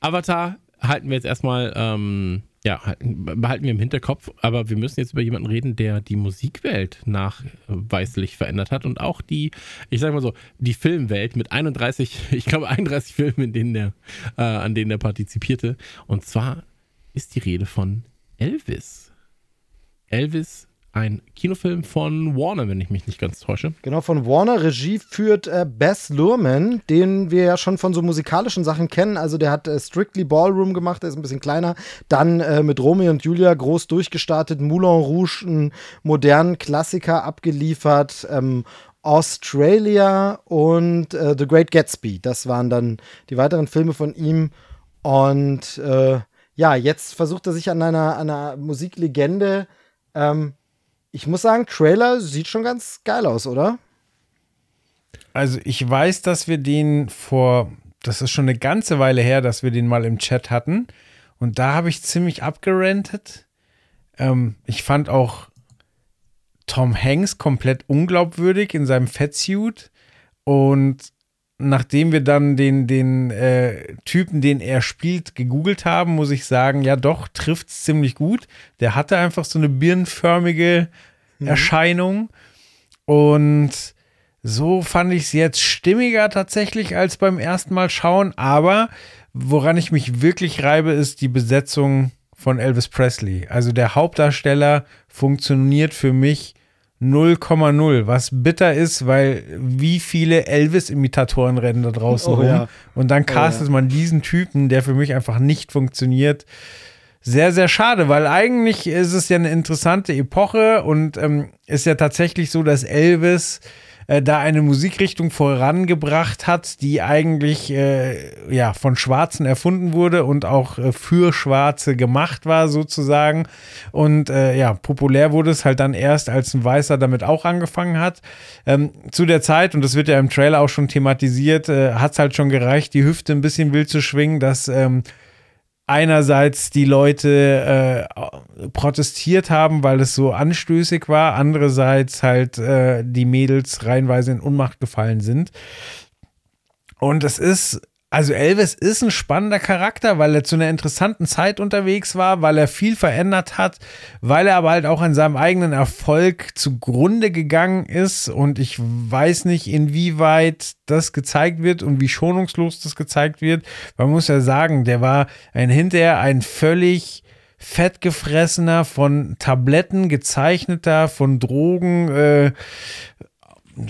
Avatar 0.00 0.58
halten 0.82 1.08
wir 1.08 1.14
jetzt 1.14 1.24
erstmal 1.24 1.72
ähm, 1.74 2.42
ja, 2.66 2.80
behalten 2.98 3.64
wir 3.64 3.70
im 3.70 3.78
Hinterkopf, 3.78 4.30
aber 4.40 4.70
wir 4.70 4.78
müssen 4.78 4.98
jetzt 4.98 5.12
über 5.12 5.20
jemanden 5.20 5.48
reden, 5.48 5.76
der 5.76 6.00
die 6.00 6.16
Musikwelt 6.16 7.02
nachweislich 7.04 8.38
verändert 8.38 8.70
hat 8.70 8.86
und 8.86 9.00
auch 9.00 9.20
die, 9.20 9.50
ich 9.90 10.00
sag 10.00 10.14
mal 10.14 10.22
so, 10.22 10.32
die 10.58 10.72
Filmwelt 10.72 11.36
mit 11.36 11.52
31, 11.52 12.18
ich 12.32 12.46
glaube 12.46 12.68
31 12.68 13.14
Filmen, 13.14 13.40
in 13.42 13.52
denen 13.52 13.74
der, 13.74 13.92
äh, 14.38 14.42
an 14.42 14.74
denen 14.74 14.90
er 14.90 14.98
partizipierte. 14.98 15.76
Und 16.06 16.24
zwar 16.24 16.64
ist 17.12 17.34
die 17.34 17.40
Rede 17.40 17.66
von 17.66 18.04
Elvis. 18.38 19.12
Elvis 20.06 20.66
ein 20.94 21.22
Kinofilm 21.34 21.82
von 21.82 22.36
Warner, 22.36 22.68
wenn 22.68 22.80
ich 22.80 22.88
mich 22.88 23.08
nicht 23.08 23.18
ganz 23.18 23.40
täusche. 23.40 23.74
Genau, 23.82 24.00
von 24.00 24.26
Warner. 24.26 24.62
Regie 24.62 25.00
führt 25.00 25.48
äh, 25.48 25.66
Bess 25.68 26.08
Luhrmann, 26.08 26.82
den 26.88 27.32
wir 27.32 27.42
ja 27.42 27.56
schon 27.56 27.78
von 27.78 27.92
so 27.92 28.00
musikalischen 28.00 28.62
Sachen 28.62 28.86
kennen. 28.86 29.16
Also 29.16 29.36
der 29.36 29.50
hat 29.50 29.66
äh, 29.66 29.80
Strictly 29.80 30.22
Ballroom 30.22 30.72
gemacht, 30.72 31.02
der 31.02 31.10
ist 31.10 31.16
ein 31.16 31.22
bisschen 31.22 31.40
kleiner. 31.40 31.74
Dann 32.08 32.38
äh, 32.38 32.62
mit 32.62 32.78
Romeo 32.78 33.10
und 33.10 33.24
Julia 33.24 33.52
groß 33.52 33.88
durchgestartet. 33.88 34.60
Moulin 34.60 35.02
Rouge, 35.02 35.44
einen 35.44 35.72
modernen 36.04 36.58
Klassiker 36.58 37.24
abgeliefert. 37.24 38.28
Ähm, 38.30 38.64
Australia 39.02 40.38
und 40.44 41.12
äh, 41.12 41.34
The 41.36 41.46
Great 41.46 41.72
Gatsby. 41.72 42.20
Das 42.20 42.46
waren 42.46 42.70
dann 42.70 42.98
die 43.30 43.36
weiteren 43.36 43.66
Filme 43.66 43.94
von 43.94 44.14
ihm. 44.14 44.50
Und 45.02 45.76
äh, 45.78 46.20
ja, 46.54 46.74
jetzt 46.76 47.14
versucht 47.14 47.48
er 47.48 47.52
sich 47.52 47.68
an 47.68 47.82
einer, 47.82 48.16
einer 48.16 48.56
Musiklegende 48.56 49.66
ähm, 50.14 50.54
ich 51.14 51.28
muss 51.28 51.42
sagen, 51.42 51.64
Trailer 51.66 52.20
sieht 52.20 52.48
schon 52.48 52.64
ganz 52.64 53.02
geil 53.04 53.24
aus, 53.24 53.46
oder? 53.46 53.78
Also 55.32 55.60
ich 55.62 55.88
weiß, 55.88 56.22
dass 56.22 56.48
wir 56.48 56.58
den 56.58 57.08
vor, 57.08 57.70
das 58.02 58.20
ist 58.20 58.32
schon 58.32 58.46
eine 58.46 58.58
ganze 58.58 58.98
Weile 58.98 59.22
her, 59.22 59.40
dass 59.40 59.62
wir 59.62 59.70
den 59.70 59.86
mal 59.86 60.04
im 60.04 60.18
Chat 60.18 60.50
hatten. 60.50 60.88
Und 61.38 61.60
da 61.60 61.72
habe 61.74 61.88
ich 61.88 62.02
ziemlich 62.02 62.42
abgerentet. 62.42 63.46
Ähm, 64.18 64.56
ich 64.66 64.82
fand 64.82 65.08
auch 65.08 65.50
Tom 66.66 67.00
Hanks 67.00 67.38
komplett 67.38 67.84
unglaubwürdig 67.86 68.74
in 68.74 68.84
seinem 68.84 69.06
Fettsuit. 69.06 69.92
Und 70.42 71.12
nachdem 71.58 72.12
wir 72.12 72.20
dann 72.20 72.56
den, 72.56 72.86
den 72.86 73.30
äh, 73.30 73.94
Typen, 74.04 74.40
den 74.40 74.60
er 74.60 74.82
spielt, 74.82 75.34
gegoogelt 75.34 75.84
haben, 75.84 76.14
muss 76.14 76.30
ich 76.30 76.44
sagen, 76.44 76.82
ja 76.82 76.96
doch, 76.96 77.28
trifft 77.28 77.68
es 77.68 77.84
ziemlich 77.84 78.14
gut. 78.14 78.46
Der 78.80 78.94
hatte 78.94 79.16
einfach 79.16 79.44
so 79.44 79.58
eine 79.58 79.68
birnenförmige 79.68 80.88
mhm. 81.38 81.46
Erscheinung. 81.46 82.30
Und 83.04 83.94
so 84.42 84.82
fand 84.82 85.12
ich 85.12 85.24
es 85.24 85.32
jetzt 85.32 85.60
stimmiger 85.60 86.28
tatsächlich 86.28 86.96
als 86.96 87.16
beim 87.16 87.38
ersten 87.38 87.74
Mal 87.74 87.88
schauen. 87.88 88.32
Aber 88.36 88.88
woran 89.32 89.76
ich 89.76 89.92
mich 89.92 90.22
wirklich 90.22 90.62
reibe, 90.62 90.92
ist 90.92 91.20
die 91.20 91.28
Besetzung 91.28 92.10
von 92.36 92.58
Elvis 92.58 92.88
Presley. 92.88 93.46
Also 93.48 93.72
der 93.72 93.94
Hauptdarsteller 93.94 94.84
funktioniert 95.08 95.94
für 95.94 96.12
mich 96.12 96.54
0,0, 97.02 98.06
was 98.06 98.30
bitter 98.32 98.72
ist, 98.72 99.06
weil 99.06 99.44
wie 99.58 100.00
viele 100.00 100.46
Elvis-Imitatoren 100.46 101.58
rennen 101.58 101.82
da 101.82 101.90
draußen 101.90 102.32
oh, 102.32 102.36
rum. 102.36 102.46
Ja. 102.46 102.68
Und 102.94 103.08
dann 103.10 103.26
castet 103.26 103.64
oh, 103.64 103.70
ja. 103.70 103.72
man 103.72 103.88
diesen 103.88 104.22
Typen, 104.22 104.68
der 104.68 104.82
für 104.82 104.94
mich 104.94 105.14
einfach 105.14 105.38
nicht 105.38 105.72
funktioniert. 105.72 106.46
Sehr, 107.20 107.52
sehr 107.52 107.68
schade, 107.68 108.08
weil 108.08 108.26
eigentlich 108.26 108.86
ist 108.86 109.14
es 109.14 109.28
ja 109.28 109.36
eine 109.36 109.50
interessante 109.50 110.12
Epoche 110.12 110.82
und 110.82 111.16
ähm, 111.16 111.50
ist 111.66 111.86
ja 111.86 111.94
tatsächlich 111.94 112.50
so, 112.50 112.62
dass 112.62 112.84
Elvis 112.84 113.60
äh, 114.06 114.22
da 114.22 114.38
eine 114.38 114.62
Musikrichtung 114.62 115.30
vorangebracht 115.30 116.46
hat, 116.46 116.80
die 116.82 117.02
eigentlich 117.02 117.70
äh, 117.72 118.52
ja 118.52 118.72
von 118.72 118.96
Schwarzen 118.96 119.46
erfunden 119.46 119.92
wurde 119.92 120.24
und 120.24 120.44
auch 120.44 120.78
äh, 120.78 120.92
für 120.92 121.32
Schwarze 121.32 121.96
gemacht 121.96 122.46
war 122.46 122.68
sozusagen. 122.68 123.46
Und 123.92 124.30
äh, 124.30 124.56
ja, 124.56 124.74
populär 124.74 125.32
wurde 125.32 125.50
es 125.50 125.64
halt 125.64 125.80
dann 125.80 125.94
erst, 125.94 126.28
als 126.28 126.54
ein 126.54 126.64
Weißer 126.64 126.98
damit 126.98 127.22
auch 127.22 127.44
angefangen 127.44 127.98
hat. 127.98 128.20
Ähm, 128.66 128.90
zu 129.10 129.26
der 129.26 129.42
Zeit, 129.42 129.74
und 129.74 129.82
das 129.82 129.94
wird 129.94 130.08
ja 130.08 130.18
im 130.18 130.30
Trailer 130.30 130.60
auch 130.60 130.68
schon 130.68 130.88
thematisiert, 130.88 131.68
äh, 131.68 131.94
hat 131.94 132.12
es 132.12 132.18
halt 132.18 132.34
schon 132.34 132.48
gereicht, 132.48 132.94
die 132.94 133.04
Hüfte 133.04 133.32
ein 133.32 133.40
bisschen 133.40 133.72
wild 133.72 133.88
zu 133.88 134.00
schwingen, 134.00 134.40
dass 134.40 134.68
ähm, 134.68 135.02
einerseits 135.86 136.70
die 136.70 136.84
Leute 136.84 138.08
äh, 138.16 138.68
protestiert 138.70 139.50
haben, 139.50 139.82
weil 139.82 140.00
es 140.00 140.14
so 140.14 140.32
anstößig 140.32 141.08
war, 141.08 141.34
andererseits 141.34 142.22
halt 142.22 142.58
äh, 142.58 143.02
die 143.04 143.26
Mädels 143.26 143.84
reihenweise 143.84 144.32
in 144.32 144.40
Unmacht 144.40 144.80
gefallen 144.80 145.20
sind. 145.20 145.50
Und 146.98 147.22
es 147.24 147.38
ist 147.38 147.82
also 148.14 148.32
Elvis 148.32 148.74
ist 148.74 149.02
ein 149.02 149.10
spannender 149.10 149.58
Charakter, 149.58 150.20
weil 150.20 150.36
er 150.36 150.44
zu 150.44 150.54
einer 150.54 150.70
interessanten 150.70 151.26
Zeit 151.26 151.58
unterwegs 151.58 152.14
war, 152.14 152.42
weil 152.42 152.56
er 152.58 152.68
viel 152.68 152.94
verändert 152.94 153.58
hat, 153.58 153.78
weil 154.20 154.46
er 154.46 154.54
aber 154.54 154.70
halt 154.70 154.86
auch 154.86 155.02
an 155.02 155.14
seinem 155.14 155.36
eigenen 155.36 155.72
Erfolg 155.72 156.56
zugrunde 156.56 157.32
gegangen 157.32 157.86
ist. 157.86 158.28
Und 158.28 158.60
ich 158.60 158.78
weiß 158.78 159.46
nicht, 159.46 159.66
inwieweit 159.66 160.74
das 160.86 161.12
gezeigt 161.12 161.60
wird 161.60 161.82
und 161.82 162.00
wie 162.00 162.08
schonungslos 162.08 162.78
das 162.78 162.94
gezeigt 162.94 163.40
wird. 163.40 163.66
Man 163.98 164.10
muss 164.10 164.28
ja 164.28 164.38
sagen, 164.38 164.84
der 164.84 165.00
war 165.00 165.26
ein 165.52 165.68
hinterher 165.68 166.20
ein 166.20 166.40
völlig 166.40 167.24
fettgefressener, 167.58 168.84
von 168.84 169.34
Tabletten 169.40 170.08
gezeichneter, 170.08 171.08
von 171.08 171.40
Drogen 171.40 172.08
äh, 172.10 172.52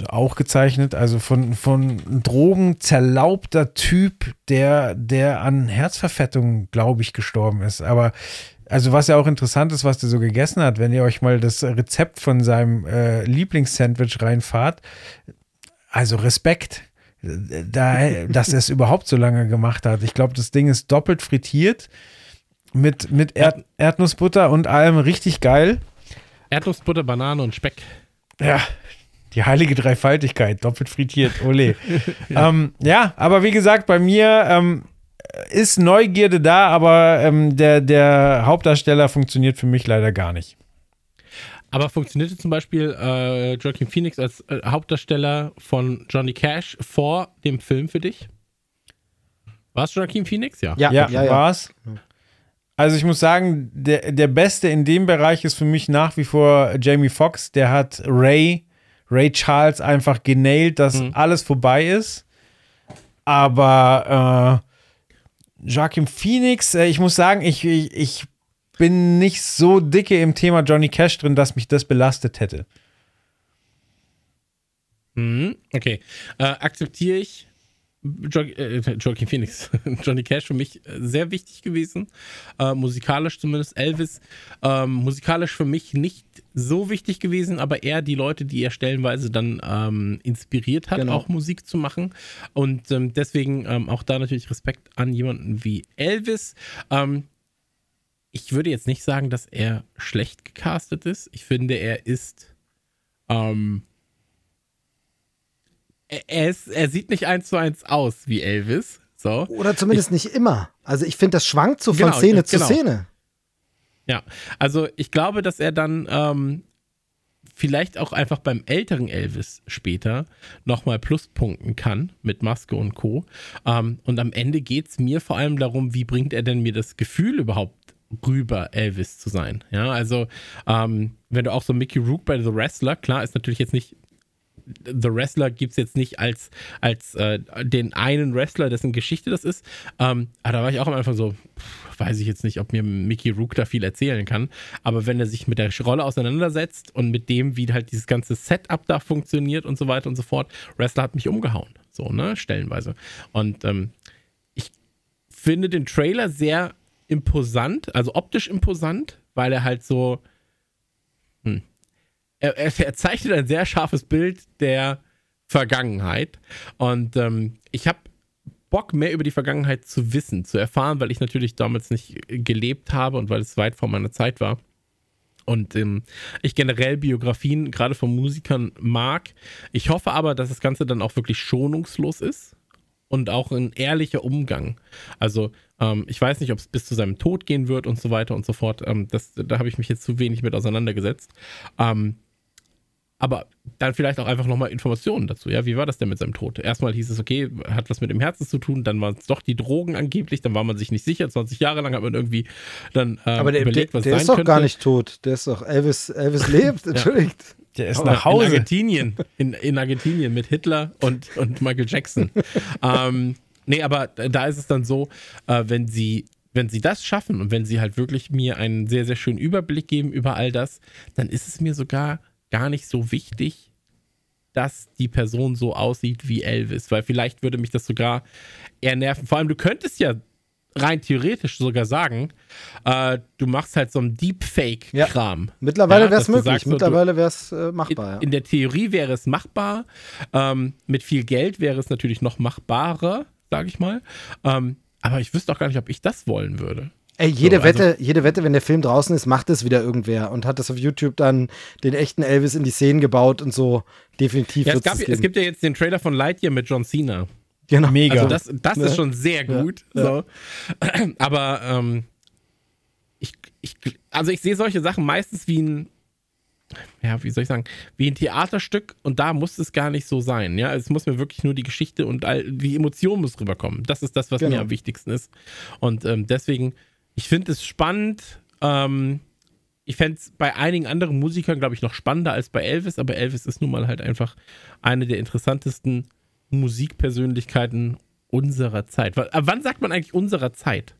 auch 0.08 0.34
gezeichnet, 0.34 0.94
also 0.94 1.18
von, 1.18 1.54
von 1.54 2.22
Drogen 2.22 2.80
zerlaubter 2.80 3.74
Typ, 3.74 4.34
der, 4.48 4.94
der 4.94 5.42
an 5.42 5.68
Herzverfettung, 5.68 6.68
glaube 6.70 7.02
ich, 7.02 7.12
gestorben 7.12 7.62
ist. 7.62 7.82
Aber 7.82 8.12
also 8.68 8.92
was 8.92 9.08
ja 9.08 9.16
auch 9.16 9.26
interessant 9.26 9.72
ist, 9.72 9.84
was 9.84 9.98
der 9.98 10.08
so 10.08 10.18
gegessen 10.18 10.62
hat, 10.62 10.78
wenn 10.78 10.92
ihr 10.92 11.02
euch 11.02 11.22
mal 11.22 11.38
das 11.38 11.62
Rezept 11.62 12.20
von 12.20 12.42
seinem 12.42 12.86
äh, 12.86 13.24
Lieblingssandwich 13.24 14.20
reinfahrt, 14.22 14.80
also 15.90 16.16
Respekt, 16.16 16.82
da, 17.22 18.26
dass 18.26 18.50
er 18.50 18.58
es 18.58 18.68
überhaupt 18.68 19.06
so 19.06 19.16
lange 19.16 19.48
gemacht 19.48 19.86
hat. 19.86 20.02
Ich 20.02 20.12
glaube, 20.12 20.34
das 20.34 20.50
Ding 20.50 20.68
ist 20.68 20.92
doppelt 20.92 21.22
frittiert 21.22 21.88
mit, 22.72 23.10
mit 23.10 23.36
Erd 23.36 23.64
Erdnussbutter 23.78 24.50
und 24.50 24.66
allem 24.66 24.98
richtig 24.98 25.40
geil. 25.40 25.80
Erdnussbutter, 26.50 27.02
Banane 27.02 27.42
und 27.42 27.54
Speck. 27.54 27.76
Ja, 28.40 28.60
die 29.34 29.44
heilige 29.44 29.74
Dreifaltigkeit, 29.74 30.64
doppelt 30.64 30.88
frittiert, 30.88 31.42
ole. 31.44 31.76
ähm, 32.30 32.74
ja, 32.82 33.14
aber 33.16 33.42
wie 33.42 33.50
gesagt, 33.50 33.86
bei 33.86 33.98
mir 33.98 34.44
ähm, 34.48 34.84
ist 35.50 35.78
Neugierde 35.78 36.40
da, 36.40 36.68
aber 36.68 37.20
ähm, 37.22 37.56
der, 37.56 37.80
der 37.80 38.42
Hauptdarsteller 38.46 39.08
funktioniert 39.08 39.58
für 39.58 39.66
mich 39.66 39.86
leider 39.86 40.12
gar 40.12 40.32
nicht. 40.32 40.56
Aber 41.70 41.88
funktionierte 41.88 42.36
zum 42.36 42.52
Beispiel 42.52 42.96
äh, 43.00 43.54
Joaquin 43.54 43.88
Phoenix 43.88 44.20
als 44.20 44.40
äh, 44.42 44.60
Hauptdarsteller 44.64 45.52
von 45.58 46.06
Johnny 46.08 46.32
Cash 46.32 46.76
vor 46.80 47.34
dem 47.44 47.58
Film 47.58 47.88
für 47.88 47.98
dich? 47.98 48.28
War 49.72 49.84
es 49.84 49.94
Joaquin 49.94 50.24
Phoenix? 50.24 50.60
Ja. 50.60 50.76
Ja, 50.78 50.92
ja, 50.92 51.08
ja, 51.08 51.24
ja. 51.24 51.30
war 51.30 51.50
es. 51.50 51.74
Also 52.76 52.96
ich 52.96 53.04
muss 53.04 53.18
sagen, 53.18 53.70
der, 53.72 54.12
der 54.12 54.28
Beste 54.28 54.68
in 54.68 54.84
dem 54.84 55.06
Bereich 55.06 55.44
ist 55.44 55.54
für 55.54 55.64
mich 55.64 55.88
nach 55.88 56.16
wie 56.16 56.24
vor 56.24 56.76
Jamie 56.80 57.08
Foxx. 57.08 57.50
Der 57.50 57.72
hat 57.72 58.02
Ray, 58.06 58.66
Ray 59.10 59.30
Charles 59.32 59.80
einfach 59.80 60.22
genailt, 60.22 60.78
dass 60.78 61.00
mhm. 61.00 61.10
alles 61.14 61.42
vorbei 61.42 61.86
ist. 61.86 62.24
Aber 63.24 64.62
äh, 65.62 65.70
Joaquin 65.70 66.06
Phoenix, 66.06 66.74
äh, 66.74 66.86
ich 66.86 67.00
muss 67.00 67.14
sagen, 67.14 67.42
ich, 67.42 67.64
ich, 67.64 67.92
ich 67.92 68.24
bin 68.76 69.18
nicht 69.18 69.42
so 69.42 69.80
dicke 69.80 70.20
im 70.20 70.34
Thema 70.34 70.60
Johnny 70.60 70.88
Cash 70.88 71.18
drin, 71.18 71.34
dass 71.34 71.56
mich 71.56 71.68
das 71.68 71.84
belastet 71.84 72.40
hätte. 72.40 72.66
Mhm, 75.14 75.56
okay. 75.72 76.00
Äh, 76.38 76.44
akzeptiere 76.44 77.18
ich. 77.18 77.46
Jo 78.02 78.42
äh, 78.42 78.80
Joaquin 79.00 79.26
Phoenix, 79.26 79.70
Johnny 80.02 80.22
Cash 80.22 80.44
für 80.44 80.54
mich 80.54 80.82
sehr 80.98 81.30
wichtig 81.30 81.62
gewesen. 81.62 82.08
Äh, 82.58 82.74
musikalisch 82.74 83.40
zumindest. 83.40 83.78
Elvis, 83.78 84.20
ähm, 84.62 84.92
musikalisch 84.92 85.52
für 85.52 85.64
mich 85.64 85.94
nicht 85.94 86.26
so 86.54 86.88
wichtig 86.88 87.18
gewesen, 87.18 87.58
aber 87.58 87.82
eher 87.82 88.00
die 88.00 88.14
Leute, 88.14 88.44
die 88.44 88.62
er 88.62 88.70
stellenweise 88.70 89.30
dann 89.30 89.60
ähm, 89.64 90.20
inspiriert 90.22 90.90
hat, 90.90 91.00
genau. 91.00 91.14
auch 91.14 91.28
Musik 91.28 91.66
zu 91.66 91.76
machen. 91.76 92.14
Und 92.52 92.90
ähm, 92.92 93.12
deswegen 93.12 93.66
ähm, 93.66 93.88
auch 93.88 94.04
da 94.04 94.18
natürlich 94.18 94.48
Respekt 94.50 94.88
an 94.96 95.12
jemanden 95.12 95.64
wie 95.64 95.84
Elvis. 95.96 96.54
Ähm, 96.90 97.24
ich 98.30 98.52
würde 98.52 98.70
jetzt 98.70 98.86
nicht 98.86 99.02
sagen, 99.02 99.30
dass 99.30 99.46
er 99.46 99.84
schlecht 99.96 100.44
gecastet 100.44 101.06
ist. 101.06 101.28
Ich 101.32 101.44
finde, 101.44 101.74
er 101.74 102.06
ist. 102.06 102.54
Ähm, 103.28 103.82
er, 106.08 106.48
ist, 106.48 106.68
er 106.68 106.88
sieht 106.88 107.10
nicht 107.10 107.26
eins 107.26 107.48
zu 107.48 107.56
eins 107.56 107.84
aus 107.84 108.26
wie 108.28 108.42
Elvis. 108.42 109.00
So. 109.16 109.46
Oder 109.48 109.76
zumindest 109.76 110.08
ich, 110.08 110.24
nicht 110.24 110.26
immer. 110.34 110.70
Also 110.82 111.06
ich 111.06 111.16
finde, 111.16 111.36
das 111.36 111.46
schwankt 111.46 111.82
so 111.82 111.94
von 111.94 112.06
genau, 112.06 112.16
Szene 112.16 112.42
genau. 112.42 112.66
zu 112.66 112.74
Szene. 112.74 113.06
Ja, 114.06 114.22
also 114.58 114.88
ich 114.96 115.10
glaube, 115.10 115.42
dass 115.42 115.60
er 115.60 115.72
dann 115.72 116.06
ähm, 116.10 116.62
vielleicht 117.54 117.98
auch 117.98 118.12
einfach 118.12 118.38
beim 118.38 118.62
älteren 118.66 119.08
Elvis 119.08 119.62
später 119.66 120.26
nochmal 120.64 120.98
Pluspunkten 120.98 121.76
kann 121.76 122.12
mit 122.22 122.42
Maske 122.42 122.76
und 122.76 122.94
Co. 122.94 123.24
Ähm, 123.64 124.00
und 124.04 124.18
am 124.18 124.32
Ende 124.32 124.60
geht 124.60 124.88
es 124.88 124.98
mir 124.98 125.20
vor 125.20 125.38
allem 125.38 125.58
darum, 125.58 125.94
wie 125.94 126.04
bringt 126.04 126.32
er 126.32 126.42
denn 126.42 126.60
mir 126.60 126.72
das 126.72 126.96
Gefühl 126.96 127.38
überhaupt 127.38 127.94
rüber, 128.26 128.70
Elvis 128.72 129.18
zu 129.18 129.28
sein. 129.28 129.64
Ja, 129.70 129.90
also 129.90 130.26
ähm, 130.66 131.12
wenn 131.30 131.44
du 131.44 131.52
auch 131.52 131.62
so 131.62 131.72
Mickey 131.72 131.98
Rook 131.98 132.24
bei 132.24 132.40
The 132.40 132.54
Wrestler, 132.54 132.96
klar, 132.96 133.24
ist 133.24 133.34
natürlich 133.34 133.58
jetzt 133.58 133.72
nicht 133.72 133.96
The 134.84 135.12
Wrestler 135.12 135.50
gibt 135.50 135.72
es 135.72 135.76
jetzt 135.76 135.96
nicht 135.96 136.18
als, 136.18 136.50
als 136.80 137.14
äh, 137.14 137.38
den 137.64 137.92
einen 137.92 138.34
Wrestler, 138.34 138.70
dessen 138.70 138.92
Geschichte 138.92 139.30
das 139.30 139.44
ist. 139.44 139.64
Ähm, 139.98 140.28
aber 140.42 140.52
da 140.52 140.62
war 140.62 140.70
ich 140.70 140.80
auch 140.80 140.86
am 140.86 140.94
Anfang 140.94 141.14
so, 141.14 141.34
pff, 141.58 142.00
weiß 142.00 142.20
ich 142.20 142.26
jetzt 142.26 142.44
nicht, 142.44 142.60
ob 142.60 142.72
mir 142.72 142.82
Mickey 142.82 143.30
Rook 143.30 143.54
da 143.54 143.64
viel 143.64 143.84
erzählen 143.84 144.24
kann. 144.24 144.48
Aber 144.82 145.06
wenn 145.06 145.20
er 145.20 145.26
sich 145.26 145.46
mit 145.48 145.58
der 145.58 145.70
Rolle 145.80 146.04
auseinandersetzt 146.04 146.94
und 146.94 147.10
mit 147.10 147.28
dem, 147.28 147.56
wie 147.56 147.72
halt 147.72 147.92
dieses 147.92 148.06
ganze 148.06 148.34
Setup 148.34 148.86
da 148.86 149.00
funktioniert 149.00 149.66
und 149.66 149.78
so 149.78 149.88
weiter 149.88 150.08
und 150.08 150.16
so 150.16 150.22
fort, 150.22 150.50
Wrestler 150.76 151.04
hat 151.04 151.14
mich 151.14 151.28
umgehauen. 151.28 151.74
So, 151.90 152.10
ne, 152.10 152.36
stellenweise. 152.36 152.94
Und 153.32 153.64
ähm, 153.64 153.90
ich 154.54 154.70
finde 155.28 155.68
den 155.68 155.86
Trailer 155.86 156.28
sehr 156.28 156.74
imposant, 157.06 157.94
also 157.94 158.14
optisch 158.14 158.48
imposant, 158.48 159.18
weil 159.34 159.52
er 159.52 159.64
halt 159.64 159.82
so. 159.82 160.20
Hm, 161.44 161.62
er, 162.40 162.56
er, 162.56 162.94
zeichnet 162.94 163.32
ein 163.32 163.46
sehr 163.46 163.66
scharfes 163.66 164.04
Bild 164.04 164.42
der 164.60 165.00
Vergangenheit. 165.46 166.38
Und 166.78 167.16
ähm, 167.16 167.58
ich 167.70 167.86
habe 167.86 167.98
Bock, 168.70 168.92
mehr 168.92 169.12
über 169.12 169.22
die 169.22 169.30
Vergangenheit 169.30 169.84
zu 169.84 170.12
wissen, 170.12 170.44
zu 170.44 170.58
erfahren, 170.58 170.98
weil 170.98 171.12
ich 171.12 171.20
natürlich 171.20 171.54
damals 171.54 171.90
nicht 171.90 172.18
gelebt 172.26 172.92
habe 172.92 173.18
und 173.18 173.30
weil 173.30 173.40
es 173.40 173.56
weit 173.56 173.76
vor 173.76 173.88
meiner 173.88 174.10
Zeit 174.10 174.40
war. 174.40 174.58
Und 175.44 175.76
ähm, 175.76 176.02
ich 176.42 176.54
generell 176.54 176.96
Biografien 176.96 177.70
gerade 177.70 177.94
von 177.94 178.14
Musikern 178.14 178.72
mag. 178.80 179.34
Ich 179.72 179.90
hoffe 179.90 180.10
aber, 180.10 180.34
dass 180.34 180.48
das 180.48 180.60
Ganze 180.60 180.86
dann 180.86 181.02
auch 181.02 181.14
wirklich 181.14 181.38
schonungslos 181.38 182.20
ist 182.20 182.56
und 183.08 183.30
auch 183.30 183.52
ein 183.52 183.72
ehrlicher 183.74 184.24
Umgang. 184.24 184.80
Also 185.20 185.52
ähm, 185.78 186.04
ich 186.08 186.20
weiß 186.20 186.40
nicht, 186.40 186.50
ob 186.50 186.58
es 186.58 186.66
bis 186.66 186.86
zu 186.86 186.94
seinem 186.94 187.18
Tod 187.18 187.46
gehen 187.46 187.68
wird 187.68 187.86
und 187.86 188.00
so 188.00 188.10
weiter 188.10 188.34
und 188.34 188.44
so 188.44 188.52
fort. 188.52 188.82
Ähm, 188.86 189.06
das, 189.08 189.32
da 189.34 189.58
habe 189.58 189.68
ich 189.68 189.78
mich 189.78 189.88
jetzt 189.88 190.02
zu 190.02 190.18
wenig 190.18 190.42
mit 190.42 190.54
auseinandergesetzt. 190.54 191.32
Ähm, 191.78 192.16
aber 193.24 193.46
dann 193.78 193.94
vielleicht 193.94 194.20
auch 194.20 194.26
einfach 194.26 194.44
nochmal 194.44 194.70
Informationen 194.70 195.26
dazu. 195.26 195.48
Ja, 195.48 195.64
wie 195.64 195.78
war 195.78 195.86
das 195.86 195.96
denn 195.96 196.10
mit 196.10 196.18
seinem 196.18 196.34
Tod? 196.34 196.58
Erstmal 196.58 196.92
hieß 196.92 197.08
es, 197.08 197.18
okay, 197.18 197.48
hat 197.70 197.88
was 197.88 198.02
mit 198.02 198.10
dem 198.10 198.20
Herzen 198.20 198.46
zu 198.46 198.58
tun, 198.58 198.84
dann 198.84 199.00
waren 199.00 199.16
es 199.18 199.26
doch 199.26 199.40
die 199.40 199.56
Drogen 199.56 199.96
angeblich, 199.96 200.42
dann 200.42 200.54
war 200.54 200.62
man 200.62 200.76
sich 200.76 200.92
nicht 200.92 201.06
sicher. 201.06 201.26
20 201.26 201.58
Jahre 201.58 201.80
lang 201.80 201.94
hat 201.94 202.02
man 202.02 202.12
irgendwie 202.12 202.44
dann 202.92 203.18
ähm, 203.24 203.38
Aber 203.40 203.50
der, 203.50 203.62
überlegt, 203.62 203.94
was 203.94 204.02
der, 204.02 204.12
der 204.12 204.20
ist 204.20 204.28
doch 204.28 204.34
könnte. 204.34 204.46
gar 204.46 204.60
nicht 204.60 204.80
tot. 204.80 205.20
Der 205.24 205.32
ist 205.32 205.46
doch 205.46 205.62
Elvis, 205.66 206.10
Elvis 206.10 206.48
lebt, 206.48 206.86
entschuldigt. 206.86 207.56
Der 207.78 207.88
ist 207.88 208.00
oh, 208.00 208.04
nach 208.04 208.26
Hause. 208.26 208.44
In 208.44 208.52
Argentinien. 208.52 209.16
In, 209.38 209.54
in 209.54 209.78
Argentinien 209.78 210.34
mit 210.34 210.46
Hitler 210.46 210.92
und, 211.00 211.34
und 211.38 211.62
Michael 211.62 211.86
Jackson. 211.88 212.30
ähm, 212.82 213.36
nee, 213.64 213.82
aber 213.82 214.08
da 214.08 214.44
ist 214.44 214.58
es 214.58 214.66
dann 214.66 214.84
so, 214.84 215.08
äh, 215.46 215.64
wenn 215.66 215.88
sie 215.88 216.26
wenn 216.52 216.68
sie 216.68 216.80
das 216.80 217.04
schaffen 217.04 217.40
und 217.40 217.50
wenn 217.50 217.64
sie 217.64 217.80
halt 217.80 217.96
wirklich 217.96 218.30
mir 218.30 218.58
einen 218.58 218.86
sehr, 218.86 219.04
sehr 219.04 219.16
schönen 219.16 219.38
Überblick 219.38 219.88
geben 219.88 220.12
über 220.12 220.36
all 220.36 220.52
das, 220.52 220.80
dann 221.16 221.28
ist 221.28 221.48
es 221.48 221.60
mir 221.60 221.74
sogar 221.74 222.20
gar 222.54 222.70
nicht 222.70 222.86
so 222.86 223.10
wichtig, 223.10 223.72
dass 224.52 224.88
die 224.96 225.08
Person 225.08 225.56
so 225.56 225.74
aussieht 225.74 226.28
wie 226.28 226.44
Elvis, 226.44 226.92
weil 226.92 227.02
vielleicht 227.02 227.42
würde 227.42 227.58
mich 227.58 227.70
das 227.70 227.84
sogar 227.84 228.22
eher 228.80 228.94
nerven. 228.94 229.26
Vor 229.26 229.38
allem, 229.38 229.48
du 229.48 229.56
könntest 229.56 229.98
ja 229.98 230.14
rein 230.76 231.00
theoretisch 231.00 231.58
sogar 231.58 231.84
sagen, 231.84 232.28
äh, 232.84 233.18
du 233.38 233.48
machst 233.48 233.74
halt 233.74 233.90
so 233.90 233.98
einen 233.98 234.16
Deepfake-Kram. 234.16 235.46
Ja. 235.46 235.54
Mittlerweile 235.58 236.04
ja, 236.04 236.10
wäre 236.12 236.20
es 236.20 236.28
möglich, 236.28 236.44
sagst, 236.44 236.66
mittlerweile 236.68 237.16
wäre 237.16 237.26
es 237.26 237.50
äh, 237.50 237.72
machbar. 237.72 238.18
In, 238.18 238.22
in, 238.22 238.30
der 238.30 238.44
Theorie 238.44 238.92
wäre 238.92 239.12
es 239.12 239.26
machbar. 239.26 239.84
Ähm, 240.32 240.74
mit 240.86 241.02
viel 241.02 241.24
Geld 241.24 241.58
wäre 241.58 241.80
es 241.80 241.90
natürlich 241.90 242.22
noch 242.22 242.38
machbarer, 242.38 243.26
sage 243.50 243.66
ich 243.66 243.80
mal. 243.80 244.00
Ähm, 244.44 244.76
aber 245.02 245.18
ich 245.18 245.34
wüsste 245.34 245.50
auch 245.50 245.58
gar 245.58 245.66
nicht, 245.66 245.78
ob 245.78 245.88
ich 245.88 246.02
das 246.02 246.28
wollen 246.28 246.60
würde. 246.60 246.92
Ey, 247.16 247.28
jede 247.28 247.56
so, 247.56 247.62
also 247.62 247.78
Wette, 247.78 247.96
jede 248.02 248.24
Wette, 248.24 248.42
wenn 248.42 248.52
der 248.52 248.62
Film 248.62 248.82
draußen 248.82 249.14
ist, 249.14 249.26
macht 249.26 249.48
es 249.48 249.64
wieder 249.64 249.80
irgendwer 249.80 250.32
und 250.32 250.46
hat 250.46 250.58
das 250.58 250.70
auf 250.70 250.78
YouTube 250.78 251.16
dann 251.16 251.48
den 251.84 251.94
echten 251.94 252.22
Elvis 252.22 252.54
in 252.54 252.64
die 252.64 252.70
Szenen 252.70 253.00
gebaut 253.00 253.40
und 253.40 253.54
so. 253.54 253.84
Definitiv. 254.18 254.66
Ja, 254.66 254.74
es, 254.74 254.82
gab, 254.82 254.98
es 254.98 255.20
gibt 255.20 255.36
ja 255.36 255.42
jetzt 255.42 255.62
den 255.62 255.74
Trailer 255.74 255.98
von 255.98 256.12
Lightyear 256.12 256.52
mit 256.52 256.68
John 256.68 256.84
Cena. 256.84 257.28
Genau. 257.68 257.90
Mega. 257.90 258.14
Also 258.16 258.28
das, 258.28 258.50
das 258.52 258.78
ja. 258.78 258.86
ist 258.86 258.96
schon 258.96 259.12
sehr 259.12 259.44
gut. 259.44 259.84
Ja. 259.94 260.02
So. 260.02 260.24
Aber 261.18 261.60
ähm, 261.62 262.04
ich, 263.18 263.32
ich, 263.60 263.76
also 264.10 264.30
ich 264.30 264.40
sehe 264.40 264.56
solche 264.56 264.80
Sachen 264.80 265.04
meistens 265.04 265.46
wie 265.46 265.62
ein, 265.62 265.88
ja, 267.02 267.22
wie 267.22 267.30
soll 267.30 267.42
ich 267.42 267.48
sagen, 267.48 267.64
wie 267.96 268.10
ein 268.10 268.14
Theaterstück 268.14 268.96
und 269.02 269.18
da 269.18 269.32
muss 269.32 269.58
es 269.58 269.72
gar 269.72 269.90
nicht 269.90 270.06
so 270.06 270.20
sein. 270.20 270.58
Ja, 270.58 270.74
es 270.74 270.90
muss 270.90 271.06
mir 271.06 271.18
wirklich 271.18 271.44
nur 271.44 271.54
die 271.54 271.62
Geschichte 271.62 272.06
und 272.06 272.24
all, 272.24 272.50
die 272.50 272.76
Emotion 272.76 273.20
muss 273.20 273.38
rüberkommen. 273.40 273.84
Das 273.84 274.02
ist 274.02 274.16
das, 274.16 274.30
was 274.30 274.40
genau. 274.40 274.56
mir 274.56 274.62
am 274.62 274.70
wichtigsten 274.70 275.10
ist. 275.10 275.30
Und 275.80 276.04
ähm, 276.04 276.26
deswegen, 276.26 276.74
ich 277.14 277.28
finde 277.28 277.52
es 277.52 277.64
spannend. 277.64 278.40
Ähm, 278.60 279.20
ich 279.84 279.96
fände 279.96 280.18
es 280.18 280.32
bei 280.36 280.56
einigen 280.56 280.86
anderen 280.86 281.18
Musikern, 281.18 281.58
glaube 281.58 281.74
ich, 281.74 281.82
noch 281.82 281.94
spannender 281.94 282.32
als 282.32 282.48
bei 282.48 282.62
Elvis, 282.62 282.98
aber 282.98 283.16
Elvis 283.16 283.46
ist 283.46 283.60
nun 283.60 283.70
mal 283.70 283.86
halt 283.86 284.00
einfach 284.00 284.34
eine 284.80 285.06
der 285.06 285.18
interessantesten 285.18 286.08
Musikpersönlichkeiten 286.50 287.98
unserer 288.28 288.86
Zeit. 288.86 289.16
W 289.16 289.24
wann 289.32 289.62
sagt 289.62 289.80
man 289.82 289.92
eigentlich 289.92 290.14
unserer 290.14 290.52
Zeit? 290.52 290.94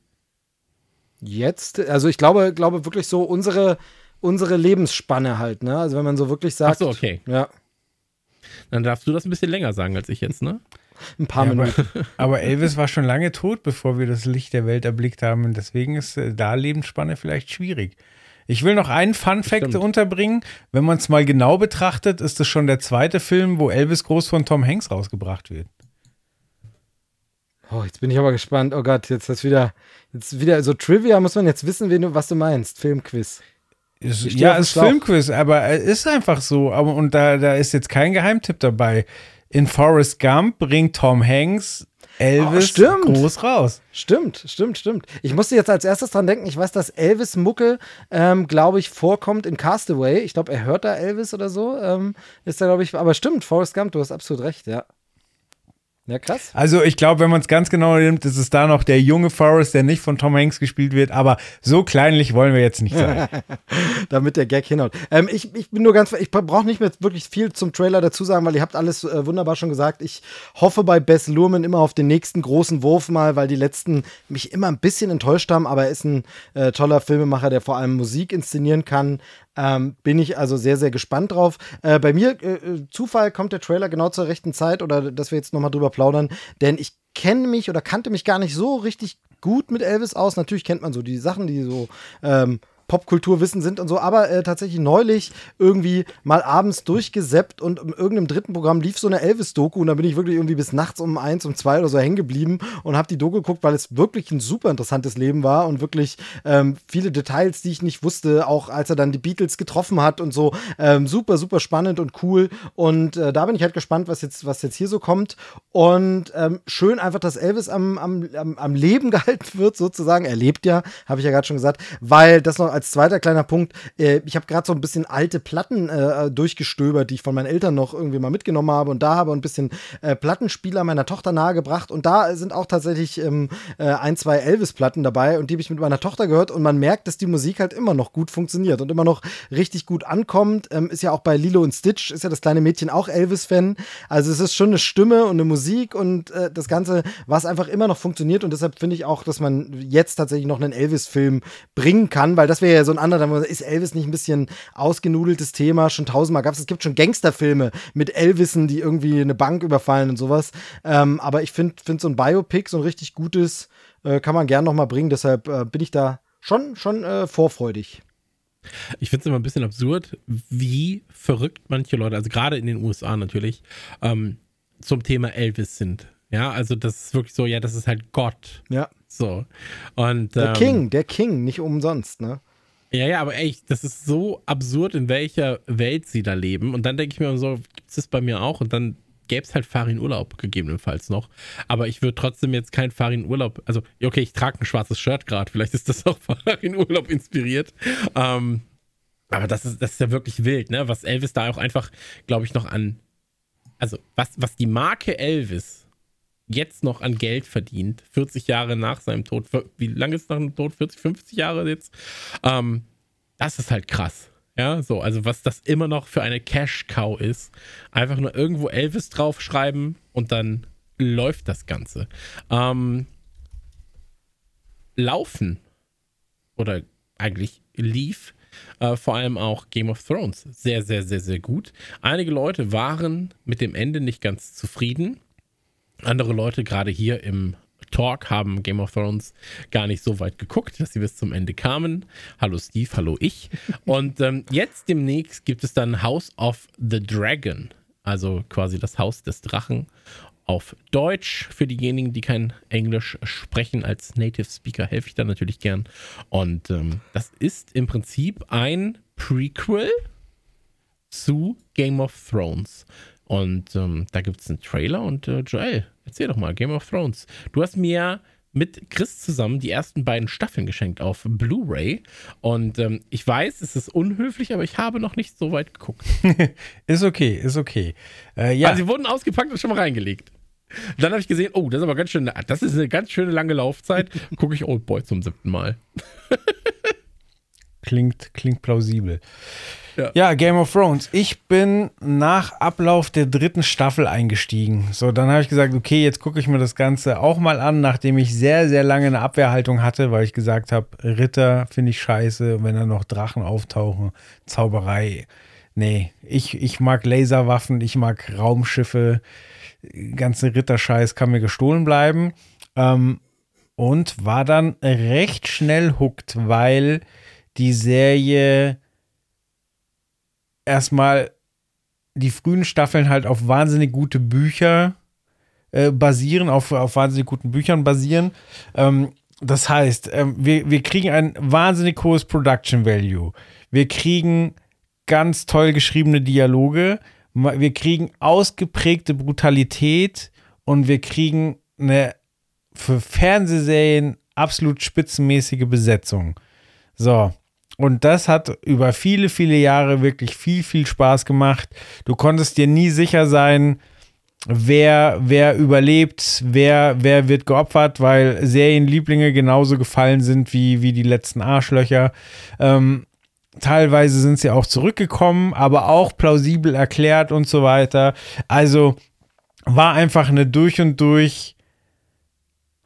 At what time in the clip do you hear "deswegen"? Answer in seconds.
15.57-15.97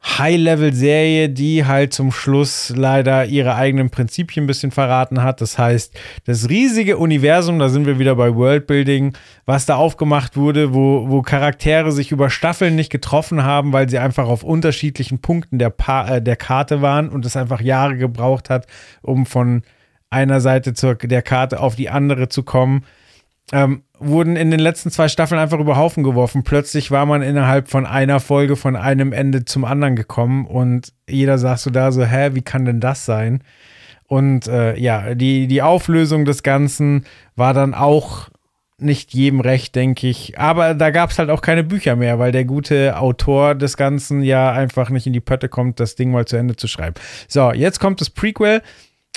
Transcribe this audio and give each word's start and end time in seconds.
High-Level-Serie, 0.01 1.29
die 1.29 1.65
halt 1.65 1.93
zum 1.93 2.11
Schluss 2.11 2.73
leider 2.75 3.25
ihre 3.25 3.55
eigenen 3.55 3.89
Prinzipien 3.89 4.45
ein 4.45 4.47
bisschen 4.47 4.71
verraten 4.71 5.21
hat. 5.23 5.41
Das 5.41 5.57
heißt, 5.57 5.93
das 6.25 6.49
riesige 6.49 6.97
Universum, 6.97 7.59
da 7.59 7.67
sind 7.67 7.85
wir 7.85 7.99
wieder 7.99 8.15
bei 8.15 8.33
Worldbuilding, 8.33 9.13
was 9.45 9.65
da 9.65 9.75
aufgemacht 9.75 10.37
wurde, 10.37 10.73
wo, 10.73 11.09
wo 11.09 11.21
Charaktere 11.21 11.91
sich 11.91 12.11
über 12.11 12.29
Staffeln 12.29 12.75
nicht 12.75 12.91
getroffen 12.91 13.43
haben, 13.43 13.73
weil 13.73 13.89
sie 13.89 13.99
einfach 13.99 14.27
auf 14.27 14.43
unterschiedlichen 14.43 15.19
Punkten 15.19 15.59
der, 15.59 15.69
pa 15.69 16.07
äh, 16.07 16.21
der 16.21 16.37
Karte 16.37 16.81
waren 16.81 17.09
und 17.09 17.25
es 17.25 17.35
einfach 17.35 17.59
Jahre 17.59 17.97
gebraucht 17.97 18.49
hat, 18.49 18.67
um 19.01 19.25
von 19.25 19.63
einer 20.09 20.39
Seite 20.39 20.73
zur, 20.73 20.95
der 20.95 21.21
Karte 21.21 21.59
auf 21.59 21.75
die 21.75 21.89
andere 21.89 22.29
zu 22.29 22.43
kommen 22.43 22.85
ähm, 23.51 23.83
wurden 23.97 24.35
in 24.35 24.51
den 24.51 24.59
letzten 24.59 24.91
zwei 24.91 25.07
Staffeln 25.07 25.39
einfach 25.39 25.59
über 25.59 25.77
Haufen 25.77 26.03
geworfen. 26.03 26.43
Plötzlich 26.43 26.91
war 26.91 27.05
man 27.05 27.21
innerhalb 27.21 27.69
von 27.69 27.85
einer 27.85 28.19
Folge 28.19 28.55
von 28.55 28.75
einem 28.75 29.11
Ende 29.11 29.45
zum 29.45 29.65
anderen 29.65 29.95
gekommen 29.95 30.45
und 30.45 30.93
jeder 31.09 31.37
saß 31.37 31.63
so 31.63 31.69
da 31.69 31.91
so, 31.91 32.03
hä, 32.03 32.31
wie 32.33 32.41
kann 32.41 32.65
denn 32.65 32.79
das 32.79 33.05
sein? 33.05 33.43
Und 34.07 34.47
äh, 34.47 34.75
ja, 34.77 35.13
die, 35.13 35.47
die 35.47 35.61
Auflösung 35.61 36.25
des 36.25 36.41
Ganzen 36.41 37.05
war 37.35 37.53
dann 37.53 37.73
auch 37.73 38.29
nicht 38.81 39.13
jedem 39.13 39.41
recht, 39.41 39.75
denke 39.75 40.07
ich. 40.07 40.39
Aber 40.39 40.73
da 40.73 40.89
gab 40.89 41.11
es 41.11 41.19
halt 41.19 41.29
auch 41.29 41.41
keine 41.41 41.63
Bücher 41.63 41.95
mehr, 41.95 42.17
weil 42.17 42.31
der 42.31 42.45
gute 42.45 42.97
Autor 42.97 43.55
des 43.55 43.77
Ganzen 43.77 44.23
ja 44.23 44.51
einfach 44.51 44.89
nicht 44.89 45.05
in 45.05 45.13
die 45.13 45.19
Pötte 45.19 45.49
kommt, 45.49 45.79
das 45.79 45.95
Ding 45.95 46.11
mal 46.11 46.25
zu 46.25 46.37
Ende 46.37 46.55
zu 46.55 46.67
schreiben. 46.67 46.95
So, 47.27 47.51
jetzt 47.51 47.79
kommt 47.79 48.01
das 48.01 48.09
Prequel. 48.09 48.61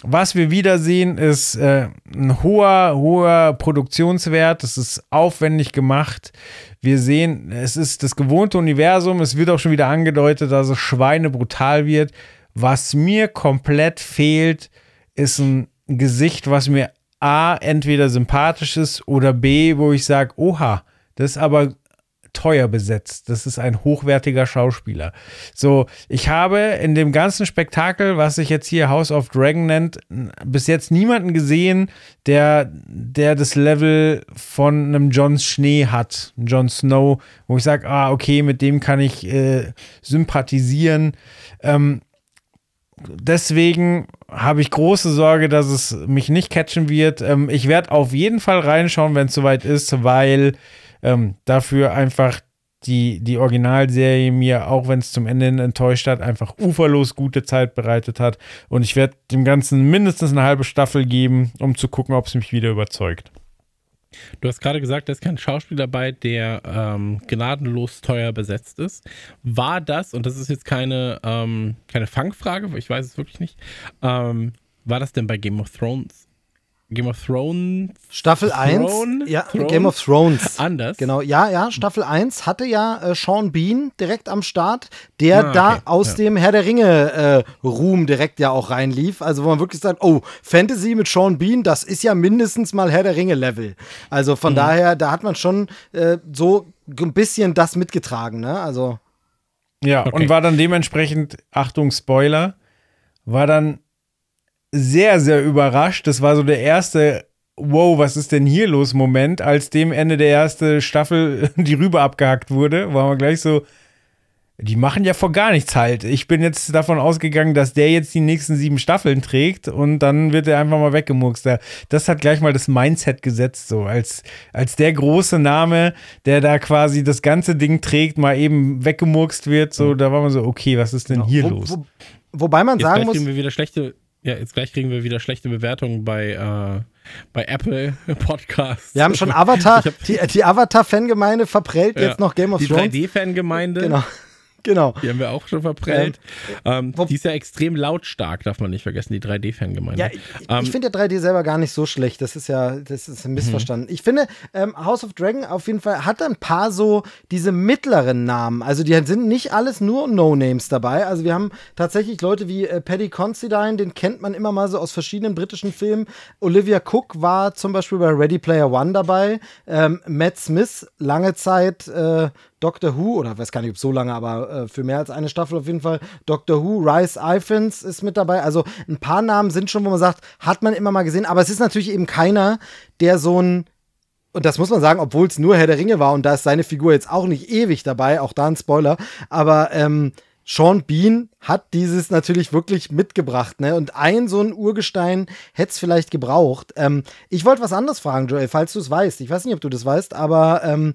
Was 0.04 0.34
wir 0.34 0.50
wieder 0.50 0.78
sehen, 0.78 1.16
ist 1.16 1.54
äh, 1.54 1.88
ein 2.14 2.42
hoher, 2.42 2.94
hoher 2.96 3.52
Produktionswert. 3.54 4.64
Es 4.64 4.76
ist 4.76 5.04
aufwendig 5.10 5.72
gemacht. 5.72 6.32
Wir 6.80 6.98
sehen, 6.98 7.52
es 7.52 7.76
ist 7.76 8.02
das 8.02 8.16
gewohnte 8.16 8.58
Universum. 8.58 9.20
Es 9.20 9.36
wird 9.36 9.48
auch 9.50 9.58
schon 9.58 9.70
wieder 9.70 9.86
angedeutet, 9.86 10.50
dass 10.50 10.68
es 10.68 10.78
schweinebrutal 10.78 11.86
wird. 11.86 12.10
Was 12.54 12.94
mir 12.94 13.28
komplett 13.28 14.00
fehlt, 14.00 14.70
ist 15.14 15.38
ein 15.38 15.68
Gesicht, 15.86 16.50
was 16.50 16.68
mir 16.68 16.90
A, 17.20 17.54
entweder 17.54 18.08
sympathisch 18.08 18.76
ist 18.76 19.06
oder 19.06 19.32
B, 19.32 19.76
wo 19.76 19.92
ich 19.92 20.04
sage, 20.04 20.32
oha, 20.36 20.82
das 21.14 21.32
ist 21.32 21.38
aber 21.38 21.74
teuer 22.32 22.68
besetzt. 22.68 23.28
Das 23.28 23.46
ist 23.46 23.58
ein 23.58 23.84
hochwertiger 23.84 24.46
Schauspieler. 24.46 25.12
So, 25.54 25.86
ich 26.08 26.28
habe 26.28 26.58
in 26.58 26.94
dem 26.94 27.12
ganzen 27.12 27.46
Spektakel, 27.46 28.16
was 28.16 28.36
sich 28.36 28.48
jetzt 28.48 28.66
hier 28.66 28.88
House 28.88 29.10
of 29.10 29.28
Dragon 29.28 29.66
nennt, 29.66 29.98
bis 30.44 30.66
jetzt 30.66 30.90
niemanden 30.90 31.34
gesehen, 31.34 31.90
der, 32.26 32.70
der 32.72 33.34
das 33.34 33.54
Level 33.54 34.24
von 34.34 34.86
einem 34.86 35.10
Jon 35.10 35.38
Schnee 35.38 35.86
hat, 35.86 36.32
Jon 36.36 36.68
Snow, 36.68 37.22
wo 37.46 37.56
ich 37.56 37.62
sage, 37.62 37.88
ah, 37.88 38.10
okay, 38.10 38.42
mit 38.42 38.62
dem 38.62 38.80
kann 38.80 39.00
ich 39.00 39.26
äh, 39.26 39.72
sympathisieren. 40.00 41.12
Ähm, 41.62 42.00
deswegen 43.08 44.06
habe 44.30 44.60
ich 44.60 44.70
große 44.70 45.12
Sorge, 45.12 45.48
dass 45.48 45.66
es 45.66 45.92
mich 46.06 46.28
nicht 46.28 46.50
catchen 46.50 46.88
wird. 46.88 47.20
Ähm, 47.20 47.50
ich 47.50 47.68
werde 47.68 47.90
auf 47.90 48.12
jeden 48.12 48.40
Fall 48.40 48.60
reinschauen, 48.60 49.14
wenn 49.14 49.26
es 49.26 49.34
soweit 49.34 49.64
ist, 49.64 50.02
weil 50.02 50.54
ähm, 51.02 51.36
dafür 51.44 51.92
einfach 51.92 52.40
die, 52.86 53.20
die 53.20 53.38
Originalserie 53.38 54.32
mir, 54.32 54.68
auch 54.68 54.88
wenn 54.88 54.98
es 54.98 55.12
zum 55.12 55.26
Ende 55.26 55.46
enttäuscht 55.46 56.06
hat, 56.06 56.20
einfach 56.20 56.58
uferlos 56.58 57.14
gute 57.14 57.42
Zeit 57.44 57.74
bereitet 57.74 58.20
hat. 58.20 58.38
Und 58.68 58.82
ich 58.82 58.96
werde 58.96 59.16
dem 59.30 59.44
Ganzen 59.44 59.90
mindestens 59.90 60.32
eine 60.32 60.42
halbe 60.42 60.64
Staffel 60.64 61.06
geben, 61.06 61.52
um 61.58 61.76
zu 61.76 61.88
gucken, 61.88 62.14
ob 62.14 62.26
es 62.26 62.34
mich 62.34 62.52
wieder 62.52 62.70
überzeugt. 62.70 63.30
Du 64.40 64.48
hast 64.48 64.60
gerade 64.60 64.80
gesagt, 64.80 65.08
da 65.08 65.12
ist 65.12 65.22
kein 65.22 65.38
Schauspieler 65.38 65.86
dabei, 65.86 66.12
der 66.12 66.62
ähm, 66.66 67.22
gnadenlos 67.26 68.02
teuer 68.02 68.32
besetzt 68.32 68.78
ist. 68.78 69.08
War 69.42 69.80
das, 69.80 70.12
und 70.12 70.26
das 70.26 70.36
ist 70.36 70.50
jetzt 70.50 70.66
keine, 70.66 71.18
ähm, 71.22 71.76
keine 71.88 72.06
Fangfrage, 72.06 72.76
ich 72.76 72.90
weiß 72.90 73.06
es 73.06 73.16
wirklich 73.16 73.40
nicht, 73.40 73.58
ähm, 74.02 74.52
war 74.84 75.00
das 75.00 75.12
denn 75.12 75.26
bei 75.26 75.38
Game 75.38 75.60
of 75.60 75.70
Thrones 75.70 76.28
Game 76.94 77.06
of 77.06 77.24
Thrones. 77.24 77.90
Staffel 78.10 78.52
1. 78.52 79.26
Ja, 79.26 79.42
Thrones? 79.42 79.70
Game 79.70 79.86
of 79.86 80.00
Thrones. 80.00 80.58
Anders. 80.58 80.96
Genau, 80.96 81.20
ja, 81.20 81.48
ja. 81.48 81.70
Staffel 81.70 82.02
1 82.02 82.46
hatte 82.46 82.64
ja 82.64 83.00
äh, 83.02 83.14
Sean 83.14 83.52
Bean 83.52 83.92
direkt 83.98 84.28
am 84.28 84.42
Start, 84.42 84.88
der 85.20 85.48
ah, 85.48 85.52
da 85.52 85.82
aus 85.84 86.10
ja. 86.10 86.24
dem 86.24 86.36
Herr 86.36 86.52
der 86.52 86.64
Ringe-Ruhm 86.64 88.02
äh, 88.02 88.06
direkt 88.06 88.40
ja 88.40 88.50
auch 88.50 88.70
reinlief. 88.70 89.22
Also, 89.22 89.44
wo 89.44 89.48
man 89.48 89.58
wirklich 89.58 89.80
sagt: 89.80 90.02
Oh, 90.02 90.20
Fantasy 90.42 90.94
mit 90.94 91.08
Sean 91.08 91.38
Bean, 91.38 91.62
das 91.62 91.82
ist 91.82 92.02
ja 92.02 92.14
mindestens 92.14 92.72
mal 92.72 92.90
Herr 92.90 93.02
der 93.02 93.16
Ringe-Level. 93.16 93.74
Also, 94.10 94.36
von 94.36 94.52
mhm. 94.52 94.56
daher, 94.56 94.96
da 94.96 95.10
hat 95.10 95.22
man 95.22 95.34
schon 95.34 95.68
äh, 95.92 96.18
so 96.32 96.66
ein 97.00 97.12
bisschen 97.12 97.54
das 97.54 97.76
mitgetragen, 97.76 98.40
ne? 98.40 98.60
Also. 98.60 98.98
Ja, 99.84 100.06
okay. 100.06 100.14
und 100.14 100.28
war 100.28 100.40
dann 100.40 100.56
dementsprechend, 100.56 101.38
Achtung, 101.50 101.90
Spoiler, 101.90 102.54
war 103.24 103.46
dann 103.46 103.78
sehr, 104.72 105.20
sehr 105.20 105.44
überrascht. 105.44 106.06
Das 106.06 106.20
war 106.22 106.34
so 106.34 106.42
der 106.42 106.60
erste 106.60 107.26
Wow, 107.56 107.98
was 107.98 108.16
ist 108.16 108.32
denn 108.32 108.46
hier 108.46 108.66
los 108.66 108.94
Moment, 108.94 109.42
als 109.42 109.68
dem 109.68 109.92
Ende 109.92 110.16
der 110.16 110.30
ersten 110.30 110.80
Staffel 110.80 111.50
die 111.56 111.74
Rübe 111.74 112.00
abgehackt 112.00 112.50
wurde, 112.50 112.94
war 112.94 113.06
man 113.06 113.18
gleich 113.18 113.40
so, 113.40 113.66
die 114.56 114.76
machen 114.76 115.04
ja 115.04 115.12
vor 115.12 115.32
gar 115.32 115.50
nichts 115.52 115.76
halt. 115.76 116.04
Ich 116.04 116.28
bin 116.28 116.40
jetzt 116.40 116.74
davon 116.74 116.98
ausgegangen, 116.98 117.52
dass 117.52 117.74
der 117.74 117.90
jetzt 117.90 118.14
die 118.14 118.20
nächsten 118.20 118.56
sieben 118.56 118.78
Staffeln 118.78 119.20
trägt 119.20 119.68
und 119.68 119.98
dann 119.98 120.32
wird 120.32 120.46
er 120.46 120.60
einfach 120.60 120.78
mal 120.78 120.92
weggemurkst. 120.94 121.46
Das 121.88 122.08
hat 122.08 122.20
gleich 122.20 122.40
mal 122.40 122.52
das 122.52 122.68
Mindset 122.68 123.22
gesetzt, 123.22 123.68
so 123.68 123.82
als, 123.82 124.22
als 124.52 124.76
der 124.76 124.92
große 124.92 125.38
Name, 125.38 125.94
der 126.24 126.40
da 126.40 126.58
quasi 126.58 127.04
das 127.04 127.20
ganze 127.20 127.54
Ding 127.54 127.80
trägt, 127.82 128.18
mal 128.18 128.38
eben 128.38 128.84
weggemurkst 128.84 129.48
wird. 129.48 129.74
So, 129.74 129.94
da 129.94 130.10
war 130.10 130.22
man 130.22 130.30
so, 130.30 130.44
okay, 130.44 130.78
was 130.78 130.94
ist 130.94 131.10
denn 131.10 131.16
genau. 131.16 131.28
hier 131.28 131.44
wo, 131.44 131.48
los? 131.48 131.70
Wo, 131.70 131.86
wobei 132.32 132.64
man 132.64 132.78
jetzt 132.78 132.88
sagen 132.88 133.04
muss. 133.04 133.26
wir 133.26 133.36
wieder 133.36 133.50
schlechte 133.50 133.94
ja, 134.22 134.36
jetzt 134.36 134.54
gleich 134.54 134.72
kriegen 134.72 134.90
wir 134.90 135.02
wieder 135.02 135.18
schlechte 135.18 135.48
Bewertungen 135.48 136.04
bei, 136.04 136.32
äh, 136.32 136.80
bei 137.32 137.44
Apple 137.44 137.94
Podcasts. 138.26 138.94
Wir 138.94 139.02
haben 139.02 139.14
schon 139.14 139.32
Avatar, 139.32 139.82
die, 140.06 140.18
die 140.28 140.44
Avatar-Fangemeinde 140.44 141.46
verprellt 141.46 141.96
ja. 141.96 142.08
jetzt 142.08 142.20
noch 142.20 142.34
Game 142.34 142.52
of 142.52 142.64
Thrones. 142.64 142.92
Die 142.92 143.08
3D-Fangemeinde. 143.08 143.82
Genau. 143.82 144.04
Genau. 144.62 144.94
Die 145.02 145.08
haben 145.08 145.18
wir 145.18 145.30
auch 145.30 145.48
schon 145.48 145.62
verprellt. 145.62 146.20
Ähm, 146.64 146.94
ähm, 146.96 147.06
die 147.06 147.14
ist 147.14 147.24
ja 147.24 147.32
extrem 147.32 147.76
lautstark, 147.76 148.44
darf 148.44 148.60
man 148.60 148.70
nicht 148.70 148.82
vergessen, 148.82 149.12
die 149.12 149.20
3D-Fangemeinde. 149.20 149.98
Ja, 149.98 150.08
ich, 150.12 150.20
ähm, 150.48 150.62
ich 150.62 150.70
finde 150.70 150.88
ja 150.88 151.04
3D 151.04 151.18
selber 151.18 151.42
gar 151.42 151.58
nicht 151.58 151.72
so 151.72 151.86
schlecht. 151.86 152.20
Das 152.22 152.36
ist 152.36 152.48
ja, 152.48 152.76
das 152.76 153.08
ist 153.08 153.24
ein 153.24 153.34
Missverstanden. 153.34 153.86
Mhm. 153.86 153.94
Ich 153.94 154.02
finde, 154.02 154.26
ähm, 154.54 154.76
House 154.76 155.04
of 155.04 155.14
Dragon 155.14 155.44
auf 155.44 155.66
jeden 155.66 155.80
Fall 155.80 156.04
hat 156.04 156.22
ein 156.22 156.36
paar 156.36 156.70
so 156.70 157.02
diese 157.30 157.52
mittleren 157.52 158.24
Namen. 158.24 158.62
Also 158.62 158.84
die 158.84 158.92
sind 159.04 159.26
nicht 159.26 159.52
alles 159.52 159.80
nur 159.80 160.08
No-Names 160.08 160.68
dabei. 160.68 161.06
Also 161.06 161.24
wir 161.24 161.34
haben 161.34 161.50
tatsächlich 161.76 162.20
Leute 162.20 162.48
wie 162.48 162.66
äh, 162.66 162.80
Paddy 162.80 163.08
Considine, 163.08 163.76
den 163.76 163.94
kennt 163.94 164.20
man 164.20 164.34
immer 164.34 164.52
mal 164.52 164.68
so 164.68 164.78
aus 164.78 164.92
verschiedenen 164.92 165.34
britischen 165.34 165.72
Filmen. 165.72 166.06
Olivia 166.40 166.80
Cook 166.84 167.20
war 167.20 167.54
zum 167.54 167.72
Beispiel 167.72 167.98
bei 167.98 168.10
Ready 168.10 168.38
Player 168.38 168.70
One 168.70 168.92
dabei. 168.92 169.40
Ähm, 169.66 170.00
Matt 170.06 170.38
Smith, 170.38 170.86
lange 170.98 171.34
Zeit 171.34 171.88
äh, 171.88 172.30
Doctor 172.62 172.96
Who, 172.96 173.18
oder 173.18 173.36
weiß 173.36 173.50
gar 173.50 173.60
nicht, 173.60 173.70
ob 173.70 173.78
so 173.78 173.92
lange, 173.92 174.14
aber 174.14 174.50
äh, 174.50 174.68
für 174.68 174.84
mehr 174.84 174.98
als 174.98 175.10
eine 175.10 175.28
Staffel 175.28 175.58
auf 175.58 175.66
jeden 175.66 175.80
Fall. 175.80 176.00
Doctor 176.26 176.62
Who, 176.62 176.78
Rice 176.78 177.18
Iphans 177.20 177.82
ist 177.82 178.02
mit 178.02 178.16
dabei. 178.16 178.42
Also 178.42 178.64
ein 178.88 178.98
paar 178.98 179.22
Namen 179.22 179.50
sind 179.50 179.70
schon, 179.70 179.84
wo 179.84 179.90
man 179.90 179.98
sagt, 179.98 180.24
hat 180.38 180.62
man 180.62 180.74
immer 180.74 180.92
mal 180.92 181.02
gesehen, 181.02 181.26
aber 181.26 181.40
es 181.40 181.50
ist 181.50 181.58
natürlich 181.58 181.90
eben 181.90 182.06
keiner, 182.06 182.58
der 183.00 183.18
so 183.18 183.40
ein 183.40 183.66
und 184.34 184.46
das 184.46 184.56
muss 184.56 184.70
man 184.70 184.80
sagen, 184.80 184.98
obwohl 184.98 185.26
es 185.26 185.38
nur 185.38 185.56
Herr 185.56 185.66
der 185.66 185.76
Ringe 185.76 185.98
war 185.98 186.14
und 186.14 186.22
da 186.24 186.34
ist 186.34 186.42
seine 186.42 186.64
Figur 186.64 186.92
jetzt 186.92 187.10
auch 187.10 187.26
nicht 187.26 187.50
ewig 187.50 187.82
dabei, 187.82 188.18
auch 188.18 188.32
da 188.32 188.46
ein 188.46 188.56
Spoiler, 188.56 188.96
aber 189.28 189.72
ähm, 189.72 190.12
Sean 190.44 190.82
Bean 190.84 191.28
hat 191.40 191.72
dieses 191.72 192.10
natürlich 192.10 192.52
wirklich 192.52 192.90
mitgebracht, 192.90 193.60
ne? 193.60 193.76
Und 193.76 193.94
ein 193.94 194.26
so 194.26 194.40
ein 194.40 194.52
Urgestein 194.52 195.26
hätte 195.52 195.70
es 195.70 195.78
vielleicht 195.78 196.10
gebraucht. 196.10 196.72
Ähm, 196.76 197.04
ich 197.28 197.44
wollte 197.44 197.62
was 197.62 197.72
anderes 197.72 198.00
fragen, 198.00 198.26
Joel, 198.26 198.48
falls 198.48 198.72
du 198.72 198.80
es 198.80 198.90
weißt. 198.90 199.20
Ich 199.20 199.30
weiß 199.30 199.44
nicht, 199.44 199.54
ob 199.54 199.60
du 199.60 199.68
das 199.68 199.84
weißt, 199.84 200.14
aber 200.14 200.64
ähm, 200.64 200.94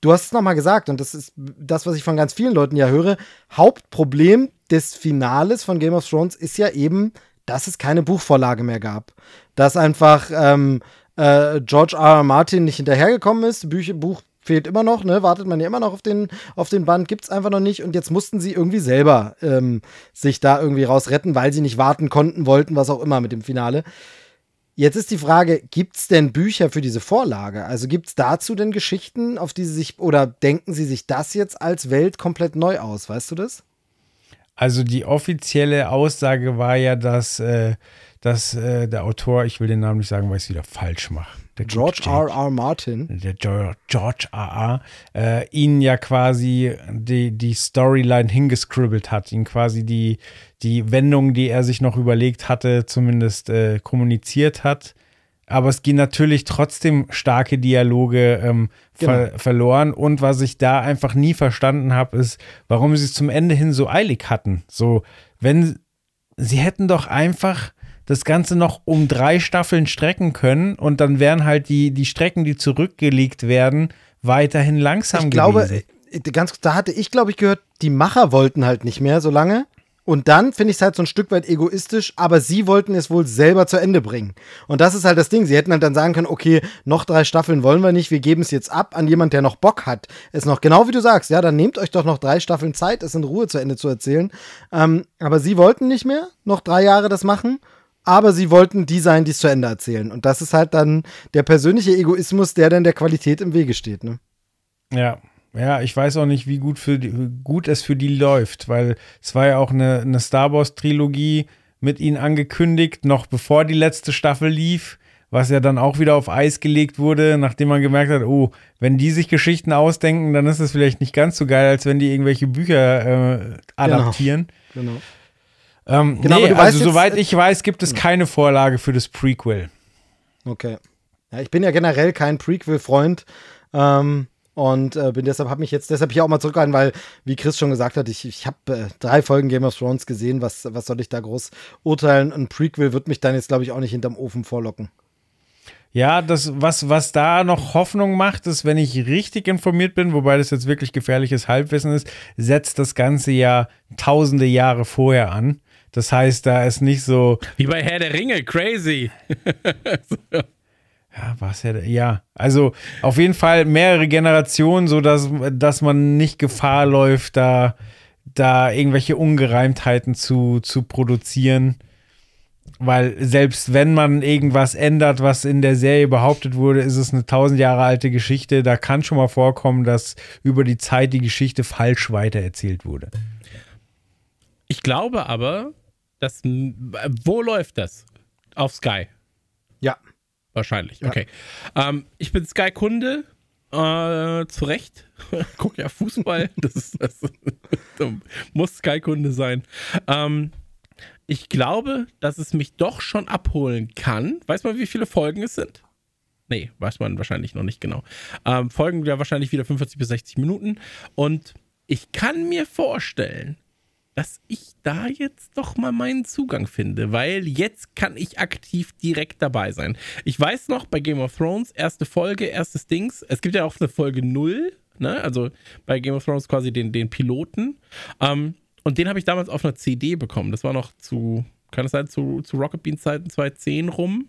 du 0.00 0.12
hast 0.12 0.26
es 0.26 0.32
nochmal 0.32 0.54
gesagt 0.54 0.88
und 0.88 1.00
das 1.00 1.14
ist 1.14 1.32
das, 1.36 1.86
was 1.86 1.96
ich 1.96 2.04
von 2.04 2.16
ganz 2.16 2.32
vielen 2.32 2.54
Leuten 2.54 2.76
ja 2.76 2.88
höre. 2.88 3.16
Hauptproblem 3.52 4.50
des 4.70 4.94
Finales 4.94 5.64
von 5.64 5.78
Game 5.78 5.94
of 5.94 6.08
Thrones 6.08 6.36
ist 6.36 6.58
ja 6.58 6.68
eben, 6.70 7.12
dass 7.46 7.66
es 7.66 7.78
keine 7.78 8.02
Buchvorlage 8.02 8.62
mehr 8.62 8.80
gab. 8.80 9.12
Dass 9.54 9.76
einfach 9.76 10.30
ähm, 10.32 10.80
äh, 11.16 11.60
George 11.60 11.96
R. 11.96 12.18
R. 12.18 12.22
Martin 12.22 12.64
nicht 12.64 12.76
hinterhergekommen 12.76 13.44
ist. 13.44 13.68
Bücher, 13.70 13.94
Buch 13.94 14.22
fehlt 14.40 14.66
immer 14.66 14.82
noch, 14.82 15.04
ne? 15.04 15.22
Wartet 15.22 15.46
man 15.46 15.60
ja 15.60 15.66
immer 15.66 15.80
noch 15.80 15.92
auf 15.92 16.02
den, 16.02 16.28
auf 16.56 16.68
den 16.68 16.84
Band, 16.84 17.08
gibt's 17.08 17.30
einfach 17.30 17.50
noch 17.50 17.60
nicht. 17.60 17.82
Und 17.82 17.94
jetzt 17.94 18.10
mussten 18.10 18.40
sie 18.40 18.52
irgendwie 18.52 18.78
selber 18.78 19.36
ähm, 19.42 19.82
sich 20.12 20.40
da 20.40 20.60
irgendwie 20.60 20.84
rausretten, 20.84 21.34
weil 21.34 21.52
sie 21.52 21.60
nicht 21.60 21.78
warten 21.78 22.08
konnten, 22.08 22.46
wollten, 22.46 22.76
was 22.76 22.90
auch 22.90 23.02
immer 23.02 23.20
mit 23.20 23.32
dem 23.32 23.42
Finale. 23.42 23.84
Jetzt 24.78 24.94
ist 24.94 25.10
die 25.10 25.18
Frage, 25.18 25.60
gibt's 25.72 26.06
denn 26.06 26.32
Bücher 26.32 26.70
für 26.70 26.80
diese 26.80 27.00
Vorlage? 27.00 27.64
Also 27.64 27.88
gibt's 27.88 28.14
dazu 28.14 28.54
denn 28.54 28.70
Geschichten, 28.70 29.36
auf 29.36 29.52
die 29.52 29.64
sie 29.64 29.74
sich, 29.74 29.98
oder 29.98 30.28
denken 30.28 30.72
sie 30.72 30.84
sich 30.84 31.08
das 31.08 31.34
jetzt 31.34 31.60
als 31.60 31.90
Welt 31.90 32.16
komplett 32.16 32.54
neu 32.54 32.78
aus? 32.78 33.08
Weißt 33.08 33.28
du 33.32 33.34
das? 33.34 33.64
Also 34.54 34.84
die 34.84 35.04
offizielle 35.04 35.88
Aussage 35.90 36.58
war 36.58 36.76
ja, 36.76 36.94
dass, 36.94 37.40
äh, 37.40 37.74
dass 38.20 38.54
äh, 38.54 38.86
der 38.86 39.02
Autor, 39.02 39.46
ich 39.46 39.58
will 39.58 39.66
den 39.66 39.80
Namen 39.80 39.98
nicht 39.98 40.08
sagen, 40.08 40.30
weil 40.30 40.36
ich 40.36 40.44
es 40.44 40.50
wieder 40.50 40.62
falsch 40.62 41.10
mache. 41.10 41.36
George 41.64 42.02
R. 42.06 42.28
R. 42.28 42.50
Martin. 42.50 43.06
Der 43.08 43.34
George 43.34 44.28
R. 44.32 44.80
R. 45.14 45.40
Äh, 45.40 45.48
ihn 45.50 45.80
ja 45.80 45.96
quasi 45.96 46.74
die, 46.90 47.30
die 47.36 47.54
Storyline 47.54 48.28
hingescribbelt 48.28 49.10
hat, 49.10 49.32
ihn 49.32 49.44
quasi 49.44 49.84
die, 49.84 50.18
die 50.62 50.90
Wendung, 50.90 51.34
die 51.34 51.48
er 51.48 51.64
sich 51.64 51.80
noch 51.80 51.96
überlegt 51.96 52.48
hatte, 52.48 52.86
zumindest 52.86 53.50
äh, 53.50 53.80
kommuniziert 53.82 54.64
hat. 54.64 54.94
Aber 55.48 55.70
es 55.70 55.82
gehen 55.82 55.96
natürlich 55.96 56.44
trotzdem 56.44 57.06
starke 57.08 57.58
Dialoge 57.58 58.40
ähm, 58.42 58.68
genau. 58.98 59.12
ver 59.12 59.38
verloren. 59.38 59.94
Und 59.94 60.20
was 60.20 60.42
ich 60.42 60.58
da 60.58 60.80
einfach 60.80 61.14
nie 61.14 61.32
verstanden 61.32 61.94
habe, 61.94 62.18
ist, 62.18 62.38
warum 62.68 62.96
sie 62.96 63.06
es 63.06 63.14
zum 63.14 63.30
Ende 63.30 63.54
hin 63.54 63.72
so 63.72 63.88
eilig 63.88 64.28
hatten. 64.28 64.62
So, 64.68 65.02
wenn 65.40 65.78
sie 66.36 66.58
hätten 66.58 66.86
doch 66.86 67.06
einfach 67.06 67.72
das 68.08 68.24
Ganze 68.24 68.56
noch 68.56 68.80
um 68.86 69.06
drei 69.06 69.38
Staffeln 69.38 69.86
strecken 69.86 70.32
können 70.32 70.76
und 70.76 70.98
dann 71.02 71.20
wären 71.20 71.44
halt 71.44 71.68
die, 71.68 71.90
die 71.90 72.06
Strecken, 72.06 72.42
die 72.42 72.56
zurückgelegt 72.56 73.46
werden, 73.46 73.90
weiterhin 74.22 74.78
langsam 74.78 75.26
ich 75.26 75.30
gewesen. 75.30 75.84
glaube, 76.10 76.32
ganz, 76.32 76.58
da 76.58 76.72
hatte 76.74 76.90
ich, 76.90 77.10
glaube 77.10 77.30
ich, 77.30 77.36
gehört, 77.36 77.60
die 77.82 77.90
Macher 77.90 78.32
wollten 78.32 78.64
halt 78.64 78.84
nicht 78.86 79.02
mehr 79.02 79.20
so 79.20 79.30
lange. 79.30 79.66
Und 80.06 80.26
dann 80.26 80.54
finde 80.54 80.70
ich 80.70 80.78
es 80.78 80.80
halt 80.80 80.96
so 80.96 81.02
ein 81.02 81.06
Stück 81.06 81.30
weit 81.30 81.46
egoistisch, 81.46 82.14
aber 82.16 82.40
sie 82.40 82.66
wollten 82.66 82.94
es 82.94 83.10
wohl 83.10 83.26
selber 83.26 83.66
zu 83.66 83.76
Ende 83.76 84.00
bringen. 84.00 84.32
Und 84.66 84.80
das 84.80 84.94
ist 84.94 85.04
halt 85.04 85.18
das 85.18 85.28
Ding. 85.28 85.44
Sie 85.44 85.54
hätten 85.54 85.70
halt 85.70 85.82
dann 85.82 85.92
sagen 85.92 86.14
können, 86.14 86.26
okay, 86.26 86.62
noch 86.86 87.04
drei 87.04 87.24
Staffeln 87.24 87.62
wollen 87.62 87.82
wir 87.82 87.92
nicht, 87.92 88.10
wir 88.10 88.20
geben 88.20 88.40
es 88.40 88.50
jetzt 88.50 88.72
ab 88.72 88.96
an 88.96 89.06
jemand, 89.06 89.34
der 89.34 89.42
noch 89.42 89.56
Bock 89.56 89.84
hat. 89.84 90.08
Es 90.32 90.46
noch, 90.46 90.62
genau 90.62 90.88
wie 90.88 90.92
du 90.92 91.02
sagst, 91.02 91.28
ja, 91.28 91.42
dann 91.42 91.56
nehmt 91.56 91.76
euch 91.76 91.90
doch 91.90 92.06
noch 92.06 92.16
drei 92.16 92.40
Staffeln 92.40 92.72
Zeit, 92.72 93.02
es 93.02 93.14
in 93.14 93.22
Ruhe 93.22 93.48
zu 93.48 93.58
Ende 93.58 93.76
zu 93.76 93.86
erzählen. 93.86 94.30
Ähm, 94.72 95.04
aber 95.18 95.40
sie 95.40 95.58
wollten 95.58 95.88
nicht 95.88 96.06
mehr 96.06 96.28
noch 96.46 96.60
drei 96.60 96.82
Jahre 96.82 97.10
das 97.10 97.22
machen 97.22 97.60
aber 98.08 98.32
sie 98.32 98.50
wollten 98.50 98.86
die 98.86 99.00
sein, 99.00 99.24
die 99.24 99.32
es 99.32 99.38
zu 99.38 99.48
Ende 99.48 99.68
erzählen. 99.68 100.10
Und 100.10 100.24
das 100.24 100.40
ist 100.40 100.54
halt 100.54 100.72
dann 100.72 101.02
der 101.34 101.42
persönliche 101.42 101.94
Egoismus, 101.94 102.54
der 102.54 102.70
dann 102.70 102.82
der 102.82 102.94
Qualität 102.94 103.42
im 103.42 103.52
Wege 103.52 103.74
steht. 103.74 104.02
Ne? 104.02 104.18
Ja. 104.92 105.18
Ja, 105.54 105.80
ich 105.80 105.96
weiß 105.96 106.18
auch 106.18 106.26
nicht, 106.26 106.46
wie 106.46 106.58
gut, 106.58 106.78
für 106.78 106.98
die, 106.98 107.12
gut 107.42 107.68
es 107.68 107.82
für 107.82 107.96
die 107.96 108.08
läuft, 108.08 108.68
weil 108.68 108.96
es 109.22 109.34
war 109.34 109.46
ja 109.46 109.58
auch 109.58 109.70
eine, 109.70 110.00
eine 110.00 110.20
Star 110.20 110.52
Wars-Trilogie 110.52 111.46
mit 111.80 112.00
ihnen 112.00 112.16
angekündigt, 112.16 113.04
noch 113.04 113.26
bevor 113.26 113.64
die 113.64 113.74
letzte 113.74 114.12
Staffel 114.12 114.50
lief, 114.50 114.98
was 115.30 115.50
ja 115.50 115.60
dann 115.60 115.78
auch 115.78 115.98
wieder 115.98 116.14
auf 116.14 116.28
Eis 116.28 116.60
gelegt 116.60 116.98
wurde, 116.98 117.38
nachdem 117.38 117.68
man 117.68 117.82
gemerkt 117.82 118.10
hat, 118.10 118.22
oh, 118.22 118.52
wenn 118.78 118.98
die 118.98 119.10
sich 119.10 119.28
Geschichten 119.28 119.72
ausdenken, 119.72 120.32
dann 120.32 120.46
ist 120.46 120.60
es 120.60 120.72
vielleicht 120.72 121.00
nicht 121.00 121.14
ganz 121.14 121.36
so 121.36 121.46
geil, 121.46 121.68
als 121.68 121.86
wenn 121.86 121.98
die 121.98 122.12
irgendwelche 122.12 122.46
Bücher 122.46 123.00
äh, 123.00 123.38
genau. 123.38 123.58
adaptieren. 123.76 124.48
Genau. 124.74 124.92
genau. 124.92 125.02
Ähm, 125.88 126.20
genau, 126.20 126.38
nee, 126.38 126.52
also 126.52 126.84
soweit 126.84 127.16
ich 127.16 127.34
weiß, 127.34 127.62
gibt 127.62 127.82
es 127.82 127.94
keine 127.94 128.26
Vorlage 128.26 128.78
für 128.78 128.92
das 128.92 129.08
Prequel. 129.08 129.70
Okay. 130.44 130.76
Ja, 131.32 131.40
ich 131.40 131.50
bin 131.50 131.62
ja 131.62 131.70
generell 131.70 132.12
kein 132.12 132.38
Prequel-Freund. 132.38 133.24
Ähm, 133.72 134.28
und 134.58 134.96
äh, 134.96 135.12
bin 135.12 135.24
deshalb 135.24 135.48
habe 135.48 135.60
mich 135.60 135.70
jetzt 135.70 135.88
deshalb 135.90 136.10
hier 136.10 136.24
auch 136.24 136.28
mal 136.28 136.40
zurückgehalten, 136.40 136.72
weil 136.72 136.92
wie 137.24 137.36
Chris 137.36 137.56
schon 137.56 137.70
gesagt 137.70 137.96
hat, 137.96 138.08
ich, 138.08 138.24
ich 138.24 138.44
habe 138.44 138.56
äh, 138.66 138.86
drei 138.98 139.22
Folgen 139.22 139.48
Game 139.48 139.62
of 139.62 139.76
Thrones 139.76 140.04
gesehen. 140.04 140.42
Was, 140.42 140.66
was 140.68 140.86
soll 140.86 141.00
ich 141.00 141.08
da 141.08 141.20
groß 141.20 141.52
urteilen? 141.84 142.32
Ein 142.32 142.48
Prequel 142.48 142.92
wird 142.92 143.06
mich 143.06 143.20
dann 143.20 143.36
jetzt 143.36 143.48
glaube 143.48 143.62
ich 143.62 143.70
auch 143.70 143.78
nicht 143.78 143.92
hinterm 143.92 144.16
Ofen 144.16 144.42
vorlocken. 144.42 144.90
Ja, 145.92 146.22
das, 146.22 146.52
was, 146.60 146.88
was 146.88 147.12
da 147.12 147.44
noch 147.44 147.74
Hoffnung 147.74 148.16
macht, 148.16 148.46
ist, 148.48 148.64
wenn 148.64 148.76
ich 148.78 149.06
richtig 149.06 149.46
informiert 149.48 149.94
bin, 149.94 150.12
wobei 150.12 150.36
das 150.36 150.50
jetzt 150.50 150.66
wirklich 150.66 150.92
gefährliches 150.92 151.46
Halbwissen 151.46 151.92
ist, 151.92 152.10
setzt 152.36 152.80
das 152.80 152.96
Ganze 152.96 153.30
ja 153.30 153.68
tausende 153.96 154.44
Jahre 154.44 154.84
vorher 154.84 155.30
an. 155.30 155.60
Das 155.92 156.12
heißt, 156.12 156.46
da 156.46 156.64
ist 156.64 156.80
nicht 156.80 157.02
so. 157.02 157.38
Wie 157.56 157.66
bei 157.66 157.82
Herr 157.82 157.98
der 157.98 158.12
Ringe, 158.12 158.42
crazy. 158.44 159.10
ja, 160.32 161.36
was 161.38 161.62
ja, 161.62 161.78
ja. 161.78 162.22
Also 162.34 162.72
auf 163.02 163.16
jeden 163.18 163.34
Fall 163.34 163.64
mehrere 163.64 164.08
Generationen, 164.08 164.88
so 164.88 165.00
dass, 165.00 165.28
dass 165.52 165.80
man 165.80 166.16
nicht 166.16 166.38
Gefahr 166.38 166.86
läuft, 166.86 167.36
da, 167.36 167.76
da 168.24 168.70
irgendwelche 168.70 169.16
Ungereimtheiten 169.16 170.14
zu, 170.14 170.60
zu 170.60 170.82
produzieren. 170.82 171.76
Weil 172.80 173.16
selbst 173.18 173.72
wenn 173.72 173.94
man 173.94 174.22
irgendwas 174.22 174.76
ändert, 174.76 175.20
was 175.20 175.44
in 175.44 175.62
der 175.62 175.74
Serie 175.74 176.06
behauptet 176.06 176.54
wurde, 176.54 176.80
ist 176.80 176.96
es 176.96 177.12
eine 177.12 177.26
tausend 177.26 177.58
Jahre 177.58 177.82
alte 177.82 178.10
Geschichte. 178.10 178.62
Da 178.62 178.76
kann 178.76 179.02
schon 179.02 179.18
mal 179.18 179.28
vorkommen, 179.28 179.82
dass 179.82 180.14
über 180.44 180.62
die 180.62 180.78
Zeit 180.78 181.12
die 181.12 181.18
Geschichte 181.18 181.64
falsch 181.64 182.12
weitererzählt 182.12 182.84
wurde. 182.84 183.10
Ich 184.68 184.82
glaube 184.82 185.26
aber, 185.26 185.72
das, 186.20 186.42
wo 186.44 187.42
läuft 187.42 187.78
das? 187.78 188.06
Auf 188.54 188.74
Sky. 188.74 189.08
Ja. 189.80 189.96
Wahrscheinlich, 190.52 191.00
ja. 191.00 191.08
okay. 191.08 191.26
Ähm, 191.74 192.06
ich 192.18 192.32
bin 192.32 192.44
Sky-Kunde, 192.44 193.24
äh, 193.70 194.46
zu 194.46 194.64
Recht. 194.64 195.08
Guck 195.56 195.78
ja 195.78 195.88
Fußball, 195.88 196.50
das, 196.56 196.76
ist, 196.76 197.00
das, 197.00 197.20
das 197.98 198.12
muss 198.52 198.76
Sky-Kunde 198.76 199.32
sein. 199.32 199.62
Ähm, 200.06 200.52
ich 201.26 201.48
glaube, 201.48 202.06
dass 202.20 202.38
es 202.38 202.54
mich 202.54 202.76
doch 202.76 203.00
schon 203.00 203.28
abholen 203.28 203.94
kann. 203.94 204.40
Weiß 204.46 204.64
man, 204.64 204.78
wie 204.78 204.86
viele 204.86 205.06
Folgen 205.06 205.42
es 205.42 205.54
sind? 205.54 205.82
Nee, 206.48 206.70
weiß 206.78 206.98
man 207.00 207.18
wahrscheinlich 207.18 207.54
noch 207.54 207.62
nicht 207.62 207.80
genau. 207.80 208.02
Ähm, 208.46 208.70
Folgen 208.70 209.04
ja 209.04 209.18
wahrscheinlich 209.18 209.52
wieder 209.52 209.66
45 209.66 209.98
bis 209.98 210.08
60 210.08 210.38
Minuten. 210.38 210.80
Und 211.14 211.52
ich 211.86 212.10
kann 212.12 212.48
mir 212.48 212.64
vorstellen, 212.64 213.58
dass 214.18 214.40
ich 214.48 214.72
da 214.82 215.06
jetzt 215.06 215.56
doch 215.56 215.76
mal 215.76 215.92
meinen 215.92 216.24
Zugang 216.24 216.66
finde, 216.66 217.12
weil 217.12 217.46
jetzt 217.46 217.94
kann 217.94 218.16
ich 218.16 218.40
aktiv 218.40 218.90
direkt 219.00 219.40
dabei 219.40 219.70
sein. 219.70 219.96
Ich 220.24 220.40
weiß 220.40 220.66
noch, 220.66 220.86
bei 220.86 220.98
Game 220.98 221.20
of 221.20 221.36
Thrones, 221.36 221.70
erste 221.70 222.04
Folge, 222.04 222.46
erstes 222.46 222.88
Dings, 222.88 223.22
es 223.22 223.40
gibt 223.40 223.54
ja 223.54 223.62
auch 223.62 223.76
eine 223.78 223.88
Folge 223.88 224.26
0, 224.26 224.72
ne? 224.98 225.22
also 225.22 225.50
bei 225.86 226.00
Game 226.00 226.16
of 226.16 226.24
Thrones 226.24 226.48
quasi 226.48 226.72
den, 226.72 226.90
den 226.90 227.08
Piloten. 227.10 227.78
Ähm, 228.18 228.54
und 228.82 228.98
den 228.98 229.08
habe 229.08 229.20
ich 229.20 229.24
damals 229.24 229.48
auf 229.48 229.64
einer 229.64 229.76
CD 229.76 230.16
bekommen. 230.16 230.50
Das 230.50 230.64
war 230.64 230.72
noch 230.72 230.90
zu, 230.96 231.44
kann 231.70 231.86
es 231.86 231.92
sein, 231.92 232.08
zu, 232.08 232.42
zu 232.42 232.56
Rocket 232.56 232.82
Beans 232.82 233.02
Zeiten 233.02 233.30
2010 233.30 233.88
rum 233.88 234.26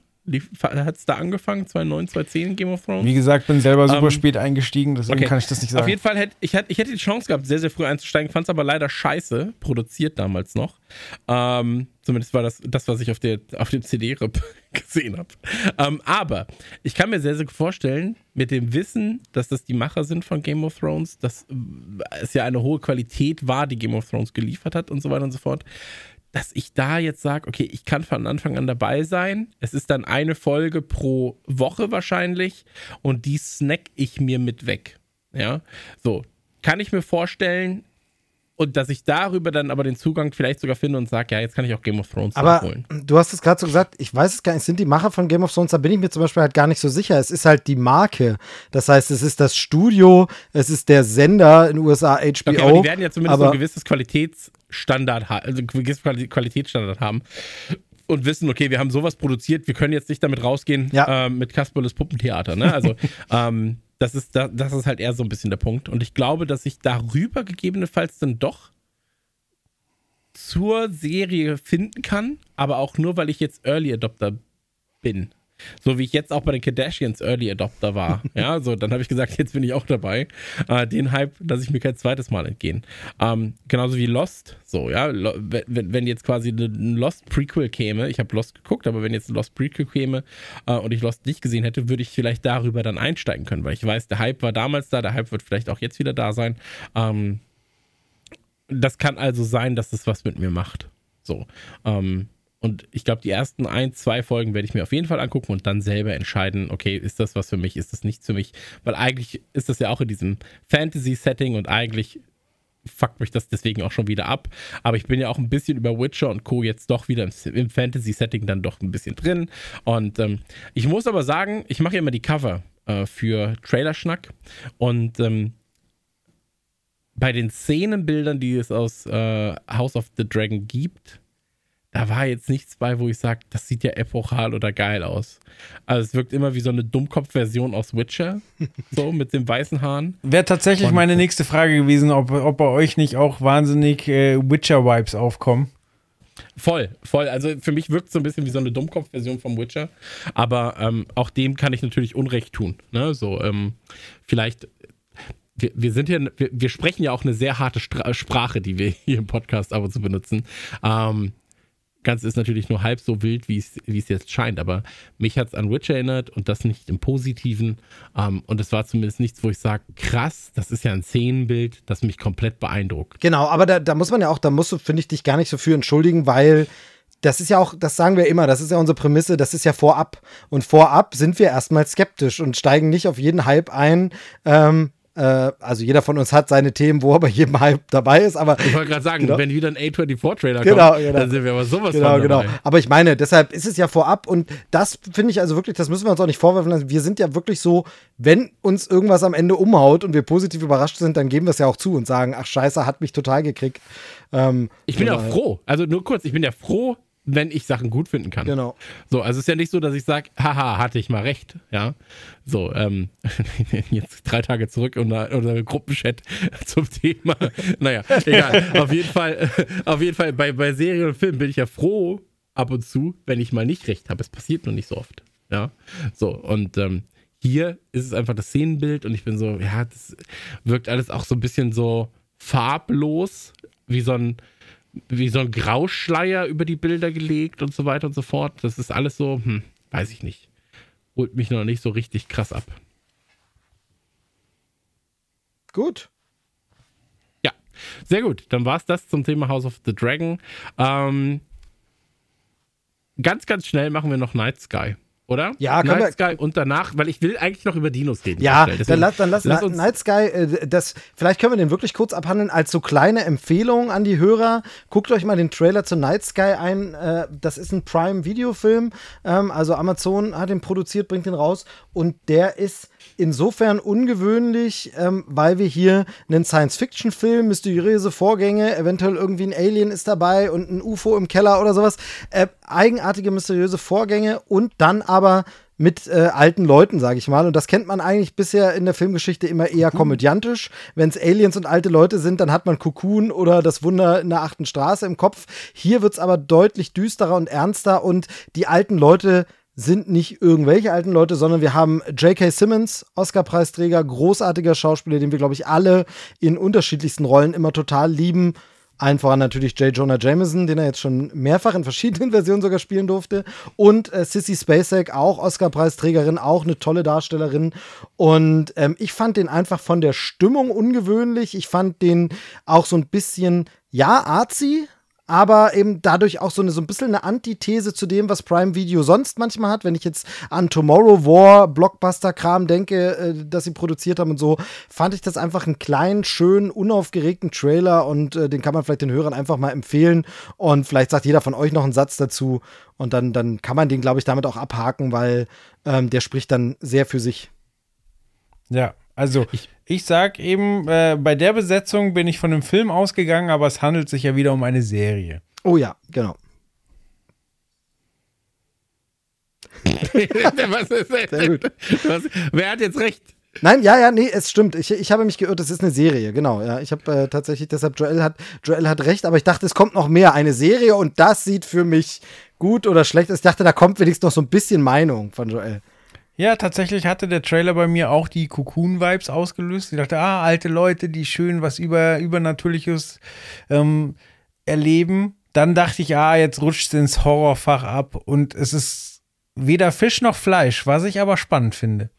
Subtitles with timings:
[0.64, 3.06] hat es da angefangen, 2009, 2010 Game of Thrones?
[3.06, 5.28] Wie gesagt, bin selber super ähm, spät eingestiegen, deswegen okay.
[5.28, 5.84] kann ich das nicht sagen.
[5.84, 8.32] Auf jeden Fall hätte ich, hätte, ich hätte die Chance gehabt, sehr, sehr früh einzusteigen,
[8.32, 10.80] fand es aber leider scheiße, produziert damals noch.
[11.28, 14.42] Ähm, zumindest war das das, was ich auf, der, auf dem CD-Rip
[14.74, 15.30] gesehen habe.
[15.78, 16.48] Ähm, aber
[16.84, 20.42] ich kann mir sehr, sehr vorstellen, mit dem Wissen, dass das die Macher sind von
[20.42, 21.46] Game of Thrones, dass
[22.22, 25.26] es ja eine hohe Qualität war, die Game of Thrones geliefert hat und so weiter
[25.26, 25.66] und so fort,
[26.32, 29.48] dass ich da jetzt sage, okay, ich kann von Anfang an dabei sein.
[29.60, 32.66] Es ist dann eine Folge pro Woche wahrscheinlich
[33.02, 35.00] und die snack ich mir mit weg.
[35.34, 35.62] Ja,
[36.04, 36.24] so
[36.62, 37.86] kann ich mir vorstellen.
[38.60, 41.56] Und dass ich darüber dann aber den Zugang vielleicht sogar finde und sage, ja, jetzt
[41.56, 42.86] kann ich auch Game of Thrones aber holen.
[43.06, 45.30] Du hast es gerade so gesagt, ich weiß es gar nicht, sind die Macher von
[45.30, 47.18] Game of Thrones, da bin ich mir zum Beispiel halt gar nicht so sicher.
[47.18, 48.36] Es ist halt die Marke.
[48.72, 52.50] Das heißt, es ist das Studio, es ist der Sender in den USA, HBO.
[52.50, 57.22] Okay, aber die werden ja zumindest ein gewisses Qualitätsstandard, also ein gewisses Qualitätsstandard haben
[58.10, 61.26] und wissen, okay, wir haben sowas produziert, wir können jetzt nicht damit rausgehen ja.
[61.26, 62.56] äh, mit Kasperles Puppentheater.
[62.56, 62.74] Ne?
[62.74, 62.96] Also
[63.32, 65.90] ähm, das ist, das ist halt eher so ein bisschen der Punkt.
[65.90, 68.72] Und ich glaube, dass ich darüber gegebenenfalls dann doch
[70.34, 74.38] zur Serie finden kann, aber auch nur, weil ich jetzt Early Adopter
[75.02, 75.34] bin.
[75.82, 78.22] So wie ich jetzt auch bei den Kardashians Early Adopter war.
[78.34, 80.28] ja, so, dann habe ich gesagt, jetzt bin ich auch dabei.
[80.68, 82.84] Äh, den Hype lasse ich mir kein zweites Mal entgehen.
[83.20, 84.58] Ähm, genauso wie Lost.
[84.64, 89.02] So, ja, wenn, wenn jetzt quasi ein Lost Prequel käme, ich habe Lost geguckt, aber
[89.02, 90.24] wenn jetzt ein Lost Prequel käme
[90.66, 93.74] äh, und ich Lost nicht gesehen hätte, würde ich vielleicht darüber dann einsteigen können, weil
[93.74, 96.34] ich weiß, der Hype war damals da, der Hype wird vielleicht auch jetzt wieder da
[96.34, 96.56] sein.
[96.96, 97.40] Ähm,
[98.68, 100.90] das kann also sein, dass es was mit mir macht.
[101.24, 101.48] So.
[101.86, 102.30] Ähm,
[102.62, 105.54] und ich glaube, die ersten ein, zwei Folgen werde ich mir auf jeden Fall angucken
[105.54, 108.52] und dann selber entscheiden, okay, ist das was für mich, ist das nichts für mich?
[108.84, 110.38] Weil eigentlich ist das ja auch in diesem
[110.68, 112.20] Fantasy-Setting und eigentlich
[112.86, 114.50] fuckt mich das deswegen auch schon wieder ab.
[114.84, 116.64] Aber ich bin ja auch ein bisschen über Witcher und Co.
[116.64, 119.50] jetzt doch wieder im, Fantasy-Setting dann doch ein bisschen drin.
[119.86, 120.40] Und ähm,
[120.74, 124.30] ich muss aber sagen, ich mache ja immer die Cover äh, für Trailerschnack
[124.78, 125.54] und ähm,
[127.16, 131.19] bei den Szenenbildern, die es aus äh, House of the Dragon gibt,
[132.00, 135.42] da war jetzt nichts bei, wo ich sage, das sieht ja epochal oder geil aus.
[135.86, 138.40] Also es wirkt immer wie so eine Dummkopf-Version aus Witcher,
[138.92, 140.18] so mit den weißen Haaren.
[140.22, 144.38] Wäre tatsächlich Und, meine nächste Frage gewesen, ob, ob bei euch nicht auch wahnsinnig äh,
[144.38, 145.72] Witcher-Vibes aufkommen.
[146.56, 147.28] Voll, voll.
[147.28, 149.90] Also für mich wirkt es so ein bisschen wie so eine Dummkopf-Version vom Witcher.
[150.34, 152.78] Aber ähm, auch dem kann ich natürlich Unrecht tun.
[152.92, 153.14] Ne?
[153.14, 153.74] So, ähm,
[154.26, 154.70] vielleicht
[155.58, 158.78] wir, wir, sind hier, wir, wir, sprechen ja auch eine sehr harte Stra Sprache, die
[158.78, 160.44] wir hier im Podcast ab und zu benutzen.
[160.82, 161.34] Ähm,
[162.04, 164.84] Ganze ist natürlich nur halb so wild, wie es, jetzt scheint, aber
[165.18, 167.78] mich hat es an Witch erinnert und das nicht im Positiven.
[168.16, 171.84] Ähm, und es war zumindest nichts, wo ich sage, krass, das ist ja ein Szenenbild,
[171.86, 173.20] das mich komplett beeindruckt.
[173.20, 175.38] Genau, aber da, da muss man ja auch, da musst du, finde ich, dich gar
[175.38, 176.68] nicht so für entschuldigen, weil
[177.22, 179.66] das ist ja auch, das sagen wir immer, das ist ja unsere Prämisse, das ist
[179.66, 180.22] ja vorab.
[180.50, 184.12] Und vorab sind wir erstmal skeptisch und steigen nicht auf jeden Hype ein,
[184.46, 188.22] ähm, äh, also jeder von uns hat seine Themen, wo er bei jedem Hype dabei
[188.22, 188.38] ist.
[188.38, 189.38] Aber ich wollte gerade sagen, genau.
[189.38, 191.20] wenn wieder ein A24-Trailer genau, kommt, genau.
[191.20, 192.44] dann sind wir aber sowas genau, von dabei.
[192.44, 192.60] Genau.
[192.64, 195.90] Aber ich meine, deshalb ist es ja vorab und das finde ich also wirklich, das
[195.90, 196.90] müssen wir uns auch nicht vorwerfen lassen.
[196.90, 197.86] Wir sind ja wirklich so,
[198.18, 201.58] wenn uns irgendwas am Ende umhaut und wir positiv überrascht sind, dann geben wir es
[201.58, 203.82] ja auch zu und sagen, ach scheiße, hat mich total gekriegt.
[204.32, 205.60] Ähm, ich bin ja auch froh.
[205.66, 208.46] Also nur kurz, ich bin ja froh, wenn ich Sachen gut finden kann.
[208.46, 208.76] Genau.
[209.10, 211.56] So, also es ist ja nicht so, dass ich sage, haha, hatte ich mal recht,
[211.72, 211.96] ja.
[212.46, 213.10] So, ähm,
[213.92, 216.22] jetzt drei Tage zurück und unser Gruppenchat
[216.66, 217.36] zum Thema.
[217.80, 218.72] naja, egal.
[218.80, 219.50] auf jeden Fall,
[219.86, 222.22] auf jeden Fall, bei, bei Serien und Filmen bin ich ja froh
[222.56, 224.22] ab und zu, wenn ich mal nicht recht habe.
[224.22, 225.24] Es passiert nur nicht so oft.
[225.52, 225.72] Ja.
[226.14, 227.04] So, und ähm,
[227.38, 230.16] hier ist es einfach das Szenenbild und ich bin so, ja, das
[230.64, 233.54] wirkt alles auch so ein bisschen so farblos,
[233.88, 234.38] wie so ein
[235.08, 238.64] wie so ein Grauschleier über die Bilder gelegt und so weiter und so fort.
[238.64, 240.50] Das ist alles so, hm, weiß ich nicht.
[241.16, 242.64] Holt mich noch nicht so richtig krass ab.
[245.74, 246.10] Gut.
[247.44, 247.52] Ja,
[248.06, 248.46] sehr gut.
[248.50, 250.40] Dann war es das zum Thema House of the Dragon.
[250.78, 251.42] Ähm,
[253.22, 254.96] ganz, ganz schnell machen wir noch Night Sky
[255.30, 255.54] oder?
[255.58, 258.42] Ja, Night Sky und danach, weil ich will eigentlich noch über Dinos reden.
[258.42, 261.70] Ja, dann, lass, dann lass, lass uns Night Sky, äh, das, vielleicht können wir den
[261.70, 264.64] wirklich kurz abhandeln als so kleine Empfehlung an die Hörer.
[264.90, 266.94] Guckt euch mal den Trailer zu Night Sky ein.
[266.94, 268.92] Äh, das ist ein Prime-Videofilm.
[269.24, 272.90] Ähm, also Amazon hat den produziert, bringt den raus und der ist
[273.20, 280.08] insofern ungewöhnlich, ähm, weil wir hier einen Science-Fiction-Film, mysteriöse Vorgänge, eventuell irgendwie ein Alien ist
[280.08, 281.98] dabei und ein UFO im Keller oder sowas.
[282.30, 285.46] Äh, eigenartige, mysteriöse Vorgänge und dann aber
[285.80, 287.48] mit äh, alten Leuten, sage ich mal.
[287.48, 290.70] Und das kennt man eigentlich bisher in der Filmgeschichte immer eher komödiantisch.
[290.94, 294.30] Wenn es Aliens und alte Leute sind, dann hat man Cocoon oder das Wunder in
[294.30, 295.46] der achten Straße im Kopf.
[295.74, 298.28] Hier wird es aber deutlich düsterer und ernster und
[298.58, 299.46] die alten Leute
[299.80, 302.50] sind nicht irgendwelche alten Leute, sondern wir haben J.K.
[302.52, 306.06] Simmons, Oscar-Preisträger, großartiger Schauspieler, den wir, glaube ich, alle
[306.40, 308.56] in unterschiedlichsten Rollen immer total lieben.
[308.98, 309.96] Allen voran natürlich J.
[309.96, 313.46] Jonah Jameson, den er jetzt schon mehrfach in verschiedenen Versionen sogar spielen durfte.
[313.78, 317.74] Und äh, Sissy Spacek, auch Oscar-Preisträgerin, auch eine tolle Darstellerin.
[318.18, 321.56] Und ähm, ich fand den einfach von der Stimmung ungewöhnlich.
[321.56, 322.30] Ich fand den
[322.66, 324.90] auch so ein bisschen, ja, arzi,
[325.30, 328.74] aber eben dadurch auch so, eine, so ein bisschen eine Antithese zu dem, was Prime
[328.74, 329.84] Video sonst manchmal hat.
[329.84, 334.58] Wenn ich jetzt an Tomorrow War, Blockbuster-Kram denke, äh, dass sie produziert haben und so,
[334.90, 339.04] fand ich das einfach einen kleinen, schönen, unaufgeregten Trailer und äh, den kann man vielleicht
[339.04, 340.26] den Hörern einfach mal empfehlen.
[340.58, 342.62] Und vielleicht sagt jeder von euch noch einen Satz dazu
[342.98, 345.46] und dann, dann kann man den, glaube ich, damit auch abhaken, weil
[345.86, 347.52] ähm, der spricht dann sehr für sich.
[348.70, 352.90] Ja, also ich, ich sag eben, äh, bei der Besetzung bin ich von einem Film
[352.90, 355.42] ausgegangen, aber es handelt sich ja wieder um eine Serie.
[355.66, 356.38] Oh ja, genau.
[359.84, 361.70] Was ist, Sehr gut.
[362.06, 362.24] Was,
[362.54, 363.22] wer hat jetzt recht?
[363.62, 364.76] Nein, ja, ja, nee, es stimmt.
[364.76, 366.62] Ich, ich habe mich geirrt, es ist eine Serie, genau.
[366.62, 369.76] Ja, ich habe äh, tatsächlich, deshalb Joel hat, Joel hat recht, aber ich dachte, es
[369.76, 370.34] kommt noch mehr.
[370.34, 372.22] Eine Serie und das sieht für mich
[372.58, 373.40] gut oder schlecht aus.
[373.40, 375.82] Ich dachte, da kommt wenigstens noch so ein bisschen Meinung von Joel.
[376.40, 379.92] Ja, tatsächlich hatte der Trailer bei mir auch die Cocoon-Vibes ausgelöst.
[379.92, 383.20] Ich dachte, ah, alte Leute, die schön was über, Übernatürliches
[383.70, 384.16] ähm,
[384.66, 385.36] erleben.
[385.52, 389.22] Dann dachte ich, ah, jetzt rutscht es ins Horrorfach ab und es ist
[389.56, 392.10] weder Fisch noch Fleisch, was ich aber spannend finde.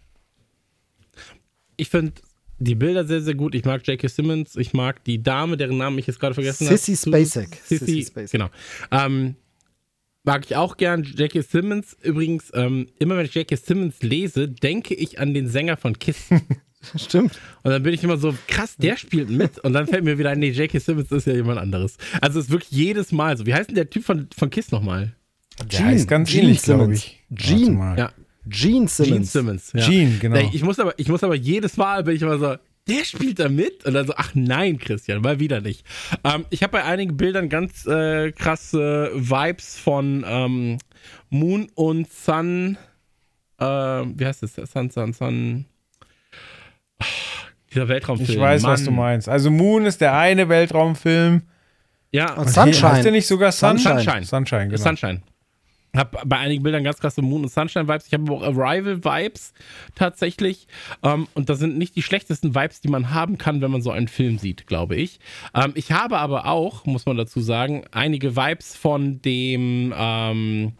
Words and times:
Ich 1.79 1.89
finde 1.89 2.13
die 2.59 2.75
Bilder 2.75 3.07
sehr, 3.07 3.23
sehr 3.23 3.35
gut. 3.35 3.55
Ich 3.55 3.65
mag 3.65 3.87
J.K. 3.87 4.07
Simmons. 4.07 4.55
Ich 4.57 4.75
mag 4.75 5.03
die 5.05 5.23
Dame, 5.23 5.57
deren 5.57 5.79
Namen 5.79 5.97
ich 5.97 6.07
jetzt 6.07 6.21
gerade 6.21 6.35
vergessen 6.35 6.67
habe. 6.67 6.77
Sissy 6.77 6.95
Spacek. 6.95 7.57
Sissy, 7.65 7.87
Sissy 7.87 8.03
Spacek. 8.03 8.33
Genau. 8.33 8.51
Ähm, 8.91 9.37
Mag 10.23 10.45
ich 10.45 10.57
auch 10.57 10.77
gern. 10.77 11.03
J.K. 11.03 11.41
Simmons, 11.43 11.97
übrigens, 12.03 12.51
ähm, 12.55 12.89
immer 12.99 13.17
wenn 13.17 13.25
ich 13.25 13.35
J.K. 13.35 13.57
Simmons 13.57 14.03
lese, 14.03 14.49
denke 14.49 14.95
ich 14.95 15.19
an 15.19 15.33
den 15.33 15.49
Sänger 15.49 15.77
von 15.77 15.99
Kiss. 15.99 16.29
Stimmt. 16.97 17.39
Und 17.63 17.71
dann 17.71 17.83
bin 17.83 17.93
ich 17.93 18.03
immer 18.05 18.17
so, 18.17 18.35
krass, 18.47 18.77
der 18.77 18.97
spielt 18.97 19.31
mit. 19.31 19.59
Und 19.59 19.73
dann 19.73 19.87
fällt 19.87 20.05
mir 20.05 20.19
wieder 20.19 20.31
ein, 20.31 20.39
nee, 20.39 20.51
J.K. 20.51 20.79
Simmons 20.79 21.11
ist 21.11 21.27
ja 21.27 21.35
jemand 21.35 21.59
anderes. 21.59 21.97
Also 22.21 22.39
es 22.39 22.47
ist 22.47 22.51
wirklich 22.51 22.71
jedes 22.71 23.13
Mal 23.13 23.37
so. 23.37 23.47
Wie 23.47 23.55
heißt 23.55 23.69
denn 23.69 23.77
der 23.77 23.89
Typ 23.89 24.05
von, 24.05 24.29
von 24.37 24.51
Kiss 24.51 24.71
nochmal? 24.71 25.15
Gene, 25.69 25.95
ist 25.95 26.09
ganz 26.09 26.31
Gene 26.31 26.45
ähnlich, 26.45 26.63
glaube 26.63 26.95
ich. 26.95 27.23
Gene. 27.31 27.95
Ja. 27.99 28.13
Gene 28.47 28.89
Simmons. 28.89 29.11
Gene 29.11 29.25
Simmons. 29.25 29.73
Ja. 29.75 29.89
Gene, 29.89 30.19
genau. 30.19 30.51
Ich 30.53 30.63
muss, 30.63 30.79
aber, 30.79 30.99
ich 30.99 31.09
muss 31.09 31.23
aber 31.23 31.35
jedes 31.35 31.77
Mal, 31.77 32.03
bin 32.05 32.17
ich 32.17 32.23
immer 32.23 32.39
so, 32.39 32.57
der 32.91 33.05
spielt 33.05 33.39
da 33.39 33.49
mit? 33.49 33.85
Und 33.85 33.95
dann 33.95 34.07
so, 34.07 34.15
ach 34.17 34.33
nein, 34.35 34.79
Christian, 34.79 35.23
mal 35.23 35.41
wieder 35.41 35.61
nicht. 35.61 35.85
Ähm, 36.25 36.45
ich 36.51 36.62
habe 36.62 36.73
bei 36.73 36.85
einigen 36.85 37.17
Bildern 37.17 37.49
ganz 37.49 37.87
äh, 37.87 38.33
krasse 38.33 39.11
Vibes 39.15 39.79
von 39.79 40.25
ähm, 40.27 40.79
Moon 41.29 41.71
und 41.75 42.12
Sun. 42.12 42.77
Äh, 43.59 43.65
wie 43.65 44.27
heißt 44.27 44.43
das? 44.43 44.55
Sun, 44.55 44.91
Sun, 44.91 45.12
Sun. 45.12 45.65
Oh, 47.01 47.05
dieser 47.73 47.89
Weltraumfilm. 47.89 48.31
Ich 48.31 48.39
weiß, 48.39 48.62
Mann. 48.62 48.73
was 48.73 48.85
du 48.85 48.91
meinst. 48.91 49.29
Also 49.29 49.51
Moon 49.51 49.87
ist 49.87 50.01
der 50.01 50.17
eine 50.17 50.49
Weltraumfilm. 50.49 51.43
Ja. 52.12 52.35
Und 52.35 52.51
Sunshine. 52.51 52.93
Heißt 52.93 53.05
der 53.05 53.12
nicht 53.12 53.27
sogar 53.27 53.53
Sun? 53.53 53.79
Sunshine? 53.79 54.25
Sunshine, 54.25 54.69
genau. 54.69 54.83
Sunshine. 54.83 55.23
Hab 55.95 56.29
bei 56.29 56.39
einigen 56.39 56.62
Bildern 56.62 56.85
ganz 56.85 56.99
krasse 56.99 57.21
Moon- 57.21 57.43
und 57.43 57.49
Sunshine-Vibes. 57.49 58.07
Ich 58.07 58.15
habe 58.15 58.31
auch 58.31 58.43
Arrival-Vibes 58.43 59.53
tatsächlich. 59.97 60.69
Ähm, 61.03 61.27
und 61.35 61.49
das 61.49 61.59
sind 61.59 61.79
nicht 61.79 61.97
die 61.97 62.03
schlechtesten 62.03 62.55
Vibes, 62.55 62.81
die 62.81 62.89
man 62.89 63.11
haben 63.11 63.39
kann, 63.39 63.61
wenn 63.61 63.73
man 63.73 63.83
so 63.83 63.91
einen 63.91 64.09
Film 64.09 64.39
sieht, 64.39 64.67
glaube 64.69 64.95
ich. 64.95 65.19
Ähm, 65.55 65.73
ich 65.75 65.91
habe 65.91 66.19
aber 66.19 66.47
auch, 66.47 66.87
muss 66.87 67.07
man 67.07 67.17
dazu 67.17 67.41
sagen, 67.41 67.85
einige 67.91 68.37
Vibes 68.37 68.77
von 68.77 69.21
dem 69.23 69.93
ähm, 69.97 70.73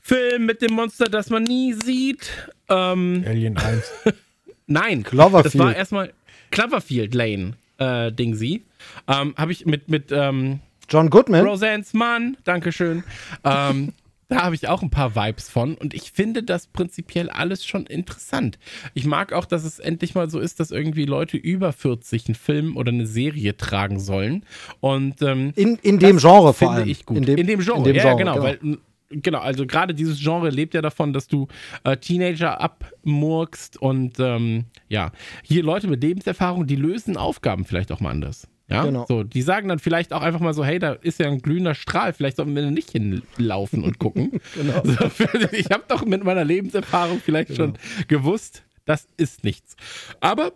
Film 0.00 0.46
mit 0.46 0.62
dem 0.62 0.72
Monster, 0.72 1.04
das 1.04 1.28
man 1.28 1.42
nie 1.42 1.74
sieht. 1.74 2.50
Ähm, 2.68 3.22
Alien 3.26 3.56
1. 3.58 3.92
Nein, 4.66 5.02
Cloverfield. 5.02 5.54
das 5.54 5.58
war 5.58 5.76
erstmal 5.76 6.12
Cloverfield 6.50 7.14
Lane, 7.14 7.52
äh, 7.78 8.10
Ding 8.10 8.34
sie. 8.34 8.64
Ähm, 9.06 9.34
habe 9.36 9.52
ich 9.52 9.66
mit, 9.66 9.88
mit, 9.88 10.10
ähm, 10.10 10.60
John 10.90 11.08
Goodman. 11.08 11.46
Roseanne's 11.46 11.94
Mann, 11.94 12.36
Dankeschön. 12.44 13.04
ähm, 13.44 13.92
da 14.30 14.44
habe 14.44 14.54
ich 14.54 14.68
auch 14.68 14.82
ein 14.82 14.90
paar 14.90 15.16
Vibes 15.16 15.50
von 15.50 15.74
und 15.74 15.92
ich 15.92 16.12
finde 16.12 16.42
das 16.44 16.68
prinzipiell 16.68 17.28
alles 17.30 17.66
schon 17.66 17.86
interessant. 17.86 18.58
Ich 18.94 19.04
mag 19.04 19.32
auch, 19.32 19.44
dass 19.44 19.64
es 19.64 19.80
endlich 19.80 20.14
mal 20.14 20.30
so 20.30 20.38
ist, 20.38 20.60
dass 20.60 20.70
irgendwie 20.70 21.04
Leute 21.04 21.36
über 21.36 21.72
40 21.72 22.28
einen 22.28 22.34
Film 22.36 22.76
oder 22.76 22.92
eine 22.92 23.06
Serie 23.06 23.56
tragen 23.56 23.98
sollen. 23.98 24.44
Und 24.78 25.20
ähm, 25.22 25.52
in, 25.56 25.76
in 25.82 25.98
dem 25.98 26.18
Genre 26.18 26.54
vor 26.54 26.70
allem. 26.72 26.88
Ich 26.88 27.06
gut. 27.06 27.16
In 27.16 27.24
dem, 27.24 27.38
in 27.38 27.46
dem 27.48 27.60
Genre, 27.60 27.78
in 27.78 27.84
dem 27.84 27.96
ja, 27.96 28.02
Genre, 28.02 28.18
genau, 28.18 28.34
genau. 28.34 28.44
Weil, 28.44 28.78
genau, 29.10 29.40
also 29.40 29.66
gerade 29.66 29.94
dieses 29.94 30.20
Genre 30.20 30.50
lebt 30.50 30.74
ja 30.74 30.82
davon, 30.82 31.12
dass 31.12 31.26
du 31.26 31.48
äh, 31.82 31.96
Teenager 31.96 32.60
abmurkst 32.60 33.82
und 33.82 34.20
ähm, 34.20 34.66
ja, 34.88 35.10
hier 35.42 35.64
Leute 35.64 35.88
mit 35.88 36.02
Lebenserfahrung, 36.02 36.68
die 36.68 36.76
lösen 36.76 37.16
Aufgaben 37.16 37.64
vielleicht 37.64 37.90
auch 37.90 37.98
mal 37.98 38.10
anders. 38.10 38.46
Ja, 38.70 38.84
genau. 38.84 39.04
so, 39.08 39.24
die 39.24 39.42
sagen 39.42 39.68
dann 39.68 39.80
vielleicht 39.80 40.12
auch 40.12 40.22
einfach 40.22 40.40
mal 40.40 40.54
so, 40.54 40.64
hey, 40.64 40.78
da 40.78 40.92
ist 40.92 41.18
ja 41.18 41.26
ein 41.26 41.42
glühender 41.42 41.74
Strahl, 41.74 42.12
vielleicht 42.12 42.36
sollten 42.36 42.54
wir 42.54 42.70
nicht 42.70 42.90
hinlaufen 42.90 43.82
und 43.82 43.98
gucken. 43.98 44.40
genau. 44.54 44.82
so, 44.84 45.10
ich 45.52 45.70
habe 45.70 45.84
doch 45.88 46.04
mit 46.04 46.22
meiner 46.22 46.44
Lebenserfahrung 46.44 47.20
vielleicht 47.20 47.48
genau. 47.48 47.58
schon 47.58 47.78
gewusst, 48.06 48.62
das 48.84 49.08
ist 49.16 49.42
nichts. 49.42 49.76
Aber 50.20 50.52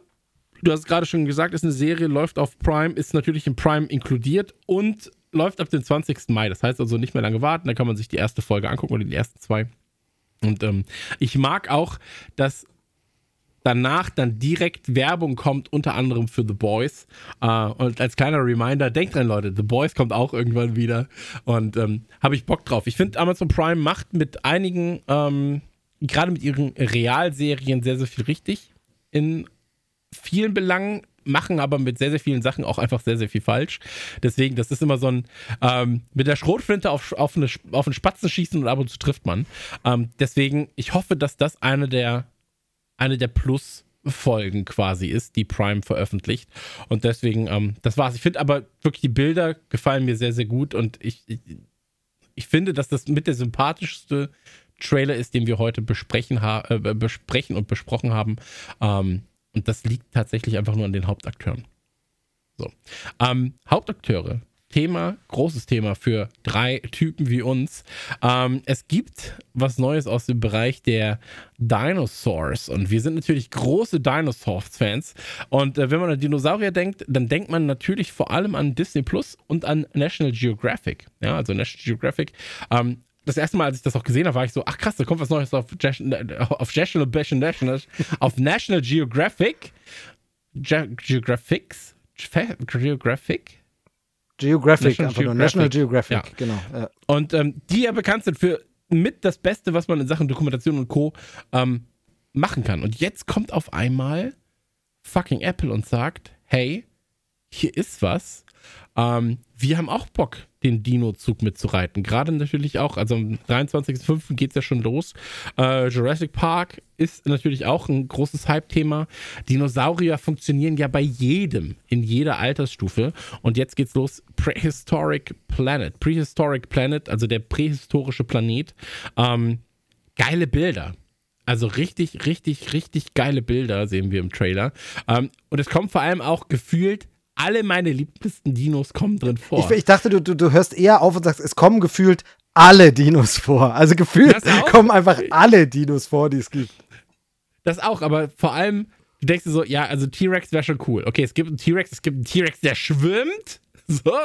du 0.63 0.71
hast 0.71 0.87
gerade 0.87 1.07
schon 1.07 1.25
gesagt, 1.25 1.55
ist 1.55 1.65
eine 1.65 1.73
Serie, 1.73 2.07
läuft 2.07 2.39
auf 2.39 2.59
Prime, 2.59 2.95
ist 2.95 3.15
natürlich 3.15 3.47
in 3.47 3.57
Prime 3.57 3.87
inkludiert 3.87 4.55
und 4.67 5.11
läuft 5.33 5.61
ab 5.61 5.69
dem 5.69 5.83
20. 5.83 6.29
Mai. 6.29 6.49
Das 6.49 6.63
heißt 6.63 6.81
also 6.81 6.97
nicht 6.97 7.15
mehr 7.15 7.23
lange 7.23 7.43
warten, 7.43 7.67
da 7.67 7.75
kann 7.75 7.87
man 7.87 7.97
sich 7.97 8.09
die 8.09 8.17
erste 8.17 8.43
Folge 8.43 8.71
angucken 8.71 8.95
oder 8.95 9.05
die 9.05 9.15
ersten 9.15 9.41
zwei. 9.41 9.67
Und 10.41 10.63
ähm, 10.63 10.85
ich 11.19 11.37
mag 11.37 11.71
auch, 11.71 11.99
dass 12.37 12.67
danach 13.65 14.11
dann 14.11 14.39
direkt 14.39 14.95
Werbung 14.95 15.35
kommt, 15.35 15.73
unter 15.73 15.95
anderem 15.95 16.29
für 16.29 16.45
The 16.47 16.55
Boys. 16.55 17.09
Uh, 17.43 17.73
und 17.79 18.01
als 18.01 18.15
kleiner 18.15 18.45
Reminder, 18.45 18.91
denkt 18.91 19.17
dran, 19.17 19.27
Leute, 19.27 19.53
The 19.57 19.63
Boys 19.63 19.95
kommt 19.95 20.13
auch 20.13 20.33
irgendwann 20.33 20.77
wieder. 20.77 21.09
Und 21.45 21.77
ähm, 21.77 22.03
habe 22.23 22.37
ich 22.37 22.45
Bock 22.45 22.65
drauf. 22.65 22.87
Ich 22.87 22.97
finde, 22.97 23.19
Amazon 23.19 23.49
Prime 23.49 23.77
macht 23.81 24.13
mit 24.13 24.45
einigen, 24.45 25.01
ähm, 25.09 25.63
gerade 26.01 26.31
mit 26.31 26.43
ihren 26.43 26.75
Realserien, 26.79 27.83
sehr, 27.83 27.97
sehr 27.97 28.07
viel 28.07 28.25
richtig. 28.25 28.71
In 29.11 29.49
vielen 30.13 30.55
Belangen 30.55 31.03
machen 31.25 31.59
aber 31.59 31.79
mit 31.79 31.97
sehr, 31.97 32.11
sehr 32.11 32.21
vielen 32.21 32.43
Sachen 32.43 32.65
auch 32.65 32.79
einfach 32.79 33.01
sehr, 33.01 33.17
sehr 33.17 33.31
viel 33.31 33.41
falsch. 33.41 33.81
Deswegen, 34.23 34.57
das 34.57 34.71
ist 34.71 34.83
immer 34.83 34.99
so 34.99 35.09
ein 35.09 35.25
ähm, 35.63 36.03
mit 36.13 36.27
der 36.27 36.37
Schrotflinte 36.37 36.91
auf, 36.91 37.13
auf, 37.13 37.37
eine, 37.37 37.49
auf 37.73 37.87
einen 37.87 37.95
Spatzen 37.95 38.29
schießen 38.29 38.61
und 38.61 38.69
ab 38.69 38.79
und 38.79 38.91
zu 38.91 38.99
trifft 38.99 39.25
man. 39.25 39.47
Ähm, 39.85 40.11
deswegen, 40.19 40.69
ich 40.77 40.93
hoffe, 40.93 41.17
dass 41.17 41.39
das 41.39 41.63
eine 41.63 41.89
der 41.89 42.27
eine 42.97 43.19
der 43.19 43.29
Plus-Folgen 43.29 44.65
quasi 44.65 45.09
ist, 45.09 45.37
die 45.37 45.45
Prime 45.45 45.83
veröffentlicht. 45.83 46.49
Und 46.89 47.05
deswegen, 47.05 47.47
ähm, 47.49 47.75
das 47.83 47.97
war's. 47.97 48.15
Ich 48.15 48.21
finde 48.21 48.41
aber 48.41 48.67
wirklich, 48.83 49.03
die 49.03 49.09
Bilder 49.09 49.55
gefallen 49.69 50.05
mir 50.05 50.17
sehr, 50.17 50.33
sehr 50.33 50.47
gut 50.47 50.75
und 50.75 50.99
ich, 51.01 51.23
ich, 51.27 51.41
ich 52.35 52.47
finde, 52.47 52.73
dass 52.73 52.89
das 52.89 53.09
mit 53.09 53.27
der 53.27 53.35
sympathischste 53.35 54.31
Trailer 54.81 55.15
ist, 55.15 55.35
den 55.35 55.47
wir 55.47 55.59
heute 55.59 55.83
besprechen, 55.83 56.39
äh, 56.39 56.79
besprechen 56.95 57.57
und 57.57 57.69
besprochen 57.69 58.13
haben. 58.13 58.37
Ähm, 58.81 59.23
und 59.55 59.69
das 59.69 59.85
liegt 59.85 60.13
tatsächlich 60.13 60.59
einfach 60.59 60.75
nur 60.75 60.85
an 60.85 60.93
den 60.93 61.07
Hauptakteuren. 61.07 61.65
So. 62.57 62.73
Ähm, 63.21 63.55
Hauptakteure 63.69 64.41
Thema, 64.75 65.19
großes 65.29 65.67
Thema 65.67 65.95
für 65.95 66.29
drei 66.43 66.81
Typen 66.91 67.31
wie 67.31 67.43
uns. 67.43 67.85
Ähm, 68.21 68.61
es 68.67 68.89
gibt 68.89 69.35
was 69.53 69.79
Neues 69.79 70.09
aus 70.09 70.27
dem 70.27 70.41
Bereich 70.41 70.83
der 70.83 71.21
Dinosaurs 71.59 72.69
und 72.69 72.91
wir 72.91 73.01
sind 73.01 73.15
natürlich 73.15 73.53
große 73.53 74.01
Dinosaurs-Fans. 74.01 75.15
Und 75.49 75.79
äh, 75.79 75.93
wenn 75.93 76.01
man 76.01 76.11
an 76.11 76.19
Dinosaurier 76.19 76.73
denkt, 76.73 77.05
dann 77.07 77.29
denkt 77.29 77.53
man 77.53 77.67
natürlich 77.67 78.11
vor 78.11 78.33
allem 78.33 78.57
an 78.57 78.75
Disney 78.75 79.03
Plus 79.03 79.39
und 79.47 79.65
an 79.65 79.87
National 79.95 80.33
Geographic. 80.33 81.07
Ja, 81.21 81.37
also 81.37 81.55
National 81.55 81.85
Geographic. 81.85 82.33
Ähm, 82.73 83.05
das 83.27 83.37
erste 83.37 83.57
Mal, 83.57 83.67
als 83.67 83.77
ich 83.77 83.83
das 83.83 83.95
auch 83.95 84.03
gesehen 84.03 84.27
habe, 84.27 84.35
war 84.35 84.45
ich 84.45 84.53
so, 84.53 84.65
ach 84.67 84.77
krass, 84.77 84.97
da 84.97 85.05
kommt 85.05 85.21
was 85.21 85.31
Neues 85.31 85.55
auf, 85.55 85.67
auf 85.71 86.75
National, 86.75 87.07
National, 87.39 87.81
auf 88.19 88.37
National 88.39 88.83
Geographic. 88.83 89.71
Ge 90.55 90.89
Geographics? 90.97 91.95
Geographic? 92.17 93.64
Geographic, 94.37 94.99
National 94.99 95.09
einfach 95.09 95.21
Geographic. 95.21 95.25
nur 95.25 95.35
National 95.35 95.69
Geographic, 95.69 96.17
ja. 96.17 96.23
genau. 96.37 96.61
Ja. 96.73 96.91
Und 97.07 97.35
ähm, 97.35 97.63
die 97.71 97.83
ja 97.83 97.93
bekannt 97.93 98.25
sind 98.25 98.39
für 98.39 98.65
mit 98.89 99.25
das 99.25 99.39
Beste, 99.39 99.75
was 99.75 99.89
man 99.89 100.01
in 100.01 100.07
Sachen 100.07 100.29
Dokumentation 100.29 100.79
und 100.79 100.89
Co. 100.89 101.13
Ähm, 101.53 101.87
machen 102.35 102.65
kann. 102.65 102.83
Und 102.83 103.01
jetzt 103.01 103.27
kommt 103.27 103.53
auf 103.53 103.73
einmal 103.73 104.35
fucking 105.03 105.41
Apple 105.41 105.73
und 105.73 105.87
sagt, 105.87 106.33
hey, 106.45 106.85
hier 107.51 107.75
ist 107.77 108.03
was. 108.03 108.44
Ähm, 108.97 109.39
wir 109.57 109.79
haben 109.79 109.89
auch 109.89 110.07
Bock, 110.09 110.39
den 110.63 110.83
Dino-Zug 110.83 111.43
mitzureiten. 111.43 112.03
Gerade 112.03 112.33
natürlich 112.33 112.79
auch, 112.79 112.97
also 112.97 113.15
am 113.15 113.39
23.05. 113.49 114.35
geht 114.35 114.51
es 114.51 114.55
ja 114.57 114.63
schon 114.63 114.83
los. 114.83 115.15
Äh, 115.59 115.89
Jurassic 115.89 116.33
Park 116.33 116.83
ist 116.97 117.27
natürlich 117.27 117.67
auch 117.67 117.89
ein 117.89 118.09
großes 118.09 118.49
Hype-Thema. 118.49 119.07
Dinosaurier 119.49 120.19
funktionieren 120.19 120.77
ja 120.77 120.89
bei 120.89 121.01
jedem, 121.01 121.77
in 121.89 122.03
jeder 122.03 122.39
Altersstufe. 122.39 123.13
Und 123.43 123.57
jetzt 123.57 123.77
geht's 123.77 123.95
los. 123.95 124.23
Prehistoric 124.37 125.35
Planet. 125.49 125.99
Prehistoric 126.01 126.69
Planet, 126.69 127.09
also 127.09 127.27
der 127.27 127.41
prähistorische 127.41 128.25
Planet. 128.25 128.75
Ähm, 129.17 129.59
geile 130.17 130.47
Bilder. 130.47 130.95
Also 131.47 131.67
richtig, 131.67 132.25
richtig, 132.27 132.73
richtig 132.73 133.13
geile 133.13 133.43
Bilder 133.43 133.87
sehen 133.87 134.11
wir 134.11 134.21
im 134.21 134.31
Trailer. 134.31 134.73
Ähm, 135.07 135.31
und 135.51 135.61
es 135.61 135.69
kommt 135.69 135.93
vor 135.93 136.01
allem 136.01 136.23
auch 136.23 136.49
gefühlt 136.49 137.07
alle 137.37 137.63
meine 137.63 137.93
liebsten 137.93 138.55
Dinos 138.55 138.93
kommen 138.93 139.19
drin 139.19 139.37
vor. 139.37 139.59
Ich, 139.59 139.79
ich 139.79 139.85
dachte, 139.85 140.09
du, 140.09 140.21
du, 140.21 140.35
du 140.35 140.53
hörst 140.53 140.75
eher 140.75 141.03
auf 141.03 141.17
und 141.17 141.25
sagst, 141.25 141.41
es 141.41 141.57
kommen 141.57 141.81
gefühlt 141.81 142.23
alle 142.55 142.93
Dinos 142.93 143.39
vor. 143.39 143.75
Also 143.75 143.95
gefühlt 143.95 144.37
kommen 144.71 144.91
einfach 144.91 145.21
alle 145.31 145.67
Dinos 145.67 146.07
vor, 146.07 146.31
die 146.31 146.39
es 146.39 146.51
gibt. 146.51 146.73
Das 147.65 147.79
auch, 147.79 148.03
aber 148.03 148.29
vor 148.37 148.53
allem, 148.53 148.87
du 149.21 149.27
denkst 149.27 149.45
dir 149.45 149.51
so, 149.51 149.65
ja, 149.65 149.87
also 149.87 150.07
T-Rex 150.07 150.53
wäre 150.53 150.63
schon 150.63 150.79
cool. 150.87 151.05
Okay, 151.07 151.23
es 151.23 151.35
gibt 151.35 151.49
einen 151.49 151.57
T-Rex, 151.57 151.93
es 151.93 152.03
gibt 152.03 152.17
einen 152.17 152.25
T-Rex, 152.25 152.61
der 152.61 152.75
schwimmt. 152.75 153.61
So. 153.87 154.17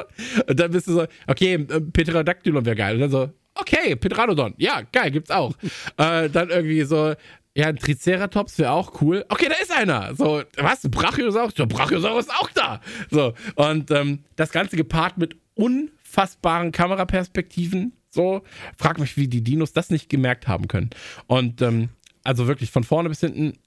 Und 0.47 0.57
dann 0.57 0.71
bist 0.71 0.87
du 0.87 0.93
so, 0.93 1.05
okay, 1.27 1.55
äh, 1.55 1.81
Pterodactylon 1.81 2.65
wäre 2.65 2.77
geil. 2.77 2.95
Und 2.95 3.01
dann 3.01 3.11
so, 3.11 3.29
okay, 3.55 3.93
Pteranodon, 3.97 4.53
ja, 4.57 4.83
geil, 4.89 5.11
gibt's 5.11 5.31
auch. 5.31 5.53
äh, 5.97 6.29
dann 6.29 6.49
irgendwie 6.49 6.83
so, 6.83 7.13
ja, 7.59 7.67
ein 7.67 7.75
Triceratops 7.75 8.57
wäre 8.57 8.71
auch 8.71 9.01
cool. 9.01 9.25
Okay, 9.27 9.47
da 9.49 9.55
ist 9.61 9.75
einer. 9.75 10.15
So, 10.15 10.43
was? 10.55 10.79
Brachiosaurus? 10.89 11.55
Der 11.55 11.65
Brachiosaurus 11.65 12.27
ist 12.27 12.33
auch 12.33 12.49
da. 12.51 12.79
So, 13.11 13.33
und 13.55 13.91
ähm, 13.91 14.23
das 14.37 14.51
Ganze 14.51 14.77
gepaart 14.77 15.17
mit 15.17 15.35
unfassbaren 15.55 16.71
Kameraperspektiven. 16.71 17.91
So, 18.11 18.43
frag 18.77 18.97
mich, 18.97 19.17
wie 19.17 19.27
die 19.27 19.43
Dinos 19.43 19.73
das 19.73 19.89
nicht 19.89 20.07
gemerkt 20.07 20.47
haben 20.47 20.69
können. 20.69 20.91
Und 21.27 21.61
ähm, 21.61 21.89
also 22.23 22.47
wirklich 22.47 22.71
von 22.71 22.85
vorne 22.85 23.09
bis 23.09 23.19
hinten 23.19 23.57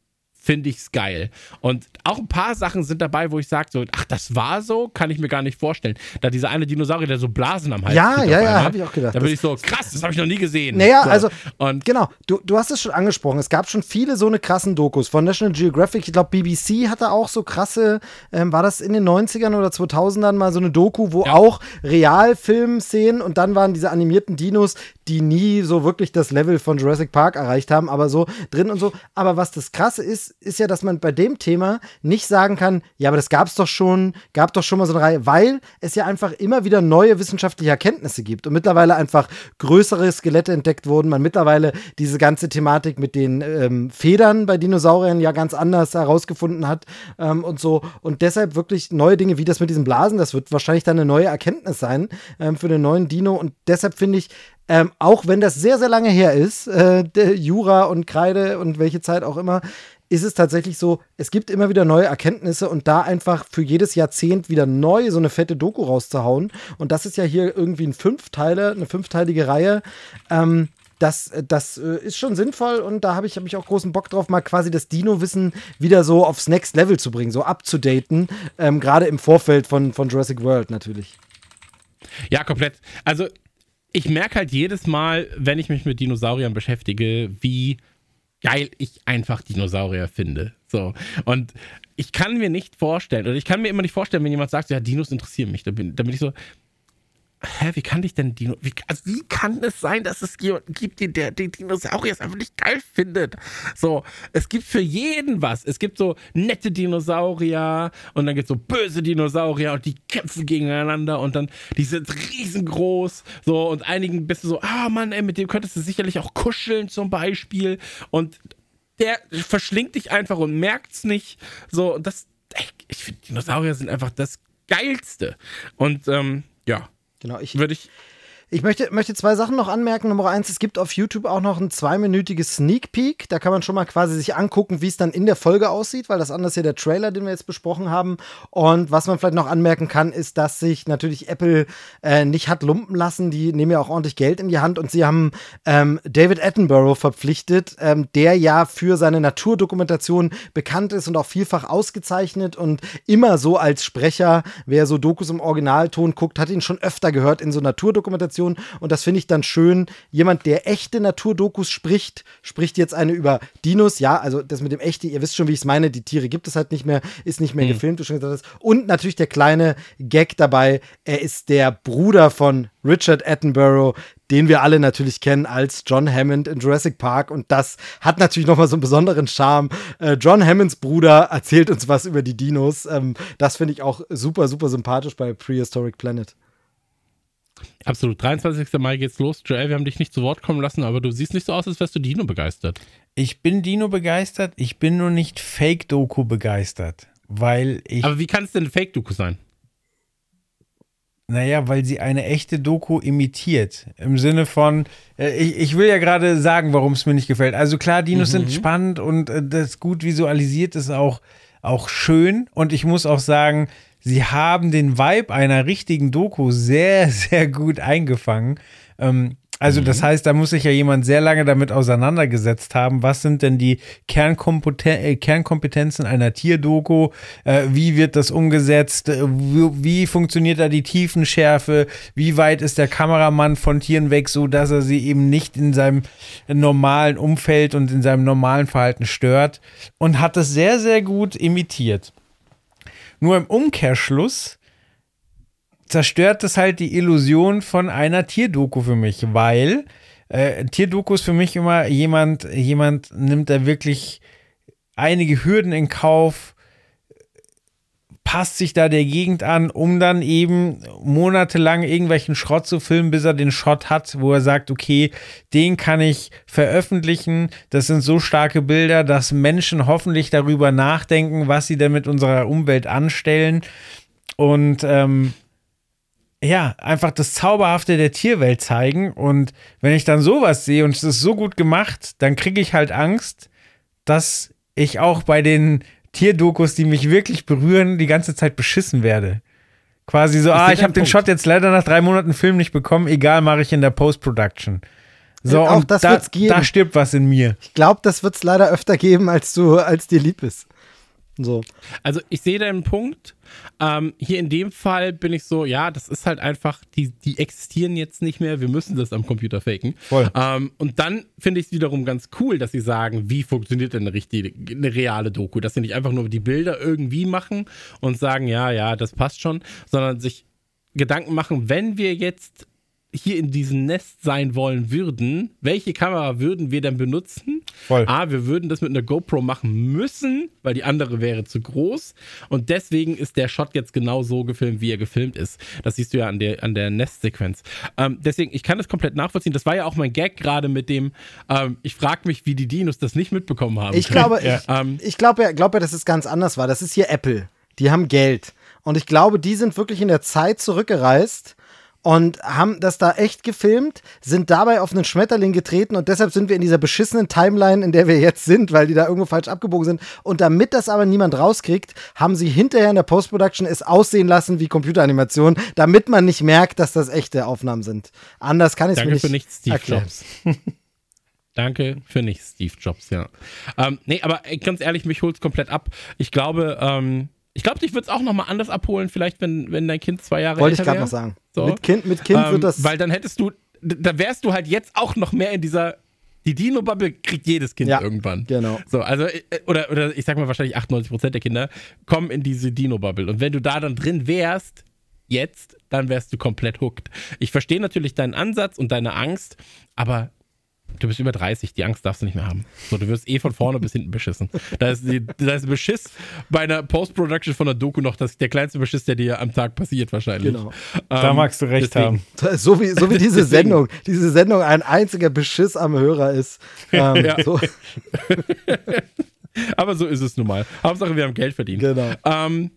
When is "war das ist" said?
346.56-346.94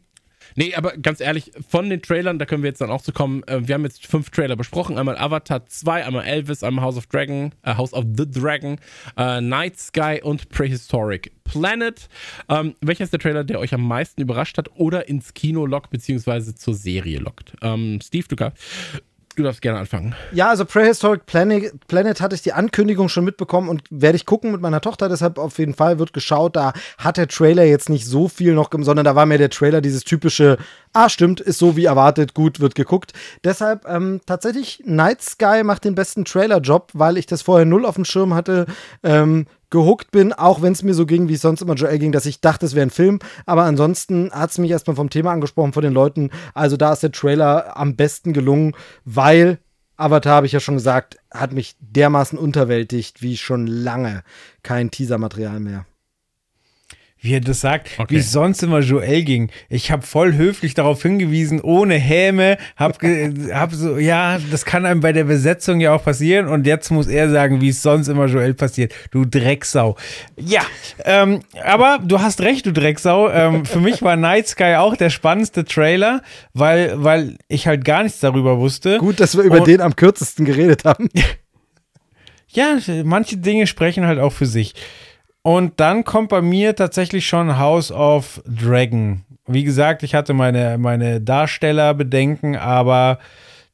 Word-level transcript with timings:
Nee, 0.55 0.73
aber 0.75 0.95
ganz 0.97 1.19
ehrlich, 1.19 1.51
von 1.67 1.89
den 1.89 2.01
Trailern, 2.01 2.39
da 2.39 2.45
können 2.45 2.63
wir 2.63 2.69
jetzt 2.69 2.79
dann 2.81 2.89
auch 2.89 3.01
zu 3.01 3.11
kommen. 3.11 3.43
Äh, 3.43 3.67
wir 3.67 3.75
haben 3.75 3.83
jetzt 3.83 4.07
fünf 4.07 4.29
Trailer 4.29 4.55
besprochen: 4.55 4.97
einmal 4.97 5.17
Avatar 5.17 5.65
2, 5.65 6.05
einmal 6.05 6.25
Elvis, 6.25 6.63
einmal 6.63 6.85
House 6.85 6.97
of 6.97 7.07
Dragon, 7.07 7.53
äh, 7.63 7.75
House 7.75 7.93
of 7.93 8.05
the 8.15 8.29
Dragon, 8.29 8.77
äh, 9.17 9.41
Night 9.41 9.77
Sky 9.77 10.21
und 10.23 10.49
Prehistoric 10.49 11.31
Planet. 11.43 12.07
Ähm, 12.49 12.75
welcher 12.81 13.03
ist 13.03 13.13
der 13.13 13.19
Trailer, 13.19 13.43
der 13.43 13.59
euch 13.59 13.73
am 13.73 13.85
meisten 13.85 14.21
überrascht 14.21 14.57
hat 14.57 14.69
oder 14.75 15.07
ins 15.09 15.33
Kino 15.33 15.65
lockt, 15.65 15.89
beziehungsweise 15.89 16.55
zur 16.55 16.73
Serie 16.73 17.19
lockt? 17.19 17.53
Ähm, 17.61 17.99
Steve, 18.01 18.27
du 18.27 18.35
kannst. 18.35 18.57
Du 19.35 19.43
darfst 19.43 19.61
gerne 19.61 19.79
anfangen. 19.79 20.15
Ja, 20.31 20.49
also 20.49 20.63
Prehistoric 20.63 21.25
Planet, 21.25 21.73
Planet 21.87 22.21
hatte 22.21 22.35
ich 22.35 22.41
die 22.41 22.53
Ankündigung 22.53 23.09
schon 23.09 23.25
mitbekommen 23.25 23.67
und 23.67 23.83
werde 23.89 24.15
ich 24.15 24.25
gucken 24.25 24.53
mit 24.53 24.61
meiner 24.61 24.79
Tochter. 24.79 25.09
Deshalb 25.09 25.37
auf 25.37 25.57
jeden 25.57 25.73
Fall 25.73 25.99
wird 25.99 26.13
geschaut. 26.13 26.55
Da 26.55 26.71
hat 26.97 27.17
der 27.17 27.27
Trailer 27.27 27.65
jetzt 27.65 27.89
nicht 27.89 28.05
so 28.05 28.29
viel 28.29 28.53
noch, 28.53 28.69
sondern 28.71 29.03
da 29.03 29.15
war 29.15 29.25
mir 29.25 29.37
der 29.37 29.49
Trailer 29.49 29.81
dieses 29.81 30.05
typische, 30.05 30.57
ah, 30.93 31.09
stimmt, 31.09 31.41
ist 31.41 31.59
so 31.59 31.75
wie 31.75 31.83
erwartet, 31.83 32.33
gut, 32.33 32.61
wird 32.61 32.75
geguckt. 32.75 33.11
Deshalb 33.43 33.85
ähm, 33.89 34.21
tatsächlich 34.25 34.81
Night 34.85 35.21
Sky 35.21 35.63
macht 35.65 35.83
den 35.83 35.95
besten 35.95 36.23
Trailer-Job, 36.23 36.91
weil 36.93 37.17
ich 37.17 37.25
das 37.25 37.41
vorher 37.41 37.65
null 37.65 37.85
auf 37.85 37.95
dem 37.95 38.05
Schirm 38.05 38.33
hatte. 38.33 38.67
Ähm, 39.03 39.47
gehuckt 39.75 40.11
bin, 40.11 40.33
auch 40.33 40.61
wenn 40.61 40.73
es 40.73 40.83
mir 40.83 40.93
so 40.93 41.05
ging, 41.05 41.27
wie 41.27 41.33
es 41.33 41.41
sonst 41.41 41.61
immer 41.61 41.75
Joel 41.75 41.99
ging, 41.99 42.11
dass 42.11 42.25
ich 42.25 42.41
dachte, 42.41 42.65
es 42.65 42.75
wäre 42.75 42.85
ein 42.85 42.91
Film. 42.91 43.19
Aber 43.45 43.63
ansonsten 43.63 44.31
hat 44.31 44.51
es 44.51 44.57
mich 44.57 44.71
erstmal 44.71 44.95
vom 44.95 45.09
Thema 45.09 45.31
angesprochen, 45.31 45.73
von 45.73 45.83
den 45.83 45.93
Leuten. 45.93 46.31
Also 46.53 46.77
da 46.77 46.93
ist 46.93 47.03
der 47.03 47.11
Trailer 47.11 47.77
am 47.77 47.95
besten 47.95 48.33
gelungen, 48.33 48.73
weil 49.03 49.59
Avatar, 49.97 50.37
habe 50.37 50.45
ich 50.45 50.53
ja 50.53 50.59
schon 50.59 50.75
gesagt, 50.75 51.17
hat 51.31 51.53
mich 51.53 51.75
dermaßen 51.79 52.37
unterwältigt 52.39 53.21
wie 53.21 53.37
schon 53.37 53.67
lange 53.67 54.23
kein 54.63 54.91
Teasermaterial 54.91 55.59
mehr 55.59 55.85
wie 57.25 57.33
er 57.33 57.41
das 57.41 57.61
sagt, 57.61 57.89
okay. 57.97 58.15
wie 58.15 58.19
es 58.19 58.31
sonst 58.31 58.63
immer 58.63 58.79
Joel 58.79 59.23
ging. 59.23 59.49
Ich 59.67 59.91
habe 59.91 60.03
voll 60.03 60.33
höflich 60.33 60.73
darauf 60.75 61.01
hingewiesen, 61.01 61.59
ohne 61.59 61.95
Häme, 61.95 62.57
hab, 62.77 63.01
hab 63.53 63.73
so, 63.73 63.97
ja, 63.97 64.37
das 64.51 64.63
kann 64.63 64.85
einem 64.85 65.01
bei 65.01 65.11
der 65.11 65.25
Besetzung 65.25 65.79
ja 65.79 65.93
auch 65.93 66.03
passieren 66.03 66.47
und 66.47 66.65
jetzt 66.67 66.91
muss 66.91 67.07
er 67.07 67.29
sagen, 67.29 67.61
wie 67.61 67.69
es 67.69 67.81
sonst 67.81 68.07
immer 68.07 68.27
Joel 68.27 68.53
passiert. 68.53 68.93
Du 69.11 69.25
Drecksau. 69.25 69.97
Ja, 70.37 70.61
ähm, 71.03 71.41
aber 71.63 71.99
du 72.03 72.21
hast 72.21 72.41
recht, 72.41 72.65
du 72.65 72.71
Drecksau. 72.71 73.29
Ähm, 73.29 73.65
für 73.65 73.79
mich 73.79 74.01
war 74.01 74.15
Night 74.15 74.47
Sky 74.47 74.75
auch 74.75 74.95
der 74.95 75.09
spannendste 75.09 75.65
Trailer, 75.65 76.21
weil, 76.53 77.03
weil 77.03 77.37
ich 77.47 77.67
halt 77.67 77.83
gar 77.83 78.03
nichts 78.03 78.19
darüber 78.19 78.59
wusste. 78.59 78.99
Gut, 78.99 79.19
dass 79.19 79.35
wir 79.35 79.43
über 79.43 79.59
und, 79.59 79.67
den 79.67 79.81
am 79.81 79.95
kürzesten 79.95 80.45
geredet 80.45 80.85
haben. 80.85 81.09
ja, 82.49 82.77
manche 83.03 83.37
Dinge 83.37 83.67
sprechen 83.67 84.05
halt 84.05 84.19
auch 84.19 84.31
für 84.31 84.45
sich. 84.45 84.73
Und 85.45 85.79
dann 85.79 86.05
kommt 86.05 86.29
bei 86.29 86.41
mir 86.41 86.75
tatsächlich 86.75 87.27
schon 87.27 87.59
House 87.59 87.91
of 87.91 88.41
Dragon. 88.47 89.23
Wie 89.45 89.63
gesagt, 89.63 90.01
ich 90.01 90.15
hatte 90.15 90.33
meine, 90.33 90.79
meine 90.79 91.21
Darstellerbedenken, 91.21 92.55
aber 92.55 93.19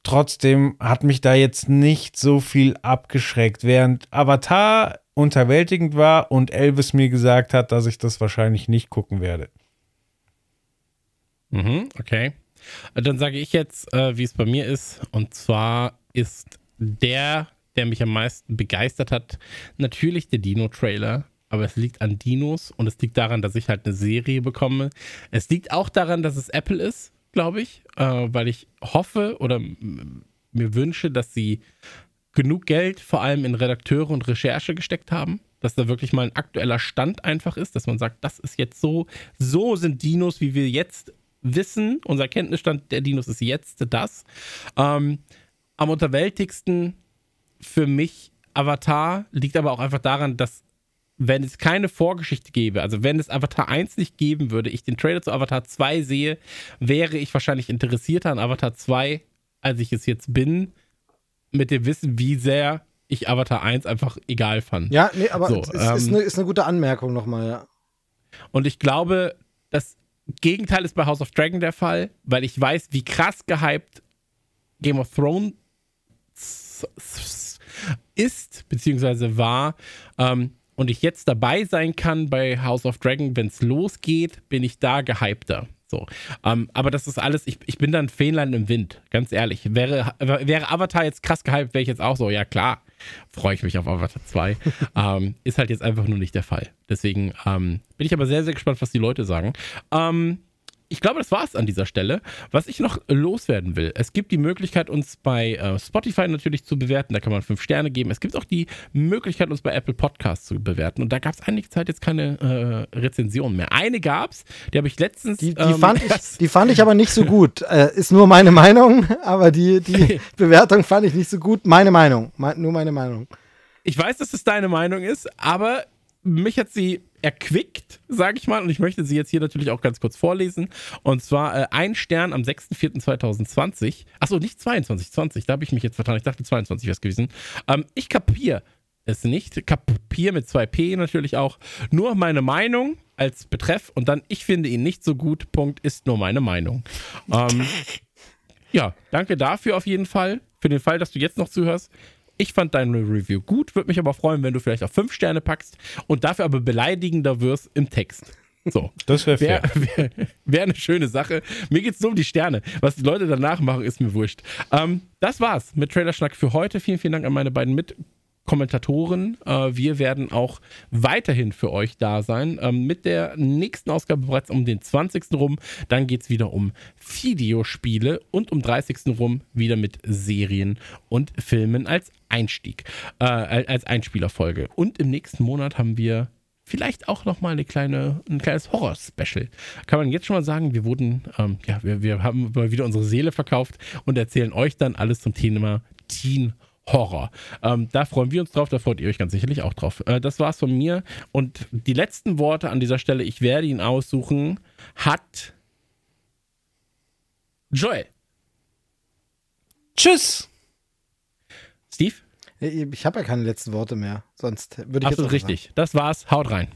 trotzdem 0.03 0.75
hat 0.81 1.05
mich 1.05 1.21
da 1.21 1.33
jetzt 1.33 1.69
nicht 1.69 2.17
so 2.17 2.41
viel 2.41 2.75
abgeschreckt, 2.81 3.63
während 3.63 4.09
Avatar 4.11 4.99
unterwältigend 5.13 5.95
war 5.95 6.29
und 6.29 6.51
Elvis 6.51 6.91
mir 6.91 7.07
gesagt 7.07 7.53
hat, 7.53 7.71
dass 7.71 7.85
ich 7.85 7.97
das 7.97 8.19
wahrscheinlich 8.19 8.67
nicht 8.67 8.89
gucken 8.89 9.21
werde. 9.21 9.47
Mhm, 11.51 11.87
okay. 11.97 12.33
Dann 12.95 13.17
sage 13.17 13.39
ich 13.39 13.53
jetzt, 13.53 13.93
äh, 13.93 14.17
wie 14.17 14.23
es 14.23 14.33
bei 14.33 14.43
mir 14.43 14.65
ist. 14.65 14.99
Und 15.11 15.33
zwar 15.33 15.97
ist 16.11 16.59
der, 16.79 17.47
der 17.77 17.85
mich 17.85 18.03
am 18.03 18.11
meisten 18.11 18.57
begeistert 18.57 19.13
hat, 19.13 19.39
natürlich 19.77 20.27
der 20.27 20.39
Dino-Trailer. 20.39 21.30
Aber 21.51 21.65
es 21.65 21.75
liegt 21.75 22.01
an 22.01 22.17
Dinos 22.17 22.71
und 22.71 22.87
es 22.87 22.97
liegt 22.99 23.17
daran, 23.17 23.41
dass 23.41 23.55
ich 23.55 23.67
halt 23.67 23.85
eine 23.85 23.93
Serie 23.93 24.41
bekomme. 24.41 24.89
Es 25.29 25.49
liegt 25.49 25.71
auch 25.71 25.89
daran, 25.89 26.23
dass 26.23 26.37
es 26.37 26.49
Apple 26.49 26.81
ist, 26.81 27.11
glaube 27.33 27.61
ich, 27.61 27.83
äh, 27.97 28.27
weil 28.31 28.47
ich 28.47 28.67
hoffe 28.81 29.35
oder 29.39 29.59
mir 29.59 30.73
wünsche, 30.73 31.11
dass 31.11 31.33
sie 31.33 31.59
genug 32.31 32.65
Geld 32.65 33.01
vor 33.01 33.21
allem 33.21 33.43
in 33.43 33.55
Redakteure 33.55 34.09
und 34.09 34.27
Recherche 34.29 34.73
gesteckt 34.73 35.11
haben, 35.11 35.41
dass 35.59 35.75
da 35.75 35.89
wirklich 35.89 36.13
mal 36.13 36.27
ein 36.27 36.35
aktueller 36.35 36.79
Stand 36.79 37.25
einfach 37.25 37.57
ist, 37.57 37.75
dass 37.75 37.85
man 37.85 37.99
sagt, 37.99 38.23
das 38.23 38.39
ist 38.39 38.57
jetzt 38.57 38.79
so, 38.79 39.07
so 39.37 39.75
sind 39.75 40.01
Dinos, 40.01 40.39
wie 40.39 40.53
wir 40.53 40.69
jetzt 40.69 41.13
wissen, 41.41 41.99
unser 42.05 42.29
Kenntnisstand 42.29 42.91
der 42.91 43.01
Dinos 43.01 43.27
ist 43.27 43.41
jetzt 43.41 43.85
das. 43.89 44.23
Ähm, 44.77 45.19
am 45.75 45.89
unterwältigsten 45.89 46.93
für 47.59 47.87
mich 47.87 48.31
Avatar 48.53 49.25
liegt 49.31 49.57
aber 49.57 49.71
auch 49.71 49.79
einfach 49.79 49.99
daran, 49.99 50.37
dass 50.37 50.63
wenn 51.27 51.43
es 51.43 51.59
keine 51.59 51.87
Vorgeschichte 51.87 52.51
gäbe, 52.51 52.81
also 52.81 53.03
wenn 53.03 53.19
es 53.19 53.29
Avatar 53.29 53.69
1 53.69 53.97
nicht 53.97 54.17
geben 54.17 54.49
würde, 54.49 54.71
ich 54.71 54.83
den 54.83 54.97
Trailer 54.97 55.21
zu 55.21 55.31
Avatar 55.31 55.63
2 55.63 56.01
sehe, 56.01 56.39
wäre 56.79 57.17
ich 57.17 57.31
wahrscheinlich 57.31 57.69
interessierter 57.69 58.31
an 58.31 58.39
Avatar 58.39 58.73
2, 58.73 59.21
als 59.61 59.79
ich 59.79 59.93
es 59.93 60.07
jetzt 60.07 60.33
bin, 60.33 60.73
mit 61.51 61.69
dem 61.69 61.85
Wissen, 61.85 62.17
wie 62.17 62.35
sehr 62.35 62.85
ich 63.07 63.29
Avatar 63.29 63.61
1 63.61 63.85
einfach 63.85 64.17
egal 64.27 64.61
fand. 64.61 64.91
Ja, 64.91 65.11
nee, 65.13 65.29
aber 65.29 65.47
so, 65.47 65.61
es 65.61 65.69
ähm, 65.73 65.95
ist, 65.95 66.07
eine, 66.07 66.19
ist 66.21 66.37
eine 66.39 66.45
gute 66.45 66.65
Anmerkung 66.65 67.13
nochmal, 67.13 67.47
ja. 67.47 67.67
Und 68.49 68.65
ich 68.65 68.79
glaube, 68.79 69.35
das 69.69 69.97
Gegenteil 70.41 70.85
ist 70.85 70.95
bei 70.95 71.05
House 71.05 71.21
of 71.21 71.29
Dragon 71.31 71.59
der 71.59 71.73
Fall, 71.73 72.09
weil 72.23 72.43
ich 72.43 72.59
weiß, 72.59 72.87
wie 72.91 73.03
krass 73.03 73.45
gehypt 73.45 74.01
Game 74.81 74.97
of 74.97 75.13
Thrones 75.13 75.53
ist, 78.15 78.67
beziehungsweise 78.69 79.37
war. 79.37 79.75
Ähm, 80.17 80.55
und 80.81 80.89
ich 80.89 81.03
jetzt 81.03 81.27
dabei 81.27 81.63
sein 81.63 81.95
kann 81.95 82.29
bei 82.29 82.59
House 82.59 82.85
of 82.85 82.97
Dragon, 82.97 83.37
wenn 83.37 83.47
es 83.47 83.61
losgeht, 83.61 84.49
bin 84.49 84.63
ich 84.63 84.79
da 84.79 85.01
gehypter. 85.01 85.67
So. 85.87 86.07
Ähm, 86.43 86.69
aber 86.73 86.89
das 86.89 87.07
ist 87.07 87.19
alles, 87.19 87.45
ich, 87.45 87.59
ich 87.67 87.77
bin 87.77 87.91
dann 87.91 88.09
Fähnlein 88.09 88.51
im 88.53 88.67
Wind, 88.67 88.99
ganz 89.11 89.31
ehrlich. 89.31 89.75
Wäre, 89.75 90.15
wäre 90.19 90.71
Avatar 90.71 91.03
jetzt 91.03 91.21
krass 91.21 91.43
gehypt, 91.43 91.75
wäre 91.75 91.83
ich 91.83 91.87
jetzt 91.87 92.01
auch 92.01 92.17
so, 92.17 92.31
ja 92.31 92.45
klar, 92.45 92.81
freue 93.29 93.53
ich 93.53 93.61
mich 93.61 93.77
auf 93.77 93.87
Avatar 93.87 94.25
2. 94.25 94.57
ähm, 94.95 95.35
ist 95.43 95.59
halt 95.59 95.69
jetzt 95.69 95.83
einfach 95.83 96.07
nur 96.07 96.17
nicht 96.17 96.33
der 96.33 96.43
Fall. 96.43 96.69
Deswegen 96.89 97.33
ähm, 97.45 97.81
bin 97.97 98.07
ich 98.07 98.13
aber 98.13 98.25
sehr, 98.25 98.43
sehr 98.43 98.53
gespannt, 98.53 98.81
was 98.81 98.91
die 98.91 98.97
Leute 98.97 99.23
sagen. 99.23 99.53
Ähm, 99.91 100.39
ich 100.91 100.99
glaube, 100.99 101.19
das 101.19 101.31
war 101.31 101.45
es 101.45 101.55
an 101.55 101.65
dieser 101.65 101.85
Stelle. 101.85 102.21
Was 102.51 102.67
ich 102.67 102.81
noch 102.81 102.99
loswerden 103.07 103.77
will, 103.77 103.93
es 103.95 104.11
gibt 104.11 104.29
die 104.31 104.37
Möglichkeit, 104.37 104.89
uns 104.89 105.15
bei 105.15 105.53
äh, 105.55 105.79
Spotify 105.79 106.27
natürlich 106.27 106.65
zu 106.65 106.77
bewerten. 106.77 107.13
Da 107.13 107.21
kann 107.21 107.31
man 107.31 107.41
fünf 107.41 107.61
Sterne 107.61 107.89
geben. 107.89 108.11
Es 108.11 108.19
gibt 108.19 108.35
auch 108.35 108.43
die 108.43 108.67
Möglichkeit, 108.91 109.49
uns 109.49 109.61
bei 109.61 109.71
Apple 109.71 109.93
Podcasts 109.93 110.47
zu 110.47 110.61
bewerten. 110.61 111.01
Und 111.01 111.13
da 111.13 111.19
gab 111.19 111.33
es 111.33 111.41
einige 111.47 111.69
Zeit 111.69 111.87
jetzt 111.87 112.01
keine 112.01 112.87
äh, 112.93 112.97
Rezension 112.97 113.55
mehr. 113.55 113.71
Eine 113.71 114.01
gab 114.01 114.31
es, 114.31 114.43
die 114.73 114.77
habe 114.77 114.87
ich 114.89 114.99
letztens. 114.99 115.37
Die, 115.37 115.53
die, 115.53 115.61
ähm, 115.61 115.79
fand 115.79 116.03
ich, 116.03 116.37
die 116.37 116.49
fand 116.49 116.71
ich 116.71 116.81
aber 116.81 116.93
nicht 116.93 117.11
so 117.11 117.25
gut. 117.25 117.61
Äh, 117.71 117.95
ist 117.95 118.11
nur 118.11 118.27
meine 118.27 118.51
Meinung, 118.51 119.05
aber 119.23 119.49
die, 119.49 119.79
die 119.79 120.19
Bewertung 120.35 120.83
fand 120.83 121.05
ich 121.05 121.13
nicht 121.13 121.29
so 121.29 121.37
gut. 121.37 121.65
Meine 121.65 121.89
Meinung. 121.89 122.33
Me 122.35 122.53
nur 122.57 122.73
meine 122.73 122.91
Meinung. 122.91 123.27
Ich 123.83 123.97
weiß, 123.97 124.17
dass 124.17 124.33
es 124.33 124.43
deine 124.43 124.67
Meinung 124.67 125.01
ist, 125.03 125.29
aber 125.39 125.85
mich 126.23 126.59
hat 126.59 126.69
sie 126.69 127.01
erquickt, 127.21 127.99
sage 128.07 128.37
ich 128.37 128.47
mal, 128.47 128.61
und 128.61 128.69
ich 128.69 128.79
möchte 128.79 129.05
sie 129.05 129.15
jetzt 129.15 129.29
hier 129.29 129.39
natürlich 129.39 129.69
auch 129.69 129.81
ganz 129.81 129.99
kurz 129.99 130.17
vorlesen. 130.17 130.69
Und 131.03 131.23
zwar 131.23 131.57
äh, 131.57 131.67
ein 131.71 131.95
Stern 131.95 132.33
am 132.33 132.41
6.4.2020. 132.41 134.05
Achso, 134.19 134.37
nicht 134.39 134.59
22, 134.59 135.11
20, 135.11 135.45
da 135.45 135.53
habe 135.53 135.63
ich 135.63 135.71
mich 135.71 135.83
jetzt 135.83 135.95
vertan. 135.95 136.17
Ich 136.17 136.23
dachte 136.23 136.43
22 136.43 136.87
wäre 136.87 136.93
es 136.93 137.01
gewesen. 137.01 137.29
Ähm, 137.67 137.85
ich 137.95 138.09
kapiere 138.09 138.63
es 139.05 139.23
nicht. 139.23 139.65
Kapier 139.65 140.33
mit 140.33 140.47
2P 140.47 140.97
natürlich 140.97 141.37
auch. 141.37 141.59
Nur 141.91 142.15
meine 142.15 142.41
Meinung 142.41 142.97
als 143.15 143.45
Betreff 143.45 143.91
und 143.93 144.09
dann, 144.09 144.23
ich 144.27 144.45
finde 144.45 144.69
ihn 144.69 144.83
nicht 144.83 145.03
so 145.03 145.15
gut. 145.15 145.51
Punkt 145.51 145.79
ist 145.81 146.07
nur 146.07 146.17
meine 146.17 146.41
Meinung. 146.41 146.83
Ähm, 147.31 147.65
ja, 148.71 148.95
danke 149.11 149.37
dafür 149.37 149.77
auf 149.77 149.85
jeden 149.85 150.05
Fall. 150.05 150.41
Für 150.59 150.69
den 150.69 150.79
Fall, 150.79 150.99
dass 150.99 151.11
du 151.11 151.19
jetzt 151.19 151.37
noch 151.37 151.49
zuhörst. 151.49 151.91
Ich 152.41 152.53
fand 152.53 152.73
deine 152.73 152.97
Review 152.97 153.39
gut, 153.39 153.75
würde 153.75 153.87
mich 153.87 153.99
aber 153.99 154.15
freuen, 154.15 154.41
wenn 154.41 154.51
du 154.51 154.59
vielleicht 154.59 154.81
auf 154.81 154.91
fünf 154.91 155.13
Sterne 155.13 155.41
packst 155.41 155.77
und 156.07 156.23
dafür 156.23 156.45
aber 156.45 156.59
beleidigender 156.59 157.39
wirst 157.39 157.69
im 157.75 157.87
Text. 157.87 158.35
So. 158.65 158.91
Das 159.05 159.27
wäre 159.27 159.37
fair. 159.37 159.61
Wäre 159.75 160.09
wär, 160.15 160.27
wär 160.45 160.63
eine 160.63 160.73
schöne 160.73 161.07
Sache. 161.07 161.43
Mir 161.69 161.83
geht 161.83 161.93
es 161.93 162.01
nur 162.01 162.09
um 162.09 162.15
die 162.15 162.23
Sterne. 162.23 162.63
Was 162.79 162.95
die 162.95 163.03
Leute 163.03 163.27
danach 163.27 163.59
machen, 163.59 163.83
ist 163.83 164.01
mir 164.01 164.15
wurscht. 164.15 164.41
Ähm, 164.71 165.01
das 165.19 165.39
war's 165.39 165.75
mit 165.75 165.91
Trailerschnack 165.91 166.35
für 166.35 166.51
heute. 166.51 166.79
Vielen, 166.79 166.97
vielen 166.97 167.11
Dank 167.11 167.25
an 167.25 167.33
meine 167.33 167.51
beiden 167.51 167.75
Mit 167.75 167.95
Kommentatoren. 168.45 169.37
Äh, 169.45 169.69
wir 169.73 169.99
werden 169.99 170.31
auch 170.31 170.59
weiterhin 170.89 171.51
für 171.51 171.71
euch 171.71 171.97
da 171.97 172.23
sein. 172.23 172.59
Ähm, 172.61 172.85
mit 172.85 173.05
der 173.05 173.37
nächsten 173.37 173.91
Ausgabe 173.91 174.25
bereits 174.25 174.49
um 174.49 174.65
den 174.65 174.81
20. 174.81 175.31
rum. 175.33 175.57
Dann 175.87 176.07
geht 176.07 176.23
es 176.23 176.29
wieder 176.29 176.51
um 176.51 176.71
Videospiele 177.21 178.19
und 178.31 178.51
um 178.51 178.61
30. 178.61 179.19
rum 179.19 179.41
wieder 179.53 179.75
mit 179.75 179.99
Serien 180.03 180.79
und 181.09 181.31
Filmen 181.39 181.87
als 181.87 182.11
Einstieg, 182.29 182.83
äh, 183.19 183.25
als 183.25 183.85
Einspielerfolge. 183.85 184.69
Und 184.75 184.99
im 184.99 185.09
nächsten 185.09 185.43
Monat 185.43 185.77
haben 185.77 185.97
wir 185.97 186.29
vielleicht 186.63 187.07
auch 187.09 187.25
noch 187.25 187.41
mal 187.41 187.49
eine 187.49 187.65
kleine, 187.65 188.21
ein 188.29 188.39
kleines 188.39 188.71
Horror-Special. 188.71 189.49
Kann 189.87 189.99
man 189.99 190.09
jetzt 190.09 190.25
schon 190.25 190.35
mal 190.35 190.43
sagen, 190.43 190.73
wir 190.73 190.85
wurden, 190.85 191.23
ähm, 191.37 191.57
ja, 191.67 191.79
wir, 191.83 192.01
wir 192.01 192.23
haben 192.23 192.51
mal 192.55 192.71
wieder 192.71 192.85
unsere 192.85 193.03
Seele 193.03 193.31
verkauft 193.31 193.77
und 194.05 194.17
erzählen 194.17 194.53
euch 194.53 194.77
dann 194.77 194.95
alles 194.95 195.19
zum 195.19 195.33
Thema 195.33 195.81
Teen 196.07 196.53
Horror. 196.53 196.70
Horror. 196.87 197.31
Ähm, 197.61 197.89
da 197.91 198.05
freuen 198.05 198.31
wir 198.31 198.41
uns 198.41 198.51
drauf, 198.51 198.69
da 198.69 198.79
freut 198.79 198.99
ihr 198.99 199.09
euch 199.09 199.17
ganz 199.17 199.31
sicherlich 199.31 199.61
auch 199.61 199.73
drauf. 199.73 200.03
Äh, 200.07 200.19
das 200.19 200.39
war's 200.39 200.59
von 200.59 200.71
mir. 200.71 201.03
Und 201.31 201.67
die 201.71 201.93
letzten 201.93 202.39
Worte 202.39 202.69
an 202.69 202.79
dieser 202.79 202.97
Stelle, 202.97 203.23
ich 203.23 203.41
werde 203.41 203.67
ihn 203.67 203.81
aussuchen, 203.81 204.59
hat 204.95 205.53
Joel. 207.71 208.07
Tschüss. 209.95 210.49
Steve? 211.93 212.15
Ich 212.59 213.05
habe 213.05 213.19
ja 213.19 213.25
keine 213.25 213.43
letzten 213.43 213.73
Worte 213.73 213.95
mehr. 213.95 214.23
Sonst 214.35 214.77
würde 214.77 214.99
ich 214.99 215.07
Absolut 215.07 215.31
jetzt 215.31 215.43
richtig. 215.43 215.63
Sagen. 215.63 215.73
Das 215.75 215.95
war's. 215.95 216.29
Haut 216.29 216.51
rein. 216.51 216.67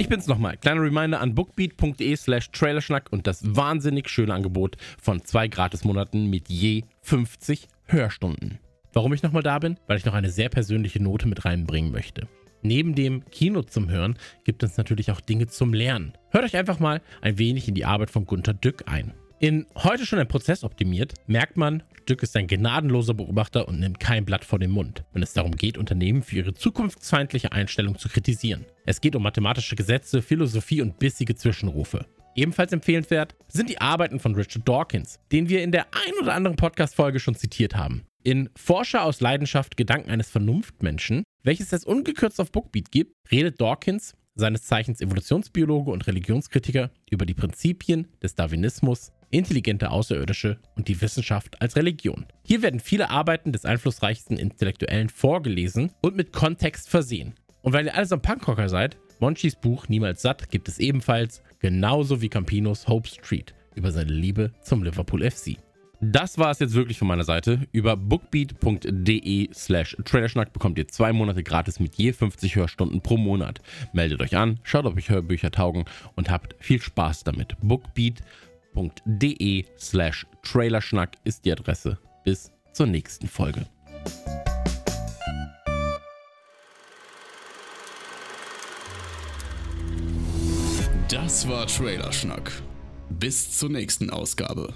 Ich 0.00 0.08
bin's 0.08 0.26
nochmal. 0.26 0.56
Kleiner 0.56 0.80
Reminder 0.80 1.20
an 1.20 1.34
bookbeat.de 1.34 2.16
slash 2.16 2.50
trailerschnack 2.52 3.12
und 3.12 3.26
das 3.26 3.54
wahnsinnig 3.54 4.08
schöne 4.08 4.32
Angebot 4.32 4.78
von 4.98 5.22
zwei 5.26 5.46
Gratismonaten 5.46 6.30
mit 6.30 6.48
je 6.48 6.84
50 7.02 7.68
Hörstunden. 7.84 8.60
Warum 8.94 9.12
ich 9.12 9.22
nochmal 9.22 9.42
da 9.42 9.58
bin? 9.58 9.78
Weil 9.88 9.98
ich 9.98 10.06
noch 10.06 10.14
eine 10.14 10.30
sehr 10.30 10.48
persönliche 10.48 11.02
Note 11.02 11.28
mit 11.28 11.44
reinbringen 11.44 11.92
möchte. 11.92 12.28
Neben 12.62 12.94
dem 12.94 13.26
Kino 13.26 13.60
zum 13.60 13.90
Hören 13.90 14.16
gibt 14.44 14.62
es 14.62 14.78
natürlich 14.78 15.10
auch 15.10 15.20
Dinge 15.20 15.48
zum 15.48 15.74
Lernen. 15.74 16.14
Hört 16.30 16.44
euch 16.44 16.56
einfach 16.56 16.78
mal 16.78 17.02
ein 17.20 17.36
wenig 17.36 17.68
in 17.68 17.74
die 17.74 17.84
Arbeit 17.84 18.08
von 18.08 18.24
Gunter 18.24 18.54
Dück 18.54 18.84
ein. 18.86 19.12
In 19.38 19.66
heute 19.74 20.06
schon 20.06 20.18
ein 20.18 20.28
Prozess 20.28 20.64
optimiert, 20.64 21.12
merkt 21.26 21.58
man, 21.58 21.82
Dück 22.08 22.22
ist 22.22 22.36
ein 22.36 22.46
gnadenloser 22.46 23.14
Beobachter 23.14 23.68
und 23.68 23.80
nimmt 23.80 24.00
kein 24.00 24.24
Blatt 24.24 24.44
vor 24.44 24.58
den 24.58 24.70
Mund, 24.70 25.04
wenn 25.12 25.22
es 25.22 25.32
darum 25.32 25.56
geht, 25.56 25.78
Unternehmen 25.78 26.22
für 26.22 26.36
ihre 26.36 26.54
zukunftsfeindliche 26.54 27.52
Einstellung 27.52 27.98
zu 27.98 28.08
kritisieren. 28.08 28.64
Es 28.86 29.00
geht 29.00 29.16
um 29.16 29.22
mathematische 29.22 29.76
Gesetze, 29.76 30.22
Philosophie 30.22 30.82
und 30.82 30.98
bissige 30.98 31.34
Zwischenrufe. 31.34 32.06
Ebenfalls 32.34 32.72
empfehlenswert 32.72 33.34
sind 33.48 33.68
die 33.68 33.80
Arbeiten 33.80 34.20
von 34.20 34.34
Richard 34.34 34.68
Dawkins, 34.68 35.18
den 35.32 35.48
wir 35.48 35.62
in 35.62 35.72
der 35.72 35.86
ein 35.92 36.14
oder 36.20 36.34
anderen 36.34 36.56
Podcast-Folge 36.56 37.20
schon 37.20 37.34
zitiert 37.34 37.76
haben. 37.76 38.04
In 38.22 38.50
Forscher 38.54 39.04
aus 39.04 39.20
Leidenschaft 39.20 39.76
Gedanken 39.76 40.10
eines 40.10 40.30
Vernunftmenschen, 40.30 41.24
welches 41.42 41.72
es 41.72 41.84
ungekürzt 41.84 42.40
auf 42.40 42.52
Bookbeat 42.52 42.90
gibt, 42.90 43.14
redet 43.30 43.60
Dawkins 43.60 44.14
seines 44.34 44.64
Zeichens 44.64 45.00
Evolutionsbiologe 45.00 45.90
und 45.90 46.06
Religionskritiker, 46.06 46.90
über 47.10 47.26
die 47.26 47.34
Prinzipien 47.34 48.08
des 48.22 48.34
Darwinismus, 48.34 49.12
intelligente 49.30 49.90
Außerirdische 49.90 50.58
und 50.76 50.88
die 50.88 51.00
Wissenschaft 51.00 51.60
als 51.60 51.76
Religion. 51.76 52.26
Hier 52.42 52.62
werden 52.62 52.80
viele 52.80 53.10
Arbeiten 53.10 53.52
des 53.52 53.64
einflussreichsten 53.64 54.36
Intellektuellen 54.36 55.08
vorgelesen 55.08 55.92
und 56.00 56.16
mit 56.16 56.32
Kontext 56.32 56.88
versehen. 56.88 57.34
Und 57.62 57.72
weil 57.72 57.86
ihr 57.86 57.94
alle 57.94 58.06
so 58.06 58.16
ein 58.16 58.22
Punkrocker 58.22 58.68
seid, 58.68 58.96
Monchis 59.20 59.54
Buch 59.54 59.88
Niemals 59.88 60.22
satt 60.22 60.50
gibt 60.50 60.68
es 60.68 60.78
ebenfalls, 60.78 61.42
genauso 61.58 62.22
wie 62.22 62.28
Campinos 62.28 62.88
Hope 62.88 63.08
Street 63.08 63.54
über 63.74 63.92
seine 63.92 64.12
Liebe 64.12 64.52
zum 64.62 64.82
Liverpool 64.82 65.28
FC. 65.30 65.58
Das 66.02 66.38
war 66.38 66.50
es 66.50 66.58
jetzt 66.58 66.72
wirklich 66.72 66.98
von 66.98 67.08
meiner 67.08 67.24
Seite. 67.24 67.68
Über 67.72 67.94
bookbeat.de 67.94 69.50
slash 69.52 69.98
trailerschnack 70.02 70.54
bekommt 70.54 70.78
ihr 70.78 70.88
zwei 70.88 71.12
Monate 71.12 71.42
gratis 71.42 71.78
mit 71.78 71.96
je 71.96 72.14
50 72.14 72.56
Hörstunden 72.56 73.02
pro 73.02 73.18
Monat. 73.18 73.60
Meldet 73.92 74.22
euch 74.22 74.34
an, 74.34 74.58
schaut, 74.62 74.86
ob 74.86 74.96
euch 74.96 75.10
Hörbücher 75.10 75.50
taugen 75.50 75.84
und 76.14 76.30
habt 76.30 76.56
viel 76.58 76.80
Spaß 76.80 77.24
damit. 77.24 77.54
bookbeat.de 77.60 78.49
www.de 78.74 79.64
slash 79.78 80.26
Trailerschnack 80.42 81.16
ist 81.24 81.44
die 81.44 81.52
Adresse. 81.52 81.98
Bis 82.24 82.52
zur 82.72 82.86
nächsten 82.86 83.26
Folge. 83.26 83.66
Das 91.08 91.48
war 91.48 91.66
Trailerschnack. 91.66 92.52
Bis 93.08 93.58
zur 93.58 93.70
nächsten 93.70 94.10
Ausgabe. 94.10 94.72